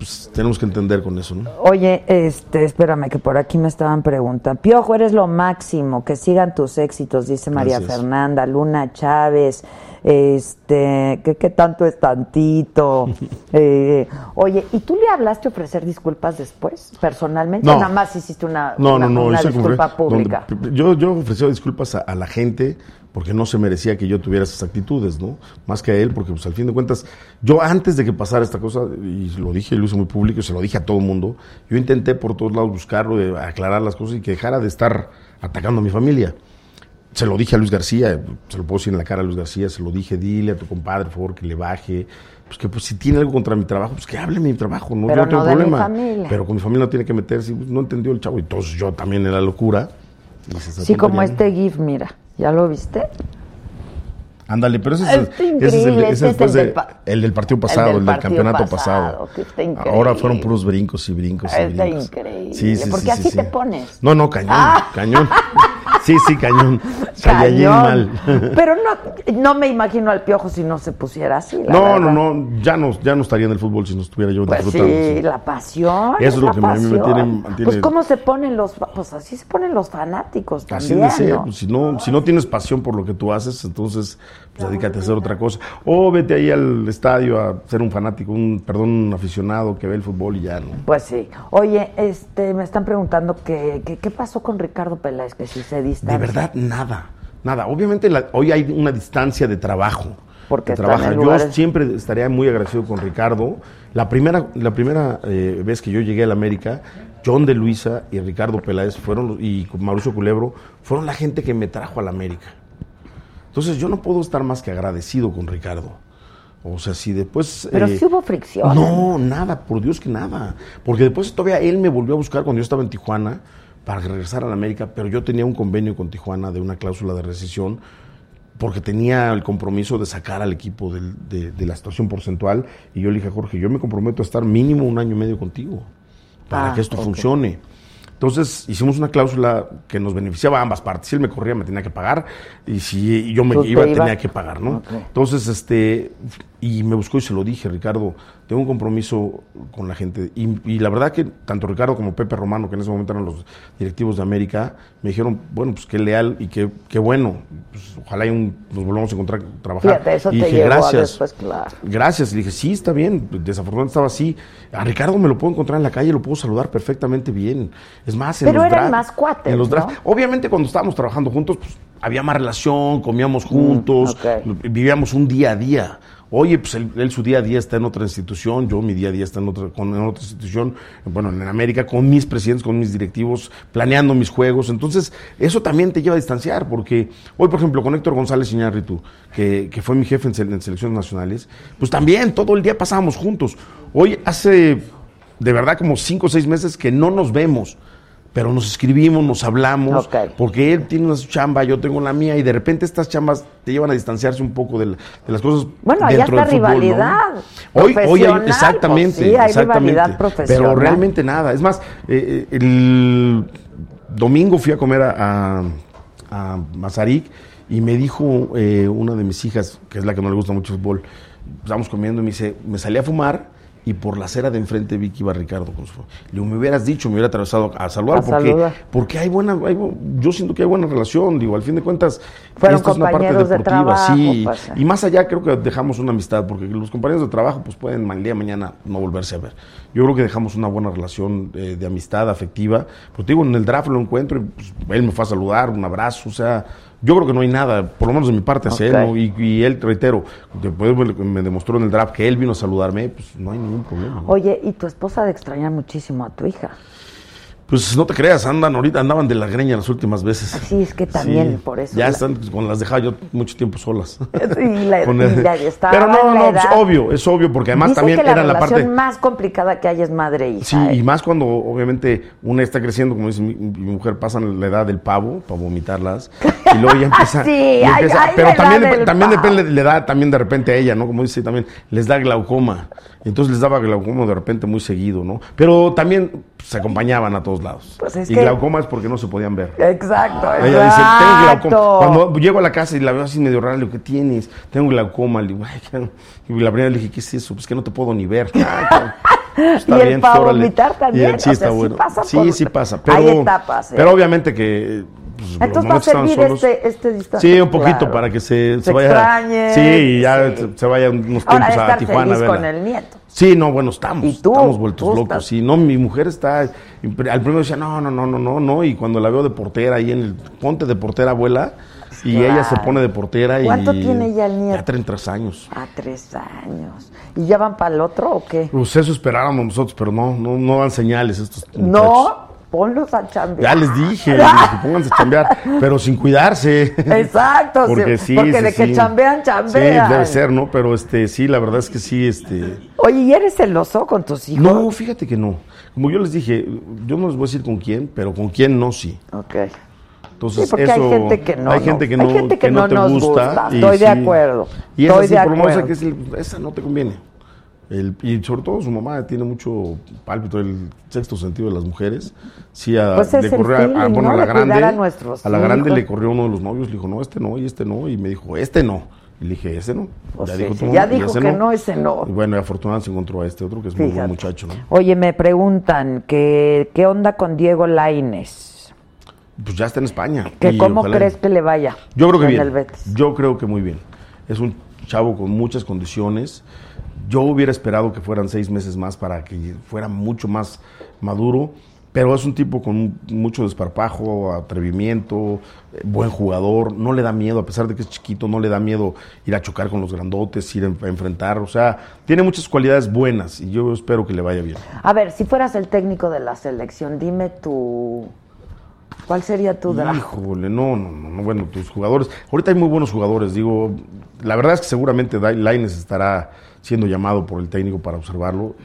[0.03, 1.49] pues tenemos que entender con eso, ¿no?
[1.61, 4.61] Oye, este, espérame que por aquí me estaban preguntando.
[4.61, 7.99] Piojo, eres lo máximo, que sigan tus éxitos, dice María Gracias.
[8.01, 9.63] Fernanda, Luna Chávez,
[10.03, 13.09] este, que qué tanto es tantito.
[13.55, 17.67] Eh, oye, ¿y tú le hablaste a ofrecer disculpas después, personalmente?
[17.67, 17.75] No.
[17.77, 19.27] ¿O nada más hiciste una, No, una, no, no.
[19.27, 20.45] una disculpa pública?
[20.49, 22.79] donde- yo, yo ofrecía disculpas a, a la gente
[23.13, 25.39] porque no se merecía que yo tuviera esas actitudes, ¿no?
[25.67, 27.05] Más que a él, porque pues al fin de cuentas,
[27.43, 30.43] yo antes de que pasara esta cosa, y lo dije, lo hice muy público, y
[30.43, 31.37] se lo dije a todo el mundo,
[31.69, 35.11] yo intenté por todos lados buscarlo, de aclarar las cosas y que dejara de estar
[35.41, 36.35] atacando a mi familia.
[37.13, 39.37] Se lo dije a Luis García, se lo puedo decir en la cara a Luis
[39.37, 42.07] García, se lo dije, dile a tu compadre, por favor, que le baje.
[42.47, 44.95] Pues que pues, si tiene algo contra mi trabajo, pues que hable de mi trabajo,
[44.95, 45.79] no, Pero yo no tengo de mi problema.
[45.79, 46.27] familia.
[46.31, 48.73] Pero con mi familia no tiene que meterse, pues, no entendió el chavo, y entonces
[48.73, 49.91] yo también en la locura.
[50.49, 53.03] Y se Sí, como este GIF, mira, ¿ya lo viste?
[54.49, 56.65] Ándale, pero ese es, el, ese es el, increíble, ese este después es el de-
[56.65, 59.29] del pa- el del partido pasado, del el del, campeonato pasado.
[59.87, 63.99] Ahora fueron puros brincos y brincos y Está increíble, porque así te pones.
[64.03, 64.89] No, no, cañón, Ah.
[64.95, 65.29] cañón.
[66.03, 66.81] Sí, sí, cañón.
[67.15, 67.83] Saiyajin Cañón.
[67.83, 68.11] mal.
[68.57, 71.63] Pero no, no me imagino al piojo si no se pusiera así.
[71.63, 72.01] la No, verdad.
[72.01, 74.65] no, no, ya no, ya no estaría en el fútbol si no estuviera yo Pues
[74.65, 74.95] disfrutando.
[74.95, 75.23] sí, sí.
[75.23, 76.15] la pasión.
[76.19, 79.13] Eso es lo que a mí me tiene- mantiene- Pues cómo se ponen los, pues
[79.13, 81.45] así se ponen los fanáticos Así también, de ser, ¿no?
[81.45, 84.19] pues, si no, si no tienes pasión por lo que tú haces, entonces
[84.57, 85.59] pues, dedícate a hacer otra cosa.
[85.85, 89.95] O vete ahí al estadio a ser un fanático, un, perdón, un aficionado que ve
[89.95, 90.67] el fútbol y ya, ¿no?
[90.85, 91.29] Pues sí.
[91.51, 95.82] Oye, este, me están preguntando que, que- qué pasó con Ricardo Peláez, que si se
[95.83, 96.19] distancia.
[96.19, 97.11] De verdad, nada,
[97.45, 97.67] nada.
[97.67, 100.17] Obviamente la- hoy hay una distancia de trabajo.
[100.49, 101.15] Porque trabaja.
[101.15, 103.57] Yo siempre estaría muy agradecido con Ricardo.
[103.95, 106.83] La primera, la primera eh, vez que yo llegué a la América,
[107.25, 111.69] John de Luisa y Ricardo Peláez fueron y Mauricio Culebro fueron la gente que me
[111.69, 112.55] trajo a la América.
[113.49, 115.93] Entonces yo no puedo estar más que agradecido con Ricardo.
[116.65, 117.69] O sea, si después...
[117.73, 118.75] Pero eh, sí hubo fricción.
[118.75, 120.55] No, nada, por Dios que nada.
[120.85, 123.41] Porque después todavía él me volvió a buscar cuando yo estaba en Tijuana
[123.85, 127.15] para regresar a la América, pero yo tenía un convenio con Tijuana de una cláusula
[127.15, 127.81] de rescisión
[128.59, 132.65] porque tenía el compromiso de sacar al equipo del- de, de la situación porcentual
[132.95, 135.19] y yo le dije a Jorge, yo me comprometo a estar mínimo un año y
[135.19, 135.83] medio contigo
[136.49, 137.59] para Ah, que esto funcione.
[138.13, 141.09] Entonces hicimos una cláusula que nos beneficiaba a ambas partes.
[141.09, 142.25] Si él me corría, me tenía que pagar.
[142.69, 144.81] Y si yo me iba, tenía que pagar, ¿no?
[145.09, 146.13] Entonces, este,
[146.61, 148.15] y me buscó y se lo dije, Ricardo,
[148.53, 149.43] tengo un compromiso
[149.75, 150.31] con la gente.
[150.35, 153.25] Y, y la verdad que tanto Ricardo como Pepe Romano, que en ese momento eran
[153.25, 153.47] los
[153.79, 157.37] directivos de América, me dijeron, bueno, pues qué leal y qué, qué bueno.
[157.71, 159.91] Pues, ojalá y un- nos volvamos a encontrar, trabajar.
[159.93, 161.01] Fíjate, eso y te dije, gracias.
[161.13, 161.71] después, claro.
[161.83, 162.33] Gracias.
[162.33, 163.27] Le dije, sí, está bien.
[163.31, 164.37] Desafortunadamente estaba así.
[164.71, 167.71] A Ricardo me lo puedo encontrar en la calle, lo puedo saludar perfectamente bien.
[168.05, 169.77] Es más, en Pero los eran más cuates, En los ¿no?
[169.77, 174.15] drafts- Obviamente cuando estábamos trabajando juntos, pues había más relación, comíamos juntos,
[174.45, 174.57] Mm, ok.
[174.65, 175.99] vivíamos un día a día.
[176.35, 179.11] Oye, pues él, él su día a día está en otra institución, yo mi día
[179.11, 182.63] a día está en otra, con- en otra institución, bueno, en América, con mis presidentes,
[182.65, 184.71] con mis directivos, planeando mis juegos.
[184.71, 189.03] Entonces, eso también te lleva a distanciar, porque hoy, por ejemplo, con Héctor González Iñárritu,
[189.37, 193.15] que, que fue mi jefe en, en selecciones nacionales, pues también todo el día pasábamos
[193.17, 193.59] juntos.
[193.93, 194.83] Hoy hace
[195.39, 197.77] de verdad como cinco o seis meses que no nos vemos.
[198.33, 200.17] Pero nos escribimos, nos hablamos, Ok.
[200.39, 203.73] porque él tiene una chamba, yo tengo la mía, y de repente estas chambas te
[203.73, 205.67] llevan a distanciarse un poco del- de, las cosas.
[205.83, 206.51] Bueno, hasta del fútbol, ¿no?
[206.51, 207.19] rivalidad
[207.75, 209.91] Hoy, hoy hay, profesional, exactamente, pues sí, hay exactamente.
[209.93, 210.63] rivalidad profesional.
[210.65, 211.53] Pero realmente nada.
[211.53, 213.45] Es más, eh, eh, el
[214.17, 215.65] domingo fui a comer a, a,
[216.31, 217.27] a Mazarik
[217.69, 220.55] y me dijo eh, una de mis hijas, que es la que no le gusta
[220.55, 221.03] mucho el fútbol,
[221.63, 223.49] estábamos comiendo y me dice, me salí a fumar
[223.85, 226.57] y por la acera de enfrente vi que iba Ricardo con su Le digo, me
[226.57, 228.75] hubieras dicho, me hubiera atravesado a saludar, A porque, saludar.
[228.91, 229.77] porque hay buena, hay
[230.19, 232.21] yo siento que hay buena relación, digo, al fin de cuentas,
[232.57, 234.73] Fueron esto es una parte compañeros de deportiva, trabajo, sí, pues, sí.
[234.77, 238.11] y más allá creo que dejamos una amistad, porque los compañeros de trabajo pues pueden
[238.11, 239.55] el día de mañana no volverse a ver.
[239.95, 242.87] Yo creo que dejamos una buena relación eh, de amistad, afectiva.
[243.17, 245.85] Te digo, en el draft lo encuentro y pues, él me fue a saludar, un
[245.85, 246.65] abrazo, o sea,
[247.03, 248.95] yo creo que no hay nada, por lo menos de mi parte, hacia Ok.
[248.95, 249.17] él, ¿no?
[249.17, 250.25] y, y él, reitero,
[250.63, 253.59] después me, me demostró en el draft que él vino a saludarme, pues no hay
[253.59, 254.23] ningún problema.
[254.23, 254.29] ¿no?
[254.29, 256.71] Oye, y tu esposa de extrañar muchísimo a tu hija.
[257.73, 260.51] Pues no te creas, andan ahorita, andaban de la greña las últimas veces.
[260.69, 263.79] Sí, es que también por eso Ya la- están, con las dejaba yo mucho tiempo
[263.79, 264.19] solas.
[264.61, 266.65] Y la- el- estaba Pero no, no, es edad.
[266.77, 268.85] obvio, es obvio, porque además Dicen también que la era la parte.
[268.85, 270.65] más complicada que hay es madre e hija.
[270.67, 270.97] Sí, ¿eh?
[270.97, 274.85] y más cuando obviamente una está creciendo, como dice mi, mi mujer, pasan la edad
[274.85, 276.31] del pavo para vomitarlas.
[276.75, 277.43] Y luego ya empieza.
[277.43, 281.07] Sí, empieza- hay pero también, también depende, le da también de repente a ella, ¿no?
[281.07, 282.89] Como dice también, les da glaucoma.
[283.25, 285.41] Y entonces les daba glaucoma de repente muy seguido, ¿no?
[285.55, 287.97] Pero también se acompañaban a todos lados.
[288.01, 289.73] Pues es y que- glaucoma es porque no se podían ver.
[289.79, 291.03] Exacto, Ella dice,
[291.61, 291.99] tengo glaucoma.
[291.99, 294.51] Cuando llego a la casa y la veo así medio rara, le digo, ¿qué tienes?
[294.71, 295.41] Tengo glaucoma.
[295.43, 296.11] Le digo, "Ay, qué-".
[296.53, 297.55] Y la primera le dije, ¿qué es eso?
[297.55, 298.51] Pues que no te puedo ni ver.
[298.53, 299.13] Cabrón.
[299.57, 301.31] Está y el bien, para vomitar también.
[301.31, 301.97] Y el- sí, o sea, está bueno.
[301.97, 303.03] pasa sí, por- sí pasa.
[303.05, 303.93] Pero, Hay etapas.
[303.93, 303.95] ¿eh?
[303.97, 305.05] Pero obviamente que.
[305.59, 306.65] Pues, Entonces va a servir solos.
[306.65, 307.55] este, este distancia.
[307.55, 308.13] Sí, un poquito Claro.
[308.13, 309.09] para que se, Se vaya.
[309.09, 310.57] extrañe, Sí, y ya sí.
[310.73, 312.35] Se, se vaya unos Ahora tiempos a Tijuana.
[312.37, 313.17] feliz con el nieto.
[313.29, 314.25] Sí, no, bueno, estamos.
[314.27, 314.53] ¿Y tú?
[314.53, 315.47] Estamos vueltos Tú locos.
[315.47, 316.61] Sí, no, mi mujer está.
[316.61, 316.71] Al
[317.41, 318.85] primero decía, no, no, no, no, no, no.
[318.85, 320.35] Y cuando la veo de portera ahí en el.
[320.35, 321.73] Ponte de portera, abuela.
[322.25, 322.53] Y Claro.
[322.55, 323.65] ella se pone de portera y.
[323.65, 324.77] ¿Cuánto tiene ya el nieto?
[324.77, 325.69] Ya 33 años.
[325.75, 327.11] A tres años.
[327.35, 328.69] ¿Y ya van para el otro o qué?
[328.71, 331.89] Pues eso esperábamos nosotros, pero no, no, no dan señales estos muchachos.
[331.91, 333.61] No, ponlos a chambear.
[333.61, 336.95] Ya les dije, dije, pónganse a chambear, pero sin cuidarse.
[336.97, 338.95] Exacto, porque sí, porque sí, de que sí.
[338.95, 340.07] chambean, chambean.
[340.07, 340.71] Sí, debe ser, ¿no?
[340.71, 342.79] Pero este, sí, la verdad es que sí, este.
[342.97, 344.65] Oye, ¿y eres celoso con tus hijos?
[344.65, 345.57] No, fíjate que no.
[345.95, 346.67] Como yo les dije,
[347.07, 349.19] yo no les voy a decir con quién, pero con quién no sí.
[349.33, 349.55] Ok.
[350.33, 352.71] Entonces, Sí, porque eso, hay gente que no, hay gente que no, gente que que
[352.73, 353.69] no no te nos gusta.
[353.71, 354.67] estoy de acuerdo,
[354.97, 355.87] Y estoy esa de acuerdo.
[355.87, 357.13] que es el- esa no te conviene.
[357.93, 362.33] El- y sobre todo su mamá tiene mucho pálpito, el sexto sentido de las mujeres.
[362.73, 364.31] Sí, a, Pues es le corrió a- bueno, ¿no?
[364.31, 365.99] a la grande, a nuestros a la grande hijos.
[365.99, 368.17] le corrió uno de los novios, le dijo, no, este no, y este no, y
[368.17, 369.03] me dijo, este no.
[369.41, 370.07] Y le dije, ese no.
[370.37, 372.25] Pues ya dijo, ya dijo ese que no, ese no.
[372.29, 374.75] Y bueno, y afortunadamente se encontró a este otro que es muy buen muchacho, ¿no?
[374.89, 378.95] Oye, me preguntan que qué onda con Diego Laines.
[379.63, 380.51] Pues ya está en España.
[380.61, 381.97] Que cómo ojalá- crees que le vaya.
[382.15, 382.87] Yo creo que en bien.
[383.15, 383.99] Yo creo que muy bien.
[384.49, 384.75] Es un
[385.07, 386.63] chavo con muchas condiciones.
[387.29, 390.81] Yo hubiera esperado que fueran seis meses más para que fuera mucho más
[391.21, 391.71] maduro.
[392.13, 395.61] Pero es un tipo con mucho desparpajo, atrevimiento,
[396.05, 398.79] buen jugador, no le da miedo, a pesar de que es chiquito, no le da
[398.79, 399.15] miedo
[399.47, 401.97] ir a chocar con los grandotes, ir a enf- a enfrentar, o sea,
[402.27, 404.77] tiene muchas cualidades buenas y yo espero que le vaya bien.
[405.03, 408.29] A ver, si fueras el técnico de la selección, dime tu...
[409.27, 410.19] ¿Cuál sería tu draft?
[410.19, 412.29] Híjole, no, no, no, no, bueno, tus jugadores.
[412.51, 413.91] Ahorita hay muy buenos jugadores, digo.
[414.43, 416.51] La verdad es que seguramente Lainez estará
[416.83, 418.77] siendo llamado por el técnico para observarlo.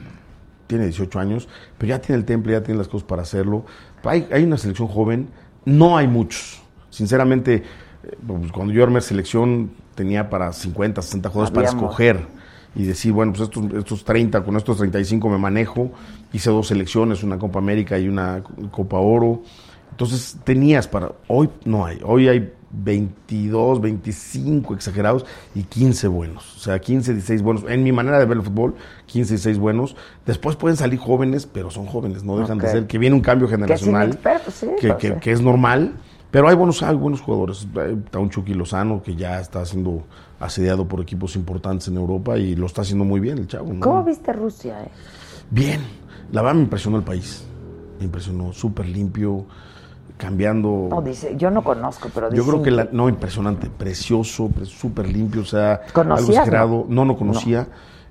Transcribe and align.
Tiene 0.66 0.84
18 0.84 1.18
años, 1.18 1.48
pero 1.76 1.90
ya 1.90 2.00
tiene 2.00 2.18
el 2.20 2.24
temple, 2.24 2.52
ya 2.52 2.62
tiene 2.62 2.78
las 2.78 2.88
cosas 2.88 3.06
para 3.06 3.22
hacerlo. 3.22 3.64
Hay, 4.04 4.26
hay 4.32 4.44
una 4.44 4.56
selección 4.56 4.88
joven, 4.88 5.28
no 5.64 5.96
hay 5.96 6.08
muchos. 6.08 6.62
Sinceramente, 6.90 7.62
eh, 8.04 8.16
pues, 8.26 8.52
cuando 8.52 8.72
yo 8.72 8.82
armé 8.82 9.00
selección 9.00 9.70
tenía 9.94 10.30
para 10.30 10.52
50, 10.52 11.02
60 11.02 11.28
jugadores 11.28 11.54
para 11.54 11.68
escoger 11.68 12.26
y 12.74 12.84
decir, 12.84 13.12
bueno, 13.12 13.32
pues 13.32 13.48
estos, 13.48 13.64
estos 13.74 14.04
30, 14.04 14.44
con 14.44 14.56
estos 14.56 14.76
35 14.78 15.28
me 15.28 15.38
manejo. 15.38 15.90
Hice 16.32 16.50
dos 16.50 16.68
selecciones, 16.68 17.22
una 17.22 17.38
Copa 17.38 17.58
América 17.58 17.98
y 17.98 18.08
una 18.08 18.42
Copa 18.70 18.98
Oro. 18.98 19.42
Entonces 19.90 20.38
tenías 20.44 20.86
para. 20.86 21.12
Hoy 21.26 21.50
no 21.64 21.84
hay. 21.84 21.98
Hoy 22.04 22.28
hay 22.28 22.52
22, 22.70 23.80
25 23.80 24.74
exagerados 24.74 25.24
y 25.54 25.62
15 25.64 26.08
buenos. 26.08 26.56
O 26.56 26.60
sea, 26.60 26.78
15, 26.78 27.12
16 27.14 27.42
buenos. 27.42 27.64
En 27.68 27.82
mi 27.82 27.92
manera 27.92 28.18
de 28.18 28.24
ver 28.26 28.36
el 28.38 28.42
fútbol, 28.42 28.74
15, 29.06 29.34
16 29.34 29.58
buenos. 29.58 29.96
Después 30.26 30.56
pueden 30.56 30.76
salir 30.76 30.98
jóvenes, 30.98 31.46
pero 31.46 31.70
son 31.70 31.86
jóvenes, 31.86 32.24
no 32.24 32.38
dejan 32.38 32.58
de 32.58 32.68
ser. 32.68 32.86
Que 32.86 32.98
viene 32.98 33.16
un 33.16 33.22
cambio 33.22 33.48
generacional. 33.48 34.08
expertos, 34.08 34.54
sí. 34.54 34.66
que, 34.80 34.88
pues, 34.88 34.98
que- 35.00 35.08
sí. 35.14 35.20
que 35.20 35.32
es 35.32 35.40
normal. 35.40 35.94
Pero 36.30 36.46
hay 36.48 36.56
buenos, 36.56 36.82
hay 36.82 36.94
buenos 36.94 37.22
jugadores. 37.22 37.66
Está 38.04 38.18
un 38.18 38.28
Chucky 38.28 38.52
Lozano 38.52 39.02
que 39.02 39.16
ya 39.16 39.40
está 39.40 39.64
siendo 39.64 40.04
asediado 40.38 40.86
por 40.86 41.00
equipos 41.00 41.34
importantes 41.36 41.88
en 41.88 41.96
Europa 41.96 42.36
y 42.38 42.54
lo 42.54 42.66
está 42.66 42.82
haciendo 42.82 43.04
muy 43.04 43.18
bien 43.18 43.38
el 43.38 43.46
chavo. 43.46 43.72
¿no? 43.72 43.80
¿Cómo 43.80 44.04
viste 44.04 44.32
Rusia? 44.34 44.82
eh? 44.84 44.90
Bien, 45.50 45.80
la 46.30 46.42
verdad 46.42 46.56
me 46.56 46.62
impresionó 46.64 46.98
el 46.98 47.02
país. 47.04 47.44
Me 47.98 48.04
impresionó, 48.04 48.52
súper 48.52 48.86
limpio, 48.86 49.46
cambiando. 50.18 50.88
No, 50.90 51.00
dice, 51.00 51.34
yo 51.38 51.50
no 51.50 51.62
conozco, 51.64 52.10
pero 52.14 52.28
Yo 52.28 52.34
dicen 52.42 52.48
creo 52.50 52.62
que, 52.62 52.70
la, 52.70 52.88
no, 52.92 53.08
impresionante, 53.08 53.70
precioso, 53.70 54.48
pre- 54.48 54.66
súper 54.66 55.08
limpio, 55.08 55.40
o 55.40 55.46
sea, 55.46 55.80
¿Conocías, 55.94 56.18
algo 56.20 56.32
exagerado. 56.32 56.86
no? 56.88 56.94
No, 56.96 57.04
no, 57.06 57.16
conocía. 57.16 57.68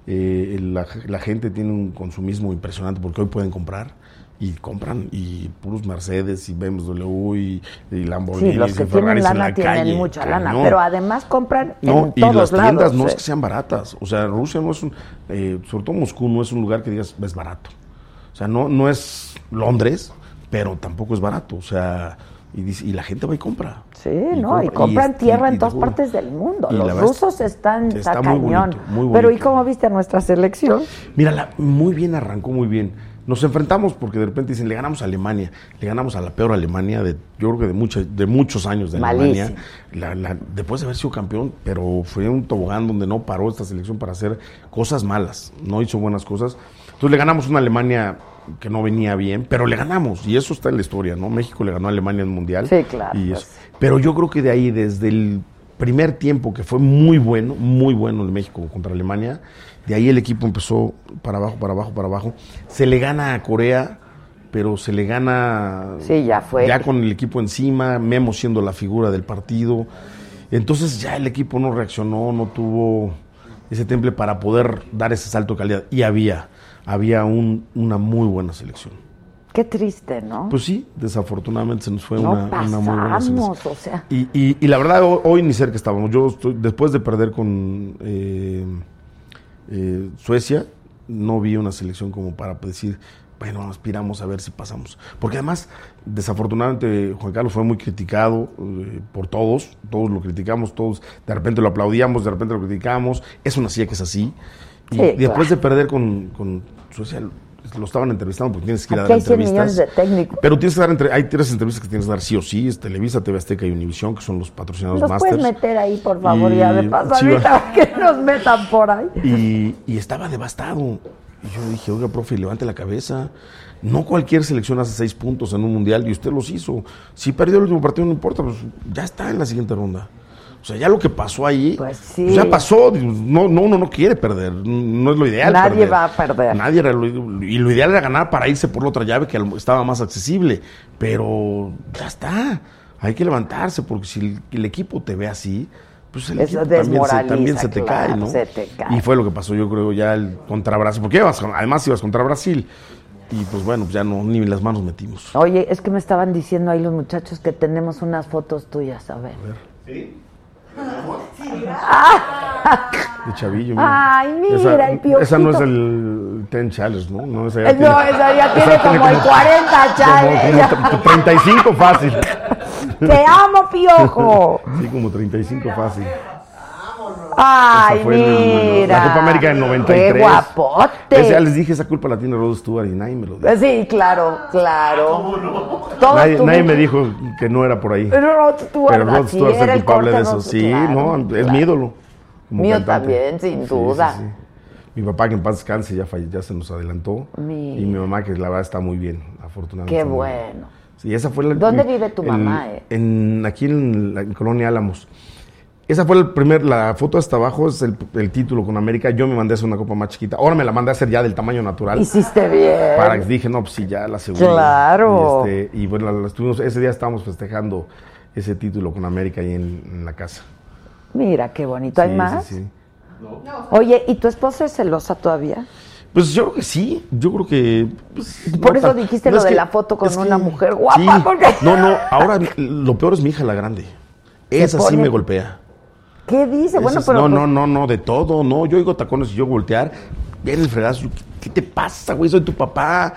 Eh, 0.07 0.57
la, 0.61 0.87
la 1.05 1.19
gente 1.19 1.49
tiene 1.51 1.69
un 1.71 1.91
consumismo 1.91 2.53
impresionante 2.53 3.01
porque 3.01 3.21
hoy 3.21 3.27
pueden 3.27 3.51
comprar 3.51 3.91
y 4.39 4.51
compran 4.53 5.09
y 5.11 5.49
puros 5.61 5.85
Mercedes 5.85 6.47
y 6.47 6.53
BMW 6.53 7.35
y, 7.35 7.61
y 7.91 8.03
Lamborghini 8.05 8.51
Sí, 8.51 8.57
los 8.57 8.73
que 8.73 8.83
y 8.83 8.85
tienen 8.85 9.23
lana 9.23 9.47
la 9.49 9.53
tienen 9.53 9.73
calle. 9.75 9.95
mucha 9.95 10.25
lana, 10.25 10.53
pero 10.63 10.79
además 10.79 11.25
compran 11.25 11.73
No, 11.81 12.05
en 12.05 12.13
y 12.15 12.21
todos 12.21 12.35
las 12.35 12.49
tiendas 12.51 12.73
lados. 12.75 12.93
no 12.93 13.07
es 13.07 13.13
eh. 13.13 13.15
que 13.17 13.23
sean 13.23 13.41
baratas. 13.41 13.97
O 13.99 14.05
sea, 14.05 14.27
Rusia 14.27 14.61
no 14.61 14.71
es 14.71 14.81
un. 14.83 14.93
eh, 15.27 15.59
sobre 15.69 15.83
todo 15.83 15.95
Moscú 15.97 16.29
no 16.29 16.41
es 16.41 16.51
un 16.53 16.61
lugar 16.61 16.83
que 16.83 16.91
digas 16.91 17.13
es 17.21 17.35
barato. 17.35 17.69
O 18.31 18.35
sea, 18.37 18.47
no, 18.47 18.69
no 18.69 18.87
es 18.89 19.35
Londres, 19.51 20.13
pero 20.49 20.75
tampoco 20.77 21.13
es 21.13 21.19
barato. 21.19 21.55
O 21.57 21.61
sea, 21.61 22.17
y, 22.53 22.61
dice- 22.61 22.85
y 22.85 22.93
la 22.93 23.03
gente 23.03 23.27
va 23.27 23.35
y 23.35 23.37
compra. 23.37 23.83
Sí, 23.93 24.09
Y 24.09 24.39
¿no? 24.39 24.61
Y 24.63 24.67
compra, 24.67 24.71
compran 24.73 25.11
y- 25.11 25.13
tierra 25.15 25.49
en 25.49 25.59
todas 25.59 25.75
partes 25.75 26.11
del 26.13 26.31
mundo. 26.31 26.69
Los 26.71 26.87
verdad 26.87 27.01
rusos 27.01 27.41
están 27.41 27.87
está 27.91 28.11
está 28.13 28.21
muy 28.21 28.39
cañón. 28.53 28.69
bonito, 28.71 28.91
muy 28.91 29.13
Pero 29.13 29.31
¿y 29.31 29.37
cómo 29.37 29.63
viste 29.63 29.85
a 29.85 29.89
nuestra 29.89 30.21
selección? 30.21 30.81
Mira, 31.15 31.31
la- 31.31 31.49
muy 31.57 31.93
bien 31.93 32.15
arrancó, 32.15 32.51
muy 32.51 32.67
bien. 32.67 32.93
Nos 33.27 33.43
enfrentamos 33.43 33.91
porque 33.93 34.19
de 34.19 34.25
repente 34.27 34.53
dicen, 34.53 34.69
le 34.69 34.75
ganamos 34.75 35.01
a 35.01 35.05
Alemania, 35.05 35.51
le 35.81 35.85
ganamos 35.87 36.15
a 36.15 36.21
la 36.21 36.29
peor 36.29 36.53
Alemania 36.53 37.03
de, 37.03 37.11
yo 37.37 37.49
creo 37.49 37.57
que 37.59 37.67
de, 37.67 37.73
mucha- 37.73 38.03
de 38.05 38.25
muchos 38.25 38.65
años 38.65 38.93
de. 38.93 38.99
Alemania. 38.99 39.53
La- 39.91 40.15
la- 40.15 40.37
después 40.55 40.79
de 40.79 40.85
haber 40.85 40.95
sido 40.95 41.11
campeón, 41.11 41.51
pero 41.65 42.03
fue 42.05 42.29
un 42.29 42.45
tobogán 42.45 42.87
donde 42.87 43.05
no 43.05 43.23
paró 43.23 43.49
esta 43.49 43.65
selección 43.65 43.97
para 43.97 44.13
hacer 44.13 44.39
cosas 44.71 45.03
malas, 45.03 45.51
no 45.61 45.81
hizo 45.81 45.97
buenas 45.99 46.23
cosas. 46.23 46.57
Entonces 46.85 47.11
le 47.11 47.17
ganamos 47.17 47.49
una 47.49 47.59
Alemania 47.59 48.17
que 48.59 48.69
no 48.69 48.81
venía 48.83 49.15
bien, 49.15 49.45
pero 49.47 49.65
le 49.67 49.75
ganamos, 49.75 50.25
y 50.27 50.37
eso 50.37 50.53
está 50.53 50.69
en 50.69 50.75
la 50.75 50.81
historia, 50.81 51.15
¿no? 51.15 51.29
México 51.29 51.63
le 51.63 51.71
ganó 51.71 51.87
a 51.87 51.91
Alemania 51.91 52.23
en 52.23 52.29
el 52.29 52.33
Mundial. 52.35 52.67
Sí, 52.67 52.83
claro, 52.89 53.17
y 53.17 53.29
pues. 53.29 53.43
eso. 53.43 53.51
Pero 53.79 53.99
yo 53.99 54.15
creo 54.15 54.29
que 54.29 54.41
de 54.41 54.51
ahí, 54.51 54.71
desde 54.71 55.09
el 55.09 55.41
primer 55.77 56.13
tiempo, 56.13 56.53
que 56.53 56.63
fue 56.63 56.79
muy 56.79 57.17
bueno, 57.17 57.55
muy 57.55 57.93
bueno 57.93 58.23
el 58.23 58.31
México 58.31 58.67
contra 58.71 58.91
Alemania, 58.93 59.41
de 59.85 59.95
ahí 59.95 60.09
el 60.09 60.17
equipo 60.17 60.45
empezó 60.45 60.93
para 61.21 61.37
abajo, 61.37 61.55
para 61.55 61.73
abajo, 61.73 61.91
para 61.93 62.07
abajo. 62.07 62.33
Se 62.67 62.85
le 62.85 62.99
gana 62.99 63.33
a 63.33 63.43
Corea, 63.43 63.99
pero 64.51 64.75
se 64.75 64.91
le 64.91 65.05
gana 65.05 65.95
Sí, 65.99 66.25
ya 66.25 66.41
fue. 66.41 66.67
ya 66.67 66.81
con 66.81 67.03
el 67.03 67.11
equipo 67.11 67.39
encima, 67.39 67.99
Memo 67.99 68.33
siendo 68.33 68.61
la 68.61 68.73
figura 68.73 69.11
del 69.11 69.23
partido. 69.23 69.87
Entonces 70.51 70.99
ya 71.01 71.15
el 71.15 71.27
equipo 71.27 71.59
no 71.59 71.71
reaccionó, 71.73 72.31
no 72.31 72.47
tuvo 72.47 73.13
ese 73.69 73.85
temple 73.85 74.11
para 74.11 74.39
poder 74.39 74.83
dar 74.91 75.13
ese 75.13 75.29
salto 75.29 75.53
de 75.53 75.57
calidad. 75.59 75.83
Y 75.89 76.01
había, 76.01 76.49
había 76.87 77.23
un- 77.25 77.65
una 77.75 77.97
muy 77.99 78.27
buena 78.27 78.53
selección. 78.53 78.93
Qué 79.53 79.63
triste, 79.63 80.21
¿no? 80.21 80.49
Pues 80.49 80.63
sí, 80.65 80.87
desafortunadamente 80.95 81.85
se 81.85 81.91
nos 81.91 82.03
fue 82.05 82.19
no 82.21 82.31
una, 82.31 82.43
una 82.45 82.79
muy 82.79 82.95
buena 82.95 83.21
selección. 83.21 83.35
pasamos, 83.53 83.65
o 83.65 83.75
sea. 83.75 84.03
Y, 84.09 84.27
y- 84.33 84.57
y 84.59 84.67
la 84.67 84.77
verdad, 84.77 85.03
hoy, 85.03 85.19
hoy 85.23 85.43
ni 85.43 85.53
cerca 85.53 85.75
estábamos. 85.75 86.09
Yo 86.11 86.27
estoy, 86.27 86.55
después 86.59 86.91
de 86.91 86.99
perder 86.99 87.31
con 87.31 87.97
eh, 88.01 88.65
eh, 89.69 90.09
Suecia, 90.17 90.65
no 91.07 91.39
vi 91.41 91.57
una 91.57 91.71
selección 91.71 92.11
como 92.11 92.35
para 92.35 92.53
decir, 92.55 92.99
bueno, 93.39 93.63
aspiramos 93.69 94.21
a 94.21 94.25
ver 94.25 94.41
si 94.41 94.51
pasamos. 94.51 94.97
Porque 95.19 95.37
además, 95.37 95.69
desafortunadamente, 96.05 97.15
Juan 97.19 97.33
Carlos 97.33 97.53
fue 97.53 97.63
muy 97.63 97.77
criticado 97.77 98.49
eh, 98.59 98.99
por 99.11 99.27
todos, 99.27 99.77
todos 99.89 100.09
lo 100.09 100.21
criticamos, 100.21 100.75
todos 100.75 101.01
de 101.25 101.33
repente 101.33 101.61
lo 101.61 101.69
aplaudíamos, 101.69 102.23
de 102.23 102.31
repente 102.31 102.53
lo 102.53 102.59
criticamos. 102.61 103.23
Es 103.43 103.57
una 103.57 103.69
silla 103.69 103.87
que 103.87 103.93
es 103.93 104.01
así. 104.01 104.33
Y 104.91 104.95
Sí, 104.95 105.01
después 105.17 105.47
claro. 105.47 105.49
de 105.49 105.57
perder 105.57 105.87
con, 105.87 106.27
con 106.27 106.61
Lo 107.77 107.83
estaban 107.85 108.09
entrevistando 108.11 108.53
porque 108.53 108.65
tienes 108.65 108.87
que 108.87 108.93
ir 108.93 108.99
a 108.99 109.03
dar 109.03 109.11
hay 109.11 109.21
100 109.21 109.41
entrevistas. 109.41 109.75
de 109.75 109.87
técnicos. 109.87 110.39
Pero 110.41 110.57
tienes 110.57 110.73
que 110.75 110.79
dar 110.79 110.89
entre, 110.89 111.11
hay 111.11 111.23
tres 111.25 111.51
entrevistas 111.51 111.83
que 111.83 111.89
tienes 111.89 112.05
que 112.05 112.09
dar 112.11 112.21
sí 112.21 112.35
o 112.37 112.41
sí, 112.41 112.67
es 112.67 112.79
Televisa, 112.79 113.21
TV 113.21 113.37
Azteca 113.37 113.65
y 113.65 113.71
Univisión, 113.71 114.15
que 114.15 114.21
son 114.21 114.39
los 114.39 114.49
patrocinadores 114.51 115.01
¿Los 115.01 115.09
masters. 115.09 115.35
puedes 115.37 115.53
meter 115.53 115.77
ahí, 115.77 115.97
por 115.97 116.21
favor, 116.21 116.51
Y- 116.53 116.57
ya 116.57 116.71
de 116.71 116.83
sí, 116.83 116.87
pasadita, 116.87 117.71
que 117.75 117.91
nos 117.99 118.17
metan 118.19 118.69
por 118.69 118.89
ahí? 118.89 119.07
Y, 119.21 119.75
y 119.85 119.97
estaba 119.97 120.29
devastado. 120.29 120.79
Y 121.43 121.55
yo 121.55 121.69
dije, 121.69 121.91
oiga, 121.91 122.07
profe, 122.07 122.37
levante 122.37 122.63
la 122.65 122.73
cabeza. 122.73 123.29
No 123.81 124.05
cualquier 124.05 124.43
selección 124.45 124.79
hace 124.79 124.93
seis 124.93 125.13
puntos 125.13 125.51
en 125.53 125.63
un 125.63 125.73
mundial 125.73 126.07
y 126.07 126.11
usted 126.11 126.31
los 126.31 126.49
hizo. 126.49 126.83
Si 127.13 127.31
perdió 127.33 127.57
el 127.57 127.63
último 127.63 127.81
partido, 127.81 128.05
no 128.05 128.13
importa, 128.13 128.43
pues 128.43 128.55
ya 128.93 129.03
está 129.03 129.29
en 129.29 129.39
la 129.39 129.45
siguiente 129.45 129.75
ronda. 129.75 130.07
O 130.67 130.69
sea, 130.71 130.75
ya 130.77 130.89
lo 130.89 130.99
que 130.99 131.07
pasó 131.09 131.45
ahí, 131.45 131.75
Pues 131.77 131.95
sí. 131.95 132.23
pues 132.23 132.35
ya 132.35 132.49
pasó. 132.49 132.91
No, 132.91 133.47
no, 133.47 133.61
uno 133.61 133.77
no 133.77 133.89
quiere 133.89 134.17
perder. 134.17 134.51
No 134.51 135.11
es 135.13 135.17
lo 135.17 135.25
ideal. 135.25 135.53
Nadie 135.53 135.69
perder. 135.87 135.93
va 135.93 136.03
a 136.03 136.09
perder. 136.09 136.55
Nadie 136.57 136.79
era 136.81 136.91
lo- 136.91 137.05
y 137.41 137.57
lo 137.57 137.71
ideal 137.71 137.91
era 137.91 138.01
ganar 138.01 138.29
para 138.29 138.49
irse 138.49 138.67
por 138.67 138.83
la 138.83 138.89
otra 138.89 139.05
llave 139.05 139.27
que 139.27 139.41
estaba 139.55 139.85
más 139.85 140.01
accesible. 140.01 140.61
Pero 140.97 141.71
ya 141.97 142.07
está. 142.07 142.59
Hay 142.99 143.13
que 143.13 143.23
levantarse 143.23 143.81
porque 143.83 144.07
si 144.07 144.19
el, 144.19 144.39
el 144.51 144.65
equipo 144.65 145.01
te 145.01 145.15
ve 145.15 145.27
así, 145.29 145.69
pues 146.11 146.29
el 146.31 146.41
Eso 146.41 146.59
equipo 146.59 146.61
también 146.63 146.83
se, 146.83 146.89
desmoraliza, 146.91 147.33
también 147.35 147.57
se 147.57 147.69
te 147.69 147.83
claro, 147.85 148.07
cae, 148.09 148.17
¿no? 148.17 148.27
se 148.27 148.45
te 148.45 148.67
cae. 148.77 148.97
Y 148.97 148.99
fue 148.99 149.15
lo 149.15 149.23
que 149.23 149.31
pasó, 149.31 149.55
yo 149.55 149.69
creo, 149.69 149.93
ya 149.93 150.15
el 150.15 150.37
contra 150.49 150.75
Brasil. 150.77 151.01
Porque 151.01 151.15
ibas 151.17 151.41
además 151.41 151.87
ibas 151.87 152.01
contra 152.01 152.23
Brasil. 152.23 152.67
Y 153.31 153.43
pues 153.45 153.63
bueno, 153.63 153.83
pues 153.85 153.93
ya 153.93 154.03
no, 154.03 154.21
ni 154.21 154.43
las 154.45 154.61
manos 154.61 154.83
metimos. 154.83 155.33
Oye, 155.33 155.65
es 155.69 155.79
que 155.79 155.91
me 155.91 155.99
estaban 155.99 156.33
diciendo 156.33 156.71
ahí 156.71 156.81
los 156.81 156.91
muchachos 156.93 157.39
que 157.39 157.53
tenemos 157.53 158.01
unas 158.01 158.27
fotos 158.27 158.65
tuyas, 158.67 159.09
a 159.09 159.17
ver. 159.17 159.35
¿Sí? 159.85 160.13
De 163.25 163.33
chavillo. 163.33 163.75
Ay, 163.77 164.33
mira, 164.39 164.89
el 164.89 164.99
piojito. 164.99 165.21
Esa 165.21 165.37
no 165.37 165.49
es 165.51 165.59
el 165.59 166.45
Ten 166.49 166.69
Challenge, 166.69 167.11
¿no? 167.11 167.25
No, 167.25 167.47
esa 167.47 167.61
ya 167.61 167.73
no, 167.73 167.77
tiene- 167.79 168.09
esa 168.09 168.33
ya 168.35 168.45
esa 168.45 168.53
tiene 168.53 168.79
como 168.79 169.07
el 169.09 169.17
40 169.17 169.95
chales. 169.95 170.67
Como, 170.69 170.89
como 170.89 171.01
35 171.03 171.73
fácil. 171.73 172.13
Te 172.99 173.25
amo, 173.25 173.69
piojo. 173.69 174.61
Sí, 174.79 174.87
como 174.87 175.09
35 175.09 175.69
fácil. 175.75 176.05
Ay, 177.39 177.99
fue 178.03 178.15
mira. 178.17 178.97
la 178.97 179.03
Copa 179.09 179.19
América 179.23 179.47
del 179.49 179.59
93. 179.59 180.13
Qué 180.13 180.19
guapote. 180.19 180.91
Esa, 181.21 181.29
ya 181.33 181.39
les 181.39 181.53
dije, 181.53 181.73
esa 181.73 181.87
culpa 181.87 182.07
la 182.07 182.17
tiene 182.17 182.35
Rod 182.35 182.55
Stewart 182.55 182.87
y 182.87 182.95
nadie 182.95 183.15
me 183.15 183.27
lo 183.27 183.35
dijo. 183.35 183.55
Sí, 183.59 183.85
claro, 183.87 184.37
claro. 184.51 185.89
Todos 185.99 186.15
Nadie, 186.15 186.33
tuvimos- 186.37 186.45
nadie 186.47 186.63
me 186.63 186.75
dijo 186.75 187.07
que 187.39 187.47
no 187.47 187.63
era 187.63 187.79
por 187.79 187.93
ahí. 187.93 188.07
Pero 188.09 188.35
Rod 188.37 188.59
Stewart, 188.59 188.91
Pero 188.91 189.05
Rod 189.05 189.27
Stewart 189.27 189.51
es 189.55 189.61
era 189.61 189.73
el 189.73 189.79
el 189.79 189.85
culpable 189.85 190.11
de 190.11 190.21
eso. 190.21 190.33
¿no? 190.35 190.41
Sí, 190.41 190.61
Claro, 190.69 190.93
no, 191.17 191.17
es 191.17 191.27
claro. 191.43 191.51
mi 191.53 191.59
ídolo. 191.59 191.93
como 192.49 192.61
Mío 192.63 192.75
cantante. 192.77 193.01
también, 193.13 193.39
sin 193.39 193.61
Sí, 193.63 193.67
duda. 193.69 194.13
sí, 194.13 194.19
sí. 194.23 194.29
Mi 194.95 195.03
papá, 195.05 195.27
que 195.29 195.35
en 195.35 195.43
paz 195.43 195.55
descanse, 195.57 195.93
ya, 195.95 196.05
falle- 196.05 196.29
ya 196.31 196.41
se 196.41 196.53
nos 196.55 196.71
adelantó. 196.71 197.27
Mi- 197.37 197.77
Y 197.77 197.85
mi 197.85 197.99
mamá, 197.99 198.23
que 198.23 198.31
la 198.33 198.47
verdad 198.49 198.61
está 198.61 198.79
muy 198.79 198.97
bien, 198.97 199.21
afortunadamente. 199.45 199.95
Qué 199.95 200.03
bueno. 200.03 200.67
Sí, 200.95 201.13
esa 201.13 201.29
fue 201.29 201.43
la, 201.43 201.53
¿Dónde 201.53 201.83
vive 201.83 202.09
tu 202.09 202.23
el- 202.23 202.29
mamá, 202.29 202.67
eh? 202.69 202.83
En, 202.89 203.43
aquí 203.45 203.65
en 203.65 204.15
la 204.15 204.21
en 204.21 204.33
Colonia 204.33 204.69
Álamos. 204.69 205.07
Esa 205.87 206.05
fue 206.05 206.17
el 206.17 206.31
primer, 206.31 206.65
la 206.65 206.95
foto 206.95 207.17
hasta 207.17 207.37
abajo 207.37 207.69
es 207.69 207.81
el, 207.81 207.95
el 208.15 208.29
título 208.29 208.65
con 208.65 208.75
América. 208.75 209.09
Yo 209.11 209.25
me 209.25 209.35
mandé 209.35 209.53
a 209.53 209.55
hacer 209.55 209.65
una 209.67 209.77
copa 209.77 209.95
más 209.95 210.09
chiquita. 210.09 210.35
Ahora 210.35 210.53
me 210.53 210.65
la 210.65 210.73
mandé 210.73 210.91
a 210.91 210.93
hacer 210.93 211.09
ya 211.09 211.23
del 211.23 211.33
tamaño 211.33 211.63
natural. 211.63 212.01
Hiciste 212.01 212.49
bien. 212.49 212.75
Para 212.97 213.17
que 213.17 213.25
dije, 213.25 213.47
no, 213.47 213.61
pues 213.61 213.73
sí, 213.73 213.87
ya 213.87 214.05
la 214.07 214.19
segunda. 214.19 214.47
Claro. 214.51 215.43
Y, 215.45 215.49
este, 215.49 215.77
y 215.77 215.87
bueno, 215.87 216.11
la 216.11 216.27
estuvimos, 216.27 216.59
ese 216.59 216.81
día 216.81 216.89
estábamos 216.89 217.23
festejando 217.23 217.87
ese 218.35 218.53
título 218.55 218.91
con 218.93 219.05
América 219.05 219.39
ahí 219.39 219.53
en, 219.53 219.81
en 219.85 220.03
la 220.05 220.11
casa. 220.11 220.41
Mira, 221.13 221.53
qué 221.53 221.65
bonito. 221.65 222.01
¿Hay 222.01 222.09
Sí, 222.09 222.15
más? 222.15 222.43
sí, 222.43 222.55
sí. 222.55 222.67
Oye, 223.71 224.03
¿y 224.09 224.15
tu 224.15 224.27
esposa 224.27 224.65
es 224.65 224.73
celosa 224.73 225.15
todavía? 225.15 225.65
Pues 226.11 226.33
yo 226.33 226.43
creo 226.45 226.55
que 226.55 226.61
sí, 226.63 227.05
yo 227.11 227.31
creo 227.31 227.47
que... 227.47 227.87
pues, 228.13 228.43
Por 228.61 228.73
no 228.73 228.79
eso 228.79 228.93
dijiste 228.93 229.31
no, 229.31 229.37
lo 229.37 229.43
de 229.43 229.49
que- 229.49 229.55
la 229.55 229.67
foto 229.67 229.97
con 229.97 230.15
una 230.17 230.35
que- 230.37 230.43
mujer 230.43 230.75
guapa, 230.75 230.99
sí. 231.15 231.21
porque- 231.23 231.47
No, 231.61 231.77
no, 231.77 231.95
ahora 232.11 232.39
lo 232.57 232.97
peor 232.97 233.13
es 233.13 233.21
mi 233.21 233.29
hija 233.29 233.43
la 233.45 233.53
grande. 233.53 233.85
Esa 234.49 234.79
sí 234.81 234.97
me 234.97 235.07
golpea. 235.07 235.59
¿Qué 236.27 236.45
dice? 236.45 236.77
Bueno, 236.79 236.99
Esas- 236.99 237.05
pero. 237.05 237.21
no, 237.21 237.29
pues, 237.29 237.33
no, 237.33 237.47
no, 237.47 237.67
no, 237.67 237.87
de 237.87 237.97
todo, 237.97 238.43
no. 238.43 238.65
Yo 238.65 238.77
oigo 238.77 238.95
tacones 238.95 239.31
y 239.31 239.35
yo 239.35 239.45
voltear, 239.45 239.91
ver 240.43 240.59
el 240.59 240.69
fregazo. 240.69 241.07
¿Qué 241.39 241.49
te 241.49 241.61
pasa, 241.61 242.13
güey? 242.13 242.29
Soy 242.29 242.41
tu 242.41 242.53
papá. 242.53 243.13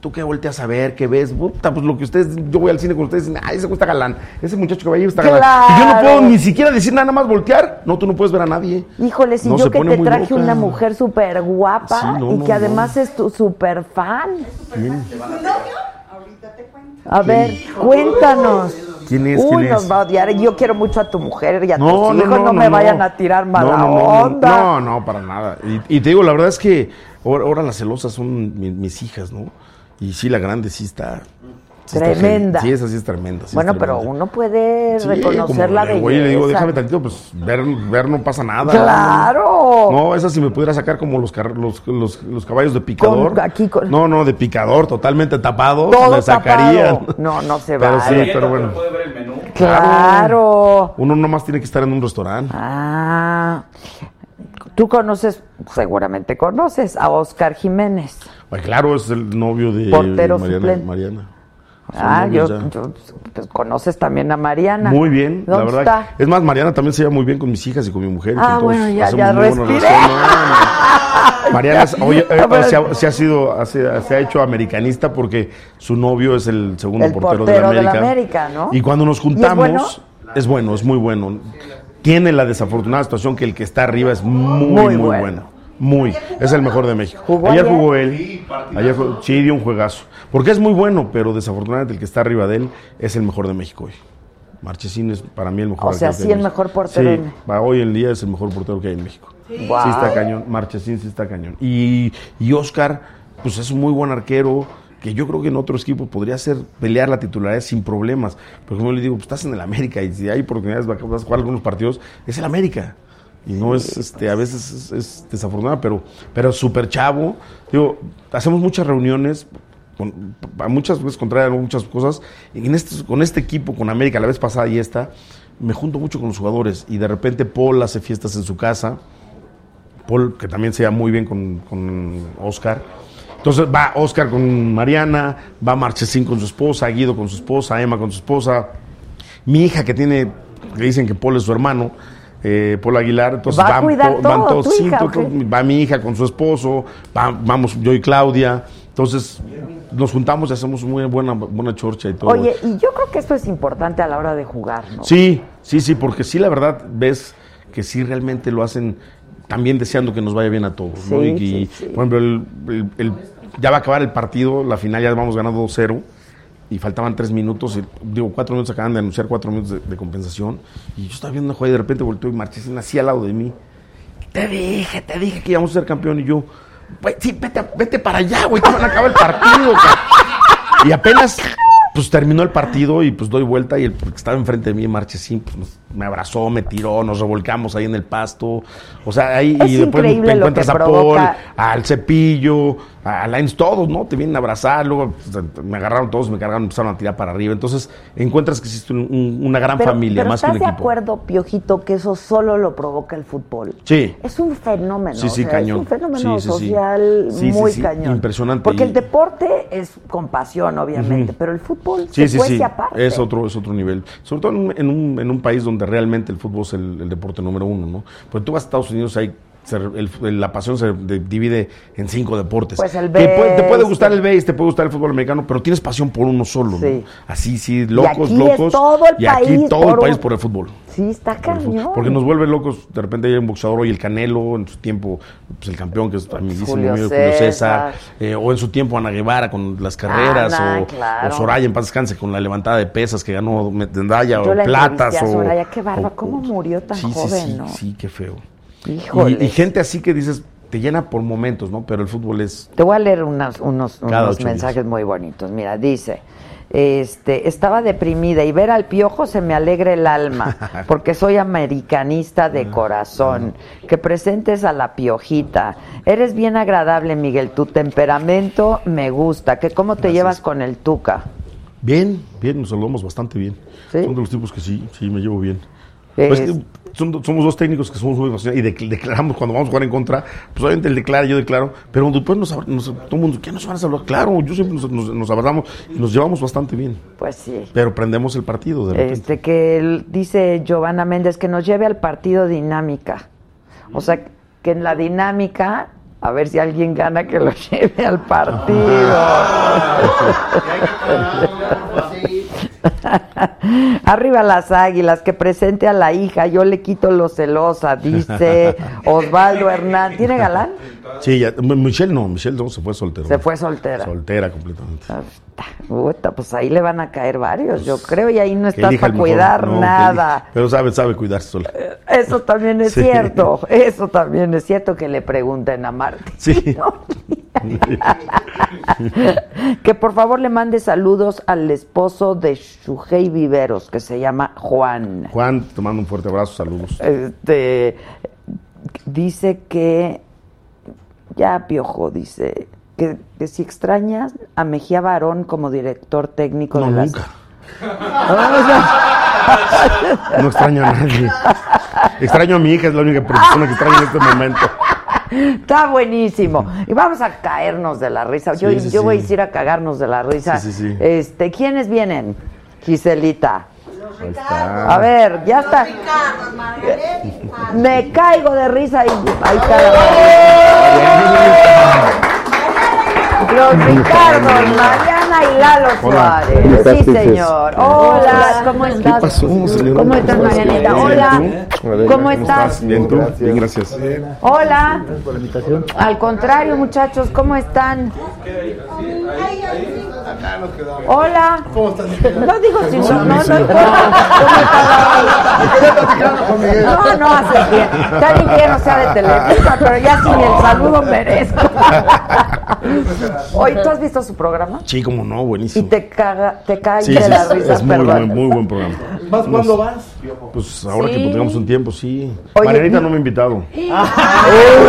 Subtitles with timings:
[0.00, 0.94] ¿Tú qué volteas a ver?
[0.96, 1.32] ¿Qué ves?
[1.32, 3.66] Puta, pues lo que ustedes, yo voy al cine con ustedes y dicen, ay, ese
[3.66, 4.16] güey está galán.
[4.42, 5.42] Ese muchacho que va ahí está galán.
[5.42, 6.08] Y yo no Claro.
[6.08, 7.82] puedo ni siquiera decir nada más voltear.
[7.86, 8.84] No, tú no puedes ver a nadie.
[8.98, 10.42] Híjole, si No, yo que te traje loca.
[10.42, 12.54] una mujer súper guapa Sí, no, y no, que no.
[12.56, 14.30] además es tu súper fan.
[14.74, 15.04] ¿Quién?
[17.08, 18.74] A ver, cuéntanos.
[19.06, 19.40] ¿Quién es?
[19.42, 19.90] Uy, ¿Quién nos es?
[19.90, 20.30] va a odiar.
[20.36, 22.28] Yo quiero mucho a tu mujer y a No, tus no, hijos.
[22.28, 24.48] no, No, no, me vayan a tirar mala onda.
[24.48, 25.58] No, no, para nada.
[25.88, 26.90] Y, y te digo, la verdad es que
[27.24, 29.50] ahora, ahora las celosas son mi- mis hijas, ¿no?
[30.00, 31.22] Y sí, la grande sí está.
[31.86, 32.60] Sí Tremenda.
[32.60, 33.46] sí, esa sí es tremenda.
[33.46, 36.02] sí bueno, es pero uno puede reconocer la le belleza.
[36.04, 38.70] voy y le digo, déjame tantito, pues ver, ver no pasa nada.
[38.72, 39.88] ¡Claro!
[39.92, 43.30] No, esa si me pudiera sacar como los, los, los, los caballos de picador.
[43.34, 45.90] Con- aquí con- No, no, de picador, totalmente tapados.
[45.90, 46.98] Todo me sacarían.
[47.00, 47.14] tapado.
[47.18, 48.24] No, no se Pero vale.
[48.24, 48.72] sí, pero bueno.
[48.72, 49.34] Puede ver el menú.
[49.54, 50.94] Claro.
[50.98, 52.52] Uno nomás tiene que estar en un restaurante.
[52.54, 53.64] Ah.
[54.74, 55.42] Tú conoces,
[55.72, 58.18] seguramente conoces a Oscar Jiménez.
[58.50, 60.58] Pues claro, es el novio de Portero Mariana.
[60.60, 60.86] suplente.
[60.86, 61.28] Mariana.
[61.92, 62.68] Son Ah, yo, ya.
[62.70, 62.92] yo-
[63.32, 64.90] pues, conoces también a Mariana.
[64.90, 66.00] Muy bien, la ¿Dónde verdad.
[66.02, 66.14] está?
[66.22, 68.34] Es más, Mariana también se lleva muy bien con mis hijas y con mi mujer.
[68.38, 69.80] Ah, bueno, ya- ya respiré.
[71.52, 75.50] Mariana oye, eh, No, se, ha, se ha sido, se, se ha hecho americanista porque
[75.78, 78.46] su novio es el segundo El portero, portero de de la la América.
[78.46, 78.70] América, ¿no?
[78.72, 79.84] Y cuando nos ¿Y es juntamos, bueno?
[80.34, 81.38] es bueno, es muy bueno.
[82.02, 85.20] Tiene la desafortunada situación que el que está arriba es muy, Muy muy, bueno.
[85.22, 85.42] bueno.
[85.78, 87.22] Muy, es el mejor de México.
[87.26, 87.76] ¿Jugó ayer, ayer?
[87.76, 88.44] jugó él.
[88.74, 90.04] Ayer jugó- sí, dio un juegazo.
[90.32, 93.46] Porque es muy bueno, pero desafortunadamente el que está arriba de él es el mejor
[93.48, 93.92] de México hoy.
[94.62, 95.90] Marchesín es para mí el mejor.
[95.90, 98.50] O sea, sí el mejor portero Sí, en- para hoy en día es el mejor
[98.50, 99.28] portero que hay en México.
[99.48, 100.44] Sí está cañón.
[100.48, 101.56] Marchesín sí está cañón.
[101.60, 103.02] Y, y Oscar,
[103.42, 104.66] pues es un muy buen arquero
[105.00, 108.36] que yo creo que en otros equipos podría hacer pelear la titularidad sin problemas.
[108.66, 111.24] Pero como le digo, pues estás en el América y si hay oportunidades vas a
[111.24, 112.96] jugar algunos partidos, es el América.
[113.46, 116.02] Y no es, este, a veces es, es desafortunado, pero,
[116.34, 117.36] pero súper chavo.
[117.70, 117.98] Digo,
[118.32, 119.46] hacemos muchas reuniones,
[120.58, 122.20] a muchas veces contrarian muchas cosas.
[122.54, 125.10] En este, con este equipo, con América, la vez pasada y esta,
[125.60, 126.86] me junto mucho con los jugadores.
[126.88, 128.98] Y de repente Paul hace fiestas en su casa.
[130.06, 132.82] Paul, que también se lleva muy bien con, con Oscar.
[133.36, 135.36] Entonces va Oscar con Mariana,
[135.66, 138.70] va Marchesín con su esposa, Guido con su esposa, Emma con su esposa.
[139.44, 140.32] Mi hija que tiene,
[140.76, 141.92] le dicen que Paul es su hermano,
[142.42, 143.34] eh, Paul Aguilar.
[143.34, 144.68] Entonces Va a van, cuidar van todo, todos,
[145.52, 146.84] va mi hija con su esposo,
[147.16, 148.64] va- vamos yo y Claudia.
[148.88, 149.40] Entonces
[149.92, 152.30] nos juntamos y hacemos muy buena, buena chorcha y todo.
[152.30, 155.04] Oye, y yo creo que esto es importante a la hora de jugar, ¿no?
[155.04, 157.34] Sí, sí, sí, porque sí, la verdad, ves
[157.72, 158.96] que sí realmente lo hacen
[159.48, 160.98] también deseando que nos vaya bien a todos.
[161.10, 161.20] ¿no?
[161.20, 161.84] Sí, Y, y, sí, sí.
[161.94, 163.12] por ejemplo, el- el- el-
[163.60, 166.00] ya va a acabar el partido, la final ya vamos ganando 2-0
[166.70, 169.96] y faltaban tres minutos, y, digo, cuatro minutos, acaban de anunciar cuatro minutos de, de
[169.96, 170.58] compensación
[170.96, 173.24] y yo estaba viendo una jugada y de repente volteó y Marchesín así al lado
[173.24, 173.52] de mí.
[174.32, 176.44] Te dije, te dije que íbamos a ser campeón y yo,
[177.20, 179.72] sí, vete, vete para allá, güey, que van a acabar el partido.
[180.84, 181.38] Y apenas,
[181.94, 184.86] pues terminó el partido y pues doy vuelta y el que estaba enfrente de mí,
[184.86, 188.62] Marchesín, pues nos- me abrazó, me tiró, nos revolcamos ahí en el pasto.
[189.04, 191.18] O sea, ahí Es y después te encuentras a Paul,
[191.56, 192.76] al Cepillo,
[193.06, 194.04] a Lines, todos, ¿no?
[194.06, 197.30] Te vienen a abrazar, luego pues, me agarraron todos, me cargaron, empezaron a tirar para
[197.32, 197.52] arriba.
[197.52, 200.58] Entonces encuentras que existe un- un- una gran Pero, familia, pero más que ¿estás un
[200.60, 200.80] de equipo.
[200.80, 203.74] acuerdo, Piojito, que eso solo lo provoca el fútbol?
[203.84, 204.14] Sí.
[204.22, 205.16] Es un fenómeno.
[205.16, 205.76] Sí, sí, o sea, cañón.
[205.76, 206.48] Es un fenómeno Sí, sí, sí.
[206.68, 208.16] social Sí, muy cañón.
[208.16, 208.64] impresionante.
[208.64, 213.06] Porque Y- el deporte es con pasión, obviamente, pero el fútbol se sí, aparte.
[213.06, 214.02] Es otro, es otro nivel.
[214.22, 217.00] Sobre todo en un, en un, en un país donde realmente el fútbol es el,
[217.02, 218.04] el deporte número uno, ¿no?
[218.30, 219.34] Porque tú vas a Estados Unidos, hay
[219.66, 222.76] se- el- la pasión se de- divide en cinco deportes.
[222.78, 225.44] Pues el Te puede, te puede gustar el base, te puede gustar el fútbol americano,
[225.46, 227.02] pero tienes pasión por uno solo, Sí.
[227.04, 227.10] ¿no?
[227.26, 228.72] Así, sí, locos, aquí es locos.
[228.72, 230.68] todo el y aquí país todo por el país por el fútbol.
[230.88, 231.90] Sí, está cañón.
[231.94, 235.20] Porque nos vuelve locos, de repente hay un boxeador hoy, el Canelo, en su tiempo,
[235.58, 238.96] pues el campeón que es amiguísimo Julio mío, Julio César, eh, o en su tiempo
[238.96, 241.28] Ana Guevara con las carreras, Ana, o, claro.
[241.28, 244.64] o Soraya en paz descanse con la levantada de pesas que ganó medalla o la
[244.64, 245.22] platas.
[245.22, 247.68] o, Soraya, qué barba, o- cómo murió tan sí, sí, joven, sí, ¿no?
[247.68, 248.36] Sí, qué feo.
[248.86, 249.38] Híjole.
[249.40, 251.84] Y, y gente así que dices, te llena por momentos, ¿no?
[251.86, 252.70] Pero el fútbol es...
[252.74, 254.86] Te voy a leer unos, unos, unos mensajes días.
[254.86, 255.50] muy bonitos.
[255.50, 256.20] Mira, dice,
[256.70, 260.56] este, estaba deprimida y ver al piojo se me alegra el alma,
[260.88, 263.54] porque soy americanista de corazón.
[263.88, 265.76] Que presentes a la piojita.
[266.04, 267.50] Eres bien agradable, Miguel.
[267.50, 269.58] Tu temperamento me gusta.
[269.58, 271.24] Que cómo te llevas con el tuca.
[271.82, 273.54] Bien, bien, nos saludamos bastante bien.
[273.92, 274.02] ¿Sí?
[274.02, 275.60] Son de los tipos que sí, sí, me llevo bien.
[276.16, 276.50] Es- Pues
[276.96, 279.82] son somos dos técnicos que somos muy apasionados y dec- declaramos cuando vamos a jugar
[279.82, 280.24] en contra,
[280.54, 283.52] pues obviamente él declara, yo declaro, pero después nos, abra- nos- todo el mundo, ¿qué
[283.52, 284.06] nos van a saludar?
[284.06, 287.64] Claro, yo siempre nos, nos, nos abrazamos y nos llevamos bastante bien, Pues sí.
[287.74, 289.12] pero prendemos el partido de repente.
[289.12, 293.28] Este que él- dice Giovanna Méndez que nos lleve al partido dinámica.
[293.92, 294.24] O sea,
[294.62, 295.88] que en la dinámica,
[296.20, 298.80] a ver si alguien gana que lo lleve al partido.
[304.04, 309.70] Arriba las águilas, que presente a la hija, yo le quito lo celosa, dice Osvaldo
[309.70, 310.16] Hernán.
[310.16, 310.70] ¿Tiene galán?
[311.20, 313.28] Sí, ya, Michelle no, Michelle no, se fue soltera.
[313.28, 314.04] Se fue soltera.
[314.04, 315.06] Soltera completamente.
[315.88, 319.14] Puta, pues ahí le van a caer varios, yo creo, y ahí no elija para
[319.14, 320.48] cuidar No, nada.
[320.52, 321.72] Pero sabe, sabe cuidarse sola.
[322.08, 323.02] Eso también es Sí.
[323.02, 326.34] cierto, eso también es cierto que le pregunten a Martín.
[326.36, 326.76] Sí.
[329.82, 335.28] que por favor le mande saludos al esposo de Shugei Viveros, que se llama Juan.
[335.32, 337.00] Juan, te mando un fuerte abrazo, saludos.
[337.00, 337.96] Este
[339.04, 340.20] dice que
[341.36, 346.92] ya piojo, dice que, que si extrañas a Mejía Barón como director técnico No, de
[346.92, 347.26] las nunca.
[350.40, 351.30] No extraño a nadie.
[352.20, 354.58] Extraño a mi hija, es la única persona que extraño en este momento.
[355.30, 356.66] Está buenísimo.
[356.86, 358.54] Y vamos a caernos de la risa.
[358.54, 360.58] Yo, Sí, sí, yo voy a ir a cagarnos de la risa.
[360.58, 360.96] Sí, sí, sí.
[361.00, 362.36] Este, ¿quiénes vienen?
[362.82, 363.66] Giselita.
[364.88, 365.86] A ver, ya está.
[367.74, 369.10] Me caigo de risa y
[369.42, 369.76] ahí está.
[373.54, 374.42] Los Ricardos,
[374.76, 376.60] Mariana y Lalo Suárez.
[376.62, 377.74] ¿Cómo estás, Sí, señor.
[377.78, 379.20] Hola, ¿cómo estás?
[379.20, 379.98] pasó, señora?
[380.00, 380.96] ¿Cómo estás, Marianita?
[380.96, 381.40] Hola.
[382.08, 382.86] ¿Cómo estás?
[382.86, 383.20] Bien, tú.
[383.38, 383.96] Bien, gracias.
[384.40, 385.04] Hola.
[385.96, 388.12] Al contrario, muchachos, ¿cómo están?
[391.06, 391.62] Hola.
[391.72, 392.06] ¿Cómo estás?
[392.34, 394.10] No digo si no, no, no importa.
[396.56, 397.88] No, no haces bien.
[398.14, 401.70] Está bien que no sea de Televisa, pero ya sin el saludo merezco.
[403.54, 404.80] Oye, ¿tú has visto su programa?
[404.84, 405.88] Sí, como no, Y buenísimo.
[405.88, 408.68] te caga, te cae Sí, de sí, la es- risa, es muy buen, muy buen
[408.68, 408.94] programa.
[409.30, 410.12] ¿Vas cuándo vas?
[410.52, 411.14] Pues ahora Sí.
[411.14, 412.32] que tengamos un tiempo, sí.
[412.54, 413.62] Oye, Marianita no me ha invitado.
[413.90, 414.84] ¡Oh!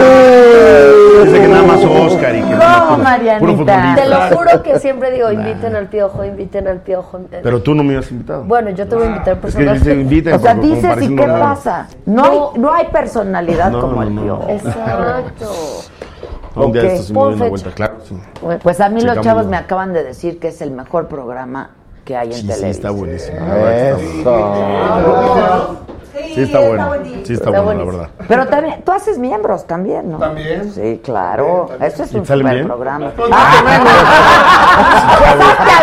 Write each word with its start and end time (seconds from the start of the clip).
Dice 1.26 1.41
que 1.41 1.47
nada 1.47 1.64
más 1.64 1.84
Oscar 1.84 2.35
y 2.35 2.41
que 2.41 2.49
nada, 2.51 2.80
¿Cómo, 2.81 2.91
puro- 2.97 3.03
Marianita? 3.03 3.65
puro. 3.65 3.95
Te 3.95 4.09
lo 4.09 4.38
juro 4.38 4.64
que 4.64 4.80
siempre 4.80 5.11
digo, 5.11 5.31
inviten 5.39 5.76
al 5.76 5.88
piojo, 5.88 6.23
inviten 6.23 6.68
al 6.68 6.81
piojo. 6.81 7.19
Pero 7.41 7.61
tú 7.61 7.73
no 7.73 7.84
me 7.84 7.97
has 7.97 8.11
invitado. 8.11 8.43
Bueno, 8.43 8.69
yo 8.72 8.88
te 8.88 8.95
voy 8.95 9.05
a 9.05 9.07
invitar 9.07 9.30
es 9.30 9.35
que 9.35 9.41
personalmente. 9.41 9.89
dice, 9.89 10.01
inviten. 10.01 10.34
O 10.35 10.39
sea, 10.39 10.51
como- 10.55 10.61
como 10.64 10.76
dices 10.76 11.09
y 11.09 11.15
qué 11.15 11.23
pasa. 11.27 11.88
No, 12.05 12.23
hay, 12.53 12.59
no 12.61 12.73
hay 12.73 12.85
personalidad 12.88 13.72
No, 13.72 13.81
como 13.81 13.95
no, 13.95 14.03
el 14.03 14.15
no. 14.15 14.22
tío. 14.22 14.39
Un 16.65 16.71
día 16.71 16.81
Ok. 16.81 16.88
de 16.88 16.93
estos 16.93 17.07
sí 17.07 17.13
me 17.13 17.19
doy 17.19 17.34
una 17.35 17.49
vuelta, 17.49 17.71
claro. 17.71 17.93
sí. 18.03 18.17
Pues 18.63 18.81
a 18.81 18.89
mí 18.89 18.95
los 18.95 19.03
Checámoslo. 19.03 19.23
chavos 19.23 19.45
me 19.47 19.57
acaban 19.57 19.93
de 19.93 20.03
decir 20.03 20.39
que 20.39 20.47
es 20.49 20.61
el 20.61 20.71
mejor 20.71 21.07
programa 21.07 21.71
que 22.05 22.15
hay 22.15 22.27
en 22.27 22.34
Sí, 22.34 22.41
sí, 22.41 22.47
televisión. 22.47 22.71
está 22.71 22.89
buenísimo. 22.91 23.38
Eso. 23.67 25.77
Sí, 26.34 26.41
está 26.44 26.60
bueno. 26.60 26.91
Sí, 27.23 27.34
está 27.34 27.49
bueno, 27.61 27.80
la 27.85 27.91
verdad. 27.91 28.10
Pero 28.27 28.45
también, 28.48 28.81
tú 28.84 28.91
haces 28.91 29.18
miembros 29.19 29.65
también, 29.68 30.11
¿no? 30.11 30.18
También. 30.18 30.72
Sí, 30.73 31.02
claro. 31.03 31.69
Eso 31.81 32.03
es 32.03 32.14
¿Y 32.14 32.18
un 32.18 32.26
super 32.26 32.44
bien? 32.53 32.65
programa. 32.65 33.11
Ah, 33.31 33.52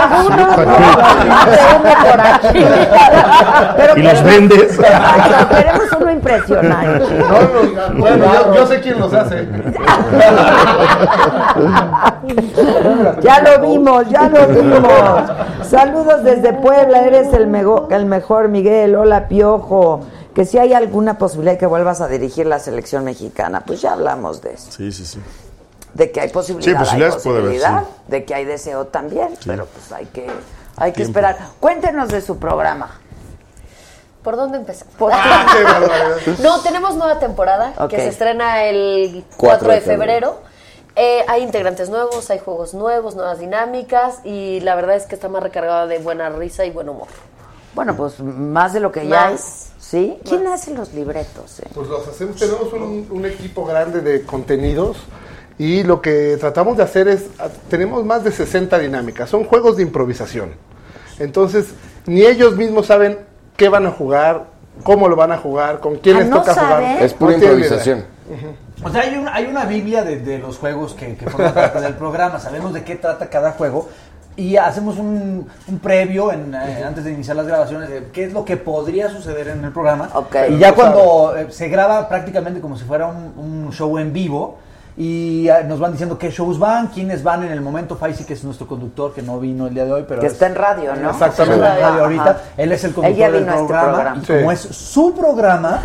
algunos, 0.13 0.59
¿no? 0.59 0.75
Aquí. 2.35 2.65
Pero 3.77 3.97
¿Y 3.99 4.03
los 4.03 4.23
vendes? 4.23 4.79
Queremos 5.51 5.89
uno 6.01 6.11
impresionante. 6.13 7.05
Bueno, 7.97 8.25
yo, 8.33 8.55
yo 8.55 8.67
sé 8.67 8.81
quién 8.81 8.99
los 9.01 9.13
hace. 9.13 9.49
Ya 13.23 13.41
lo 13.43 13.61
vimos, 13.69 14.09
ya 14.09 14.29
lo 14.29 14.47
vimos. 14.49 14.89
Saludos 15.63 16.25
desde 16.25 16.53
Puebla, 16.53 17.01
eres 17.03 17.33
el, 17.33 17.47
mego- 17.49 17.89
el 17.91 18.07
mejor, 18.07 18.49
Miguel. 18.49 18.97
Hola, 18.97 19.29
Piojo. 19.29 20.01
Que 20.35 20.45
si 20.45 20.59
hay 20.59 20.73
alguna 20.75 21.17
posibilidad 21.19 21.53
de 21.53 21.59
que 21.59 21.67
vuelvas 21.67 22.01
a 22.01 22.09
dirigir 22.09 22.47
la 22.47 22.59
selección 22.59 23.05
mexicana, 23.05 23.63
pues 23.65 23.81
ya 23.81 23.93
hablamos 23.93 24.43
de 24.43 24.55
eso. 24.55 24.71
Sí, 24.73 24.91
sí, 24.93 25.07
sí. 25.07 25.21
De 25.95 26.11
que 26.11 26.21
hay 26.21 26.29
posibilidad, 26.31 26.73
Sí, 26.73 26.85
posibilidades 26.85 27.15
hay 27.17 27.21
puede 27.23 27.39
haber, 27.39 27.51
posibilidad, 27.53 27.83
sí. 27.85 28.03
de 28.09 28.25
que 28.25 28.35
hay 28.35 28.45
deseo 28.45 28.87
también, 28.87 29.29
pero 29.47 29.67
pues 29.67 29.93
hay 29.93 30.07
que, 30.07 30.27
hay 30.77 30.93
que 30.93 31.03
esperar. 31.05 31.37
Cuéntenos 31.61 32.09
de 32.09 32.21
su 32.21 32.39
programa. 32.39 32.99
¿Por 34.25 34.37
dónde 34.37 34.59
empezamos? 34.59 34.93
Por- 34.95 35.13
no, 36.43 36.61
tenemos 36.63 36.97
nueva 36.97 37.19
temporada 37.19 37.75
que 37.89 37.97
se 37.99 38.09
estrena 38.09 38.65
el 38.65 39.25
4, 39.37 39.59
4 39.67 39.69
de 39.69 39.75
de 39.75 39.81
febrero. 39.83 40.39
Eh, 40.97 41.25
hay 41.29 41.43
integrantes 41.43 41.91
nuevos, 41.91 42.31
hay 42.31 42.39
juegos 42.39 42.73
nuevos, 42.73 43.17
nuevas 43.17 43.39
dinámicas 43.39 44.21
y 44.25 44.61
la 44.61 44.75
verdad 44.77 44.97
es 44.97 45.07
que 45.07 45.15
está 45.17 45.29
más 45.29 45.43
recargada 45.43 45.87
de 45.87 45.99
buena 45.99 46.29
risa 46.31 46.65
y 46.65 46.71
buen 46.71 46.89
humor. 46.89 47.09
Bueno, 47.75 47.97
pues 47.97 48.19
más 48.21 48.73
de 48.73 48.81
lo 48.81 48.91
que 48.93 49.07
ya 49.07 49.27
hay. 49.29 49.37
¿Quién 50.29 50.47
hace 50.47 50.75
los 50.75 50.93
libretos? 50.95 51.61
eh? 51.61 51.69
Pues 51.75 51.89
los 51.89 52.07
hacemos, 52.09 52.37
tenemos 52.37 52.73
un, 52.73 53.07
un 53.11 53.27
equipo 53.27 53.65
grande 53.65 54.01
de 54.01 54.23
contenidos 54.23 54.97
y 55.59 55.83
lo 55.85 56.01
que 56.03 56.37
tratamos 56.41 56.77
de 56.77 56.83
hacer 56.83 57.09
es, 57.09 57.27
a- 57.39 57.49
tenemos 57.69 58.05
más 58.05 58.25
de 58.25 58.33
60 58.33 58.79
dinámicas, 58.79 59.31
son 59.31 59.45
juegos 59.45 59.77
de 59.77 59.83
improvisación. 59.85 60.53
Entonces, 61.19 61.67
ni 62.07 62.23
ellos 62.23 62.57
mismos 62.57 62.87
saben 62.87 63.19
qué 63.57 63.69
van 63.69 63.87
a 63.87 63.91
jugar, 63.93 64.47
cómo 64.83 65.09
lo 65.09 65.17
van 65.17 65.33
a 65.33 65.39
jugar, 65.39 65.81
con 65.81 65.97
quién 65.97 66.17
Ah, 66.17 66.21
les 66.21 66.29
¿no 66.29 66.41
toca 66.41 66.55
jugar. 66.55 67.03
Es 67.03 67.15
pura 67.15 67.33
No 67.33 67.39
improvisación. 67.39 68.05
O 68.83 68.91
sea, 68.91 69.03
hay 69.03 69.17
una, 69.17 69.33
hay 69.35 69.47
una 69.47 69.65
Biblia 69.65 70.03
de, 70.03 70.19
de 70.19 70.39
los 70.39 70.59
juegos 70.59 70.95
que, 70.95 71.15
que 71.15 71.31
forman 71.31 71.55
parte 71.55 71.81
del 71.81 71.95
programa. 71.95 72.41
Sabemos 72.41 72.73
de 72.73 72.83
qué 72.83 72.97
trata 72.97 73.31
cada 73.31 73.53
juego. 73.53 73.89
Y 74.37 74.57
hacemos 74.57 74.99
un, 74.99 75.47
un 75.69 75.79
previo 75.79 76.33
en, 76.33 76.55
eh, 76.55 76.83
antes 76.85 77.05
de 77.05 77.13
iniciar 77.13 77.37
las 77.37 77.47
grabaciones 77.47 77.89
de 77.89 78.09
qué 78.13 78.25
es 78.25 78.33
lo 78.33 78.45
que 78.45 78.57
podría 78.57 79.09
suceder 79.09 79.49
en 79.49 79.65
el 79.65 79.71
programa. 79.71 80.09
Y 80.49 80.59
ya 80.59 80.75
cuando 80.75 81.37
eh, 81.37 81.47
se 81.51 81.69
graba 81.69 82.09
prácticamente 82.09 82.61
como 82.61 82.77
si 82.77 82.85
fuera 82.85 83.07
un, 83.07 83.33
un 83.37 83.73
show 83.73 83.97
en 83.99 84.13
vivo. 84.13 84.59
Y 84.97 85.49
eh, 85.49 85.65
nos 85.67 85.81
van 85.81 85.91
diciendo 85.91 86.17
qué 86.19 86.31
shows 86.31 86.57
van, 86.59 86.87
quiénes 86.87 87.25
van 87.25 87.43
en 87.43 87.51
el 87.51 87.61
momento. 87.61 87.97
Faisy, 87.97 88.23
que 88.25 88.35
es 88.35 88.45
nuestro 88.45 88.69
conductor, 88.69 89.13
que 89.13 89.23
no 89.23 89.41
vino 89.41 89.67
el 89.67 89.75
día 89.75 89.85
de 89.85 89.93
hoy, 89.93 90.05
pero 90.07 90.21
Que 90.21 90.29
es- 90.29 90.35
está 90.35 90.47
en 90.47 90.55
radio, 90.55 90.95
¿no? 90.95 91.11
Exactamente. 91.11 91.67
En 91.67 91.73
radio 91.81 92.03
ahorita. 92.05 92.31
Ajá. 92.31 92.41
Él 92.57 92.71
es 92.71 92.85
el 92.85 92.91
Ella 92.91 92.95
conductor 92.95 93.33
del 93.33 93.41
vino 93.41 93.53
a 93.53 93.55
este 93.57 93.67
programa. 93.67 93.93
programa. 93.95 94.17
Y 94.23 94.25
Sí. 94.27 94.33
como 94.35 94.53
es 94.53 94.61
su 94.61 95.15
programa, 95.15 95.81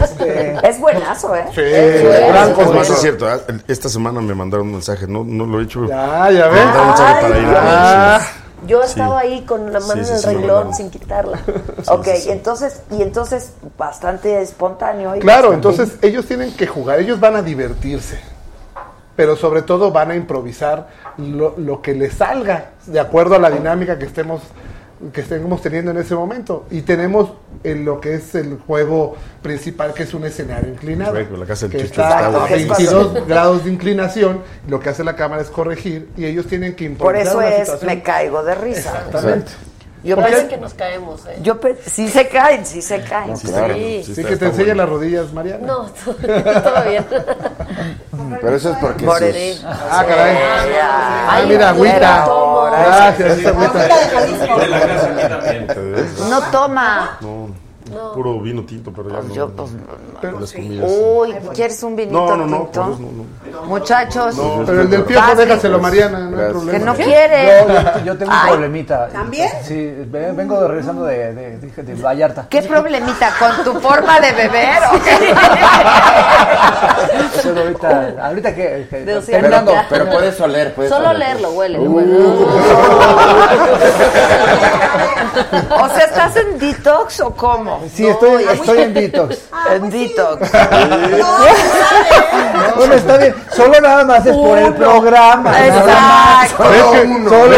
este, 0.00 0.56
Es 0.68 0.80
buenazo, 0.80 1.36
¿eh? 1.36 1.44
Sí, 1.54 2.72
más, 2.74 2.88
es 2.90 2.98
cierto, 3.00 3.28
ah, 3.28 3.38
esta 3.68 3.88
semana 3.90 4.20
me 4.22 4.34
mandaron 4.34 4.66
un 4.68 4.72
mensaje, 4.72 5.06
no, 5.06 5.24
no 5.24 5.44
lo 5.44 5.60
he 5.60 5.64
hecho. 5.64 5.84
Ya, 5.86 6.30
ya 6.30 6.46
Me 6.48 6.54
ves. 6.54 6.64
mandaron 6.64 6.80
un 6.80 6.86
mensaje 6.88 7.20
para 7.22 7.38
ir 7.38 7.46
a 7.48 8.16
Ah. 8.16 8.20
Yo 8.66 8.82
he 8.82 8.86
estado 8.86 9.18
ahí 9.18 9.42
con 9.42 9.70
la 9.74 9.80
mano 9.80 10.02
Sí, 10.02 10.04
sí, 10.06 10.08
en 10.10 10.14
el 10.16 10.20
sí, 10.22 10.26
me 10.28 10.32
renglón 10.32 10.74
sin 10.74 10.88
quitarla. 10.90 11.38
ok, 11.86 12.06
entonces, 12.28 12.80
y 12.90 13.02
entonces 13.02 13.52
bastante 13.76 14.40
espontáneo. 14.40 15.14
y 15.16 15.18
Claro, 15.20 15.50
bastante- 15.50 15.68
entonces 15.82 15.98
ellos 16.00 16.24
tienen 16.24 16.50
que 16.56 16.66
jugar, 16.66 16.98
ellos 16.98 17.20
van 17.20 17.36
a 17.36 17.42
divertirse, 17.42 18.18
pero 19.16 19.36
sobre 19.36 19.62
todo 19.62 19.90
van 19.92 20.10
a 20.10 20.16
improvisar 20.16 20.88
lo, 21.18 21.54
lo 21.58 21.80
que 21.82 21.94
les 21.94 22.14
salga 22.14 22.70
de 22.86 23.00
acuerdo 23.00 23.34
a 23.36 23.38
la 23.38 23.50
dinámica 23.50 23.98
que 23.98 24.06
estemos 24.06 24.42
que 25.12 25.20
estemos 25.20 25.60
teniendo 25.60 25.90
en 25.90 25.98
ese 25.98 26.14
momento 26.14 26.66
y 26.70 26.80
tenemos 26.82 27.32
en 27.62 27.84
lo 27.84 28.00
que 28.00 28.14
es 28.14 28.34
el 28.36 28.58
juego 28.66 29.16
principal 29.42 29.92
que 29.92 30.04
es 30.04 30.14
un 30.14 30.24
escenario 30.24 30.70
inclinado 30.72 31.12
Correcto, 31.12 31.36
la 31.36 31.46
casa 31.46 31.68
del 31.68 31.78
que 31.78 31.84
está 31.86 32.02
está 32.08 32.26
a 32.26 32.30
buenísima. 32.30 32.76
22 32.76 33.26
grados 33.26 33.64
de 33.64 33.70
inclinación 33.72 34.40
lo 34.68 34.80
que 34.80 34.88
hace 34.90 35.04
la 35.04 35.14
cámara 35.16 35.42
es 35.42 35.50
corregir 35.50 36.08
y 36.16 36.24
ellos 36.24 36.46
tienen 36.46 36.74
que 36.74 36.88
Por 36.90 37.16
improvisar 37.16 37.26
eso 37.26 37.38
una 37.38 37.48
es, 37.48 37.56
situación. 37.66 37.86
me 37.86 38.02
caigo 38.02 38.42
de 38.44 38.54
risa. 38.54 38.78
Exactamente. 39.06 39.52
Yo 40.04 40.16
Parece 40.16 40.48
que 40.48 40.56
nos 40.58 40.74
caemos, 40.74 41.24
¿eh? 41.26 41.38
yo 41.42 41.58
pe- 41.58 41.76
sí 41.86 42.08
se 42.08 42.28
caen, 42.28 42.66
sí 42.66 42.82
se 42.82 43.00
caen. 43.02 43.34
Claro. 43.38 43.72
Sí. 43.74 44.02
Sí, 44.04 44.10
está- 44.12 44.28
que 44.28 44.36
te 44.36 44.44
enseñen 44.44 44.76
bueno. 44.76 44.82
las 44.82 44.88
rodillas, 44.90 45.32
Mariana. 45.32 45.66
No, 45.66 45.86
todo 46.04 46.82
bien. 46.86 47.06
Pero 48.40 48.54
eso 48.56 48.70
es 48.72 48.76
porque 48.78 49.06
Por 49.06 49.18
sus-. 49.18 49.64
Ah, 49.64 50.04
caray. 50.06 50.36
Ah, 50.82 51.42
mira, 51.48 51.70
agüita. 51.70 52.26
Gracias, 52.70 53.38
esa 53.38 53.48
agüita. 53.48 53.88
No 56.28 56.42
toma. 56.50 57.18
No, 57.20 57.48
puro 58.14 58.40
vino 58.40 58.62
tinto, 58.64 58.92
pero 58.92 59.10
ya 59.10 59.20
no. 59.26 59.34
Yo, 59.34 59.48
pues, 59.50 59.70
Pero 60.20 60.40
las 60.40 60.52
comidas. 60.52 60.90
Uy, 60.90 61.34
¿quieres 61.54 61.82
un 61.82 61.96
vinito 61.96 62.18
No, 62.18 62.36
no, 62.36 62.46
no, 62.46 62.70
eso 63.54 63.60
no, 63.60 63.62
no. 63.62 63.66
Muchachos, 63.68 64.34
Pero 64.66 64.80
el 64.82 64.90
del 64.90 65.04
piojo 65.04 65.34
déjaselo, 65.34 65.78
Mariana, 65.78 66.18
no 66.20 66.38
hay 66.40 66.48
problema. 66.50 66.72
que 66.72 66.84
no 66.84 66.94
quiere. 66.94 67.64
yo- 67.68 68.04
yo 68.04 68.18
tengo 68.18 68.32
un 68.32 68.38
Ay. 68.38 68.50
problemita. 68.52 69.08
¿También? 69.08 69.50
Sí, 69.62 69.94
ve- 70.06 70.32
vengo 70.32 70.60
de- 70.60 70.68
regresando 70.68 71.04
de, 71.04 71.34
de, 71.34 71.58
de, 71.58 71.82
de 71.82 71.94
Vallarta. 72.02 72.46
¿Qué 72.48 72.62
problemita? 72.62 73.30
¿Con 73.38 73.64
tu 73.64 73.80
forma 73.80 74.20
de 74.20 74.32
beber 74.32 74.78
o 74.92 75.02
qué? 75.02 75.34
Pero 77.42 77.60
ahorita, 77.60 78.14
ahorita 78.22 78.54
que, 78.54 78.86
terminando. 79.26 79.72
Pero 79.88 80.10
puedes 80.10 80.40
oler, 80.40 80.74
puedes 80.74 80.90
Solo 80.92 81.08
oler. 81.10 81.18
leerlo, 81.18 81.50
huele. 81.52 81.78
O 85.70 85.88
sea, 85.88 86.04
¿estás 86.06 86.36
en 86.36 86.58
detox 86.58 87.20
o 87.20 87.30
cómo? 87.34 87.82
Sí, 87.92 88.06
estoy, 88.06 88.44
estoy 88.44 88.78
en 88.82 88.94
detox. 88.94 89.38
En 89.70 89.90
detox. 89.90 90.50
Bueno, 92.76 92.94
está 92.94 93.16
bien. 93.18 93.34
Solo 93.52 93.80
nada 93.80 94.04
más 94.04 94.26
es 94.26 94.34
por 94.36 94.58
el 94.58 94.74
programa. 94.74 95.66
Exacto. 95.66 95.90
más. 95.92 96.58
¿Ves 96.70 96.82
que, 97.02 97.28
Solo 97.28 97.48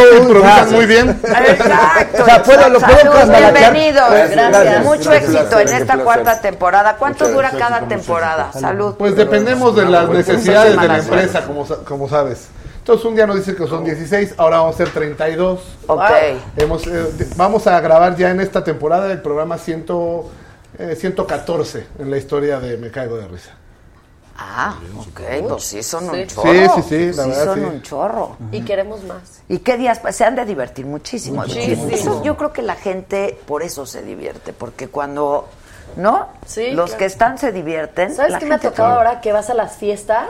ves 0.42 0.66
que 0.68 0.74
muy 0.76 0.86
bien? 0.86 1.10
Exacto. 1.22 2.22
O 2.22 2.24
sea, 2.26 2.42
puedo- 2.42 2.68
lo 2.68 2.80
puedo 2.80 2.98
Salud, 2.98 3.30
bienvenidos. 3.38 4.10
Gracias. 4.30 4.84
Mucho 4.84 5.10
Gracias, 5.10 5.34
éxito 5.34 5.60
en 5.60 5.68
esta 5.68 5.98
cuarta 5.98 6.40
temporada. 6.40 6.96
¿Cuánto 6.96 7.24
Muchas 7.24 7.34
dura 7.34 7.50
gracias, 7.50 7.68
cada 7.70 7.88
temporada? 7.88 8.52
Salud. 8.52 8.94
Pues 8.96 9.16
dependemos 9.16 9.74
de 9.76 9.84
las 9.86 10.08
necesidades 10.08 10.80
de 10.80 10.88
la 10.88 10.98
empresa, 10.98 11.42
como, 11.46 11.66
sa- 11.66 11.76
como 11.84 12.08
sabes. 12.08 12.48
Entonces 12.78 13.04
un 13.04 13.16
día 13.16 13.26
nos 13.26 13.36
dicen 13.36 13.56
que 13.56 13.66
son 13.66 13.82
16, 13.84 14.34
ahora 14.36 14.58
vamos 14.58 14.74
a 14.76 14.78
ser 14.78 14.90
32. 14.90 15.60
Ok. 15.88 16.02
Hemos, 16.56 16.86
eh, 16.86 17.06
vamos 17.36 17.66
a 17.66 17.80
grabar 17.80 18.14
ya 18.16 18.30
en 18.30 18.40
esta 18.40 18.62
temporada 18.62 19.10
el 19.10 19.20
programa 19.22 19.58
100, 19.58 19.84
eh, 20.78 20.94
114 20.94 21.86
en 21.98 22.10
la 22.12 22.16
historia 22.16 22.60
de 22.60 22.76
Me 22.76 22.90
Caigo 22.92 23.16
de 23.16 23.26
Risa. 23.26 23.50
Ah, 24.38 24.78
ok. 24.98 25.20
Pues 25.48 25.64
sí, 25.64 25.82
son 25.82 26.10
un 26.10 26.26
chorro. 26.26 26.52
Sí, 26.52 26.82
sí, 26.82 26.82
sí, 27.12 27.16
la 27.16 27.26
verdad, 27.26 27.44
son 27.44 27.58
sí. 27.58 27.64
un 27.64 27.82
chorro. 27.82 28.36
Y 28.52 28.62
queremos 28.62 29.02
más. 29.04 29.40
¿Y 29.48 29.58
qué 29.60 29.76
días? 29.78 30.00
Se 30.10 30.24
han 30.24 30.36
de 30.36 30.44
divertir 30.44 30.84
muchísimo. 30.86 31.42
Muchísimo. 31.42 31.88
Eso- 31.90 32.22
yo 32.22 32.36
creo 32.36 32.52
que 32.52 32.62
la 32.62 32.74
gente 32.74 33.38
por 33.46 33.62
eso 33.62 33.86
se 33.86 34.02
divierte, 34.02 34.52
porque 34.52 34.88
cuando, 34.88 35.48
¿no? 35.96 36.26
Sí, 36.46 36.72
Los 36.72 36.90
claro. 36.90 36.98
que 36.98 37.04
están 37.06 37.38
se 37.38 37.52
divierten. 37.52 38.14
¿Sabes 38.14 38.32
la 38.32 38.38
qué 38.38 38.46
me 38.46 38.54
ha 38.56 38.58
tocado 38.60 38.94
ahora? 38.94 39.20
Que 39.20 39.32
vas 39.32 39.48
a 39.48 39.54
las 39.54 39.76
fiestas 39.76 40.28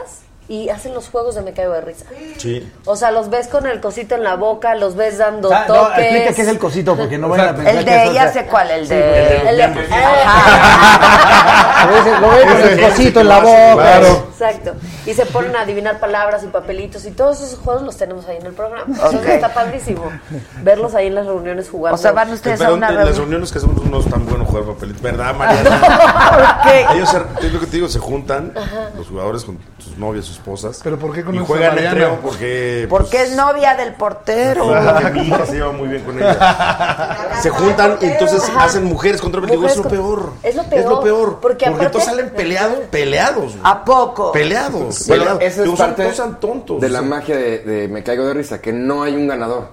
y 0.49 0.69
hacen 0.69 0.93
los 0.93 1.09
juegos 1.09 1.35
de 1.35 1.41
me 1.41 1.51
caigo 1.53 1.73
de 1.73 1.81
risa. 1.81 2.05
Sí. 2.37 2.71
O 2.85 2.95
sea, 2.95 3.11
los 3.11 3.29
ves 3.29 3.47
con 3.49 3.65
el 3.67 3.81
cosito 3.81 4.15
en 4.15 4.23
la 4.23 4.35
boca, 4.35 4.75
los 4.75 4.95
ves 4.95 5.17
dando 5.17 5.51
Ah, 5.51 5.65
no, 5.67 5.73
toques. 5.73 5.97
explica 5.99 6.33
qué 6.33 6.41
es 6.41 6.47
el 6.47 6.57
cosito, 6.59 6.95
porque 6.95 7.17
no 7.17 7.27
vayan 7.29 7.49
a 7.49 7.55
pensar 7.55 7.75
El 7.75 7.83
que 7.85 7.91
de, 7.91 8.03
eso 8.05 8.13
ya 8.13 8.31
sé 8.31 8.45
cuál, 8.45 8.71
el 8.71 8.87
Sí, 8.87 8.93
de... 8.93 9.49
El 9.49 9.57
de- 9.57 9.63
A 9.63 9.67
Lo 12.21 12.29
ven 12.29 12.47
con 12.47 12.69
el 12.69 12.81
cosito 12.89 13.21
en 13.21 13.27
la 13.29 13.39
boca. 13.39 13.73
Claro. 13.75 14.27
Exacto. 14.31 14.73
Y 15.05 15.13
se 15.13 15.25
ponen 15.25 15.55
a 15.55 15.61
adivinar 15.61 15.99
palabras 15.99 16.43
y 16.43 16.47
papelitos 16.47 17.05
y 17.05 17.11
todos 17.11 17.41
esos 17.41 17.59
juegos 17.59 17.83
los 17.83 17.97
tenemos 17.97 18.27
ahí 18.27 18.37
en 18.37 18.45
el 18.45 18.53
programa. 18.53 18.85
Entonces 18.87 19.19
Ok. 19.21 19.27
está 19.27 19.53
padrísimo 19.53 20.03
verlos 20.63 20.95
ahí 20.95 21.07
en 21.07 21.15
las 21.15 21.25
reuniones 21.25 21.69
jugando. 21.69 21.95
O 21.95 21.97
sea, 21.97 22.11
van 22.11 22.31
ustedes 22.31 22.59
a 22.61 22.65
Pero 22.65 22.75
una 22.75 22.89
en 22.89 22.95
las 22.95 23.03
reunión. 23.05 23.21
reuniones 23.23 23.51
que 23.51 23.57
hacemos 23.59 23.83
no 23.85 23.99
es 23.99 24.09
tan 24.09 24.25
bueno 24.25 24.45
jugar 24.45 24.63
papelitos, 24.65 25.01
¿verdad, 25.01 25.35
Mariana? 25.35 26.61
¿Qué? 26.63 26.85
Ellos, 26.93 27.09
es 27.41 27.53
lo 27.53 27.59
que 27.59 27.65
te 27.67 27.71
digo, 27.77 27.87
se 27.87 27.99
juntan 27.99 28.53
los 28.95 29.07
jugadores 29.07 29.43
con 29.43 29.57
sus 29.79 29.97
novias, 29.97 30.25
sus 30.25 30.36
esposas. 30.37 30.79
¿Pero 30.83 30.97
por 30.97 31.13
qué 31.13 31.23
con 31.23 31.35
Y 31.35 31.39
juegan 31.39 31.75
Mariana? 31.75 31.89
entre 31.91 32.05
ellos 32.07 32.19
porque... 32.21 32.85
Porque 32.89 33.17
pues, 33.17 33.29
es 33.31 33.35
novia 33.35 33.75
del 33.75 33.93
portero. 33.95 34.65
porque 34.67 35.11
mi 35.11 35.27
hija 35.27 35.45
se 35.45 35.53
lleva 35.53 35.71
muy 35.71 35.87
bien 35.89 36.03
con 36.03 36.17
ella. 36.17 37.17
Se 37.41 37.49
juntan 37.49 37.97
y 38.01 38.05
entonces 38.05 38.43
Ajá. 38.49 38.63
hacen 38.65 38.83
mujeres 38.85 39.21
contra 39.21 39.39
hombres. 39.41 39.57
Digo, 39.59 39.67
es 39.67 39.77
lo 39.77 39.83
Mujeres 39.83 39.99
peor. 40.01 40.31
es 40.43 40.55
lo 40.55 40.63
peor, 40.63 40.79
Es 40.79 40.85
lo 40.89 41.01
peor. 41.01 41.39
porque 41.41 41.65
Porque, 41.69 41.85
aparte- 41.85 42.01
salen 42.01 42.29
peleados, 42.31 42.79
peleados. 42.89 43.55
¿A 43.63 43.83
poco? 43.85 44.31
Peleados. 44.31 45.07
Bueno, 45.07 45.23
peleados. 45.23 45.41
esa 45.43 45.57
es 45.61 45.63
Digo, 45.63 45.77
son- 45.77 45.85
parte 45.87 46.13
sean 46.13 46.39
tontos. 46.39 46.81
de 46.81 46.89
la 46.89 47.01
magia 47.01 47.35
de, 47.37 47.59
de 47.59 47.87
Me 47.87 48.03
Caigo 48.03 48.25
de 48.25 48.33
Risa, 48.33 48.59
que 48.61 48.71
no 48.73 49.03
hay 49.03 49.15
un 49.15 49.27
ganador. 49.27 49.69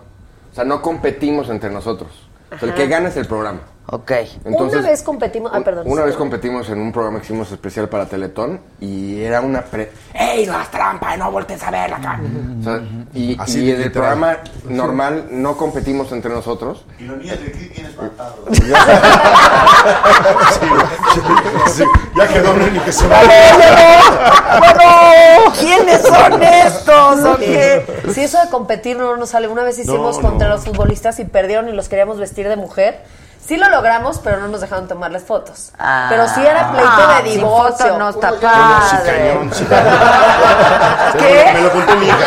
O 0.52 0.54
sea, 0.54 0.64
no 0.64 0.82
competimos 0.82 1.48
entre 1.48 1.70
nosotros. 1.70 2.10
O 2.54 2.58
sea, 2.58 2.68
el 2.68 2.74
que 2.74 2.86
gana 2.86 3.08
es 3.08 3.16
el 3.16 3.26
programa. 3.26 3.60
Ok. 3.86 4.12
Entonces, 4.46 4.78
una 4.80 4.88
vez 4.90 5.02
competimos. 5.02 5.52
Ah, 5.54 5.60
perdón. 5.62 5.84
Una 5.86 6.04
vez 6.04 6.16
competimos 6.16 6.70
en 6.70 6.80
un 6.80 6.90
programa 6.90 7.18
que 7.18 7.26
hicimos 7.26 7.52
especial 7.52 7.88
para 7.90 8.06
Teletón 8.06 8.60
y 8.80 9.20
era 9.22 9.42
una 9.42 9.62
pre... 9.62 9.92
¡Ey, 10.14 10.46
no 10.46 10.54
hagas 10.54 10.70
trampa! 10.70 11.14
¡No 11.18 11.30
voltees 11.30 11.62
a 11.62 11.70
ver 11.70 11.92
acá! 11.92 12.18
O 12.60 12.64
sea, 12.64 12.80
y, 13.12 13.36
Así 13.38 13.60
y 13.62 13.72
en 13.72 13.82
el 13.82 13.92
programa 13.92 14.38
normal 14.68 15.26
no 15.30 15.56
competimos 15.58 16.10
entre 16.12 16.32
nosotros. 16.32 16.86
Ironías 16.98 17.38
de 17.38 17.46
aquí 17.48 17.68
tienes 17.74 17.92
espantado. 17.92 18.36
Sí, 21.74 21.84
ya 22.16 22.28
quedó 22.28 22.54
ni 22.54 22.78
que 22.80 22.92
se 22.92 23.06
Bueno, 23.06 23.22
¿quiénes 25.58 26.02
son 26.02 26.42
estos 26.42 27.24
o 27.24 27.36
qué? 27.38 27.84
Si 28.12 28.22
eso 28.22 28.40
de 28.42 28.48
competir 28.50 28.96
no 28.96 29.16
nos 29.16 29.30
sale. 29.30 29.48
Una 29.48 29.62
vez 29.62 29.78
hicimos 29.78 30.16
No, 30.16 30.22
contra 30.22 30.48
no. 30.48 30.54
los 30.54 30.64
futbolistas 30.64 31.18
y 31.20 31.24
perdieron 31.24 31.68
y 31.68 31.72
los 31.72 31.88
queríamos 31.88 32.18
vestir 32.18 32.48
de 32.48 32.56
mujer. 32.56 33.00
Sí 33.46 33.56
lo 33.58 33.68
logramos, 33.68 34.18
pero 34.24 34.38
no 34.40 34.48
nos 34.48 34.60
dejaron 34.62 34.88
tomarles 34.88 35.22
fotos. 35.24 35.70
Ah. 35.78 36.06
pero 36.08 36.26
sí 36.28 36.40
era 36.44 36.70
pleito 36.72 36.88
Ah, 36.90 37.20
de 37.22 37.30
sin 37.30 37.38
divorcio. 37.40 37.86
foto 37.86 37.98
no 37.98 38.08
está 38.08 38.30
Sí, 38.30 38.36
padre. 38.40 39.28
cañón, 39.34 39.50
sí. 39.52 39.66
¿Qué? 41.18 41.50
Me 41.54 41.60
lo 41.62 41.70
contó 41.72 41.96
mi 41.96 42.06
hija. 42.06 42.18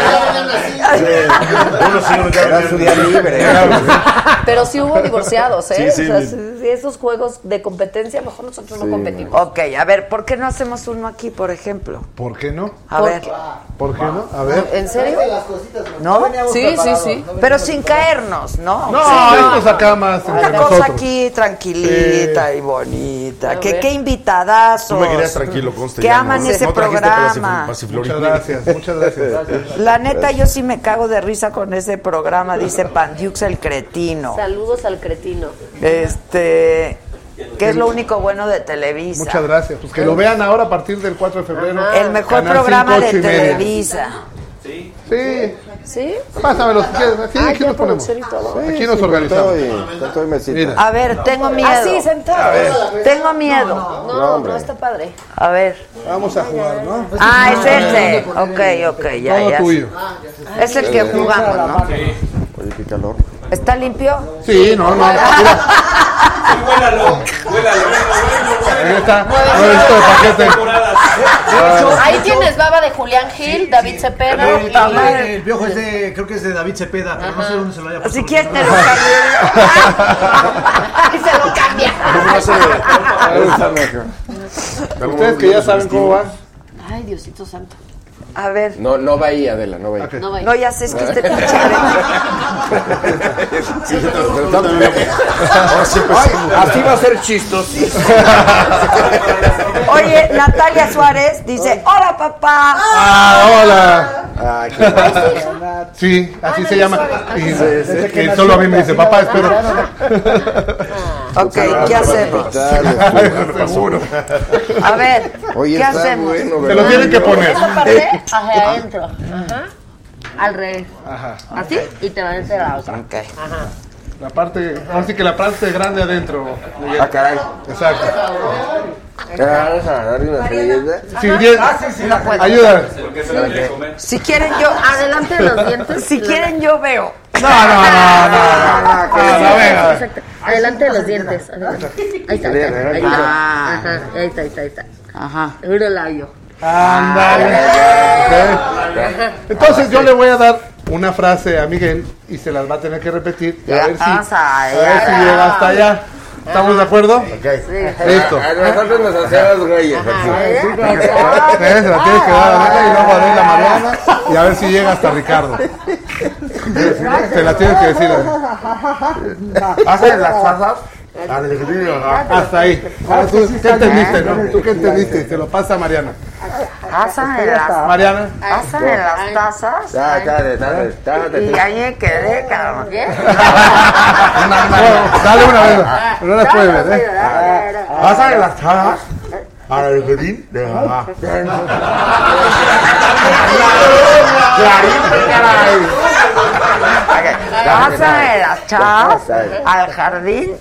¿eh? 0.95 1.27
Uno 1.89 2.02
sí, 2.02 2.14
uno 2.19 2.30
ya- 2.30 2.41
Era 2.44 2.69
su 2.69 2.77
día 2.77 2.95
libre. 2.95 3.45
Pero 4.45 4.65
sí 4.65 4.80
hubo 4.80 5.02
divorciados, 5.02 5.69
¿eh? 5.72 5.91
Sí, 5.91 6.03
sí, 6.06 6.10
o 6.10 6.14
sea, 6.14 6.19
mi- 6.19 6.26
sí, 6.27 6.57
sí, 6.61 6.69
esos 6.69 6.98
juegos 6.98 7.39
de 7.44 7.61
competencia, 7.61 8.22
mejor 8.22 8.45
nosotros 8.45 8.80
no 8.80 8.89
competimos. 8.89 9.41
Ok, 9.41 9.60
a 9.77 9.84
ver, 9.85 10.07
¿por 10.07 10.23
qué 10.23 10.38
no 10.38 10.48
hacemos 10.48 10.88
uno 10.88 11.07
aquí, 11.07 11.30
por 11.30 11.52
ejemplo? 11.52 12.02
¿Por 12.15 12.38
qué 12.38 12.52
no? 12.52 12.72
A 12.89 12.99
¿Por 12.99 13.10
ver. 13.10 13.22
¿Por 13.77 13.95
qué 13.95 14.03
no? 14.03 14.26
A 14.38 14.44
ver. 14.44 14.69
¿En 14.73 14.88
serio? 14.88 15.19
¿No? 15.99 16.26
Sí, 16.53 16.76
sí, 16.81 16.95
sí. 17.03 17.26
Pero 17.41 17.60
sin 17.60 17.81
caernos, 17.84 18.57
¿no? 18.60 18.89
No, 18.91 19.03
Sí, 19.03 19.35
esto 19.35 19.57
es 19.57 19.68
acá 19.68 19.95
más 19.95 20.23
Una 20.26 20.41
entre 20.41 20.57
cosa 20.57 20.69
nosotros. 20.69 20.95
aquí 20.95 21.06
tranquilita 21.34 22.53
y 22.53 22.61
bonita. 22.61 23.51
A 23.51 23.59
Que 23.59 23.79
qué 23.79 23.91
invitadazos. 23.91 24.89
Tú 24.89 24.95
me 24.95 25.09
querías 25.09 25.34
tranquilo, 25.34 25.73
conste. 25.73 26.01
Que 26.01 26.09
aman 26.09 26.43
¿no? 26.43 26.49
ese 26.49 26.65
No 26.65 26.73
programa. 26.73 27.67
Muchas 27.91 28.19
gracias, 28.19 28.65
muchas 28.67 28.97
gracias. 28.97 29.77
La 29.77 29.97
neta, 29.97 30.31
yo 30.31 30.45
sí 30.45 30.63
me 30.63 30.81
cago 30.81 31.07
de 31.07 31.21
risa 31.21 31.51
con 31.51 31.73
ese 31.73 31.97
programa, 31.97 32.57
dice 32.57 32.85
Pandiux 32.85 33.41
el 33.41 33.59
cretino. 33.59 34.35
Saludos 34.35 34.85
al 34.85 34.99
cretino. 34.99 35.47
Este, 35.81 36.97
que 37.57 37.69
es 37.69 37.75
lo 37.75 37.88
único 37.88 38.19
bueno 38.19 38.47
de 38.47 38.59
Televisa. 38.61 39.23
Muchas 39.23 39.43
gracias. 39.43 39.79
Pues 39.79 39.93
que 39.93 40.05
lo 40.05 40.15
vean 40.15 40.41
ahora 40.41 40.63
a 40.63 40.69
partir 40.69 40.99
del 40.99 41.15
4 41.15 41.41
de 41.41 41.47
febrero. 41.47 41.91
El 41.93 42.11
mejor 42.11 42.39
Canal 42.39 42.53
programa 42.53 42.95
5, 42.95 43.05
de. 43.05 43.21
Televisa. 43.21 44.09
Sí. 44.68 45.56
¿Sí? 45.85 46.15
Pásamelo 46.41 46.81
si 46.84 46.89
quieres. 46.89 47.15
Sí, 47.31 47.39
Ah, 47.41 47.49
aquí 47.49 47.60
ya 47.60 47.68
nos 47.68 47.76
ponemos. 47.77 48.07
todo. 48.30 48.60
Aquí 48.69 48.85
nos 48.85 49.02
organizamos. 49.02 49.53
Con 49.99 50.14
todo 50.14 50.23
y 50.23 50.27
mesita. 50.27 50.52
Mira. 50.60 50.73
A 50.77 50.91
ver, 50.91 51.23
tengo 51.23 51.49
miedo. 51.49 51.69
Así, 51.69 52.02
sentado. 52.02 52.52
Tengo 53.03 53.34
miedo. 53.34 53.76
No, 54.07 54.39
no, 54.39 54.56
está 54.57 54.73
padre. 54.76 55.11
A 55.35 55.49
ver. 55.49 55.77
Vamos 56.07 56.35
a 56.35 56.44
jugar, 56.44 56.84
¿no? 56.84 57.06
Ah, 57.19 57.52
es 57.53 57.65
ese. 57.65 58.26
Ok, 58.35 58.95
ok, 58.98 59.06
ya, 59.23 59.38
Todo 59.38 59.49
ya. 59.49 59.57
tuyo. 59.60 59.88
Es 60.60 60.76
el 60.76 60.91
que 60.91 61.02
jugamos, 61.03 61.56
¿no? 61.56 61.77
Oye, 61.88 62.15
qué 62.76 62.84
calor. 62.84 63.15
¿Está 63.49 63.76
limpio? 63.77 64.18
Sí, 64.45 64.73
no, 64.77 64.94
no. 64.94 64.95
Mira, 65.07 65.60
Huélalo, 66.68 67.19
huélalo. 67.49 67.81
ahí 68.85 68.95
está. 68.98 69.23
Nuevecito 69.23 69.94
de 69.94 70.02
paquete. 70.02 70.49
Ahí 72.03 72.19
tienes 72.24 72.57
baba 72.57 72.82
de 72.82 72.90
Julián 72.91 73.30
Gil, 73.32 73.69
David 73.69 73.99
Cepeda. 73.99 74.49
El, 74.49 74.72
y- 74.72 74.72
el- 74.76 75.26
el 75.36 75.41
piojo 75.44 75.65
es 75.65 75.76
de, 75.76 76.14
creo 76.14 76.28
que 76.28 76.34
es 76.36 76.44
de 76.44 76.53
David 76.53 76.76
Cepeda, 76.76 77.18
pero 77.19 77.32
no 77.36 77.44
sé 77.48 77.53
dónde 77.53 77.74
se 77.76 77.82
lo 77.82 77.90
haya 77.90 77.99
puesto. 78.02 78.18
Si 78.19 78.26
quieres 78.26 78.52
te 78.52 78.64
lo 78.64 78.69
y 81.14 81.18
se 81.19 81.34
lo 81.38 81.53
cambia. 81.53 81.94
Ahí 83.22 83.41
está 83.49 83.69
mejor. 83.69 84.06
Ustedes 85.10 85.38
que 85.38 85.49
ya 85.49 85.61
saben 85.61 85.88
cómo 85.88 86.10
va. 86.10 86.24
Ay, 86.90 87.03
Diosito 87.03 87.45
santo. 87.45 87.76
A 88.38 88.49
ver. 88.49 88.76
No, 88.77 88.99
no 88.99 89.18
va 89.18 89.27
ahí, 89.27 89.47
Adela, 89.47 89.80
no 89.80 89.91
va 89.93 89.97
ahí. 89.97 90.07
No 90.22 90.30
vaya. 90.30 90.45
No, 90.45 90.53
ya 90.53 90.72
sé, 90.72 90.85
es 90.85 90.93
que 90.93 91.05
este 91.05 91.23
pinche. 91.23 91.57
Así 96.55 96.81
va 96.84 96.93
a 96.93 96.97
ser 96.97 97.19
chistosísimo. 97.22 98.05
Oye, 99.91 100.30
Natalia 100.34 100.93
Suárez 100.93 101.43
dice, 101.47 101.81
hola 101.84 102.15
papá. 102.15 102.76
Ah, 102.77 103.43
hola. 103.49 104.26
Ah, 104.39 104.68
qué 104.69 104.85
Sí, 105.94 106.35
así 106.41 106.61
Ah, 106.64 106.68
se 106.69 106.76
no, 106.76 106.81
llama. 106.81 107.07
Y, 107.38 107.52
Ajá. 107.52 108.22
y 108.23 108.35
solo 108.35 108.53
a 108.53 108.57
mí 108.57 108.68
me 108.68 108.77
dice, 108.80 108.94
papá, 108.94 109.22
espero. 109.22 109.49
Ok, 111.35 111.53
¿qué 111.88 111.95
hacemos? 111.95 112.48
Seguro. 112.53 114.02
A 114.84 114.95
ver, 114.95 115.31
Oye, 115.56 115.77
¿qué 115.77 115.84
hacemos? 115.84 116.27
bueno, 116.30 116.68
Te 116.68 116.76
lo 116.76 116.85
tienen 116.85 117.10
que 117.10 117.22
poner. 117.22 117.52
Esa 117.52 117.76
parte 117.76 118.10
hacia 118.31 118.69
adentro. 118.72 119.03
Ajá. 119.06 119.64
Al 120.38 120.53
revés. 120.53 120.88
Ajá. 121.06 121.38
Así 121.56 121.80
y 122.02 122.10
te 122.10 122.22
van 122.22 122.35
a 122.35 122.39
hacer 122.39 122.60
la 122.60 122.77
otra. 122.77 122.98
Ok. 122.98 123.14
Ajá. 123.14 123.68
La 124.19 124.30
parte, 124.30 124.76
así 124.94 125.14
que 125.14 125.23
la 125.23 125.35
parte 125.38 125.72
grande 125.72 126.02
adentro. 126.02 126.45
Miguel. 126.81 127.02
Ah, 127.02 127.10
caray. 127.10 127.38
Exacto. 127.69 128.06
¿Te 129.35 129.44
vas 129.44 129.85
a 129.88 130.03
dar 130.06 130.22
una 130.22 130.48
servilleta? 130.48 131.02
Sí, 131.22 131.30
bien. 131.31 131.57
Ayuda. 132.39 132.81
Porque 133.02 133.23
se 133.23 133.34
lo 133.34 133.44
quiere 133.44 133.68
comer. 133.68 133.94
Si 133.98 134.19
quieren 134.19 134.52
yo, 134.60 134.69
Adelante 134.72 135.35
de 135.35 135.44
los 135.44 135.68
dientes. 135.68 136.03
si 136.03 136.19
quieren 136.22 136.61
yo 136.61 136.80
veo. 136.80 137.14
No, 137.39 137.41
no, 137.41 137.48
no, 137.49 137.68
no, 137.68 137.81
no. 137.81 137.89
Ah, 139.11 139.39
no, 139.39 139.56
venga. 139.56 139.94
Exacto. 139.94 140.22
Adelante 140.44 140.84
de 140.85 140.89
los 140.94 141.06
dientes. 141.06 141.49
Ahí 141.52 142.35
está. 142.38 142.49
Ahí 142.49 142.60
está. 142.60 142.89
Ahí 142.89 142.98
está. 142.98 143.18
Ah. 143.19 143.73
Ajá. 143.77 144.02
Ahí 144.15 144.26
está, 144.27 144.41
ahí 144.41 144.48
está, 144.48 144.61
ahí 144.61 144.68
está. 144.68 144.85
Ajá. 145.14 145.56
Labio. 145.61 146.30
Ándale. 146.61 147.55
Ok. 148.55 149.34
Entonces 149.49 149.89
yo 149.89 150.01
le 150.01 150.11
voy 150.13 150.27
a 150.29 150.38
dar 150.38 150.59
una 150.89 151.11
frase 151.13 151.59
a 151.59 151.67
Miguel 151.67 152.05
y 152.27 152.38
se 152.38 152.51
las 152.51 152.69
va 152.69 152.75
a 152.75 152.79
tener 152.79 152.99
que 152.99 153.11
repetir. 153.11 153.61
Y 153.67 153.71
a 153.71 153.88
ver 153.88 153.97
si, 153.97 154.03
a 154.03 154.67
ver 154.73 155.01
si 155.05 155.11
llega 155.25 155.53
hasta 155.53 155.67
allá. 155.67 156.01
¿Estamos 156.45 156.77
de 156.77 156.84
acuerdo? 156.84 157.23
Listo. 158.05 158.39
A 158.39 158.53
nosotros 158.53 158.99
nos 159.01 159.25
hacemos 159.25 159.67
güeyes. 159.67 159.99
Eh, 160.39 160.61
Se 160.61 161.89
la 161.89 162.03
tienes 162.03 162.23
que 162.23 162.31
dar 162.31 162.53
a 162.53 162.65
Adela 162.65 162.88
y 162.88 162.93
luego 162.93 163.11
a 163.11 163.15
Adela 163.15 163.43
Mariana 163.43 163.99
y 164.31 164.35
a 164.38 164.43
ver 164.43 164.55
si 164.55 164.67
llega 164.69 164.91
hasta 164.93 165.11
Ricardo. 165.11 165.57
Se 167.34 167.43
la 167.43 167.53
tienes 167.57 167.77
que 167.79 167.88
decir. 167.88 168.09
¿Hacen 169.88 170.21
las 170.21 170.34
pasas? 170.41 170.73
Hasta 172.30 172.60
ahí. 172.60 172.98
Ahora 173.10 173.27
tú, 173.27 173.48
¿Qué 173.61 173.69
entendiste? 173.69 174.22
no? 174.22 174.52
¿Tú 174.52 174.61
qué 174.61 174.72
entendiste? 174.72 175.27
Se 175.27 175.38
lo 175.38 175.48
pasa 175.48 175.76
a 175.76 175.77
Mariana. 175.77 176.11
Pasan 176.89 177.39
en 177.39 177.48
las, 177.48 177.69
Mariana. 177.88 178.30
pasan 178.39 178.88
en 178.88 178.99
las 178.99 179.34
tazas. 179.34 179.91
Dale, 179.94 180.26
dale, 180.26 180.57
dale, 180.57 180.94
dale. 181.03 181.44
Y 181.44 181.60
ahí 181.60 181.95
quedé, 181.95 182.45
cabrón. 182.48 182.88
Dale 185.23 185.45
una 185.45 185.61
vez. 185.61 185.80
No 186.22 186.35
las 186.35 186.53
puedes 186.53 186.85
ver, 186.85 186.99
¿eh? 186.99 187.85
¿Pasan 188.02 188.39
las 188.39 188.52
pasas? 188.61 188.99
Para 189.68 189.88
el 189.89 190.06
jardín 190.06 190.48
de 190.52 190.65
mamá. 190.65 191.06
Pasan 197.65 198.23
en 198.23 198.39
las 198.41 198.68
chavas 198.68 199.22
al 199.65 199.91
jardín 199.91 200.56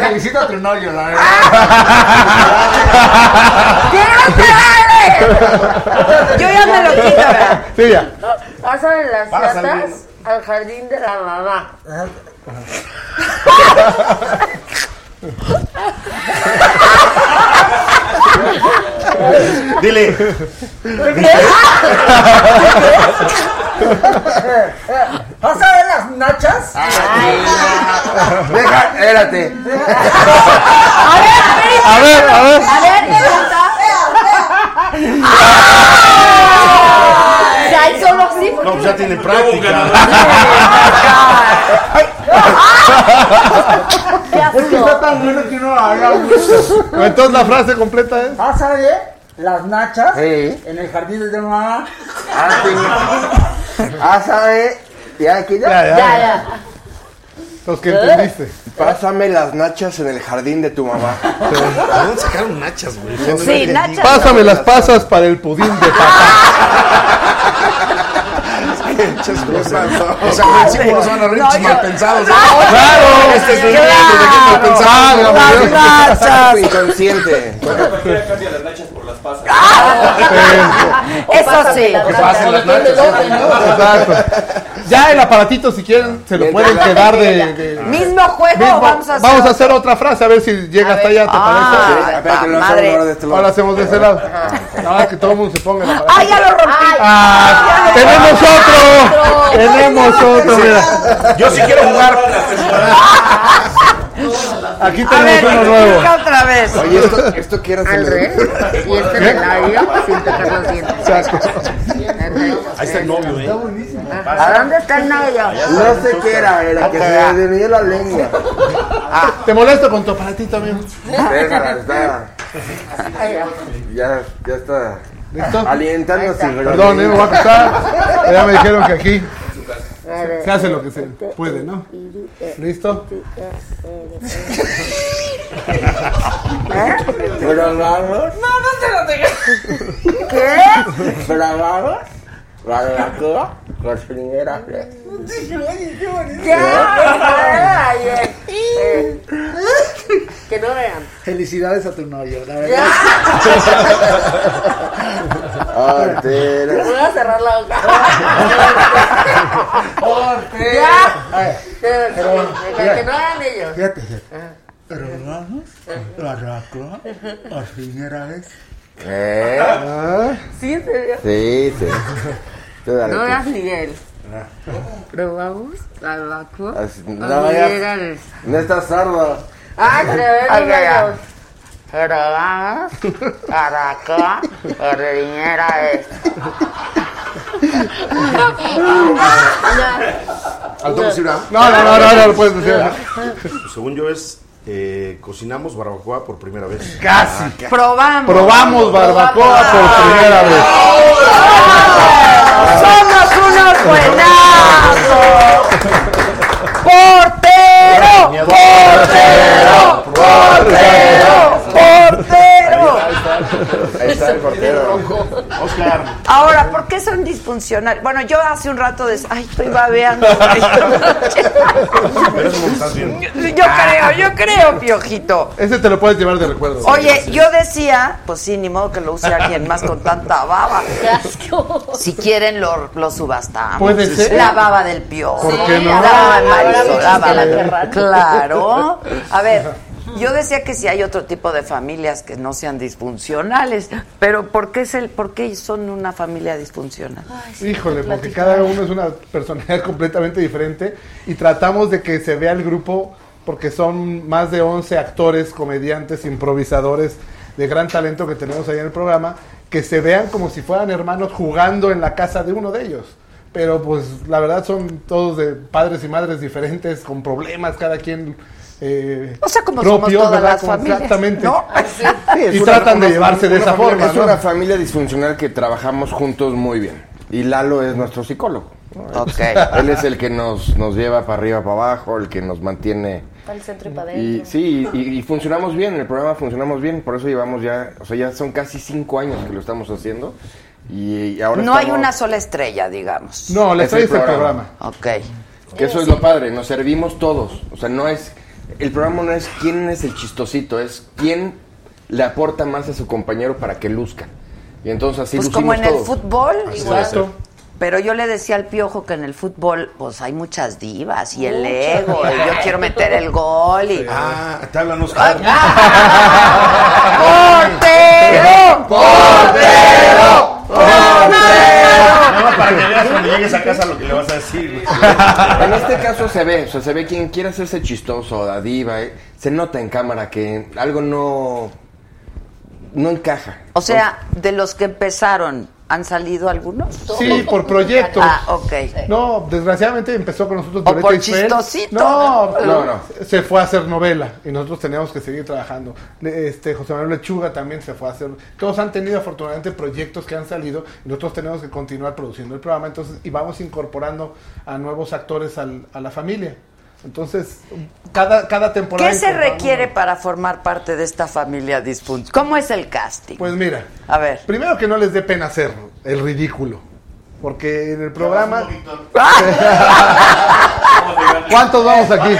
felicito 0.00 0.38
a 0.38 0.46
Trinollo, 0.46 0.92
la 0.92 1.06
verdad. 1.06 1.22
Yo 6.38 6.48
ya 6.48 6.66
me 6.66 6.82
lo 6.82 6.90
quito, 6.94 7.16
¿verdad? 7.16 7.62
Sí, 7.76 7.88
ya. 7.88 8.12
Las 8.62 9.30
chatas 9.30 9.90
al 10.24 10.42
jardín 10.42 10.88
de 10.88 11.00
la 11.00 11.18
mamá. 11.20 11.70
Dile. 19.80 20.16
¿Vas 25.40 25.62
a 25.62 25.72
ver 25.76 25.86
las 25.86 26.10
nachas? 26.12 26.74
Deja, 28.52 28.78
espérate. 28.94 29.52
A 31.84 31.98
ver, 32.00 32.30
a 32.30 32.42
ver. 32.42 32.62
A 32.62 32.80
ver, 32.80 33.02
¿qué 33.06 33.18
canta? 33.24 33.60
Ya, 37.70 37.90
y 37.90 38.00
solo 38.00 38.22
así. 38.22 38.46
No, 38.64 38.72
pues 38.72 38.84
ya 38.84 38.96
tiene 38.96 39.16
práctica. 39.16 39.70
Es 44.54 44.64
que 44.66 44.76
está 44.76 45.00
tan 45.00 45.22
bueno 45.24 45.42
que 45.48 45.56
uno 45.56 45.74
haga 45.74 46.10
mucho. 46.10 46.86
Entonces 46.96 47.32
la 47.32 47.44
frase 47.44 47.74
completa 47.74 48.22
es. 48.22 48.36
¿Vas 48.36 48.60
a 48.62 48.72
ver 48.74 49.14
las 49.36 49.64
nachas 49.66 50.14
Sí. 50.14 50.62
en 50.66 50.78
el 50.78 50.90
jardín 50.90 51.30
de 51.30 51.40
mamá? 51.40 51.86
Ah, 52.34 52.48
sí. 52.62 52.70
Ah, 54.00 54.22
¿sabe? 54.24 54.78
Ya, 55.18 55.36
aquí 55.38 55.58
ya. 55.58 55.68
Ya, 55.68 55.84
ya. 55.86 55.96
Ya, 55.96 56.18
ya. 56.18 56.44
Los 57.66 57.80
que 57.80 57.90
entendiste. 57.90 58.52
Pásame 58.76 59.28
las 59.28 59.54
nachas 59.54 59.98
en 60.00 60.08
el 60.08 60.20
jardín 60.20 60.60
de 60.62 60.70
tu 60.70 60.84
mamá. 60.86 61.14
¿De 61.22 61.56
dónde 62.06 62.20
sacaron 62.20 62.60
nachas, 62.60 62.94
güey? 62.98 63.16
Sí, 63.38 63.66
Nacha. 63.72 64.02
Pásame 64.02 64.42
las 64.44 64.58
pasas 64.60 65.04
para 65.04 65.26
el 65.26 65.38
pudín 65.40 65.66
de 65.80 65.86
papá. 65.88 66.04
Pinches 69.06 69.46
groseros. 69.46 69.92
pasó? 69.92 70.16
O 70.28 70.32
sea, 70.32 70.44
principio 70.62 70.94
nos 70.96 71.06
van 71.06 71.20
a 71.20 71.26
yo- 71.36 71.60
mal 71.60 71.80
pensados. 71.80 72.26
Claro, 72.26 73.06
este 73.34 73.52
es 73.54 73.64
el 73.64 73.72
de 73.72 73.78
mal 74.42 74.60
pensado. 74.62 76.58
Inconsciente. 76.58 77.54
Cualquiera 77.62 78.26
cambia 78.26 78.50
las 78.50 78.62
nachas 78.62 78.86
pasas. 79.24 79.44
Eso 81.32 81.74
sí. 81.74 81.92
Que 82.06 82.14
pasen 82.14 82.52
las 82.52 82.66
nachas. 82.66 82.98
Exacto. 82.98 84.12
Ya 84.88 85.10
el 85.12 85.18
aparatito, 85.18 85.72
si 85.72 85.82
quieren, 85.82 86.22
se 86.28 86.36
lo 86.36 86.50
pueden 86.52 86.76
quedar 86.78 87.16
de. 87.16 87.52
de- 87.54 87.80
Mismo 87.84 88.20
juego, 88.22 88.58
Mismo- 88.58 88.80
vamos 88.82 89.08
a 89.08 89.14
hacer. 89.16 89.28
vamos 89.30 89.46
a 89.46 89.50
hacer 89.50 89.72
otra 89.72 89.96
frase, 89.96 90.24
a 90.24 90.28
ver 90.28 90.42
si 90.42 90.52
llega 90.68 90.94
hasta 90.94 91.08
allá, 91.08 91.22
¿te 91.24 91.30
Ah, 91.32 91.80
parece? 92.04 92.16
Espérate, 92.18 92.46
lo 92.48 92.58
hacemos 92.58 92.68
madre. 92.70 92.90
ahora 92.92 93.04
de 93.06 93.12
este 93.12 93.24
lado. 93.26 93.36
Ahora 93.36 93.48
hacemos 93.48 93.76
de 93.78 93.82
ese 93.84 93.98
lado. 93.98 94.20
No, 94.82 95.08
que 95.08 95.16
todo 95.16 95.30
el 95.30 95.36
mundo 95.38 95.52
se 95.56 95.60
ponga 95.62 95.84
el 95.84 95.90
aparato. 95.90 96.14
¡Ah, 96.14 96.22
ya 96.24 96.40
lo 96.40 96.48
rompí! 96.50 96.86
Ah, 97.00 97.90
¡Tenemos 97.94 98.32
otro! 98.42 99.50
¡Tenemos 99.52 100.14
otro! 100.22 100.56
Mira. 100.58 101.36
Yo 101.38 101.50
sí 101.50 101.60
quiero 101.62 101.82
jugar. 101.84 102.18
Aquí 104.80 105.04
tenemos 105.04 105.42
ver, 105.42 105.44
uno 105.44 105.64
nuevo. 105.64 106.00
otra 106.20 106.44
vez. 106.44 106.76
Oye, 106.76 106.98
esto, 106.98 107.34
esto 107.34 107.62
quiero 107.62 107.82
Al 107.86 108.06
revés. 108.06 108.36
Y 108.86 108.96
este 108.96 109.16
en 109.18 109.24
el 109.24 109.40
labio 109.40 109.80
sin 110.06 110.18
tocar 110.20 110.52
los 110.52 110.72
dientes. 110.72 111.08
Ahí 112.78 112.86
está 112.86 112.98
el 112.98 113.06
novio, 113.06 113.40
¿eh? 113.40 113.50
¿A 114.26 114.58
dónde 114.58 114.76
está 114.76 114.98
el 114.98 115.08
novio? 115.08 115.42
No 115.70 116.02
sé 116.02 116.18
qué 116.22 116.36
era, 116.36 116.62
era 116.62 116.90
que 116.90 116.98
se 116.98 117.34
desvió 117.34 117.68
la 117.68 117.82
lengua. 117.82 118.28
Te 119.46 119.54
molesto 119.54 119.90
con 119.90 120.04
tu 120.04 120.10
aparatito, 120.12 120.56
amigo. 120.56 120.80
Déjala, 121.04 121.70
está. 121.72 122.26
Ya, 123.94 124.22
ya 124.46 124.54
está. 124.54 124.98
¿Listo? 125.32 125.68
Alientándose. 125.68 126.46
Perdón, 126.46 127.00
eh, 127.00 127.08
me 127.08 127.14
voy 127.14 127.20
a 127.20 127.24
acostar. 127.24 127.72
Ya 128.32 128.46
me 128.46 128.52
dijeron 128.52 128.84
que 128.84 128.92
aquí 128.92 129.22
se 130.44 130.50
hace 130.50 130.68
lo 130.68 130.82
que 130.82 130.90
se 130.90 131.02
puede, 131.02 131.62
¿no? 131.62 131.86
¿Listo? 132.58 133.06
Pero 137.40 137.78
vamos. 137.78 138.34
No, 138.34 138.60
no 138.60 138.70
se 138.80 138.88
lo 138.92 139.06
digas. 139.12 139.32
¿Qué? 140.30 140.56
Pero 141.26 141.58
vamos. 141.58 141.98
La 142.66 142.82
de 142.84 142.94
la 142.98 143.06
cuba, 143.18 143.54
la 143.82 143.92
eh, 147.98 148.34
eh. 148.48 149.20
Que 150.48 150.58
no 150.60 150.68
vean. 150.74 151.02
Felicidades 151.22 151.84
a 151.86 151.90
tu 151.94 152.06
novio, 152.06 152.44
la 152.46 152.54
verdad. 152.54 152.86
Hortera. 155.76 156.84
Voy 156.84 156.94
a 156.94 157.12
cerrar 157.12 157.40
la 157.40 157.58
boca. 157.60 157.76
Ya. 160.72 161.60
Que, 161.80 161.88
que- 162.14 162.94
que 162.94 163.04
no 163.04 163.12
vean 163.12 163.42
ellos. 163.42 163.74
Fíjate, 163.74 164.00
pero 164.88 165.06
vamos, 165.26 165.64
barraco, 166.18 167.00
por 167.50 167.64
primera 167.64 168.26
vez. 168.26 168.48
¿Eh? 169.04 170.38
Sí, 170.60 170.72
en 170.74 170.84
serio. 170.84 171.16
Sí, 171.22 171.74
sí. 171.78 171.86
Tú 172.84 172.94
dale, 172.94 173.14
No 173.14 173.20
tú. 173.20 173.26
veas 173.26 173.46
Miguel. 173.46 173.94
Probamos 175.10 175.74
la 176.00 176.16
vacua. 176.18 176.74
Así- 176.82 177.02
No, 177.06 177.52
ya. 177.52 177.68
No 178.44 178.58
estás 178.58 178.86
sordo. 178.86 179.38
Ya, 179.76 180.02
ya. 180.58 181.04
dedos. 181.04 181.18
Probamos 181.90 182.92
para 183.48 183.90
acá. 183.90 184.40
Por 184.62 184.96
primera 184.96 185.68
vez. 185.80 186.06
¿Al 190.82 190.94
tomo 190.94 191.10
Sibra? 191.10 191.38
No, 191.50 191.70
no, 191.70 191.82
no, 191.84 191.98
no, 191.98 192.12
no 192.14 192.26
lo 192.28 192.34
puedes 192.34 192.54
decir. 192.56 192.82
Según 193.72 193.94
yo 193.94 194.08
es 194.08 194.40
eh, 194.66 195.18
cocinamos 195.20 195.76
barbacoa 195.76 196.24
por 196.24 196.38
primera 196.38 196.66
vez. 196.66 196.98
Casi. 197.00 197.44
Probamos. 197.70 198.26
Probamos 198.34 198.92
barbacoa 198.92 199.62
por 199.72 200.12
primera 200.12 200.42
vez. 200.42 200.64
¡Somos 202.54 203.28
unos 203.36 203.76
buenazos! 203.84 205.24
¡Portero! 206.84 208.14
¡Portero! 208.46 209.78
¡Portero! 210.14 211.34
¡Portero! 211.72 212.43
Ahí 214.00 214.10
está 214.10 214.30
el 214.30 214.38
portero. 214.38 215.00
Oscar. 215.62 216.04
Ahora, 216.26 216.70
¿por 216.70 216.86
qué 216.86 217.00
son 217.00 217.24
disfuncionales? 217.24 218.02
Bueno, 218.02 218.22
yo 218.22 218.40
hace 218.40 218.70
un 218.70 218.76
rato 218.76 219.06
de... 219.06 219.18
Ay, 219.30 219.46
estoy 219.48 219.68
babeando. 219.68 220.26
Pero 222.34 222.48
eso 222.48 222.66
me 222.66 222.72
estás 222.72 222.94
viendo. 222.94 223.20
Yo 223.20 223.64
creo, 223.64 224.12
yo 224.18 224.34
creo, 224.34 224.78
Piojito. 224.78 225.52
Ese 225.56 225.78
te 225.78 225.88
lo 225.88 225.98
puedes 226.00 226.18
llevar 226.18 226.38
de 226.38 226.48
recuerdo. 226.48 226.84
Oye, 226.86 227.24
yo 227.30 227.50
decía, 227.50 228.20
pues 228.26 228.40
sí, 228.40 228.56
ni 228.56 228.68
modo 228.68 228.92
que 228.92 229.00
lo 229.00 229.14
use 229.14 229.26
alguien 229.26 229.66
más 229.68 229.82
con 229.82 230.00
tanta 230.00 230.44
baba. 230.44 230.82
Qué 231.00 231.08
asco. 231.08 231.92
Si 231.98 232.14
quieren, 232.14 232.60
lo, 232.60 232.90
lo 232.94 233.10
subastamos. 233.10 233.78
Puede 233.78 234.14
ser. 234.14 234.32
La 234.34 234.52
baba 234.52 234.84
del 234.84 235.02
piojo. 235.02 235.48
¿Por 235.48 235.64
qué 235.66 235.80
no? 235.80 236.00
La 236.00 237.18
baba 237.18 237.44
del-. 237.44 237.90
Claro. 237.90 239.00
A 239.30 239.42
ver, 239.42 239.74
yo 240.18 240.32
decía 240.32 240.64
que 240.64 240.74
si 240.74 240.86
hay 240.88 241.02
otro 241.02 241.24
tipo 241.24 241.52
de 241.52 241.62
familias 241.62 242.22
que 242.22 242.36
no 242.36 242.52
sean 242.52 242.78
disfuncionales, 242.78 243.90
pero 244.18 244.48
¿por 244.48 244.72
qué, 244.72 244.82
es 244.82 244.94
el, 244.94 245.08
por 245.08 245.34
qué 245.34 245.54
son 245.56 245.90
una 245.90 246.12
familia 246.12 246.56
disfuncional? 246.56 247.24
Híjole, 247.60 248.04
porque 248.04 248.30
cada 248.30 248.62
uno 248.62 248.82
es 248.82 248.90
una 248.90 249.08
personalidad 249.08 249.82
completamente 249.84 250.40
diferente 250.40 250.94
y 251.26 251.34
tratamos 251.34 251.90
de 251.90 252.02
que 252.02 252.20
se 252.20 252.36
vea 252.36 252.52
el 252.52 252.62
grupo 252.62 253.16
porque 253.44 253.70
son 253.70 254.28
más 254.28 254.50
de 254.50 254.62
11 254.62 254.98
actores, 254.98 255.50
comediantes, 255.50 256.24
improvisadores 256.24 257.16
de 257.56 257.66
gran 257.66 257.88
talento 257.88 258.26
que 258.26 258.34
tenemos 258.34 258.68
ahí 258.68 258.78
en 258.78 258.86
el 258.86 258.92
programa, 258.92 259.36
que 259.70 259.82
se 259.82 260.00
vean 260.00 260.28
como 260.28 260.50
si 260.50 260.62
fueran 260.62 260.90
hermanos 260.90 261.32
jugando 261.32 261.90
en 261.90 262.00
la 262.00 262.14
casa 262.14 262.42
de 262.42 262.52
uno 262.52 262.72
de 262.72 262.84
ellos. 262.84 263.16
Pero 263.52 263.82
pues 263.82 264.26
la 264.28 264.40
verdad 264.40 264.64
son 264.64 265.02
todos 265.06 265.36
de 265.36 265.52
padres 265.54 266.02
y 266.02 266.08
madres 266.08 266.40
diferentes, 266.40 267.00
con 267.00 267.22
problemas, 267.22 267.76
cada 267.76 267.98
quien... 267.98 268.36
eh, 268.80 269.36
O 269.40 269.48
sea, 269.48 269.62
como 269.62 269.82
somos 269.82 270.12
todas 270.12 270.42
las 270.42 270.60
familias, 270.60 271.00
Exactamente. 271.02 271.44
¿no? 271.44 271.64
y 272.52 272.60
tratan 272.60 273.00
de 273.00 273.10
llevarse 273.10 273.48
de 273.48 273.58
esa 273.58 273.74
forma. 273.74 274.06
Es 274.06 274.14
¿no? 274.14 274.24
una 274.24 274.36
familia 274.36 274.76
disfuncional 274.76 275.36
que 275.36 275.48
trabajamos 275.48 276.12
juntos 276.12 276.54
muy 276.54 276.80
bien. 276.80 277.02
Y 277.30 277.42
Lalo 277.44 277.82
es 277.82 277.96
nuestro 277.96 278.22
psicólogo. 278.24 278.70
¿no? 278.94 279.22
Ok. 279.22 279.40
Él 279.78 279.88
es 279.90 280.04
el 280.04 280.16
que 280.18 280.30
nos, 280.30 280.76
nos 280.76 280.94
lleva 280.94 281.22
para 281.26 281.38
arriba, 281.38 281.60
para 281.62 281.72
abajo, 281.72 282.18
el 282.18 282.28
que 282.28 282.40
nos 282.42 282.60
mantiene. 282.60 283.22
Para 283.44 283.56
el 283.58 283.62
centro 283.62 283.90
y 283.90 283.92
para 283.92 284.12
Y 284.14 284.16
adentro. 284.16 284.50
sí, 284.50 284.88
y, 284.92 284.98
y 285.18 285.22
funcionamos 285.22 285.74
bien, 285.74 285.94
en 285.94 286.00
el 286.00 286.06
programa 286.06 286.34
funcionamos 286.34 286.80
bien, 286.80 287.02
por 287.02 287.16
eso 287.16 287.26
llevamos 287.28 287.62
ya, 287.62 287.90
o 288.00 288.04
sea, 288.04 288.16
ya 288.16 288.32
son 288.32 288.52
casi 288.52 288.78
cinco 288.78 289.18
años 289.18 289.44
que 289.46 289.52
lo 289.52 289.60
estamos 289.60 289.90
haciendo. 289.90 290.34
Y, 290.90 291.36
y 291.36 291.42
ahora 291.42 291.62
No 291.62 291.74
hay 291.74 291.90
una 291.90 292.12
sola 292.12 292.36
estrella, 292.36 292.88
digamos. 292.88 293.50
No, 293.50 293.74
la 293.74 293.84
Es 293.84 293.92
el 293.94 294.02
estrella 294.02 294.04
es 294.04 294.10
el 294.28 294.34
programa. 294.36 294.68
programa. 294.78 295.22
Ok. 295.70 295.76
Que 295.76 295.84
eso 295.86 296.00
es 296.00 296.06
lo 296.06 296.20
padre, 296.20 296.50
nos 296.50 296.66
servimos 296.66 297.18
todos. 297.18 297.62
O 297.72 297.76
sea, 297.76 297.88
no 297.88 298.06
es. 298.06 298.32
El 298.78 298.90
programa 298.92 299.22
no 299.22 299.32
es 299.32 299.48
quién 299.60 299.88
es 299.90 300.04
el 300.04 300.14
chistosito, 300.14 300.80
es 300.80 301.06
quién 301.16 301.54
le 302.08 302.22
aporta 302.22 302.64
más 302.64 302.88
a 302.88 302.94
su 302.94 303.06
compañero 303.06 303.56
para 303.58 303.78
que 303.78 303.88
luzca. 303.88 304.26
Y 304.84 304.90
entonces 304.90 305.20
así 305.22 305.36
Pues 305.36 305.48
como 305.48 305.74
en 305.74 305.84
el 305.84 305.94
fútbol. 305.96 306.56
Exacto. 306.72 307.32
Pero 307.78 307.98
yo 307.98 308.14
le 308.14 308.26
decía 308.26 308.54
al 308.56 308.66
piojo 308.66 309.04
que 309.04 309.14
en 309.14 309.24
el 309.24 309.34
fútbol, 309.34 309.90
pues 309.98 310.20
hay 310.20 310.32
muchas 310.32 310.78
divas 310.78 311.34
y 311.34 311.46
el 311.46 311.66
ego, 311.66 312.22
y 312.24 312.36
yo 312.46 312.52
quiero 312.62 312.78
meter 312.78 313.12
el 313.12 313.30
gol 313.30 313.90
y. 313.90 314.06
Ah, 314.08 314.60
te 314.70 314.78
hablan 314.78 315.02
Oscar. 315.02 315.38
¡Portero! 317.18 318.86
¡Portero! 318.88 320.53
Nada 320.68 322.40
más 322.42 322.56
para 322.56 322.70
que 322.70 322.86
veas 322.86 323.08
cuando 323.08 323.28
llegues 323.28 323.54
a 323.54 323.62
casa 323.62 323.84
lo 323.86 323.98
que 323.98 324.04
le 324.04 324.14
vas 324.14 324.30
a 324.30 324.34
decir. 324.34 324.84
En 325.60 325.72
este 325.72 325.96
caso 325.98 326.28
se 326.28 326.44
ve, 326.44 326.64
o 326.64 326.68
sea, 326.68 326.80
se 326.80 326.92
ve 326.92 327.06
quien 327.06 327.28
quiere 327.28 327.48
hacerse 327.50 327.82
chistoso, 327.82 328.46
la 328.46 328.60
diva, 328.60 329.00
eh, 329.00 329.14
se 329.38 329.50
nota 329.50 329.80
en 329.80 329.88
cámara 329.88 330.30
que 330.30 330.70
algo 330.76 331.00
no 331.00 331.70
no 332.94 333.10
encaja. 333.10 333.58
O 333.72 333.80
sea, 333.80 334.20
de 334.30 334.52
los 334.52 334.74
que 334.74 334.84
empezaron, 334.84 335.68
¿han 335.88 336.04
salido 336.04 336.48
algunos? 336.48 336.94
Sí, 337.18 337.44
por 337.48 337.66
proyectos. 337.66 338.22
Ah, 338.24 338.42
ok. 338.48 338.72
No, 339.08 339.46
desgraciadamente 339.50 340.14
empezó 340.14 340.48
con 340.48 340.56
nosotros 340.58 340.82
O 340.82 340.84
Violeta 340.84 341.02
por 341.02 341.14
Isfel. 341.14 341.42
chistosito. 341.42 341.94
No, 341.98 342.58
No, 342.60 342.84
no. 342.84 343.00
Se 343.24 343.42
fue 343.42 343.60
a 343.60 343.64
hacer 343.64 343.86
novela 343.86 344.32
y 344.44 344.50
nosotros 344.50 344.80
teníamos 344.80 345.10
que 345.12 345.20
seguir 345.20 345.44
trabajando. 345.44 345.94
Este 346.22 346.74
José 346.74 346.92
Manuel 346.94 347.10
Lechuga 347.10 347.52
también 347.52 347.82
se 347.82 347.94
fue 347.94 348.08
a 348.08 348.12
hacer. 348.12 348.30
Todos 348.58 348.78
han 348.78 348.92
tenido 348.92 349.18
afortunadamente 349.18 349.72
proyectos 349.72 350.24
que 350.24 350.34
han 350.34 350.46
salido 350.46 350.84
y 351.04 351.08
nosotros 351.08 351.32
tenemos 351.34 351.60
que 351.60 351.70
continuar 351.70 352.14
produciendo 352.14 352.54
el 352.54 352.60
programa. 352.60 352.86
Entonces, 352.86 353.18
y 353.22 353.30
vamos 353.30 353.60
incorporando 353.60 354.34
a 354.66 354.78
nuevos 354.78 355.12
actores 355.12 355.58
al- 355.58 355.86
a 355.92 356.00
la 356.00 356.10
familia. 356.10 356.56
Entonces, 357.04 357.58
cada, 358.12 358.48
cada 358.48 358.72
temporada. 358.72 359.10
¿Qué 359.10 359.16
se 359.16 359.32
requiere 359.32 359.88
para 359.88 360.16
formar 360.16 360.62
parte 360.62 360.96
de 360.96 361.04
esta 361.04 361.26
familia 361.26 361.80
disfuncional? 361.80 362.32
¿Cómo 362.32 362.56
es 362.56 362.70
el 362.70 362.88
casting? 362.88 363.36
Pues 363.36 363.52
mira, 363.54 363.84
A 364.08 364.18
ver. 364.18 364.40
primero 364.46 364.76
que 364.78 364.88
no 364.88 364.96
les 364.96 365.12
dé 365.12 365.22
pena 365.22 365.46
hacer 365.46 365.72
el 366.04 366.20
ridículo. 366.20 366.80
Porque 367.42 367.92
en 367.92 368.02
el 368.02 368.12
programa. 368.12 368.66
¿Cuántos 371.50 371.84
vamos 371.84 372.10
aquí? 372.10 372.34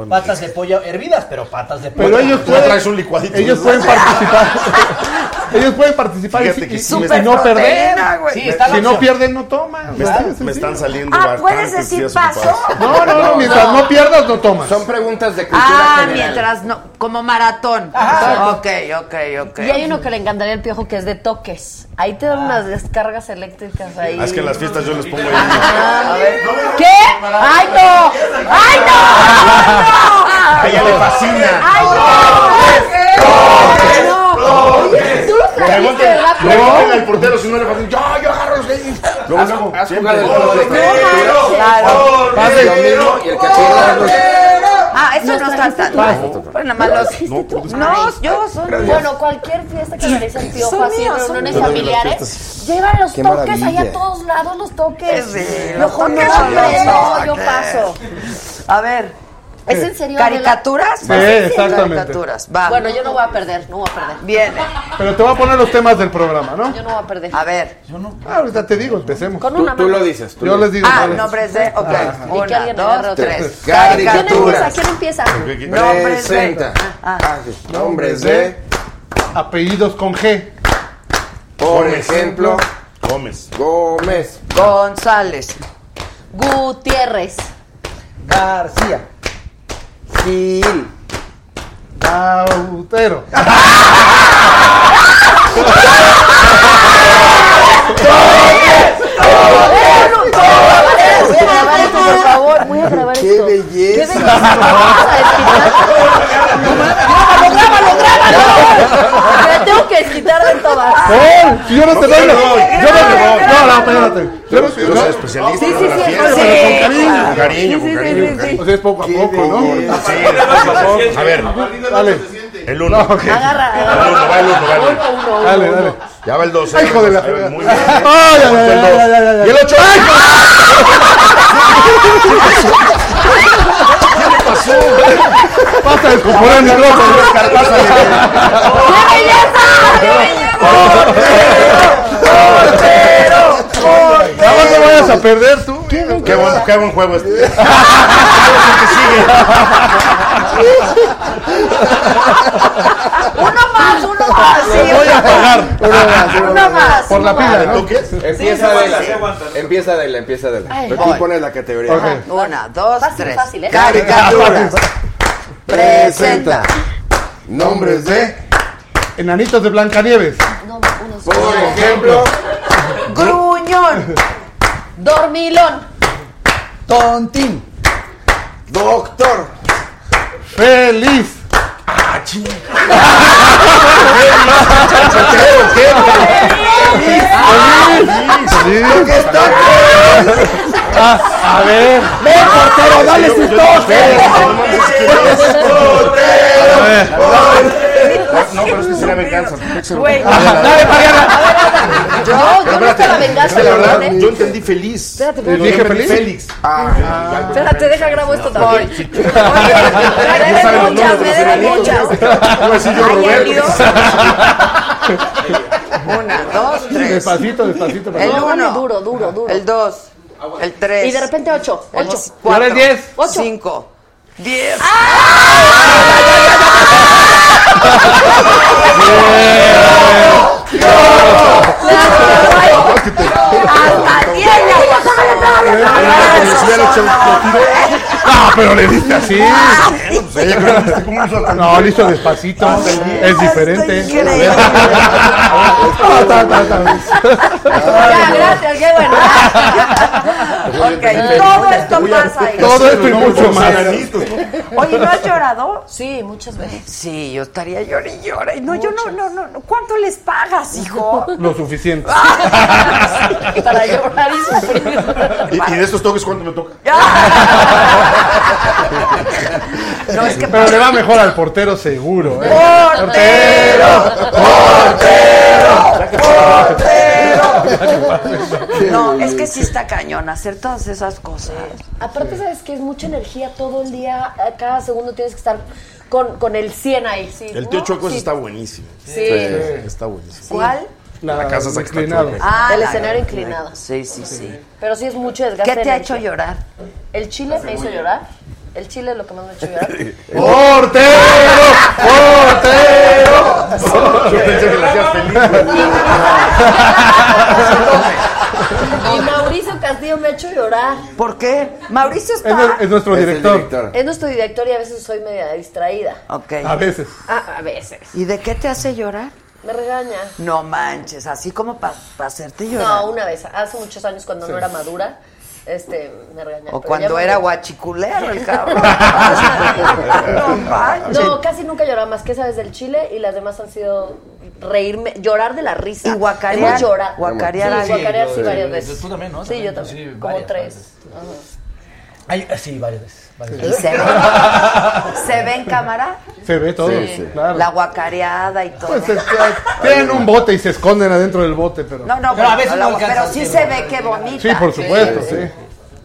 patas 0.09 0.39
de 0.41 0.49
pollo 0.49 0.81
hervidas, 0.81 1.25
pero 1.29 1.45
patas 1.45 1.81
de 1.83 1.91
pollo. 1.91 2.05
Pero 2.07 2.19
ellos 2.19 2.39
pueden, 2.41 2.63
traes 2.63 2.85
un 2.85 2.95
licuadito. 2.95 3.35
ellos 3.37 3.59
pueden 3.59 3.81
participar. 3.85 4.47
ellos 5.53 5.73
pueden 5.73 5.93
participar 5.95 6.41
y, 6.41 6.45
Fíjate 6.45 6.67
que 6.67 6.75
y- 6.75 6.79
sí 6.79 6.95
y 6.95 6.99
me- 7.07 7.21
no 7.21 7.43
perder. 7.43 7.97
Sí, 8.33 8.51
Si 8.73 8.81
no 8.81 8.97
pierden, 8.99 9.33
no 9.33 9.43
toman. 9.45 9.97
Me, 9.97 10.03
están- 10.05 10.29
Es 10.29 10.39
me 10.41 10.51
están 10.51 10.77
saliendo 10.77 11.17
Ah, 11.19 11.35
puedes 11.39 11.71
decir 11.73 12.07
paso. 12.13 12.41
No, 12.79 13.05
no, 13.05 13.21
no, 13.21 13.35
mientras 13.35 13.73
no 13.73 13.87
pierdas, 13.87 14.27
no 14.27 14.39
tomas. 14.39 14.69
Son 14.69 14.85
preguntas 14.85 15.35
de 15.35 15.47
cultura 15.47 15.67
Ah, 15.69 15.97
general. 16.01 16.13
mientras 16.13 16.63
no, 16.63 16.79
como 16.97 17.23
maratón. 17.23 17.91
Ok, 18.49 18.67
ok, 18.99 19.15
ok. 19.49 19.59
Y 19.59 19.71
hay 19.71 19.85
uno 19.85 20.01
que 20.01 20.09
le 20.09 20.17
encantaría 20.17 20.53
al 20.53 20.61
piojo 20.61 20.87
que 20.87 20.97
es 20.97 21.05
de 21.05 21.15
toques. 21.15 21.87
Ahí 21.97 22.13
te 22.13 22.25
dan 22.25 22.39
unas 22.39 22.65
descargas 22.65 23.29
eléctricas 23.29 23.97
ahí. 23.97 24.17
Ah, 24.19 24.25
es 24.25 24.33
que 24.33 24.39
en 24.39 24.45
las 24.45 24.57
fiestas 24.57 24.85
yo 24.85 24.93
les 24.93 25.05
pongo 25.05 25.17
ahí. 25.23 25.33
Ah, 25.33 26.13
a 26.13 26.17
ver. 26.17 26.39
¿Qué? 26.77 26.85
¡Ay, 26.85 27.67
no! 27.73 28.11
¡Ay, 28.51 28.79
no! 28.85 28.95
A 30.61 30.67
ella 30.67 30.83
le 30.83 30.93
fascina. 30.93 31.61
¡Ay, 31.63 31.85
no! 31.85 32.05
Trajiste, 35.55 35.65
Pregunten, 35.65 36.07
¿verdad? 36.07 36.35
pregunten 36.41 36.91
al 36.91 37.03
portero 37.05 37.37
si 37.37 37.47
no 37.47 37.57
le 37.57 37.65
fascina. 37.65 37.89
Yo, 37.89 37.99
yo 38.23 38.31
agarro 38.31 38.57
los 38.57 38.67
gays. 38.67 39.01
Luego, 39.29 39.45
luego, 39.45 39.73
¿Has 39.75 39.87
siempre. 39.87 40.11
el 40.11 40.27
mismo 42.83 43.17
y 43.23 43.29
el 43.29 43.37
que 43.39 43.47
pierda. 43.47 44.44
Ah, 44.97 45.17
eso 45.17 45.37
no 45.37 45.51
está 45.51 45.71
tan. 45.71 45.93
Bueno, 45.93 46.73
nada 46.73 46.73
más 46.73 46.89
los. 46.89 47.29
No, 47.29 47.77
No, 47.77 48.21
yo 48.21 48.49
soy. 48.49 48.85
Bueno, 48.85 49.17
cualquier 49.17 49.63
fiesta 49.63 49.97
que 49.97 50.05
organiza 50.05 50.39
el 50.39 50.61
Son 50.61 50.83
así, 50.83 51.07
reuniones 51.07 51.59
familiares, 51.59 52.65
llevan 52.67 52.99
los 52.99 53.13
toques 53.13 53.61
ahí 53.61 53.77
a 53.77 53.91
todos 53.91 54.23
lados, 54.25 54.57
los 54.57 54.71
toques. 54.71 55.25
Los 55.77 55.97
toques 55.97 56.27
no, 56.85 57.25
yo 57.25 57.35
paso. 57.35 57.93
A 58.67 58.81
ver. 58.81 59.24
¿Es 59.67 59.81
en 59.83 59.95
serio? 59.95 60.17
¿Caricaturas? 60.17 60.99
Sí, 60.99 61.11
exactamente. 61.11 61.95
Caricaturas, 61.95 62.47
va. 62.55 62.69
Bueno, 62.69 62.89
yo 62.89 63.03
no 63.03 63.13
voy 63.13 63.23
a 63.23 63.29
perder, 63.29 63.67
no 63.69 63.77
voy 63.77 63.89
a 63.89 63.93
perder. 63.93 64.17
Viene. 64.23 64.61
Pero 64.97 65.15
te 65.15 65.23
voy 65.23 65.31
a 65.33 65.35
poner 65.35 65.57
los 65.57 65.71
temas 65.71 65.97
del 65.97 66.11
programa, 66.11 66.53
¿no? 66.55 66.73
Yo 66.75 66.83
no 66.83 66.89
voy 66.89 67.03
a 67.03 67.07
perder. 67.07 67.31
A 67.35 67.43
ver. 67.43 67.79
Ah, 68.27 68.35
ahorita 68.37 68.67
te 68.67 68.77
digo, 68.77 68.97
empecemos. 68.97 69.41
Con 69.41 69.53
Tú, 69.55 69.63
una 69.63 69.75
tú 69.75 69.83
mano. 69.83 69.97
lo 69.97 70.03
dices. 70.03 70.35
Tú 70.35 70.45
Yo 70.45 70.57
les 70.57 70.71
digo. 70.71 70.87
Ah, 70.91 71.07
nombres 71.07 71.53
de. 71.53 71.73
Ok. 71.75 71.87
Y 71.89 72.27
que 72.27 72.31
Una, 72.31 72.57
alguien 72.57 72.75
dos, 72.75 73.15
tres. 73.15 73.59
¿Quién 73.65 73.75
Caricaturas. 73.75 74.77
empieza? 74.77 75.23
¿Quién 75.23 75.47
empieza? 75.63 75.83
Nombres 75.83 76.27
de. 76.29 76.37
Presenta. 76.37 76.73
Ah. 77.01 77.17
Ah, 77.21 77.37
sí. 77.45 77.67
Nombres 77.71 78.21
de... 78.21 78.57
Apellidos 79.33 79.95
con 79.95 80.13
G. 80.13 80.49
Por 81.57 81.87
ejemplo, 81.87 82.57
Gómez. 83.01 83.49
Gómez. 83.57 84.39
González. 84.55 85.55
Gutiérrez. 86.33 87.37
García. 88.27 89.01
Gil. 90.25 90.87
Cautero. 91.99 93.23
Voy 101.25 101.37
a 101.37 101.43
grabar 101.43 101.79
esto, 101.79 101.97
por 101.97 102.23
favor. 102.23 102.65
Voy 102.67 102.79
a 102.79 102.89
grabar 102.89 103.17
¡Qué 103.17 103.31
esto. 103.31 103.45
belleza! 103.45 104.13
¡Qué 104.13 104.19
belleza! 104.19 104.35
Me 109.47 109.65
tengo 109.65 109.87
que 109.87 110.03
quitar 110.05 110.45
de 110.45 110.55
todas. 110.61 110.93
No, 111.09 111.69
yo 111.69 111.85
no 111.85 111.99
te 111.99 112.07
doy. 112.07 112.27
Yo 112.27 112.33
no 112.33 112.35
te 112.35 113.15
doy. 113.15 113.39
No, 113.47 113.65
no, 113.65 113.73
espérate. 113.79 114.21
Yo 114.51 114.61
no 114.61 114.67
soy 114.69 114.83
especialista. 115.09 115.65
Sí, 115.65 115.73
sí, 115.79 115.85
sí. 115.95 116.01
Con 117.25 117.35
cariño, 117.35 117.79
con 117.79 117.95
cariño, 117.95 118.27
con 118.27 118.37
cariño. 118.37 118.61
O 118.61 118.65
sea, 118.65 118.73
es 118.73 118.79
poco 118.79 119.03
a 119.03 119.07
poco, 119.07 119.35
¿no? 119.35 119.59
Sí, 120.05 120.13
a 121.17 121.23
ver. 121.23 121.43
Dale. 121.91 122.19
El 122.67 122.81
uno. 122.81 122.97
Agarra. 122.97 123.71
El 123.79 123.87
uno, 124.11 124.27
va 124.27 124.39
el 124.39 124.45
uno, 124.45 124.55
va. 125.31 125.43
Dale, 125.43 125.71
dale. 125.71 125.93
Ya 126.25 126.37
va 126.37 126.43
el 126.43 126.51
12. 126.51 126.85
Hijo 126.85 127.03
de 127.03 127.11
la. 127.11 127.21
Muy 127.21 127.65
bien. 127.65 127.75
Y 129.45 129.49
el 129.49 129.57
8 129.63 129.75
pasó? 134.45 134.71
Pasa 135.83 136.07
a 136.07 136.11
descomponer 136.11 136.77
ropa. 136.77 137.03
¡Qué 138.87 139.01
belleza! 139.15 139.65
No 144.37 144.79
vayas 144.81 145.09
a 145.09 145.17
perder 145.17 145.65
tú. 145.65 145.85
Qué, 145.87 146.03
buen, 146.05 146.63
qué 146.65 146.77
buen 146.77 146.91
juego 146.91 147.15
este. 147.15 147.29
Uno 153.37 153.61
Voy 154.27 155.07
a 155.07 155.23
pagar. 155.23 156.43
uno 156.51 156.69
más. 156.69 157.01
Por 157.03 157.21
la 157.21 157.37
pila. 157.37 157.65
¿no? 157.65 157.77
Empieza 158.23 158.69
de 158.69 158.87
la. 158.87 158.99
Empieza 159.55 159.95
de 159.95 160.07
la, 160.07 160.17
empieza 160.17 160.51
de 160.51 160.61
la. 160.61 160.87
Tú 160.87 161.17
pones 161.17 161.41
la 161.41 161.51
categoría. 161.51 162.21
Una, 162.27 162.69
dos, 162.69 162.99
Fácil, 162.99 163.25
tres. 163.25 163.37
¿eh? 163.63 163.69
Caricaturas. 163.71 164.73
Presenta. 165.65 166.63
Nombres 167.47 168.05
de. 168.05 168.35
Enanitos 169.17 169.63
de 169.63 169.69
Blancanieves. 169.69 170.35
Por 171.23 171.55
ejemplo, 171.55 172.23
Gruñón. 173.15 174.15
Dormilón. 174.97 175.81
Tontín. 176.87 177.63
Doctor. 178.67 179.47
Feliz. 180.55 181.44
Ah, 190.97 191.19
a 191.43 191.63
ver. 191.63 192.01
Ven, 192.23 192.45
portero, 192.47 193.05
¿Cuáles 193.05 193.35
yo- 193.35 193.49
yo- 193.49 193.57
estos? 193.57 194.35
No, 198.53 198.63
pero 198.63 198.81
es 198.81 198.87
que 198.87 198.95
sería 198.95 199.15
venganza. 199.15 199.55
Güey. 199.95 200.23
Dale, 200.23 200.85
Mariana. 200.85 201.27
Yo, 202.25 202.33
yo 202.71 202.79
no 202.79 202.87
estaba 202.87 203.17
venganza, 203.17 203.57
la 203.57 203.63
la 203.63 203.75
verdad, 203.77 203.99
verdad, 203.99 204.17
yo 204.17 204.29
entendí 204.29 204.61
feliz. 204.61 205.11
Espérate, 205.11 205.39
espérate. 205.41 205.81
entendí 205.81 206.03
Félix. 206.07 206.47
Espérate, 207.49 207.87
deja 207.89 208.09
grabo 208.09 208.33
esto 208.33 208.51
también. 208.51 209.09
Saben 210.61 210.83
los 210.83 210.91
muchas, 210.91 211.19
me 211.19 211.29
deben 211.29 211.61
muchas. 211.63 212.03
Una, 216.07 216.43
dos, 216.53 216.87
tres. 216.89 217.09
Despacito, 217.09 217.67
despacito. 217.67 218.09
El 218.17 218.29
uno. 218.31 218.71
duro, 218.71 219.01
duro, 219.01 219.31
duro. 219.31 219.53
El 219.53 219.65
dos. 219.65 219.95
El 220.61 220.73
tres. 220.73 221.07
Y 221.07 221.11
de 221.11 221.19
repente 221.21 221.51
ocho. 221.51 221.87
El 221.93 222.07
Ocho. 222.07 222.17
cuatro. 222.41 222.51
Ahora 222.53 222.67
el 222.67 222.73
diez. 222.73 222.99
No, 238.25 238.51
pero 238.55 238.75
le 238.75 238.87
diste 238.87 239.13
así. 239.13 239.39
No, 241.55 241.81
listo 241.81 242.07
despacito. 242.07 242.67
Es 243.21 243.39
diferente. 243.39 244.05
gracias, 248.33 248.77
qué 248.77 248.91
bueno. 248.95 249.15
Ok, 250.67 251.05
todo 251.37 251.69
esto 251.69 252.01
pasa 252.09 252.45
ahí. 252.45 252.57
Todo 252.59 252.87
esto 252.89 253.07
y 253.07 253.13
mucho 253.13 253.51
más. 253.51 253.73
Oye, 254.77 254.97
¿no 254.99 255.05
has 255.09 255.23
llorado? 255.23 255.83
Sí, 255.87 256.21
muchas 256.23 256.57
veces. 256.57 256.81
Sí, 256.85 257.33
yo 257.33 257.43
estaría 257.43 257.81
llorando 257.83 258.13
y 258.13 258.21
llora. 258.27 258.55
Y 258.55 258.61
No, 258.61 258.75
yo 258.75 258.91
no, 258.91 259.11
no, 259.11 259.29
no. 259.29 259.47
no. 259.47 259.59
¿Cuánto 259.61 259.97
les 259.97 260.17
pagas, 260.17 260.75
hijo? 260.77 261.25
Lo 261.39 261.53
suficiente. 261.53 262.07
Para 263.63 263.85
llorar 263.85 264.31
y 264.31 264.55
sufrir. 264.55 264.99
¿Y, 265.51 265.71
y 265.71 265.75
de 265.75 265.83
estos 265.83 266.01
toques 266.01 266.23
cuánto 266.25 266.43
me 266.45 266.51
toca? 266.51 266.73
No, 270.15 270.25
es 270.25 270.37
que 270.37 270.47
Pero 270.47 270.67
le 270.69 270.77
va 270.77 270.91
mejor 270.91 271.19
al 271.19 271.33
portero 271.33 271.75
seguro. 271.77 272.39
¿eh? 272.43 272.49
No, 278.91 279.13
es 279.13 279.33
que 279.33 279.47
sí 279.47 279.61
está 279.61 279.87
cañón 279.87 280.29
hacer 280.29 280.59
todas 280.59 280.87
esas 280.87 281.19
cosas. 281.19 281.55
Aparte, 281.99 282.37
sabes 282.37 282.59
que 282.63 282.73
es 282.73 282.79
mucha 282.79 283.07
energía 283.07 283.49
todo 283.57 283.81
el 283.83 283.91
día. 283.91 284.25
a 284.37 284.55
Cada 284.57 284.81
segundo 284.81 285.13
tienes 285.13 285.33
que 285.33 285.39
estar 285.39 285.57
con, 286.09 286.37
con 286.39 286.55
el 286.55 286.71
100 286.71 287.07
ahí. 287.07 287.31
Sí, 287.35 287.47
El 287.53 287.63
¿no? 287.65 287.69
tío 287.69 287.79
Chueco 287.81 288.09
Sí. 288.09 288.17
está 288.17 288.33
buenísimo. 288.33 288.87
Sí. 289.05 289.21
Está 289.21 290.05
buenísimo. 290.05 290.47
¿Cuál? 290.59 290.79
La 291.21 291.47
casa 291.47 291.69
está 291.69 291.81
inclinado. 291.81 292.31
Ah, 292.39 292.71
El 292.73 292.81
la- 292.81 292.85
escenario 292.87 293.21
inclinado. 293.21 293.71
Sí, 293.73 294.05
sí, 294.05 294.23
sí. 294.25 294.59
Pero 294.79 294.95
sí 294.95 295.05
es 295.05 295.15
mucho 295.15 295.45
desgaste. 295.45 295.73
¿Qué 295.73 295.81
te 295.81 295.89
ha 295.89 295.97
hecho 295.97 296.17
llorar? 296.17 296.57
El 297.13 297.29
chile 297.29 297.57
me 297.63 297.73
hizo 297.73 297.89
llorar. 297.89 298.27
El 298.75 298.87
chile 298.89 299.11
es 299.11 299.17
lo 299.17 299.25
que 299.25 299.33
más 299.33 299.45
me 299.45 299.51
ha 299.51 299.55
hecho 299.55 299.65
llorar. 299.67 299.89
¡Portero! 300.33 301.19
¡Portero! 301.97 303.67
Yo 304.31 304.45
pensé 304.45 304.69
que 304.69 304.77
le 304.77 304.85
hacías 304.85 305.11
feliz. 305.11 305.39
Y 309.15 309.21
Mauricio 309.21 309.79
Castillo 309.79 310.17
me 310.17 310.27
ha 310.27 310.31
hecho 310.31 310.51
llorar. 310.51 310.97
¿Por 311.17 311.37
qué? 311.37 311.77
Mauricio 311.89 312.35
Es, 312.35 312.41
está. 312.45 312.77
es 312.79 312.89
nuestro 312.89 313.15
Es 313.15 313.25
director. 313.25 313.53
director. 313.55 313.91
Es 313.93 314.05
nuestro 314.05 314.27
director 314.27 314.67
y 314.67 314.71
a 314.71 314.77
veces 314.77 315.01
soy 315.03 315.19
media 315.21 315.53
distraída. 315.53 316.15
Ok. 316.29 316.53
A 316.65 316.75
veces. 316.75 317.07
Ah, 317.27 317.43
a 317.57 317.61
veces. 317.61 317.99
¿Y 318.13 318.25
de 318.25 318.39
qué 318.39 318.55
te 318.55 318.67
hace 318.67 318.95
llorar? 318.95 319.29
Me 319.63 319.73
regaña. 319.73 320.17
No 320.39 320.63
manches, 320.63 321.25
así 321.27 321.51
como 321.51 321.77
para 321.79 321.93
hacerte 322.19 322.69
llorar. 322.69 322.87
No, 322.87 323.09
una 323.11 323.25
vez, 323.25 323.45
hace 323.45 323.77
muchos 323.77 324.03
años 324.05 324.25
cuando 324.25 324.47
no 324.47 324.57
era 324.57 324.67
madura, 324.69 325.19
este, 325.65 326.11
me 326.35 326.43
regaña. 326.43 326.69
O 326.71 326.81
cuando 326.81 327.17
era 327.19 327.35
me- 327.35 327.41
guachiculero 327.41 328.29
el 328.29 328.45
cabrón. 328.45 328.81
no 331.13 331.41
casi 331.41 331.63
nunca 331.63 331.85
lloraba 331.85 332.07
más 332.07 332.21
que 332.23 332.31
esa 332.33 332.45
vez 332.45 332.55
del 332.55 332.71
chile 332.71 333.09
y 333.15 333.19
las 333.19 333.35
demás 333.35 333.59
han 333.59 333.69
sido 333.69 334.17
reírme, 334.61 335.13
llorar 335.19 335.55
de 335.55 335.61
la 335.61 335.75
risa. 335.75 336.09
Y 336.09 336.13
guacarear, 336.13 336.69
Hemos 336.69 336.81
llorado. 336.81 337.15
guacarear 337.17 337.83
Sí, 337.85 337.89
guacarear 337.91 338.27
sí, 338.29 338.33
Sí. 338.35 338.41
varias 338.43 338.71
veces. 338.71 338.99
Tú 339.01 339.09
también, 339.09 339.31
¿no? 339.31 339.45
Sí, 339.45 339.61
yo 339.61 339.73
También, 339.73 340.13
sí, 340.13 340.19
como 340.19 340.33
varias, 340.33 340.47
tres. 340.47 340.93
varias. 341.13 341.57
Ay, 342.27 342.47
sí, 342.57 342.79
varias 342.79 343.01
veces. 343.03 343.24
¿Y 343.37 343.73
se 343.73 343.91
ve? 343.91 343.97
¿Se 345.27 345.43
ve 345.43 345.55
en 345.55 345.65
cámara? 345.65 346.17
Se 346.45 346.57
ve 346.57 346.73
todo. 346.73 346.89
Claro. 347.33 347.57
La 347.57 347.69
guacareada 347.69 348.63
y 348.63 348.69
todo. 348.71 348.87
Pues, 349.01 349.19
tienen 349.81 350.09
un 350.11 350.25
bote 350.25 350.53
y 350.53 350.59
se 350.59 350.69
esconden 350.69 351.11
adentro 351.11 351.41
del 351.41 351.53
bote, 351.53 351.83
pero. 351.83 352.05
No, 352.05 352.19
no, 352.19 352.33
Pero 352.35 352.47
a 352.47 352.55
veces 352.55 352.75
no 352.77 352.97
pero 352.97 353.27
sí 353.31 353.45
se 353.45 353.65
ve 353.65 353.87
que 353.89 354.01
bonita. 354.01 354.41
Sí, 354.41 354.55
por 354.57 354.73
supuesto, 354.73 355.21
sí. 355.29 355.35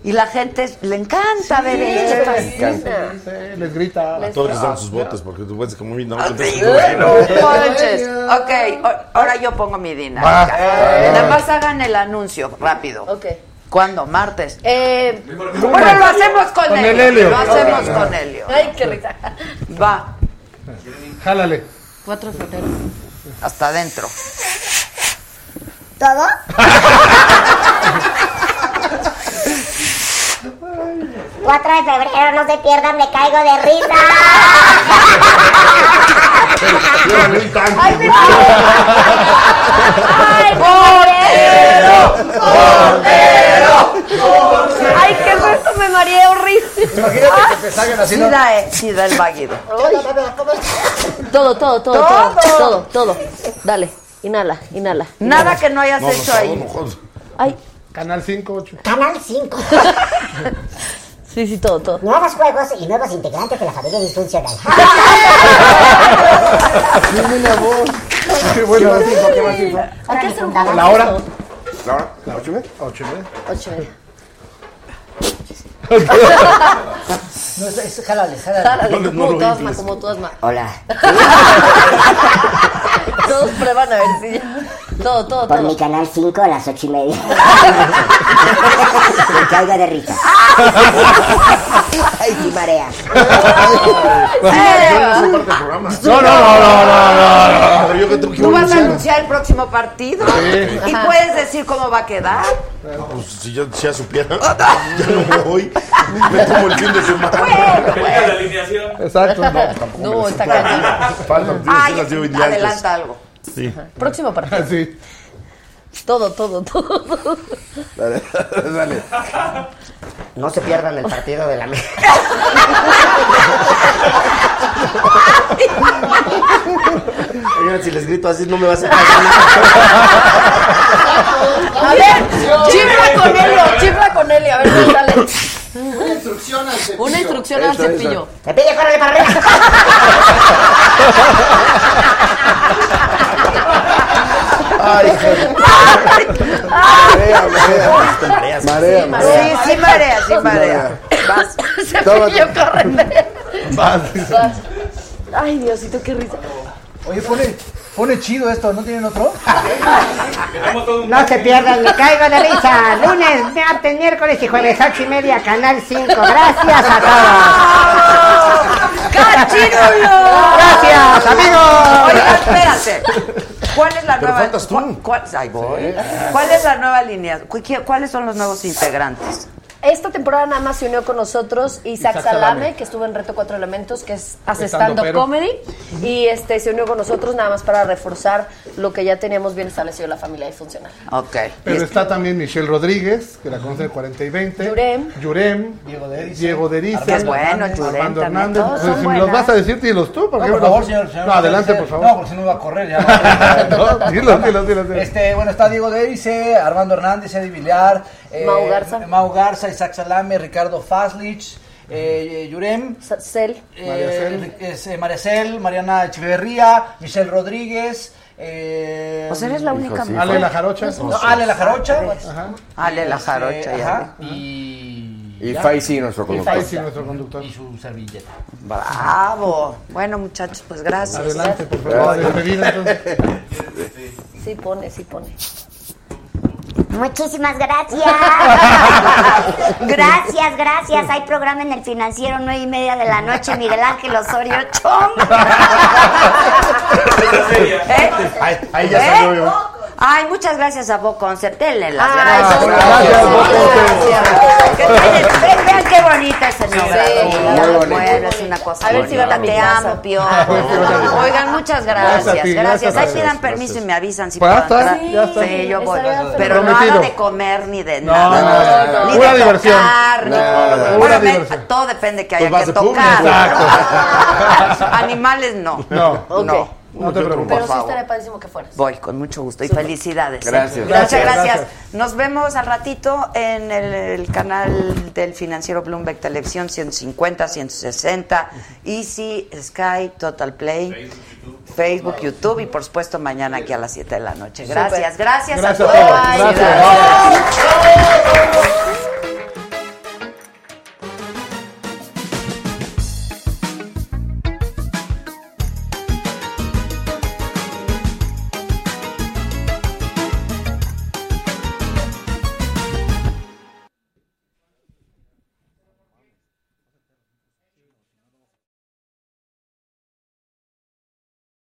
Y 0.02 0.12
la 0.12 0.26
gente 0.26 0.66
le 0.80 0.96
encanta 0.96 1.60
ver 1.60 1.78
les 1.78 2.10
esto. 2.10 2.32
fascina. 2.32 3.12
Sí, 3.22 3.30
les 3.58 3.74
grita. 3.74 4.18
Les- 4.18 4.32
Todos 4.32 4.48
les 4.48 4.62
dan 4.62 4.78
sus 4.78 4.90
botes 4.90 5.20
porque 5.20 5.42
tú 5.42 5.56
puedes 5.58 5.76
como 5.76 5.94
no, 5.94 6.16
Ah, 6.18 6.30
no, 6.30 6.42
sí, 6.42 6.60
no, 6.62 6.72
bueno. 6.72 7.06
Ok, 8.40 8.50
o- 8.84 9.18
ahora 9.18 9.36
yo 9.36 9.52
pongo 9.52 9.76
mi 9.76 9.94
dinámica. 9.94 10.56
Nada 11.12 11.28
más 11.28 11.46
hagan 11.50 11.82
el 11.82 11.94
anuncio, 11.94 12.50
rápido. 12.58 13.04
Ok. 13.04 13.26
¿Cuándo? 13.70 14.04
¿Martes? 14.06 14.58
Eh, 14.64 15.22
Bueno, 15.26 15.94
lo 15.98 16.04
hacemos 16.04 16.46
con, 16.52 16.64
Con 16.66 16.78
Helio. 16.78 16.90
el 16.90 17.00
Helio. 17.00 17.30
Lo 17.30 17.36
hacemos 17.38 17.88
con 17.88 18.12
Helio. 18.14 18.46
ay, 18.52 18.72
qué 18.76 18.86
risa. 18.86 19.14
Va, 19.80 20.16
Jálale. 21.24 21.64
4 22.04 22.32
de 22.32 22.38
febrero. 22.38 22.66
hasta 23.42 23.68
adentro. 23.68 24.08
¿Todo? 25.98 26.26
4 31.44 31.76
de 31.76 31.84
febrero, 31.84 32.32
no 32.44 32.50
se 32.50 32.58
pierdan, 32.58 32.96
me 32.96 33.10
caigo 33.10 33.38
de 33.38 33.62
risa. 33.62 33.94
Llévame 37.06 37.38
un 37.38 37.50
tanque. 37.52 37.78
¡Ay, 37.80 37.96
me 37.96 38.10
¡Ay, 40.28 40.54
portero! 40.60 41.96
¡Portero! 42.40 43.76
¡Ay, 44.98 45.16
qué 45.24 45.34
resto 45.34 45.70
me 45.78 45.88
mareé 45.88 46.26
horrible! 46.26 46.68
Imagínate 46.96 47.40
que 47.50 47.56
te 47.56 47.70
salgan 47.72 48.00
así, 48.00 48.14
Sí 48.14 48.20
¿no? 48.20 48.30
da, 48.30 48.58
eh, 48.58 48.68
sí 48.72 48.92
da 48.92 49.06
el 49.06 49.16
vaguido. 49.16 49.56
Todo, 51.32 51.56
todo, 51.56 51.82
todo, 51.82 51.82
todo, 51.82 52.36
Todo. 52.58 52.78
todo. 52.92 53.16
Dale, 53.64 53.90
inhala, 54.22 54.58
inhala. 54.72 55.06
Nada 55.18 55.56
que 55.56 55.70
no 55.70 55.80
hayas 55.80 56.02
hecho 56.02 56.32
ahí. 56.34 56.64
Ay, 57.38 57.56
Canal 57.92 58.22
5, 58.22 58.52
8. 58.52 58.76
Canal 58.82 59.20
5. 59.20 59.58
sí, 61.34 61.46
sí, 61.46 61.58
todo, 61.58 61.78
todo. 61.80 61.98
Nuevos 62.02 62.34
juegos 62.34 62.68
y 62.78 62.86
nuevos 62.86 63.10
integrantes 63.12 63.58
de 63.60 63.66
la 63.66 63.72
familia 63.72 64.00
disfuncional. 64.00 64.52
Qué 68.54 68.62
buena. 68.62 68.90
Hay 70.08 70.18
que 70.20 70.26
hacer 70.26 70.44
un 70.44 70.52
poco 70.52 70.72
¿La 70.74 70.88
hora? 70.88 71.16
¿La 71.86 71.94
hora? 71.94 72.08
¿Ocho 72.36 72.50
y 72.50 72.54
media? 72.54 72.70
Ocho, 72.80 73.04
¿eh? 73.04 73.22
Ocho 73.50 73.70
y 73.70 73.74
media. 73.76 73.90
No, 75.90 75.96
es, 77.66 77.78
es, 77.78 78.04
jálale, 78.06 78.38
jálale. 78.38 78.64
Jálale, 78.64 78.90
No, 78.90 79.00
no 79.10 79.12
como 79.12 79.38
como 79.74 79.96
tu 79.98 80.06
asma. 80.06 80.30
Hola. 80.40 80.68
Todos 83.28 83.50
prueban 83.50 83.92
a 83.92 83.96
ver 83.96 84.06
si 84.20 84.32
ya. 84.32 84.42
Todo, 85.02 85.26
todo, 85.26 85.48
Por 85.48 85.62
mi 85.62 85.68
todo. 85.68 85.78
canal 85.78 86.06
5 86.12 86.42
a 86.42 86.48
las 86.48 86.68
8 86.68 86.86
y 86.86 86.88
media. 86.90 87.16
me 89.34 89.46
caigo 89.48 89.72
de 89.78 89.86
risa. 89.86 90.14
Ay, 92.18 92.36
sí, 92.42 92.50
marea. 92.54 92.88
No. 94.42 95.32
No, 96.02 96.22
no, 96.22 96.22
no, 96.22 96.60
no, 96.60 96.84
no, 96.84 97.88
no. 97.88 98.10
Que 98.10 98.20
que 98.30 98.42
Tú 98.42 98.50
vas 98.50 98.72
a 98.72 98.76
anunciar. 98.78 99.20
el 99.20 99.26
próximo 99.26 99.66
partido 99.70 100.26
y 100.86 100.94
puedes 101.06 101.36
decir 101.36 101.64
cómo 101.66 101.90
va 101.90 101.98
a 101.98 102.06
quedar. 102.06 102.44
Pues 103.12 103.26
si 103.26 103.52
yo 103.52 103.66
si 103.72 103.86
ya 103.86 103.92
supiera, 103.92 104.38
ya 104.38 105.36
no 105.36 105.44
voy. 105.44 105.72
Me 106.32 106.44
tomo 106.44 106.66
el 106.68 106.74
fin 106.78 106.92
de 106.92 107.02
semana. 107.02 107.30
La 107.96 108.32
alineación. 108.32 108.90
Exacto. 109.00 109.42
No, 109.98 110.28
está 110.28 110.46
cañón. 110.46 111.14
Faltan 111.26 111.64
ya 111.64 111.86
antes. 111.86 112.40
adelanta 112.40 112.94
algo. 112.94 113.16
Sí. 113.54 113.72
Próximo 113.98 114.32
partido. 114.32 114.66
Sí. 114.68 114.96
Todo, 116.06 116.32
todo, 116.32 116.62
todo. 116.62 117.36
Dale, 117.96 118.22
dale. 118.72 119.02
No 120.36 120.50
se 120.50 120.60
pierdan 120.60 120.98
el 120.98 121.04
partido 121.04 121.46
de 121.46 121.56
la 121.56 121.66
mesa. 121.66 121.84
Oigan, 127.60 127.82
si 127.82 127.90
les 127.90 128.06
grito 128.06 128.28
así, 128.28 128.46
no 128.46 128.56
me 128.56 128.66
vas 128.66 128.82
a 128.82 128.90
pasar 128.90 129.22
nada. 129.22 129.40
A 131.82 131.94
ver, 131.94 132.28
chifla 132.70 133.14
con 133.22 133.36
Helio, 133.36 133.64
chifla 133.78 134.14
con 134.14 134.30
Helio, 134.30 134.54
a 134.54 134.58
ver 134.58 134.92
sale. 134.92 135.26
Una 135.74 136.14
instrucción 136.14 136.68
al 136.68 136.76
cepillo. 136.76 137.04
Una 137.04 137.18
instrucción 137.18 137.62
al 137.62 137.76
cepillo. 137.76 138.28
Cepillo, 138.44 138.76
córrele 138.76 138.98
para 138.98 139.12
arriba. 139.12 139.40
Ay, 144.90 145.06
marea, 148.20 148.60
marea. 148.64 149.06
Marea, 149.06 149.20
Sí, 149.20 149.70
sí 149.70 149.76
marea, 149.76 150.18
sí 150.26 150.34
marea. 150.42 150.98
Vas. 151.28 151.56
Cepillo, 151.86 152.46
córrele. 152.54 153.26
Vas. 153.72 154.02
Vas. 154.30 154.56
Ay, 155.32 155.58
Diosito, 155.58 156.02
qué 156.02 156.14
risa. 156.14 156.36
Oye, 157.06 157.22
pone, 157.22 157.54
pone 157.96 158.18
chido 158.20 158.50
esto, 158.50 158.72
¿no 158.72 158.82
tienen 158.82 159.04
otro? 159.04 159.32
No 161.06 161.28
se 161.28 161.38
pierdan, 161.40 161.82
me 161.82 161.94
caigo 161.94 162.28
de 162.28 162.40
risa. 162.40 162.96
Lunes, 163.04 163.54
martes, 163.54 163.98
miércoles 163.98 164.38
y 164.42 164.48
jueves, 164.48 164.78
ocho 164.80 165.02
y 165.02 165.06
media, 165.06 165.42
Canal 165.42 165.80
5. 165.86 166.04
Gracias 166.06 166.84
a 166.90 167.00
todos. 167.00 168.70
Gracias, 170.56 171.26
amigos. 171.26 171.60
Oiga, 172.06 172.34
espérate. 172.34 173.02
¿Cuál 173.74 173.96
es 173.96 174.04
la 174.04 174.14
Pero 174.18 174.32
nueva? 174.32 174.38
faltas 174.42 174.66
tú. 174.66 174.74
¿cuál, 174.74 174.98
cuál- 175.02 175.36
ahí 175.36 175.48
voy. 175.48 175.94
¿Cuál 176.32 176.50
es 176.50 176.64
la 176.64 176.76
nueva 176.76 177.02
línea? 177.02 177.40
¿Cu- 177.40 177.62
qué- 177.62 177.80
¿Cuáles 177.80 178.10
son 178.10 178.26
los 178.26 178.34
nuevos 178.36 178.64
integrantes? 178.64 179.48
Esta 179.82 180.10
temporada 180.10 180.44
nada 180.44 180.60
más 180.60 180.76
se 180.76 180.86
unió 180.88 181.04
con 181.06 181.16
nosotros 181.16 181.80
Isaac, 181.84 182.16
Isaac 182.16 182.24
Salame, 182.24 182.40
Salame. 182.60 182.74
que 182.74 182.84
estuvo 182.84 183.06
en 183.06 183.14
Reto 183.14 183.34
Cuatro 183.34 183.56
Elementos, 183.56 184.02
que 184.02 184.12
es 184.12 184.36
hace 184.44 184.66
Estando 184.66 184.92
stand-up 184.92 185.04
pero. 185.04 185.20
comedy. 185.20 185.50
Y 186.02 186.26
este 186.26 186.60
se 186.60 186.70
unió 186.70 186.84
con 186.84 186.98
nosotros 186.98 187.34
nada 187.34 187.48
más 187.48 187.62
para 187.62 187.84
reforzar 187.84 188.48
lo 188.76 188.92
que 188.92 189.04
ya 189.04 189.16
teníamos 189.18 189.54
bien 189.54 189.68
establecido 189.68 190.04
en 190.04 190.10
la 190.10 190.16
familia 190.18 190.46
disfuncional. 190.48 190.92
Ok. 191.12 191.34
Pero 191.64 191.82
está 191.82 192.06
también 192.06 192.36
Michelle 192.36 192.66
Rodríguez, 192.66 193.38
que 193.42 193.48
la 193.48 193.58
conoce 193.58 193.84
de 193.84 193.88
40 193.88 194.22
y 194.24 194.28
20. 194.30 194.66
Yurem. 194.66 195.08
Yurem. 195.18 195.72
Diego 195.86 196.08
Derice. 196.10 196.40
Diego 196.42 196.68
Derice. 196.68 197.04
Que 197.06 197.14
es 197.14 197.24
bueno, 197.24 197.66
Yurem 197.74 198.18
Hernández. 198.18 198.62
todos 198.62 198.80
Pues, 198.80 198.92
son 198.92 199.00
si 199.00 199.08
me 199.08 199.18
los 199.18 199.32
vas 199.32 199.48
a 199.48 199.52
decir, 199.54 199.80
dilos 199.80 200.12
tú. 200.12 200.20
No, 200.20 200.30
porque 200.30 200.50
por 200.50 200.56
me 200.56 200.60
los- 200.60 200.68
favor, 200.68 200.84
señor. 200.84 201.08
señor 201.10 201.26
No, 201.26 201.32
adelante, 201.32 201.72
por 201.74 201.82
No, 201.84 201.88
favor. 201.88 202.14
porque 202.16 202.30
si 202.30 202.36
no 202.36 202.44
va 202.44 202.52
a 202.52 202.58
correr 202.58 202.88
ya. 202.90 203.66
No, 203.70 204.10
dilo, 204.10 204.38
dilo, 204.40 204.64
dilo, 204.64 204.84
dilo. 204.84 205.00
Este, 205.00 205.34
bueno, 205.34 205.50
está 205.52 205.70
Diego 205.70 205.90
Derice, 205.90 206.54
Armando 206.56 206.92
Hernández, 206.94 207.34
Eddie 207.34 207.50
Villar, 207.50 208.04
eh, 208.32 208.44
Mau 208.46 208.68
Garza. 208.68 208.98
Mau 209.06 209.32
Garza, 209.32 209.68
Isaac 209.68 209.94
Salame, 209.94 210.38
Ricardo 210.38 210.80
Faslich, 210.80 211.56
eh, 211.88 212.48
Yurem, 212.50 212.96
Sa- 213.00 213.20
Cel. 213.20 213.60
eh, 213.76 214.54
es, 214.60 214.86
eh, 214.86 214.96
María 214.98 215.18
Cel, 215.18 215.58
Mariana 215.60 216.04
Echeverría, 216.04 216.96
Michelle 217.00 217.30
Rodríguez. 217.30 218.14
Eh, 218.42 219.26
Pues 219.28 219.42
eres 219.42 219.60
la 219.60 219.74
única 219.74 220.04
sí. 220.04 220.12
mujer. 220.12 220.28
Ale 220.30 220.38
la 220.38 220.48
jarocha. 220.48 220.90
no, 220.92 221.16
Ale 221.22 221.44
La 221.46 221.54
Jarocha. 221.54 222.00
Ajá. 222.30 222.48
Ale 222.76 223.04
la 223.06 223.16
este, 223.16 223.26
jarocha. 223.30 223.76
ya 223.76 223.86
ajá, 223.96 224.14
vi. 224.18 224.26
y. 225.40 225.50
Y. 225.50 225.54
Faisy, 225.54 226.00
nuestro 226.00 226.24
Y 226.24 226.26
conductor. 226.28 226.54
Ahí 226.54 226.64
sí, 226.64 226.78
nuestro 226.78 227.06
conductor. 227.06 227.44
Y 227.44 227.52
su 227.52 227.76
servilleta. 227.76 228.30
Bravo. 228.62 229.76
Bueno, 229.90 230.16
muchachos, 230.18 230.62
pues 230.66 230.82
gracias. 230.82 231.18
Adelante, 231.20 231.64
por 231.64 231.92
favor. 231.92 232.16
Despedida, 232.16 232.68
entonces. 232.70 233.00
Sí 234.44 234.54
pone, 234.54 234.90
sí 234.90 235.04
pone. 235.04 235.26
Muchísimas 236.90 237.56
gracias. 237.56 238.04
gracias, 239.80 240.56
gracias. 240.56 241.08
Hay 241.08 241.22
programa 241.22 241.62
en 241.62 241.72
el 241.72 241.82
financiero, 241.84 242.38
nueve 242.40 242.60
y 242.62 242.66
media 242.66 242.96
de 242.96 243.04
la 243.06 243.22
noche. 243.22 243.56
Miguel 243.56 243.80
Ángel 243.80 244.14
Osorio 244.16 244.56
Chong. 244.72 245.12
¿Eh? 247.88 248.10
Ahí, 248.40 248.58
ahí 248.72 248.88
ya 248.88 248.98
¿Eh? 248.98 249.16
salió 249.16 249.34
yo. 249.34 249.79
Ay, 250.02 250.24
muchas 250.30 250.56
gracias 250.56 250.88
a 250.88 250.96
Bo 250.96 251.18
Concert. 251.18 251.58
Denle 251.58 251.90
las 251.90 252.14
gracias. 252.14 252.66
gracias, 252.66 253.22
Bo 253.22 253.44
Vean 255.66 255.84
qué 255.84 256.00
bonita 256.00 256.48
es 256.48 256.60
el. 256.62 256.70
Bueno, 257.86 258.28
es 258.28 258.40
una 258.40 258.58
cosa 258.60 258.86
A 258.86 258.92
ver 258.92 259.10
si 259.10 259.16
van 259.18 259.30
a 259.30 259.36
bonita. 259.36 259.92
mi 259.92 260.00
Te 260.02 260.16
amo, 260.18 260.56
sí. 260.62 261.18
Oigan, 261.22 261.52
muchas 261.52 261.84
Gracias 261.84 262.46
gracias. 262.46 262.96
Ahí 262.96 263.12
pidan 263.12 263.38
permiso 263.42 263.76
y 263.76 263.82
me 263.82 263.92
avisan 263.92 264.32
si 264.32 264.38
puedo 264.38 264.56
entrar. 264.56 264.98
Sí, 265.00 265.68
yo 265.68 265.82
voy. 265.82 266.00
Pero 266.38 266.62
no 266.62 266.72
nada 266.72 266.98
de 266.98 267.14
comer 267.14 267.68
ni 267.68 267.82
de 267.82 268.00
nada. 268.00 269.04
Ni 269.04 269.18
de 269.18 269.34
diversión. 269.36 269.76
todo 271.68 271.86
depende 271.86 272.26
que 272.26 272.36
Pues 272.38 272.54
haya 272.54 272.64
que 272.64 272.72
tocar. 272.72 273.22
Animales 274.92 275.56
no. 275.56 275.84
No. 275.90 276.24
No. 276.42 276.79
No 276.92 277.12
te 277.12 277.22
preocupes. 277.22 277.58
Pero 277.58 277.66
sí 277.66 277.72
estaría 277.78 278.06
padrísimo 278.06 278.40
que 278.40 278.48
fueras. 278.48 278.76
Voy, 278.76 278.94
con 278.96 279.18
mucho 279.18 279.42
gusto 279.42 279.64
y 279.64 279.68
Súper. 279.68 279.84
felicidades. 279.84 280.44
Gracias. 280.44 280.86
Muchas 280.86 280.88
Gracias, 280.88 281.22
gracias. 281.22 281.44
gracias. 281.44 281.94
Nos 281.94 282.16
vemos 282.16 282.56
al 282.56 282.66
ratito 282.66 283.28
en 283.34 283.70
el, 283.70 283.94
el 284.20 284.32
canal 284.32 285.12
del 285.14 285.34
financiero 285.34 285.82
Bloomberg 285.82 286.18
Televisión 286.18 286.68
150, 286.68 287.48
160, 287.48 288.50
Easy, 288.84 289.48
Sky, 289.60 290.12
Total 290.18 290.54
Play, 290.54 291.10
Facebook, 291.76 292.16
YouTube 292.20 292.60
y 292.60 292.66
por 292.66 292.82
supuesto 292.84 293.18
mañana 293.18 293.58
aquí 293.58 293.72
a 293.72 293.78
las 293.78 293.92
7 293.92 294.14
de 294.16 294.20
la 294.20 294.34
noche. 294.34 294.66
Gracias, 294.66 295.16
gracias, 295.16 295.60
Gracias 295.60 295.80
a 295.80 295.84
todos. 295.84 295.94
Gracias. 296.56 298.99